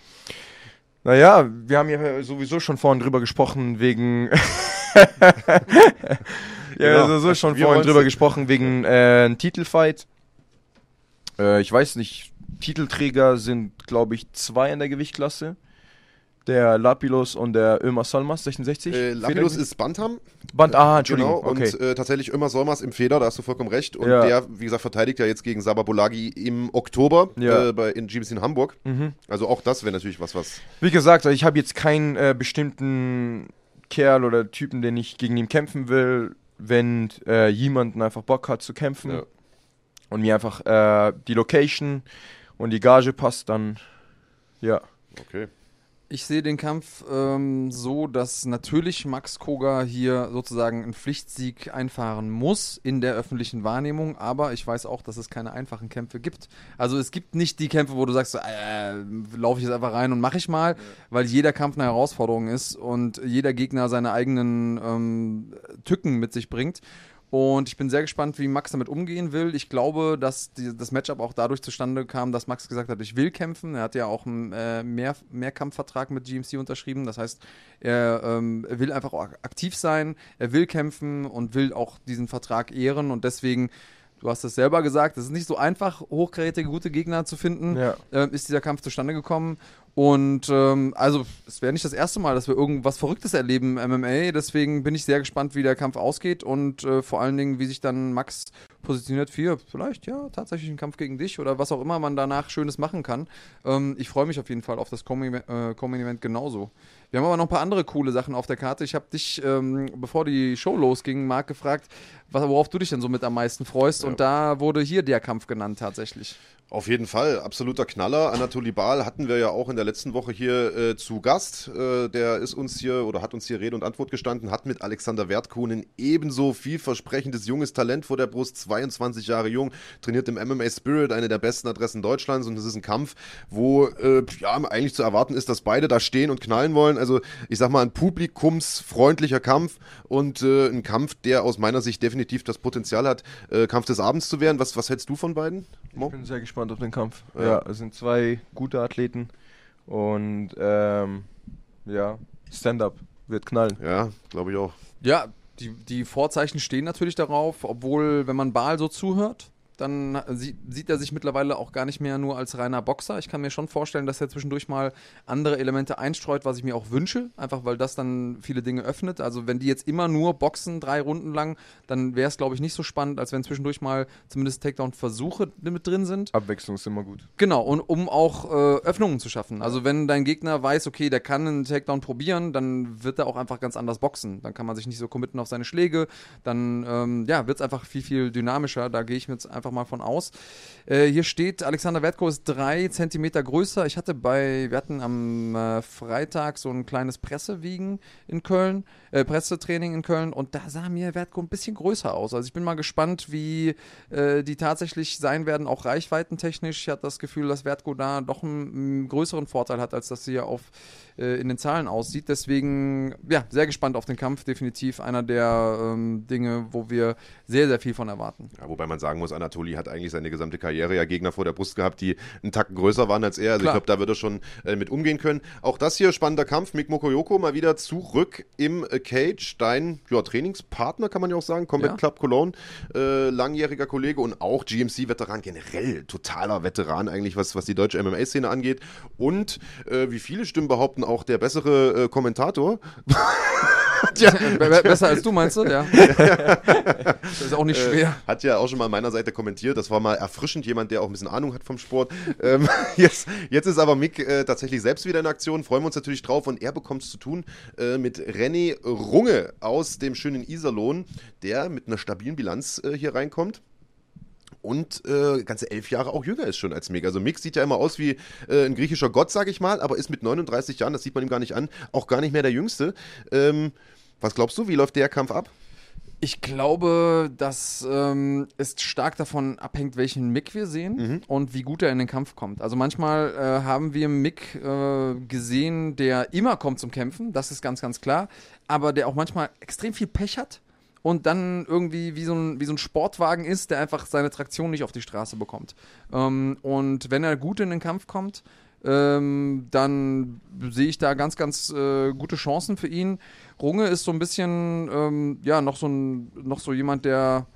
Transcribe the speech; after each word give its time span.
naja, 1.03 1.49
wir 1.49 1.77
haben 1.77 1.89
ja 1.89 2.23
sowieso 2.23 2.59
schon 2.59 2.77
vorhin 2.77 3.01
drüber 3.01 3.19
gesprochen 3.19 3.79
wegen. 3.79 4.29
ja, 4.95 5.49
Genau. 6.77 7.07
sowieso 7.07 7.35
schon 7.35 7.55
Wir 7.57 7.65
vorhin 7.65 7.83
drüber 7.83 8.03
gesprochen 8.03 8.47
wegen 8.47 8.83
äh, 8.83 9.33
Titelfight. 9.35 10.07
Äh, 11.37 11.61
ich 11.61 11.71
weiß 11.71 11.95
nicht, 11.97 12.31
Titelträger 12.61 13.37
sind, 13.37 13.87
glaube 13.87 14.15
ich, 14.15 14.31
zwei 14.31 14.71
in 14.71 14.79
der 14.79 14.89
Gewichtklasse. 14.89 15.55
Der 16.47 16.77
Lapilus 16.77 17.35
und 17.35 17.53
der 17.53 17.79
Ömer 17.83 18.03
Solmas, 18.03 18.43
66. 18.43 18.93
Äh, 18.93 19.13
Lapidus 19.13 19.55
ist 19.55 19.75
Bantam. 19.77 20.19
Band, 20.53 20.75
ah, 20.75 20.99
Entschuldigung. 20.99 21.39
Genau, 21.39 21.49
okay. 21.51 21.71
und 21.71 21.79
äh, 21.81 21.95
tatsächlich 21.95 22.33
Ömer 22.33 22.49
Solmas 22.49 22.81
im 22.81 22.91
Feder, 22.91 23.19
da 23.21 23.27
hast 23.27 23.37
du 23.37 23.43
vollkommen 23.43 23.69
recht. 23.69 23.95
Und 23.95 24.09
Ja. 24.09 24.25
der, 24.25 24.45
wie 24.49 24.65
gesagt, 24.65 24.81
verteidigt 24.81 25.19
ja 25.19 25.25
jetzt 25.25 25.43
gegen 25.43 25.61
Sababulagi 25.61 26.27
im 26.29 26.69
Oktober 26.73 27.29
Ja. 27.37 27.69
äh, 27.69 27.73
bei, 27.73 27.91
in 27.91 28.07
GMC 28.07 28.31
in 28.31 28.41
Hamburg. 28.41 28.75
mhm. 28.83 29.13
Also 29.29 29.47
auch 29.47 29.61
das 29.61 29.83
wäre 29.83 29.93
natürlich 29.93 30.19
was, 30.19 30.35
was 30.35 30.59
Wie 30.81 30.91
gesagt, 30.91 31.25
ich 31.27 31.45
habe 31.45 31.57
jetzt 31.57 31.75
keinen 31.75 32.17
äh, 32.17 32.35
bestimmten 32.37 33.47
Kerl 33.89 34.25
oder 34.25 34.51
Typen, 34.51 34.81
den 34.81 34.97
ich 34.97 35.17
gegen 35.17 35.37
ihn 35.37 35.47
kämpfen 35.47 35.87
will. 35.87 36.35
Wenn 36.57 37.09
äh, 37.25 37.47
jemanden 37.47 38.01
einfach 38.01 38.21
Bock 38.21 38.49
hat 38.49 38.61
zu 38.61 38.73
kämpfen 38.73 39.11
Ja. 39.11 39.23
und 40.09 40.19
mir 40.21 40.33
einfach 40.35 40.65
äh, 40.65 41.13
die 41.27 41.33
Location 41.35 42.03
und 42.57 42.71
die 42.71 42.79
Gage 42.81 43.13
passt, 43.13 43.47
dann 43.47 43.77
ja. 44.59 44.81
Okay. 45.21 45.47
Ich 46.09 46.25
sehe 46.25 46.43
den 46.43 46.57
Kampf 46.57 47.03
ähm, 47.11 47.71
so, 47.71 48.05
dass 48.07 48.45
natürlich 48.45 49.05
Max 49.05 49.39
Koga 49.39 49.81
hier 49.81 50.29
sozusagen 50.31 50.83
einen 50.83 50.93
Pflichtsieg 50.93 51.73
einfahren 51.73 52.29
muss 52.29 52.79
in 52.83 53.01
der 53.01 53.15
öffentlichen 53.15 53.63
Wahrnehmung, 53.63 54.17
aber 54.17 54.53
ich 54.53 54.67
weiß 54.67 54.85
auch, 54.85 55.01
dass 55.01 55.17
es 55.17 55.29
keine 55.29 55.53
einfachen 55.53 55.89
Kämpfe 55.89 56.19
gibt. 56.19 56.49
Also 56.77 56.99
es 56.99 57.09
gibt 57.09 57.33
nicht 57.33 57.57
die 57.59 57.67
Kämpfe, 57.67 57.95
wo 57.95 58.05
du 58.05 58.13
sagst, 58.13 58.35
äh, 58.35 58.93
laufe 59.35 59.59
ich 59.59 59.65
jetzt 59.65 59.73
einfach 59.73 59.93
rein 59.93 60.11
und 60.11 60.19
mache 60.19 60.37
ich 60.37 60.47
mal, 60.49 60.75
weil 61.09 61.25
jeder 61.25 61.51
Kampf 61.51 61.77
eine 61.77 61.85
Herausforderung 61.85 62.47
ist 62.47 62.75
und 62.75 63.19
jeder 63.25 63.53
Gegner 63.53 63.89
seine 63.89 64.11
eigenen 64.11 64.79
ähm, 64.83 65.53
Tücken 65.83 66.17
mit 66.17 66.31
sich 66.31 66.49
bringt. 66.49 66.81
Und 67.33 67.67
ich 67.67 67.77
bin 67.77 67.89
sehr 67.89 68.01
gespannt, 68.01 68.37
wie 68.37 68.47
Max 68.47 68.73
damit 68.73 68.87
umgehen 68.87 69.31
will. 69.31 69.55
Ich 69.55 69.67
glaube, 69.67 70.19
dass 70.19 70.53
die, 70.53 70.77
das 70.77 70.91
Matchup 70.91 71.19
auch 71.19 71.33
dadurch 71.33 71.63
zustande 71.63 72.05
kam, 72.05 72.31
dass 72.31 72.45
Max 72.45 72.67
gesagt 72.69 72.89
hat, 72.89 73.01
ich 73.01 73.15
will 73.15 73.31
kämpfen. 73.31 73.73
Er 73.73 73.81
hat 73.81 73.95
ja 73.95 74.05
auch 74.05 74.27
einen 74.27 74.53
äh, 74.53 74.83
mehr, 74.83 75.15
Mehrkampfvertrag 75.31 76.11
mit 76.11 76.25
GMC 76.25 76.59
unterschrieben. 76.59 77.07
Das 77.07 77.17
heißt, 77.17 77.41
er 77.79 78.21
ähm, 78.23 78.67
will 78.69 78.91
einfach 78.91 79.13
auch 79.13 79.29
aktiv 79.41 79.75
sein, 79.75 80.15
er 80.37 80.51
will 80.53 80.67
kämpfen 80.67 81.25
und 81.25 81.55
will 81.55 81.73
auch 81.73 81.97
diesen 82.07 82.27
Vertrag 82.27 82.71
ehren. 82.71 83.09
Und 83.09 83.23
deswegen, 83.23 83.71
du 84.19 84.29
hast 84.29 84.43
es 84.43 84.53
selber 84.53 84.83
gesagt, 84.83 85.17
es 85.17 85.23
ist 85.23 85.31
nicht 85.31 85.47
so 85.47 85.57
einfach, 85.57 86.01
hochkarätige, 86.01 86.69
gute 86.69 86.91
Gegner 86.91 87.25
zu 87.25 87.35
finden 87.35 87.75
Ja. 87.75 87.95
ähm, 88.11 88.29
ist 88.31 88.47
dieser 88.47 88.61
Kampf 88.61 88.81
zustande 88.81 89.15
gekommen. 89.15 89.57
Und 89.95 90.49
ähm, 90.49 90.93
also 90.97 91.23
es 91.45 91.61
wäre 91.61 91.71
nicht 91.71 91.85
das 91.85 91.93
erste 91.93 92.19
Mal, 92.19 92.33
dass 92.33 92.47
wir 92.47 92.55
irgendwas 92.55 92.97
Verrücktes 92.97 93.35
erleben 93.35 93.77
im 93.77 93.91
MMA. 93.91 94.31
Deswegen 94.31 94.81
bin 94.81 94.95
ich 94.95 95.05
sehr 95.05 95.19
gespannt, 95.19 95.53
wie 95.53 95.61
der 95.61 95.75
Kampf 95.75 95.97
ausgeht 95.97 96.43
und 96.43 96.83
äh, 96.83 97.03
vor 97.03 97.21
allen 97.21 97.37
Dingen, 97.37 97.59
wie 97.59 97.65
sich 97.67 97.79
dann 97.79 98.11
Max 98.11 98.45
positioniert 98.81 99.29
für 99.29 99.57
vielleicht 99.57 100.07
ja 100.07 100.29
tatsächlich 100.29 100.69
einen 100.69 100.77
Kampf 100.77 100.97
gegen 100.97 101.17
dich 101.19 101.39
oder 101.39 101.59
was 101.59 101.71
auch 101.71 101.79
immer 101.79 101.99
man 101.99 102.15
danach 102.15 102.49
Schönes 102.49 102.79
machen 102.79 103.03
kann. 103.03 103.27
Ähm, 103.65 103.95
ich 103.99 104.09
freue 104.09 104.25
mich 104.25 104.39
auf 104.39 104.49
jeden 104.49 104.63
Fall 104.63 104.79
auf 104.79 104.89
das 104.89 105.05
Com- 105.05 105.23
äh, 105.23 105.75
genauso. 106.19 106.71
Wir 107.11 107.19
haben 107.19 107.27
aber 107.27 107.37
noch 107.37 107.45
ein 107.45 107.49
paar 107.49 107.61
andere 107.61 107.83
coole 107.83 108.11
Sachen 108.11 108.33
auf 108.33 108.47
der 108.47 108.57
Karte. 108.57 108.83
Ich 108.83 108.95
habe 108.95 109.05
dich, 109.13 109.43
ähm, 109.45 109.91
bevor 109.97 110.25
die 110.25 110.57
Show 110.57 110.75
losging, 110.75 111.27
Marc 111.27 111.45
gefragt, 111.45 111.85
worauf 112.31 112.67
du 112.69 112.79
dich 112.79 112.89
denn 112.89 113.01
so 113.01 113.09
mit 113.09 113.23
am 113.23 113.35
meisten 113.35 113.65
freust. 113.65 114.01
Ja. 114.01 114.09
Und 114.09 114.19
da 114.19 114.59
wurde 114.59 114.81
hier 114.81 115.03
der 115.03 115.19
Kampf 115.19 115.45
genannt 115.45 115.77
tatsächlich. 115.77 116.35
Auf 116.73 116.87
jeden 116.87 117.05
Fall, 117.05 117.39
absoluter 117.39 117.85
Knaller. 117.85 118.33
Anatoly 118.33 118.71
Baal 118.71 119.05
hatten 119.05 119.27
wir 119.27 119.37
ja 119.37 119.49
auch 119.49 119.69
in 119.69 119.75
der 119.75 119.85
letzten 119.85 120.15
Woche 120.15 120.31
hier 120.31 120.75
äh, 120.75 120.95
zu 120.95 121.21
Gast. 121.21 121.67
Äh, 121.67 122.09
der 122.09 122.37
ist 122.37 122.55
uns 122.55 122.79
hier 122.79 123.05
oder 123.05 123.21
hat 123.21 123.35
uns 123.35 123.45
hier 123.45 123.59
Rede 123.59 123.75
und 123.75 123.83
Antwort 123.83 124.09
gestanden, 124.09 124.49
hat 124.49 124.65
mit 124.65 124.81
Alexander 124.81 125.29
Wertkuhn 125.29 125.85
ebenso 125.99 126.51
vielversprechendes 126.51 127.45
junges 127.45 127.73
Talent 127.73 128.07
vor 128.07 128.17
der 128.17 128.25
Brust, 128.25 128.57
22 128.57 129.27
Jahre 129.27 129.49
jung, 129.49 129.71
trainiert 130.01 130.27
im 130.27 130.33
MMA 130.33 130.67
Spirit, 130.67 131.11
eine 131.11 131.27
der 131.27 131.37
besten 131.37 131.67
Adressen 131.67 132.01
Deutschlands 132.01 132.47
und 132.47 132.57
es 132.57 132.65
ist 132.65 132.73
ein 132.73 132.81
Kampf, 132.81 133.13
wo 133.51 133.85
äh, 133.85 134.25
ja 134.39 134.55
eigentlich 134.55 134.95
zu 134.95 135.03
erwarten 135.03 135.35
ist, 135.35 135.49
dass 135.49 135.61
beide 135.61 135.87
da 135.87 135.99
stehen 135.99 136.31
und 136.31 136.41
knallen 136.41 136.73
wollen. 136.73 136.97
Also 136.97 137.21
ich 137.49 137.59
sag 137.59 137.69
mal 137.69 137.83
ein 137.83 137.91
publikumsfreundlicher 137.91 139.41
Kampf 139.41 139.77
und 140.05 140.41
äh, 140.41 140.69
ein 140.69 140.81
Kampf, 140.81 141.13
der 141.23 141.43
aus 141.43 141.59
meiner 141.59 141.81
Sicht 141.81 142.01
definitiv 142.01 142.43
das 142.43 142.57
Potenzial 142.57 143.07
hat, 143.07 143.21
äh, 143.51 143.67
Kampf 143.67 143.85
des 143.85 143.99
Abends 143.99 144.27
zu 144.27 144.39
werden. 144.39 144.57
Was, 144.57 144.75
was 144.75 144.89
hältst 144.89 145.07
du 145.07 145.15
von 145.15 145.35
beiden? 145.35 145.67
Ich 145.95 146.09
bin 146.09 146.25
sehr 146.25 146.39
gespannt 146.39 146.71
auf 146.71 146.79
den 146.79 146.91
Kampf. 146.91 147.23
Ja. 147.35 147.43
Ja, 147.43 147.61
es 147.67 147.77
sind 147.77 147.93
zwei 147.93 148.39
gute 148.55 148.81
Athleten 148.81 149.29
und 149.85 150.49
ähm, 150.57 151.23
ja, 151.85 152.17
Stand-up 152.51 152.95
wird 153.27 153.45
knallen. 153.45 153.77
Ja, 153.81 154.09
glaube 154.29 154.51
ich 154.51 154.57
auch. 154.57 154.73
Ja, 155.01 155.27
die, 155.59 155.69
die 155.69 156.05
Vorzeichen 156.05 156.59
stehen 156.59 156.85
natürlich 156.85 157.15
darauf, 157.15 157.63
obwohl, 157.63 158.27
wenn 158.27 158.35
man 158.35 158.53
Baal 158.53 158.79
so 158.79 158.87
zuhört, 158.87 159.51
dann 159.77 160.21
sie, 160.29 160.55
sieht 160.69 160.89
er 160.89 160.97
sich 160.97 161.11
mittlerweile 161.11 161.57
auch 161.57 161.71
gar 161.71 161.85
nicht 161.85 161.99
mehr 161.99 162.17
nur 162.17 162.37
als 162.37 162.57
reiner 162.57 162.81
Boxer. 162.81 163.19
Ich 163.19 163.29
kann 163.29 163.41
mir 163.41 163.49
schon 163.49 163.67
vorstellen, 163.67 164.05
dass 164.05 164.21
er 164.21 164.29
zwischendurch 164.29 164.67
mal 164.67 164.93
andere 165.25 165.57
Elemente 165.59 165.97
einstreut, 165.97 166.45
was 166.45 166.57
ich 166.57 166.63
mir 166.63 166.75
auch 166.75 166.91
wünsche, 166.91 167.29
einfach 167.37 167.65
weil 167.65 167.77
das 167.77 167.95
dann 167.95 168.37
viele 168.41 168.61
Dinge 168.61 168.83
öffnet. 168.83 169.21
Also 169.21 169.47
wenn 169.47 169.59
die 169.59 169.67
jetzt 169.67 169.87
immer 169.87 170.07
nur 170.07 170.33
boxen, 170.35 170.79
drei 170.79 171.01
Runden 171.01 171.33
lang, 171.33 171.57
dann 171.87 172.15
wäre 172.15 172.27
es, 172.27 172.37
glaube 172.37 172.55
ich, 172.55 172.61
nicht 172.61 172.73
so 172.73 172.83
spannend, 172.83 173.19
als 173.19 173.31
wenn 173.31 173.43
zwischendurch 173.43 173.81
mal 173.81 174.07
zumindest 174.27 174.63
Takedown-Versuche 174.63 175.51
mit 175.61 175.87
drin 175.87 176.05
sind. 176.05 176.33
Abwechslung 176.33 176.75
ist 176.75 176.87
immer 176.87 177.03
gut. 177.03 177.27
Genau, 177.37 177.61
und 177.61 177.79
um 177.81 178.09
auch 178.09 178.45
äh, 178.45 178.77
Öffnungen 178.83 179.19
zu 179.19 179.29
schaffen. 179.29 179.61
Also 179.61 179.83
wenn 179.83 180.07
dein 180.07 180.23
Gegner 180.23 180.61
weiß, 180.61 180.87
okay, 180.87 181.09
der 181.09 181.19
kann 181.19 181.47
einen 181.47 181.63
Takedown 181.63 182.01
probieren, 182.01 182.53
dann 182.53 183.03
wird 183.03 183.19
er 183.19 183.27
auch 183.27 183.35
einfach 183.35 183.59
ganz 183.59 183.77
anders 183.77 183.99
boxen. 183.99 184.41
Dann 184.41 184.53
kann 184.53 184.65
man 184.65 184.75
sich 184.75 184.87
nicht 184.87 184.97
so 184.97 185.07
committen 185.07 185.39
auf 185.39 185.47
seine 185.47 185.65
Schläge. 185.65 186.07
Dann 186.43 186.85
ähm, 186.87 187.25
ja, 187.27 187.47
wird 187.47 187.57
es 187.57 187.61
einfach 187.61 187.85
viel, 187.85 188.01
viel 188.01 188.31
dynamischer. 188.31 188.89
Da 188.89 189.03
gehe 189.03 189.17
ich 189.17 189.27
mir 189.27 189.35
jetzt 189.35 189.49
einfach 189.49 189.62
mal 189.71 189.85
von 189.85 190.01
aus. 190.01 190.31
Äh, 190.85 191.05
hier 191.07 191.23
steht, 191.23 191.63
Alexander 191.63 192.01
Wertko 192.01 192.27
ist 192.27 192.43
drei 192.43 192.87
Zentimeter 192.89 193.41
größer. 193.41 193.85
Ich 193.85 193.97
hatte 193.97 194.13
bei, 194.13 194.69
wir 194.69 194.77
hatten 194.77 195.01
am 195.01 195.55
äh, 195.55 195.81
Freitag 195.81 196.57
so 196.57 196.69
ein 196.69 196.85
kleines 196.85 197.17
Pressewiegen 197.17 197.99
in 198.27 198.43
Köln, 198.43 198.83
äh, 199.11 199.23
Pressetraining 199.23 199.93
in 199.93 200.01
Köln 200.01 200.33
und 200.33 200.55
da 200.55 200.61
sah 200.67 200.89
mir 200.89 201.15
Wertko 201.15 201.41
ein 201.41 201.47
bisschen 201.47 201.75
größer 201.75 202.13
aus. 202.13 202.33
Also 202.33 202.47
ich 202.47 202.53
bin 202.53 202.63
mal 202.63 202.75
gespannt, 202.75 203.31
wie 203.31 203.75
äh, 204.09 204.43
die 204.43 204.55
tatsächlich 204.55 205.17
sein 205.17 205.45
werden, 205.45 205.67
auch 205.67 205.85
reichweitentechnisch. 205.85 206.81
Ich 206.81 206.89
hatte 206.89 207.03
das 207.03 207.19
Gefühl, 207.19 207.47
dass 207.47 207.65
Wertko 207.65 207.93
da 207.93 208.21
doch 208.21 208.43
einen, 208.43 208.73
einen 208.73 209.07
größeren 209.07 209.47
Vorteil 209.47 209.79
hat, 209.79 209.93
als 209.93 210.09
das 210.09 210.25
hier 210.25 210.45
auf 210.45 210.61
äh, 211.17 211.39
in 211.39 211.47
den 211.47 211.57
Zahlen 211.57 211.87
aussieht. 211.87 212.29
Deswegen, 212.29 213.15
ja, 213.29 213.45
sehr 213.49 213.65
gespannt 213.65 213.95
auf 213.95 214.05
den 214.05 214.15
Kampf. 214.15 214.43
Definitiv 214.43 214.99
einer 214.99 215.23
der 215.23 215.77
ähm, 215.81 216.25
Dinge, 216.27 216.67
wo 216.71 216.89
wir 216.89 217.15
sehr, 217.47 217.67
sehr 217.67 217.79
viel 217.79 217.93
von 217.93 218.09
erwarten. 218.09 218.49
Ja, 218.59 218.69
wobei 218.69 218.87
man 218.87 218.99
sagen 218.99 219.19
muss, 219.19 219.31
Anatoli 219.31 219.73
hat 219.73 219.87
eigentlich 219.87 220.11
seine 220.11 220.29
gesamte 220.29 220.57
Karriere 220.57 220.95
ja 220.95 221.05
Gegner 221.05 221.31
vor 221.31 221.45
der 221.45 221.53
Brust 221.53 221.75
gehabt, 221.75 222.01
die 222.01 222.15
einen 222.41 222.51
Tacken 222.51 222.75
größer 222.75 223.07
waren 223.07 223.23
als 223.23 223.37
er. 223.37 223.53
Also 223.53 223.63
Klar. 223.63 223.75
ich 223.75 223.83
glaube, 223.83 223.93
da 223.93 223.99
wird 223.99 224.09
er 224.09 224.15
schon 224.15 224.41
äh, 224.65 224.75
mit 224.75 224.89
umgehen 224.89 225.17
können. 225.17 225.41
Auch 225.61 225.77
das 225.77 225.97
hier, 225.97 226.11
spannender 226.11 226.45
Kampf. 226.45 226.73
Mick 226.73 226.89
Mokoyoko 226.89 227.39
mal 227.39 227.53
wieder 227.53 227.75
zurück 227.75 228.45
im 228.57 228.85
äh, 228.89 228.99
Cage. 228.99 229.57
Dein 229.57 229.99
ja, 230.09 230.21
Trainingspartner, 230.21 231.09
kann 231.09 231.21
man 231.21 231.29
ja 231.29 231.37
auch 231.37 231.41
sagen. 231.41 231.67
Combat 231.67 231.91
Ja. 231.91 231.97
Club 231.97 232.19
Cologne. 232.19 232.53
Äh, 232.95 233.29
langjähriger 233.29 233.85
Kollege 233.85 234.21
und 234.21 234.41
auch 234.41 234.65
GMC-Veteran. 234.65 235.41
Generell 235.41 236.03
totaler 236.05 236.63
Veteran 236.63 237.07
eigentlich, 237.07 237.35
was, 237.35 237.55
was 237.55 237.65
die 237.65 237.75
deutsche 237.75 238.01
MMA-Szene 238.01 238.49
angeht. 238.49 238.81
Und 239.17 239.59
äh, 239.85 240.09
wie 240.09 240.19
viele 240.19 240.45
Stimmen 240.45 240.67
behaupten, 240.67 241.02
auch 241.03 241.23
der 241.23 241.37
bessere 241.37 242.03
äh, 242.03 242.07
Kommentator. 242.09 242.79
Be 244.59 244.81
besser 244.83 245.07
als 245.07 245.21
du, 245.21 245.31
meinst 245.31 245.57
du? 245.57 245.63
Ja. 245.63 245.85
das 247.21 247.41
ist 247.41 247.53
auch 247.53 247.63
nicht 247.63 247.79
schwer. 247.79 248.15
Hat 248.27 248.43
ja 248.43 248.57
auch 248.57 248.67
schon 248.67 248.77
mal 248.77 248.85
an 248.85 248.91
meiner 248.91 249.11
Seite 249.11 249.31
kommentiert. 249.31 249.77
Das 249.77 249.89
war 249.89 249.99
mal 249.99 250.15
erfrischend, 250.15 250.65
jemand, 250.65 250.91
der 250.91 251.01
auch 251.01 251.05
ein 251.05 251.11
bisschen 251.11 251.27
Ahnung 251.27 251.53
hat 251.53 251.63
vom 251.63 251.77
Sport. 251.77 252.11
Ähm, 252.41 252.67
jetzt, 252.97 253.27
jetzt 253.49 253.65
ist 253.65 253.77
aber 253.77 253.95
Mick 253.95 254.19
äh, 254.19 254.43
tatsächlich 254.43 254.81
selbst 254.81 255.05
wieder 255.05 255.19
in 255.19 255.25
Aktion. 255.25 255.63
Freuen 255.63 255.83
wir 255.83 255.87
uns 255.87 255.95
natürlich 255.95 256.21
drauf. 256.21 256.47
Und 256.47 256.61
er 256.61 256.71
bekommt 256.71 257.03
es 257.03 257.11
zu 257.11 257.17
tun 257.17 257.45
äh, 257.77 257.97
mit 257.97 258.19
René 258.19 258.79
Runge 258.83 259.53
aus 259.59 259.99
dem 259.99 260.15
schönen 260.15 260.47
Iserlohn, 260.47 261.05
der 261.41 261.69
mit 261.69 261.87
einer 261.87 261.97
stabilen 261.97 262.35
Bilanz 262.35 262.81
äh, 262.83 262.97
hier 262.97 263.15
reinkommt. 263.15 263.61
Und 264.63 265.03
äh, 265.05 265.43
ganze 265.43 265.69
elf 265.69 265.91
Jahre 265.91 266.11
auch 266.11 266.25
jünger 266.25 266.47
ist 266.47 266.57
schon 266.57 266.71
als 266.71 266.89
Mick. 266.89 267.03
Also 267.03 267.19
Mick 267.19 267.37
sieht 267.37 267.57
ja 267.57 267.63
immer 267.63 267.75
aus 267.75 267.99
wie 267.99 268.17
äh, 268.47 268.65
ein 268.65 268.75
griechischer 268.75 269.09
Gott, 269.09 269.29
sag 269.29 269.49
ich 269.49 269.59
mal, 269.59 269.81
aber 269.81 269.97
ist 269.97 270.09
mit 270.09 270.23
39 270.23 270.79
Jahren, 270.79 270.93
das 270.93 271.03
sieht 271.03 271.13
man 271.13 271.23
ihm 271.23 271.29
gar 271.29 271.39
nicht 271.39 271.53
an, 271.53 271.67
auch 271.91 272.07
gar 272.07 272.21
nicht 272.21 272.31
mehr 272.31 272.43
der 272.43 272.51
Jüngste. 272.51 272.93
Ähm, 273.31 273.73
was 274.21 274.33
glaubst 274.35 274.57
du, 274.57 274.69
wie 274.69 274.75
läuft 274.75 274.95
der 274.95 275.09
Kampf 275.09 275.31
ab? 275.31 275.49
Ich 276.21 276.39
glaube, 276.39 277.29
dass 277.37 277.85
ähm, 277.85 278.47
es 278.55 278.75
stark 278.79 279.17
davon 279.17 279.59
abhängt, 279.59 279.97
welchen 279.97 280.29
Mick 280.29 280.55
wir 280.55 280.67
sehen 280.67 281.21
und 281.27 281.53
wie 281.53 281.63
gut 281.63 281.83
er 281.83 281.91
in 281.91 281.97
den 281.97 282.07
Kampf 282.07 282.37
kommt. 282.37 282.61
Also 282.61 282.77
manchmal 282.77 283.33
äh, 283.35 283.63
haben 283.65 283.93
wir 283.93 284.07
Mick 284.07 284.55
äh, 284.55 285.15
gesehen, 285.27 285.97
der 285.97 286.31
immer 286.31 286.55
kommt 286.55 286.79
zum 286.79 286.91
Kämpfen, 286.91 287.33
das 287.33 287.51
ist 287.51 287.61
ganz, 287.61 287.81
ganz 287.81 287.99
klar, 287.99 288.29
aber 288.69 288.93
der 288.93 289.09
auch 289.09 289.15
manchmal 289.15 289.49
extrem 289.59 289.93
viel 289.93 290.07
Pech 290.07 290.37
hat 290.37 290.61
und 291.03 291.25
dann 291.27 291.65
irgendwie 291.67 292.15
wie 292.15 292.23
so 292.23 292.33
ein, 292.33 292.59
wie 292.59 292.65
so 292.65 292.73
ein 292.73 292.79
Sportwagen 292.79 293.45
ist, 293.45 293.69
der 293.69 293.79
einfach 293.79 294.07
seine 294.07 294.31
Traktion 294.31 294.71
nicht 294.71 294.83
auf 294.83 294.91
die 294.91 295.01
Straße 295.01 295.35
bekommt. 295.35 295.75
Ähm, 296.11 296.57
und 296.63 297.11
wenn 297.11 297.23
er 297.23 297.37
gut 297.37 297.59
in 297.59 297.69
den 297.69 297.79
Kampf 297.79 298.07
kommt, 298.07 298.43
ähm, 298.85 299.67
dann 299.69 300.41
sehe 300.69 300.87
ich 300.87 300.97
da 300.97 301.13
ganz, 301.13 301.35
ganz 301.35 301.69
äh, 301.69 302.13
gute 302.13 302.37
Chancen 302.37 302.77
für 302.77 302.87
ihn. 302.87 303.19
Runge 303.61 303.85
ist 303.87 304.05
so 304.05 304.11
ein 304.11 304.19
bisschen, 304.19 304.89
ähm, 304.91 305.39
ja, 305.43 305.61
noch 305.61 305.75
so, 305.75 305.87
ein, 305.87 306.31
noch 306.35 306.59
so 306.59 306.73
jemand, 306.73 307.05
der 307.05 307.47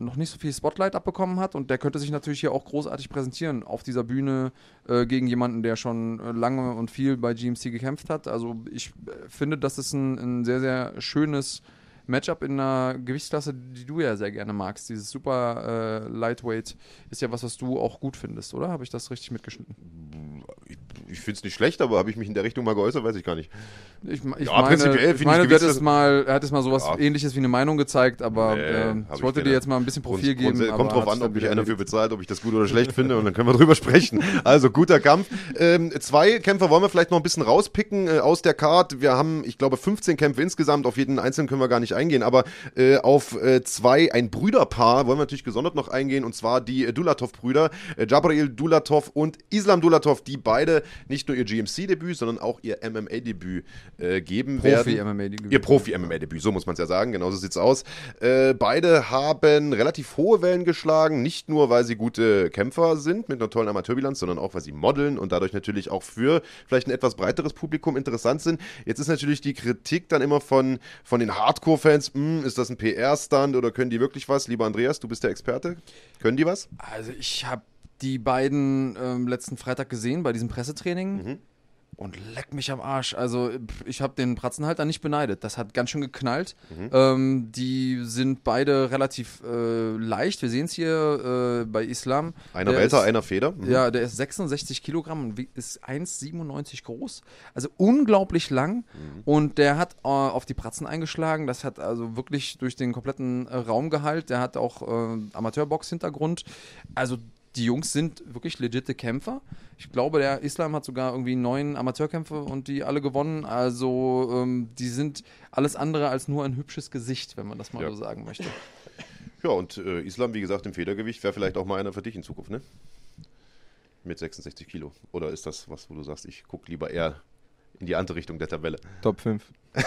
noch 0.00 0.16
nicht 0.16 0.30
so 0.30 0.38
viel 0.38 0.52
Spotlight 0.52 0.96
abbekommen 0.96 1.38
hat 1.38 1.54
und 1.54 1.70
der 1.70 1.78
könnte 1.78 2.00
sich 2.00 2.10
natürlich 2.10 2.40
hier 2.40 2.52
auch 2.52 2.64
großartig 2.64 3.08
präsentieren 3.08 3.62
auf 3.62 3.84
dieser 3.84 4.02
Bühne 4.02 4.52
äh, 4.88 5.06
gegen 5.06 5.28
jemanden, 5.28 5.62
der 5.62 5.76
schon 5.76 6.18
äh, 6.18 6.32
lange 6.32 6.74
und 6.74 6.90
viel 6.90 7.16
bei 7.16 7.34
GMC 7.34 7.70
gekämpft 7.70 8.10
hat. 8.10 8.26
Also 8.26 8.56
ich 8.70 8.88
äh, 9.06 9.28
finde, 9.28 9.58
das 9.58 9.78
ist 9.78 9.92
ein, 9.92 10.18
ein 10.18 10.44
sehr, 10.44 10.60
sehr 10.60 11.00
schönes 11.00 11.62
Matchup 12.06 12.42
in 12.42 12.52
einer 12.60 12.98
Gewichtsklasse, 12.98 13.54
die 13.54 13.84
du 13.84 14.00
ja 14.00 14.16
sehr 14.16 14.30
gerne 14.30 14.52
magst. 14.52 14.88
Dieses 14.88 15.10
super 15.10 16.02
äh, 16.06 16.08
Lightweight 16.08 16.76
ist 17.10 17.22
ja 17.22 17.30
was, 17.32 17.42
was 17.42 17.56
du 17.56 17.78
auch 17.78 18.00
gut 18.00 18.16
findest, 18.16 18.52
oder? 18.54 18.68
Habe 18.68 18.84
ich 18.84 18.90
das 18.90 19.10
richtig 19.10 19.30
mitgeschnitten? 19.30 19.74
Ich, 20.66 20.76
ich 21.08 21.20
finde 21.20 21.38
es 21.38 21.44
nicht 21.44 21.54
schlecht, 21.54 21.80
aber 21.80 21.98
habe 21.98 22.10
ich 22.10 22.16
mich 22.16 22.28
in 22.28 22.34
der 22.34 22.44
Richtung 22.44 22.64
mal 22.64 22.74
geäußert, 22.74 23.04
weiß 23.04 23.16
ich 23.16 23.24
gar 23.24 23.34
nicht. 23.34 23.50
Ich, 24.02 24.20
ich 24.38 24.46
Ja, 24.46 24.52
meine, 24.52 24.66
prinzipiell 24.68 25.14
ich 25.14 25.24
meine 25.24 25.44
ich 25.44 25.60
du 25.60 25.80
mal, 25.82 26.24
er 26.26 26.34
hat 26.34 26.42
jetzt 26.42 26.52
mal 26.52 26.62
sowas 26.62 26.84
Ja. 26.86 26.98
ähnliches 26.98 27.34
wie 27.34 27.38
eine 27.38 27.48
Meinung 27.48 27.76
gezeigt, 27.76 28.20
aber 28.22 28.56
Nee, 28.56 29.04
hab 29.08 29.16
ich 29.16 29.22
wollte 29.22 29.42
dir 29.42 29.52
jetzt 29.52 29.66
mal 29.66 29.76
ein 29.76 29.84
bisschen 29.84 30.02
Profil 30.02 30.34
Grund- 30.34 30.58
geben. 30.58 30.72
Kommt 30.76 30.92
drauf 30.92 31.08
an, 31.08 31.22
ob 31.22 31.34
mich 31.34 31.44
einer 31.44 31.52
für 31.64 31.70
erledigt. 31.72 31.78
bezahlt, 31.78 32.12
ob 32.12 32.20
ich 32.20 32.26
das 32.26 32.42
gut 32.42 32.52
oder 32.54 32.68
schlecht 32.68 32.92
finde 32.92 33.16
und 33.18 33.24
dann 33.24 33.32
können 33.34 33.48
wir 33.48 33.54
drüber 33.54 33.74
sprechen. 33.74 34.22
Also 34.44 34.70
guter 34.70 35.00
Kampf. 35.00 35.28
Ähm, 35.56 35.90
zwei 36.00 36.38
Kämpfer 36.38 36.68
wollen 36.68 36.82
wir 36.82 36.88
vielleicht 36.88 37.10
noch 37.10 37.18
ein 37.18 37.22
bisschen 37.22 37.42
rauspicken 37.42 38.08
äh, 38.08 38.18
aus 38.18 38.42
der 38.42 38.52
Card. 38.54 39.00
Wir 39.00 39.12
haben, 39.12 39.42
ich 39.44 39.56
glaube, 39.58 39.76
15 39.76 40.16
Kämpfe 40.16 40.42
insgesamt. 40.42 40.86
Auf 40.86 40.96
jeden 40.98 41.18
einzelnen 41.18 41.48
können 41.48 41.60
wir 41.60 41.68
gar 41.68 41.80
nicht 41.80 41.93
eingehen, 41.94 42.22
aber 42.22 42.44
äh, 42.76 42.96
auf 42.98 43.40
äh, 43.40 43.62
zwei, 43.62 44.12
ein 44.12 44.30
Brüderpaar 44.30 45.06
wollen 45.06 45.18
wir 45.18 45.22
natürlich 45.22 45.44
gesondert 45.44 45.74
noch 45.74 45.88
eingehen 45.88 46.24
und 46.24 46.34
zwar 46.34 46.60
die 46.60 46.86
äh, 46.86 46.92
Dulatov-Brüder, 46.92 47.70
äh, 47.96 48.06
Jabrail 48.08 48.48
Dulatov 48.48 49.10
und 49.14 49.38
Islam 49.50 49.80
Dulatov, 49.80 50.22
die 50.22 50.36
beide 50.36 50.82
nicht 51.08 51.28
nur 51.28 51.36
ihr 51.36 51.44
GMC-Debüt, 51.44 52.16
sondern 52.16 52.38
auch 52.38 52.60
ihr 52.62 52.78
MMA-Debüt 52.82 53.64
äh, 53.98 54.20
geben 54.20 54.62
werden. 54.62 54.84
Profi-MMA-Debüt. 54.84 55.52
Ihr 55.52 55.60
Profi-MMA-Debüt, 55.60 56.42
so 56.42 56.52
muss 56.52 56.66
man 56.66 56.74
es 56.74 56.78
ja 56.78 56.86
sagen, 56.86 57.12
genauso 57.12 57.36
sieht's 57.36 57.56
aus. 57.56 57.84
Äh, 58.20 58.54
beide 58.54 59.10
haben 59.10 59.72
relativ 59.72 60.16
hohe 60.16 60.42
Wellen 60.42 60.64
geschlagen, 60.64 61.22
nicht 61.22 61.48
nur, 61.48 61.70
weil 61.70 61.84
sie 61.84 61.96
gute 61.96 62.50
Kämpfer 62.50 62.96
sind 62.96 63.28
mit 63.28 63.40
einer 63.40 63.50
tollen 63.50 63.68
Amateurbilanz, 63.68 64.18
sondern 64.18 64.38
auch, 64.38 64.54
weil 64.54 64.62
sie 64.62 64.72
modeln 64.72 65.18
und 65.18 65.32
dadurch 65.32 65.52
natürlich 65.52 65.90
auch 65.90 66.02
für 66.02 66.42
vielleicht 66.66 66.88
ein 66.88 66.90
etwas 66.90 67.14
breiteres 67.14 67.52
Publikum 67.52 67.96
interessant 67.96 68.42
sind. 68.42 68.60
Jetzt 68.84 68.98
ist 68.98 69.08
natürlich 69.08 69.40
die 69.40 69.54
Kritik 69.54 70.08
dann 70.08 70.22
immer 70.22 70.40
von, 70.40 70.78
von 71.02 71.20
den 71.20 71.34
Hardcore-Fans, 71.36 71.83
"Hm, 71.84 72.44
ist 72.44 72.58
das 72.58 72.70
ein 72.70 72.76
PR-Stand 72.76 73.56
oder 73.56 73.70
können 73.70 73.90
die 73.90 74.00
wirklich 74.00 74.28
was? 74.28 74.48
Lieber 74.48 74.66
Andreas, 74.66 75.00
du 75.00 75.08
bist 75.08 75.22
der 75.22 75.30
Experte. 75.30 75.76
Können 76.20 76.36
die 76.36 76.46
was? 76.46 76.68
Also 76.78 77.12
ich 77.12 77.44
habe 77.44 77.62
die 78.02 78.18
beiden 78.18 78.96
ähm, 79.00 79.28
letzten 79.28 79.56
Freitag 79.56 79.88
gesehen 79.88 80.22
bei 80.22 80.32
diesem 80.32 80.48
Pressetraining. 80.48 81.16
Mhm. 81.16 81.38
Und 81.96 82.18
leck 82.34 82.52
mich 82.52 82.70
am 82.72 82.80
Arsch. 82.80 83.14
Also 83.14 83.50
ich 83.84 84.02
habe 84.02 84.14
den 84.14 84.34
Pratzenhalter 84.34 84.84
nicht 84.84 85.00
beneidet. 85.00 85.44
Das 85.44 85.56
hat 85.58 85.74
ganz 85.74 85.90
schön 85.90 86.00
geknallt. 86.00 86.56
Mhm. 86.70 86.90
Ähm, 86.92 87.52
die 87.52 88.00
sind 88.04 88.42
beide 88.44 88.90
relativ 88.90 89.42
äh, 89.44 89.96
leicht. 89.96 90.42
Wir 90.42 90.48
sehen 90.50 90.64
es 90.64 90.72
hier 90.72 91.62
äh, 91.62 91.64
bei 91.66 91.84
Islam. 91.84 92.34
Einer 92.52 92.72
Der 92.72 92.80
Welter, 92.80 92.98
ist- 92.98 93.04
einer 93.04 93.22
Feder. 93.22 93.52
Mhm. 93.52 93.70
Ja, 93.70 93.90
der 93.90 94.02
ist 94.02 94.16
66 94.16 94.82
Kilogramm 94.82 95.24
und 95.30 95.38
ist 95.54 95.84
1,97 95.88 96.82
groß. 96.84 97.22
Also 97.54 97.68
unglaublich 97.76 98.50
lang. 98.50 98.84
Und 99.24 99.58
der 99.58 99.76
hat 99.78 99.94
äh, 100.04 100.08
auf 100.08 100.44
die 100.46 100.54
Pratzen 100.54 100.86
eingeschlagen. 100.86 101.46
Das 101.46 101.64
hat 101.64 101.78
also 101.78 102.16
wirklich 102.16 102.58
durch 102.58 102.76
den 102.76 102.92
kompletten 102.92 103.46
äh, 103.46 103.56
Raum 103.56 103.90
geheilt. 103.90 104.30
Der 104.30 104.40
hat 104.40 104.56
auch 104.56 104.82
äh, 104.82 105.18
Amateurbox-Hintergrund. 105.32 106.44
Also 106.94 107.18
die 107.56 107.64
Jungs 107.64 107.92
sind 107.92 108.22
wirklich 108.32 108.58
legitime 108.58 108.94
Kämpfer. 108.94 109.40
Ich 109.78 109.90
glaube, 109.92 110.18
der 110.18 110.40
Islam 110.40 110.74
hat 110.74 110.84
sogar 110.84 111.12
irgendwie 111.12 111.36
neun 111.36 111.76
Amateurkämpfe 111.76 112.40
und 112.42 112.68
die 112.68 112.82
alle 112.84 113.00
gewonnen. 113.00 113.44
Also 113.44 114.30
ähm, 114.32 114.68
die 114.78 114.88
sind 114.88 115.22
alles 115.50 115.76
andere 115.76 116.08
als 116.08 116.26
nur 116.28 116.44
ein 116.44 116.56
hübsches 116.56 116.90
Gesicht, 116.90 117.36
wenn 117.36 117.46
man 117.46 117.58
das 117.58 117.72
mal 117.72 117.82
Ja. 117.82 117.90
so 117.90 117.96
sagen 117.96 118.24
möchte. 118.24 118.44
Ja, 119.42 119.50
und 119.50 119.76
äh, 119.76 120.00
Islam, 120.00 120.32
wie 120.32 120.40
gesagt, 120.40 120.64
im 120.64 120.72
Federgewicht 120.72 121.22
wäre 121.22 121.34
vielleicht 121.34 121.58
auch 121.58 121.66
mal 121.66 121.78
einer 121.78 121.92
für 121.92 122.00
dich 122.00 122.16
in 122.16 122.22
Zukunft, 122.22 122.50
ne? 122.50 122.62
Mit 124.02 124.18
66 124.18 124.66
Kilo. 124.66 124.90
Oder 125.12 125.28
ist 125.28 125.44
das 125.44 125.68
was, 125.68 125.90
wo 125.90 125.94
du 125.94 126.02
sagst, 126.02 126.24
ich 126.24 126.44
gucke 126.44 126.70
lieber 126.70 126.88
eher 126.88 127.20
in 127.80 127.86
die 127.86 127.96
andere 127.96 128.16
Richtung 128.16 128.38
der 128.38 128.48
Tabelle? 128.48 128.78
Top 129.02 129.20
5. 129.20 129.42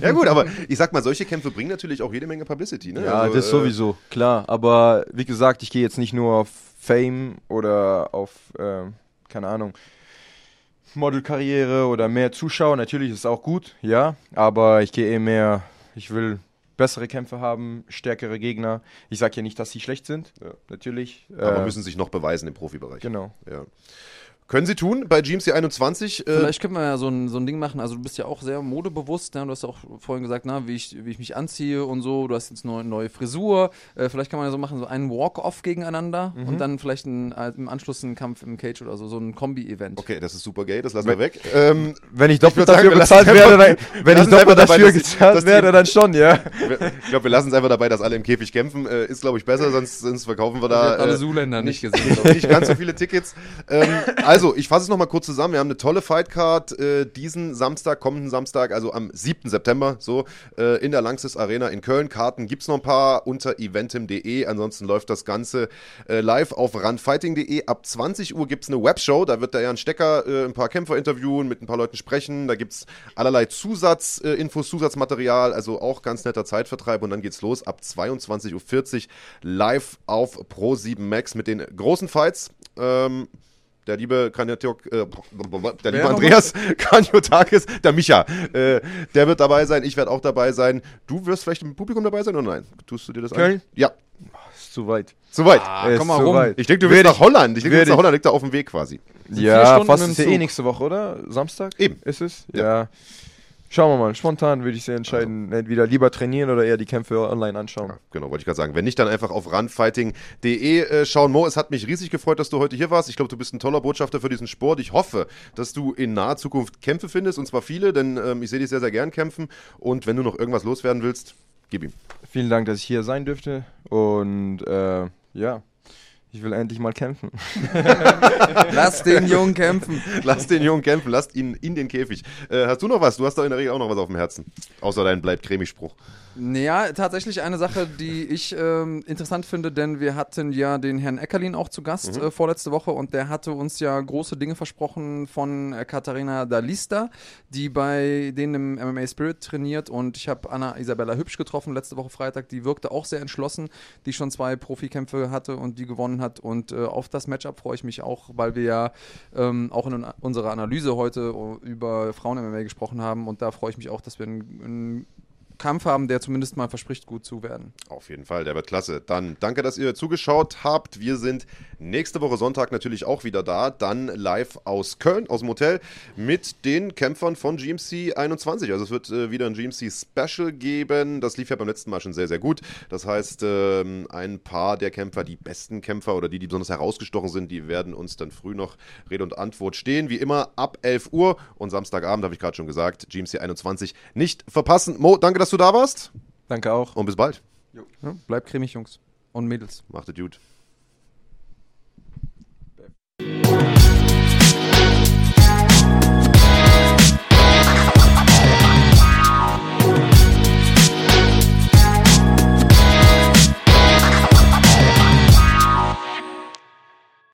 Ja 0.00 0.12
gut, 0.12 0.26
aber 0.26 0.46
ich 0.68 0.78
sag 0.78 0.92
mal, 0.94 1.02
solche 1.02 1.26
Kämpfe 1.26 1.50
bringen 1.50 1.68
natürlich 1.68 2.00
auch 2.00 2.12
jede 2.14 2.26
Menge 2.26 2.46
Publicity, 2.46 2.92
ne? 2.92 3.04
Ja, 3.04 3.20
Also, 3.20 3.34
das 3.36 3.46
äh, 3.46 3.50
sowieso, 3.50 3.96
klar. 4.08 4.44
Aber 4.48 5.04
wie 5.12 5.26
gesagt, 5.26 5.62
ich 5.62 5.68
gehe 5.70 5.82
jetzt 5.82 5.98
nicht 5.98 6.14
nur 6.14 6.34
auf 6.36 6.48
Fame 6.78 7.36
oder 7.48 8.08
auf, 8.14 8.30
ähm, 8.58 8.94
keine 9.28 9.48
Ahnung, 9.48 9.74
Modelkarriere 10.94 11.86
oder 11.86 12.08
mehr 12.08 12.32
Zuschauer. 12.32 12.76
Natürlich 12.76 13.10
ist 13.10 13.18
es 13.18 13.26
auch 13.26 13.42
gut, 13.42 13.74
ja. 13.82 14.16
Aber 14.34 14.82
ich 14.82 14.92
gehe 14.92 15.10
eh 15.12 15.18
mehr, 15.18 15.62
ich 15.94 16.10
will 16.10 16.38
bessere 16.76 17.08
Kämpfe 17.08 17.40
haben, 17.40 17.84
stärkere 17.88 18.38
Gegner. 18.38 18.80
Ich 19.10 19.18
sage 19.18 19.36
ja 19.36 19.42
nicht, 19.42 19.58
dass 19.58 19.70
sie 19.72 19.80
schlecht 19.80 20.06
sind, 20.06 20.32
Ja. 20.40 20.52
natürlich. 20.70 21.26
Aber 21.36 21.56
Äh, 21.58 21.64
müssen 21.64 21.82
sich 21.82 21.96
noch 21.96 22.08
beweisen 22.08 22.46
im 22.48 22.54
Profibereich. 22.54 23.02
Genau. 23.02 23.32
Ja. 23.50 23.64
Können 24.48 24.64
sie 24.66 24.74
tun 24.74 25.04
bei 25.10 25.20
GMC 25.20 25.52
21? 25.52 26.26
Äh, 26.26 26.38
Vielleicht 26.38 26.62
können 26.62 26.72
wir 26.72 26.82
ja 26.82 26.96
so 26.96 27.06
ein, 27.08 27.28
so 27.28 27.36
ein 27.36 27.44
Ding 27.44 27.58
machen. 27.58 27.80
Also 27.80 27.96
du 27.96 28.00
bist 28.00 28.16
ja 28.16 28.24
auch 28.24 28.40
sehr 28.40 28.62
modebewusst. 28.62 29.34
Ne? 29.34 29.44
Du 29.44 29.50
hast 29.50 29.62
ja 29.62 29.68
auch 29.68 29.76
vorhin 29.98 30.22
gesagt, 30.22 30.46
na, 30.46 30.66
wie, 30.66 30.74
ich, 30.74 30.96
wie 31.04 31.10
ich 31.10 31.18
mich 31.18 31.36
anziehe 31.36 31.84
und 31.84 32.00
so. 32.00 32.26
Du 32.28 32.34
hast 32.34 32.48
jetzt 32.48 32.64
eine 32.64 32.72
neue, 32.72 32.84
neue 32.84 33.08
Frisur. 33.10 33.68
Äh, 33.94 34.08
vielleicht 34.08 34.30
kann 34.30 34.38
man 34.38 34.46
ja 34.46 34.50
so 34.50 34.56
machen, 34.56 34.78
so 34.78 34.86
einen 34.86 35.10
Walk-Off 35.10 35.60
gegeneinander 35.60 36.32
Mhm. 36.34 36.48
und 36.48 36.58
dann 36.62 36.78
vielleicht 36.78 37.04
ein, 37.04 37.32
äh, 37.32 37.52
im 37.58 37.68
Anschluss 37.68 38.02
einen 38.02 38.14
Kampf 38.14 38.42
im 38.42 38.56
Cage 38.56 38.80
oder 38.80 38.96
so. 38.96 39.06
So 39.06 39.18
ein 39.18 39.34
Kombi-Event. 39.34 39.98
okay, 39.98 40.18
das 40.18 40.32
ist 40.34 40.44
super 40.44 40.64
gay, 40.64 40.80
das 40.80 40.94
lassen 40.94 41.08
wir 41.08 41.18
weg. 41.18 41.38
Ähm, 41.54 41.92
Wenn 42.10 42.30
ich 42.30 42.38
doppelt 42.38 42.70
dafür 42.70 42.90
bezahlt 42.90 43.26
werde, 43.26 43.58
dann, 43.58 43.76
wenn 44.06 44.16
ich 44.16 44.28
doppelt 44.30 44.48
dabei, 44.58 44.78
dafür 44.78 44.86
dass 44.86 44.94
gezahlt 44.94 45.36
dass 45.36 45.44
die- 45.44 45.50
werde, 45.50 45.72
dann 45.72 45.84
schon, 45.84 46.14
ja. 46.14 46.38
ich 47.02 47.08
glaube, 47.10 47.24
wir 47.24 47.30
lassen 47.30 47.48
es 47.48 47.54
einfach 47.54 47.68
dabei, 47.68 47.90
dass 47.90 48.00
alle 48.00 48.16
im 48.16 48.22
Käfig 48.22 48.50
kämpfen. 48.50 48.86
Äh, 48.86 49.04
ist, 49.06 49.20
glaube 49.20 49.36
ich, 49.36 49.44
besser, 49.44 49.70
sonst, 49.70 50.00
sonst 50.00 50.24
verkaufen 50.24 50.62
wir 50.62 50.70
da 50.70 50.92
hat 50.92 51.00
alle 51.00 51.14
äh, 51.14 51.18
Zuländer 51.18 51.60
nicht 51.60 51.82
gesehen. 51.82 52.08
nicht, 52.08 52.24
nicht 52.34 52.48
ganz 52.48 52.66
so 52.68 52.74
viele 52.74 52.94
Tickets. 52.94 53.34
Ähm, 53.68 53.88
also, 54.24 54.37
ich 54.56 54.68
fasse 54.68 54.84
es 54.84 54.88
nochmal 54.88 55.06
kurz 55.06 55.26
zusammen. 55.26 55.54
Wir 55.54 55.60
haben 55.60 55.68
eine 55.68 55.76
tolle 55.76 56.02
Fightcard 56.02 56.78
äh, 56.78 57.06
diesen 57.06 57.54
Samstag, 57.54 58.00
kommenden 58.00 58.30
Samstag, 58.30 58.72
also 58.72 58.92
am 58.92 59.10
7. 59.12 59.48
September, 59.48 59.96
so 59.98 60.26
äh, 60.56 60.84
in 60.84 60.92
der 60.92 61.02
Langsys 61.02 61.36
Arena 61.36 61.68
in 61.68 61.80
Köln. 61.80 62.08
Karten 62.08 62.46
gibt 62.46 62.62
es 62.62 62.68
noch 62.68 62.76
ein 62.76 62.82
paar 62.82 63.26
unter 63.26 63.58
eventim.de. 63.58 64.46
Ansonsten 64.46 64.86
läuft 64.86 65.10
das 65.10 65.24
Ganze 65.24 65.68
äh, 66.08 66.20
live 66.20 66.52
auf 66.52 66.74
runfighting.de. 66.74 67.66
Ab 67.66 67.86
20 67.86 68.36
Uhr 68.36 68.46
gibt 68.46 68.64
es 68.64 68.70
eine 68.70 68.82
Webshow. 68.82 69.24
Da 69.24 69.40
wird 69.40 69.54
der 69.54 69.62
Jan 69.62 69.76
Stecker 69.76 70.26
äh, 70.26 70.44
ein 70.44 70.52
paar 70.52 70.68
Kämpfer 70.68 70.96
interviewen, 70.96 71.48
mit 71.48 71.62
ein 71.62 71.66
paar 71.66 71.76
Leuten 71.78 71.96
sprechen. 71.96 72.48
Da 72.48 72.54
gibt 72.54 72.72
es 72.72 72.86
allerlei 73.14 73.46
Zusatzinfos, 73.46 74.66
äh, 74.66 74.70
Zusatzmaterial. 74.70 75.52
Also 75.52 75.80
auch 75.80 76.02
ganz 76.02 76.24
netter 76.24 76.44
Zeitvertreib. 76.44 77.02
Und 77.02 77.10
dann 77.10 77.22
geht's 77.22 77.42
los 77.42 77.66
ab 77.66 77.80
22.40 77.82 78.54
Uhr 78.54 79.02
live 79.42 79.98
auf 80.06 80.38
Pro7 80.38 81.00
Max 81.00 81.34
mit 81.34 81.46
den 81.46 81.58
großen 81.74 82.08
Fights. 82.08 82.50
Ähm, 82.76 83.28
der 83.88 83.96
liebe 83.96 84.30
Kanyotok, 84.30 84.86
äh, 84.92 85.06
der 85.82 85.92
liebe 85.92 86.04
Andreas 86.08 86.52
Kanyotakis, 86.78 87.66
der 87.82 87.92
Micha, 87.92 88.24
äh, 88.52 88.80
der 89.14 89.26
wird 89.26 89.40
dabei 89.40 89.64
sein, 89.64 89.82
ich 89.82 89.96
werde 89.96 90.10
auch 90.10 90.20
dabei 90.20 90.52
sein. 90.52 90.82
Du 91.06 91.24
wirst 91.26 91.42
vielleicht 91.42 91.62
im 91.62 91.74
Publikum 91.74 92.04
dabei 92.04 92.22
sein 92.22 92.36
oder 92.36 92.48
nein? 92.50 92.66
Tust 92.86 93.08
du 93.08 93.12
dir 93.12 93.22
das 93.22 93.32
Köln? 93.32 93.54
an? 93.54 93.62
Ja, 93.74 93.90
Ist 94.54 94.74
zu 94.74 94.86
weit. 94.86 95.14
soweit. 95.30 95.62
Ah, 95.64 95.88
Ist 95.88 95.98
komm 95.98 96.08
mal 96.08 96.18
zu 96.18 96.24
rum. 96.26 96.36
weit. 96.36 96.58
ich 96.58 96.66
denke, 96.66 96.86
du 96.86 96.90
willst 96.90 97.04
nach 97.04 97.18
Holland. 97.18 97.56
Ich 97.56 97.64
denke, 97.64 97.76
du 97.76 97.80
willst 97.80 97.90
nach 97.90 97.96
Holland, 97.98 98.12
liegt 98.12 98.26
da 98.26 98.30
auf 98.30 98.42
dem 98.42 98.52
Weg 98.52 98.66
quasi. 98.66 99.00
vier 99.32 99.42
Ja, 99.42 99.66
Stunden 99.74 99.86
fast 99.86 100.06
ist 100.08 100.18
ja 100.18 100.24
eh 100.26 100.38
nächste 100.38 100.64
Woche, 100.64 100.84
oder? 100.84 101.16
Samstag? 101.28 101.72
Eben. 101.78 101.96
Ist 102.04 102.20
es? 102.20 102.44
Ja. 102.52 102.62
Ja. 102.82 102.88
Schauen 103.70 103.98
wir 103.98 104.02
mal. 104.02 104.14
Spontan 104.14 104.64
würde 104.64 104.76
ich 104.76 104.84
sehr 104.84 104.96
entscheiden. 104.96 105.52
Entweder 105.52 105.86
lieber 105.86 106.10
trainieren 106.10 106.48
oder 106.48 106.64
eher 106.64 106.78
die 106.78 106.86
Kämpfe 106.86 107.20
online 107.28 107.58
anschauen. 107.58 107.90
Ja, 107.90 107.98
genau, 108.10 108.30
wollte 108.30 108.40
ich 108.40 108.44
gerade 108.46 108.56
sagen. 108.56 108.74
Wenn 108.74 108.84
nicht, 108.84 108.98
dann 108.98 109.08
einfach 109.08 109.30
auf 109.30 109.52
runfighting.de 109.52 110.80
äh, 110.80 111.04
schauen. 111.04 111.32
Mo, 111.32 111.46
es 111.46 111.56
hat 111.56 111.70
mich 111.70 111.86
riesig 111.86 112.10
gefreut, 112.10 112.38
dass 112.38 112.48
du 112.48 112.58
heute 112.58 112.76
hier 112.76 112.90
warst. 112.90 113.10
Ich 113.10 113.16
glaube, 113.16 113.28
du 113.28 113.36
bist 113.36 113.52
ein 113.52 113.58
toller 113.58 113.82
Botschafter 113.82 114.20
für 114.20 114.30
diesen 114.30 114.46
Sport. 114.46 114.80
Ich 114.80 114.92
hoffe, 114.92 115.26
dass 115.54 115.74
du 115.74 115.92
in 115.92 116.14
naher 116.14 116.38
Zukunft 116.38 116.80
Kämpfe 116.80 117.10
findest, 117.10 117.38
und 117.38 117.46
zwar 117.46 117.60
viele, 117.60 117.92
denn 117.92 118.16
ähm, 118.16 118.42
ich 118.42 118.48
sehe 118.48 118.58
dich 118.58 118.70
sehr, 118.70 118.80
sehr 118.80 118.90
gern 118.90 119.10
kämpfen. 119.10 119.48
Und 119.78 120.06
wenn 120.06 120.16
du 120.16 120.22
noch 120.22 120.38
irgendwas 120.38 120.64
loswerden 120.64 121.02
willst, 121.02 121.34
gib 121.68 121.84
ihm. 121.84 121.92
Vielen 122.30 122.48
Dank, 122.48 122.66
dass 122.66 122.78
ich 122.78 122.84
hier 122.84 123.02
sein 123.02 123.26
dürfte. 123.26 123.64
Und 123.90 124.66
äh, 124.66 125.06
ja, 125.34 125.62
ich 126.32 126.42
will 126.42 126.52
endlich 126.52 126.78
mal 126.78 126.92
kämpfen. 126.92 127.30
Lass 128.72 129.02
den 129.02 129.26
Jungen 129.26 129.54
kämpfen. 129.54 130.02
Lass 130.22 130.46
den 130.46 130.62
Jungen 130.62 130.82
kämpfen, 130.82 131.10
lasst 131.10 131.34
ihn 131.34 131.54
in 131.54 131.74
den 131.74 131.88
Käfig. 131.88 132.22
Äh, 132.50 132.66
hast 132.66 132.82
du 132.82 132.88
noch 132.88 133.00
was? 133.00 133.16
Du 133.16 133.26
hast 133.26 133.36
doch 133.36 133.44
in 133.44 133.50
der 133.50 133.58
Regel 133.58 133.72
auch 133.72 133.78
noch 133.78 133.90
was 133.90 133.98
auf 133.98 134.06
dem 134.06 134.16
Herzen. 134.16 134.46
Außer 134.80 135.04
dein 135.04 135.22
bleibt 135.22 135.42
cremig 135.42 135.68
Spruch. 135.68 135.94
Ja, 136.40 136.92
tatsächlich 136.92 137.42
eine 137.42 137.58
Sache, 137.58 137.86
die 137.86 138.22
ich 138.24 138.54
ähm, 138.56 139.02
interessant 139.06 139.44
finde, 139.44 139.72
denn 139.72 139.98
wir 139.98 140.14
hatten 140.14 140.52
ja 140.52 140.78
den 140.78 140.98
Herrn 140.98 141.18
Eckerlin 141.18 141.56
auch 141.56 141.68
zu 141.68 141.82
Gast 141.82 142.16
äh, 142.16 142.30
vorletzte 142.30 142.70
Woche 142.70 142.92
und 142.92 143.12
der 143.12 143.28
hatte 143.28 143.50
uns 143.50 143.80
ja 143.80 144.00
große 144.00 144.36
Dinge 144.36 144.54
versprochen 144.54 145.26
von 145.26 145.72
äh, 145.72 145.84
Katharina 145.84 146.44
Dalista, 146.44 147.10
die 147.48 147.68
bei 147.68 148.32
denen 148.36 148.78
im 148.78 148.88
MMA 148.88 149.06
Spirit 149.08 149.40
trainiert 149.40 149.90
und 149.90 150.16
ich 150.16 150.28
habe 150.28 150.48
Anna 150.50 150.76
Isabella 150.76 151.16
Hübsch 151.16 151.38
getroffen 151.38 151.74
letzte 151.74 151.96
Woche 151.96 152.10
Freitag, 152.10 152.48
die 152.50 152.64
wirkte 152.64 152.92
auch 152.92 153.04
sehr 153.04 153.20
entschlossen, 153.20 153.68
die 154.06 154.12
schon 154.12 154.30
zwei 154.30 154.54
Profikämpfe 154.54 155.32
hatte 155.32 155.56
und 155.56 155.80
die 155.80 155.86
gewonnen 155.86 156.17
hat. 156.20 156.40
Und 156.40 156.72
äh, 156.72 156.84
auf 156.84 157.08
das 157.08 157.26
Matchup 157.26 157.60
freue 157.60 157.74
ich 157.74 157.84
mich 157.84 158.02
auch, 158.02 158.30
weil 158.34 158.54
wir 158.54 158.62
ja 158.62 158.92
ähm, 159.34 159.70
auch 159.72 159.86
in 159.86 160.04
unserer 160.20 160.50
Analyse 160.50 160.96
heute 160.96 161.32
äh, 161.62 161.66
über 161.66 162.12
Frauen-MMA 162.12 162.62
gesprochen 162.62 163.00
haben. 163.00 163.28
Und 163.28 163.42
da 163.42 163.50
freue 163.50 163.70
ich 163.70 163.78
mich 163.78 163.88
auch, 163.88 164.00
dass 164.00 164.18
wir 164.18 164.26
einen, 164.26 164.60
einen 164.64 165.06
Kampf 165.58 165.84
haben, 165.84 166.08
der 166.08 166.20
zumindest 166.20 166.56
mal 166.56 166.68
verspricht, 166.68 167.06
gut 167.06 167.24
zu 167.24 167.42
werden. 167.42 167.72
Auf 167.88 168.08
jeden 168.08 168.24
Fall, 168.24 168.44
der 168.44 168.54
wird 168.54 168.66
klasse. 168.66 169.02
Dann 169.04 169.36
danke, 169.40 169.62
dass 169.62 169.76
ihr 169.76 169.94
zugeschaut 169.94 170.64
habt. 170.64 171.00
Wir 171.00 171.16
sind 171.16 171.46
nächste 171.78 172.20
Woche 172.20 172.36
Sonntag 172.36 172.72
natürlich 172.72 173.04
auch 173.04 173.24
wieder 173.24 173.42
da. 173.42 173.70
Dann 173.70 174.06
live 174.08 174.60
aus 174.64 174.98
Köln, 174.98 175.28
aus 175.28 175.40
dem 175.40 175.48
Hotel, 175.48 175.80
mit 176.16 176.64
den 176.64 176.94
Kämpfern 176.94 177.36
von 177.36 177.56
GMC 177.56 178.16
21. 178.16 178.70
Also 178.72 178.84
es 178.84 178.90
wird 178.90 179.10
äh, 179.10 179.30
wieder 179.30 179.46
ein 179.46 179.54
GMC 179.54 179.90
Special 179.90 180.52
geben. 180.52 181.20
Das 181.20 181.36
lief 181.36 181.50
ja 181.50 181.56
beim 181.56 181.68
letzten 181.68 181.90
Mal 181.90 182.00
schon 182.00 182.12
sehr, 182.12 182.28
sehr 182.28 182.38
gut. 182.38 182.60
Das 182.88 183.06
heißt, 183.06 183.42
ähm, 183.42 184.06
ein 184.10 184.38
paar 184.38 184.76
der 184.76 184.90
Kämpfer, 184.90 185.24
die 185.24 185.36
besten 185.36 185.80
Kämpfer 185.80 186.14
oder 186.14 186.28
die, 186.28 186.38
die 186.38 186.46
besonders 186.46 186.68
herausgestochen 186.70 187.28
sind, 187.28 187.50
die 187.50 187.68
werden 187.68 187.94
uns 187.94 188.16
dann 188.16 188.30
früh 188.30 188.54
noch 188.54 188.76
Rede 189.10 189.24
und 189.24 189.36
Antwort 189.36 189.76
stehen. 189.76 190.08
Wie 190.08 190.16
immer 190.16 190.50
ab 190.56 190.78
11 190.82 191.08
Uhr 191.12 191.36
und 191.56 191.70
Samstagabend, 191.70 192.24
habe 192.24 192.34
ich 192.34 192.40
gerade 192.40 192.56
schon 192.56 192.66
gesagt, 192.66 193.08
GMC 193.10 193.40
21 193.40 193.94
nicht 194.14 194.44
verpassen. 194.48 194.96
Mo, 194.98 195.16
danke, 195.16 195.38
dass 195.38 195.47
dass 195.48 195.52
du 195.52 195.56
da 195.56 195.72
warst. 195.72 196.12
Danke 196.48 196.70
auch. 196.70 196.94
Und 196.94 197.06
bis 197.06 197.16
bald. 197.16 197.42
Jo. 197.72 197.86
Ja, 198.02 198.14
bleib 198.26 198.44
cremig, 198.44 198.74
Jungs 198.74 199.00
und 199.32 199.46
Mädels. 199.46 199.82
Macht 199.88 200.10
es 200.10 200.14
gut. 200.14 200.38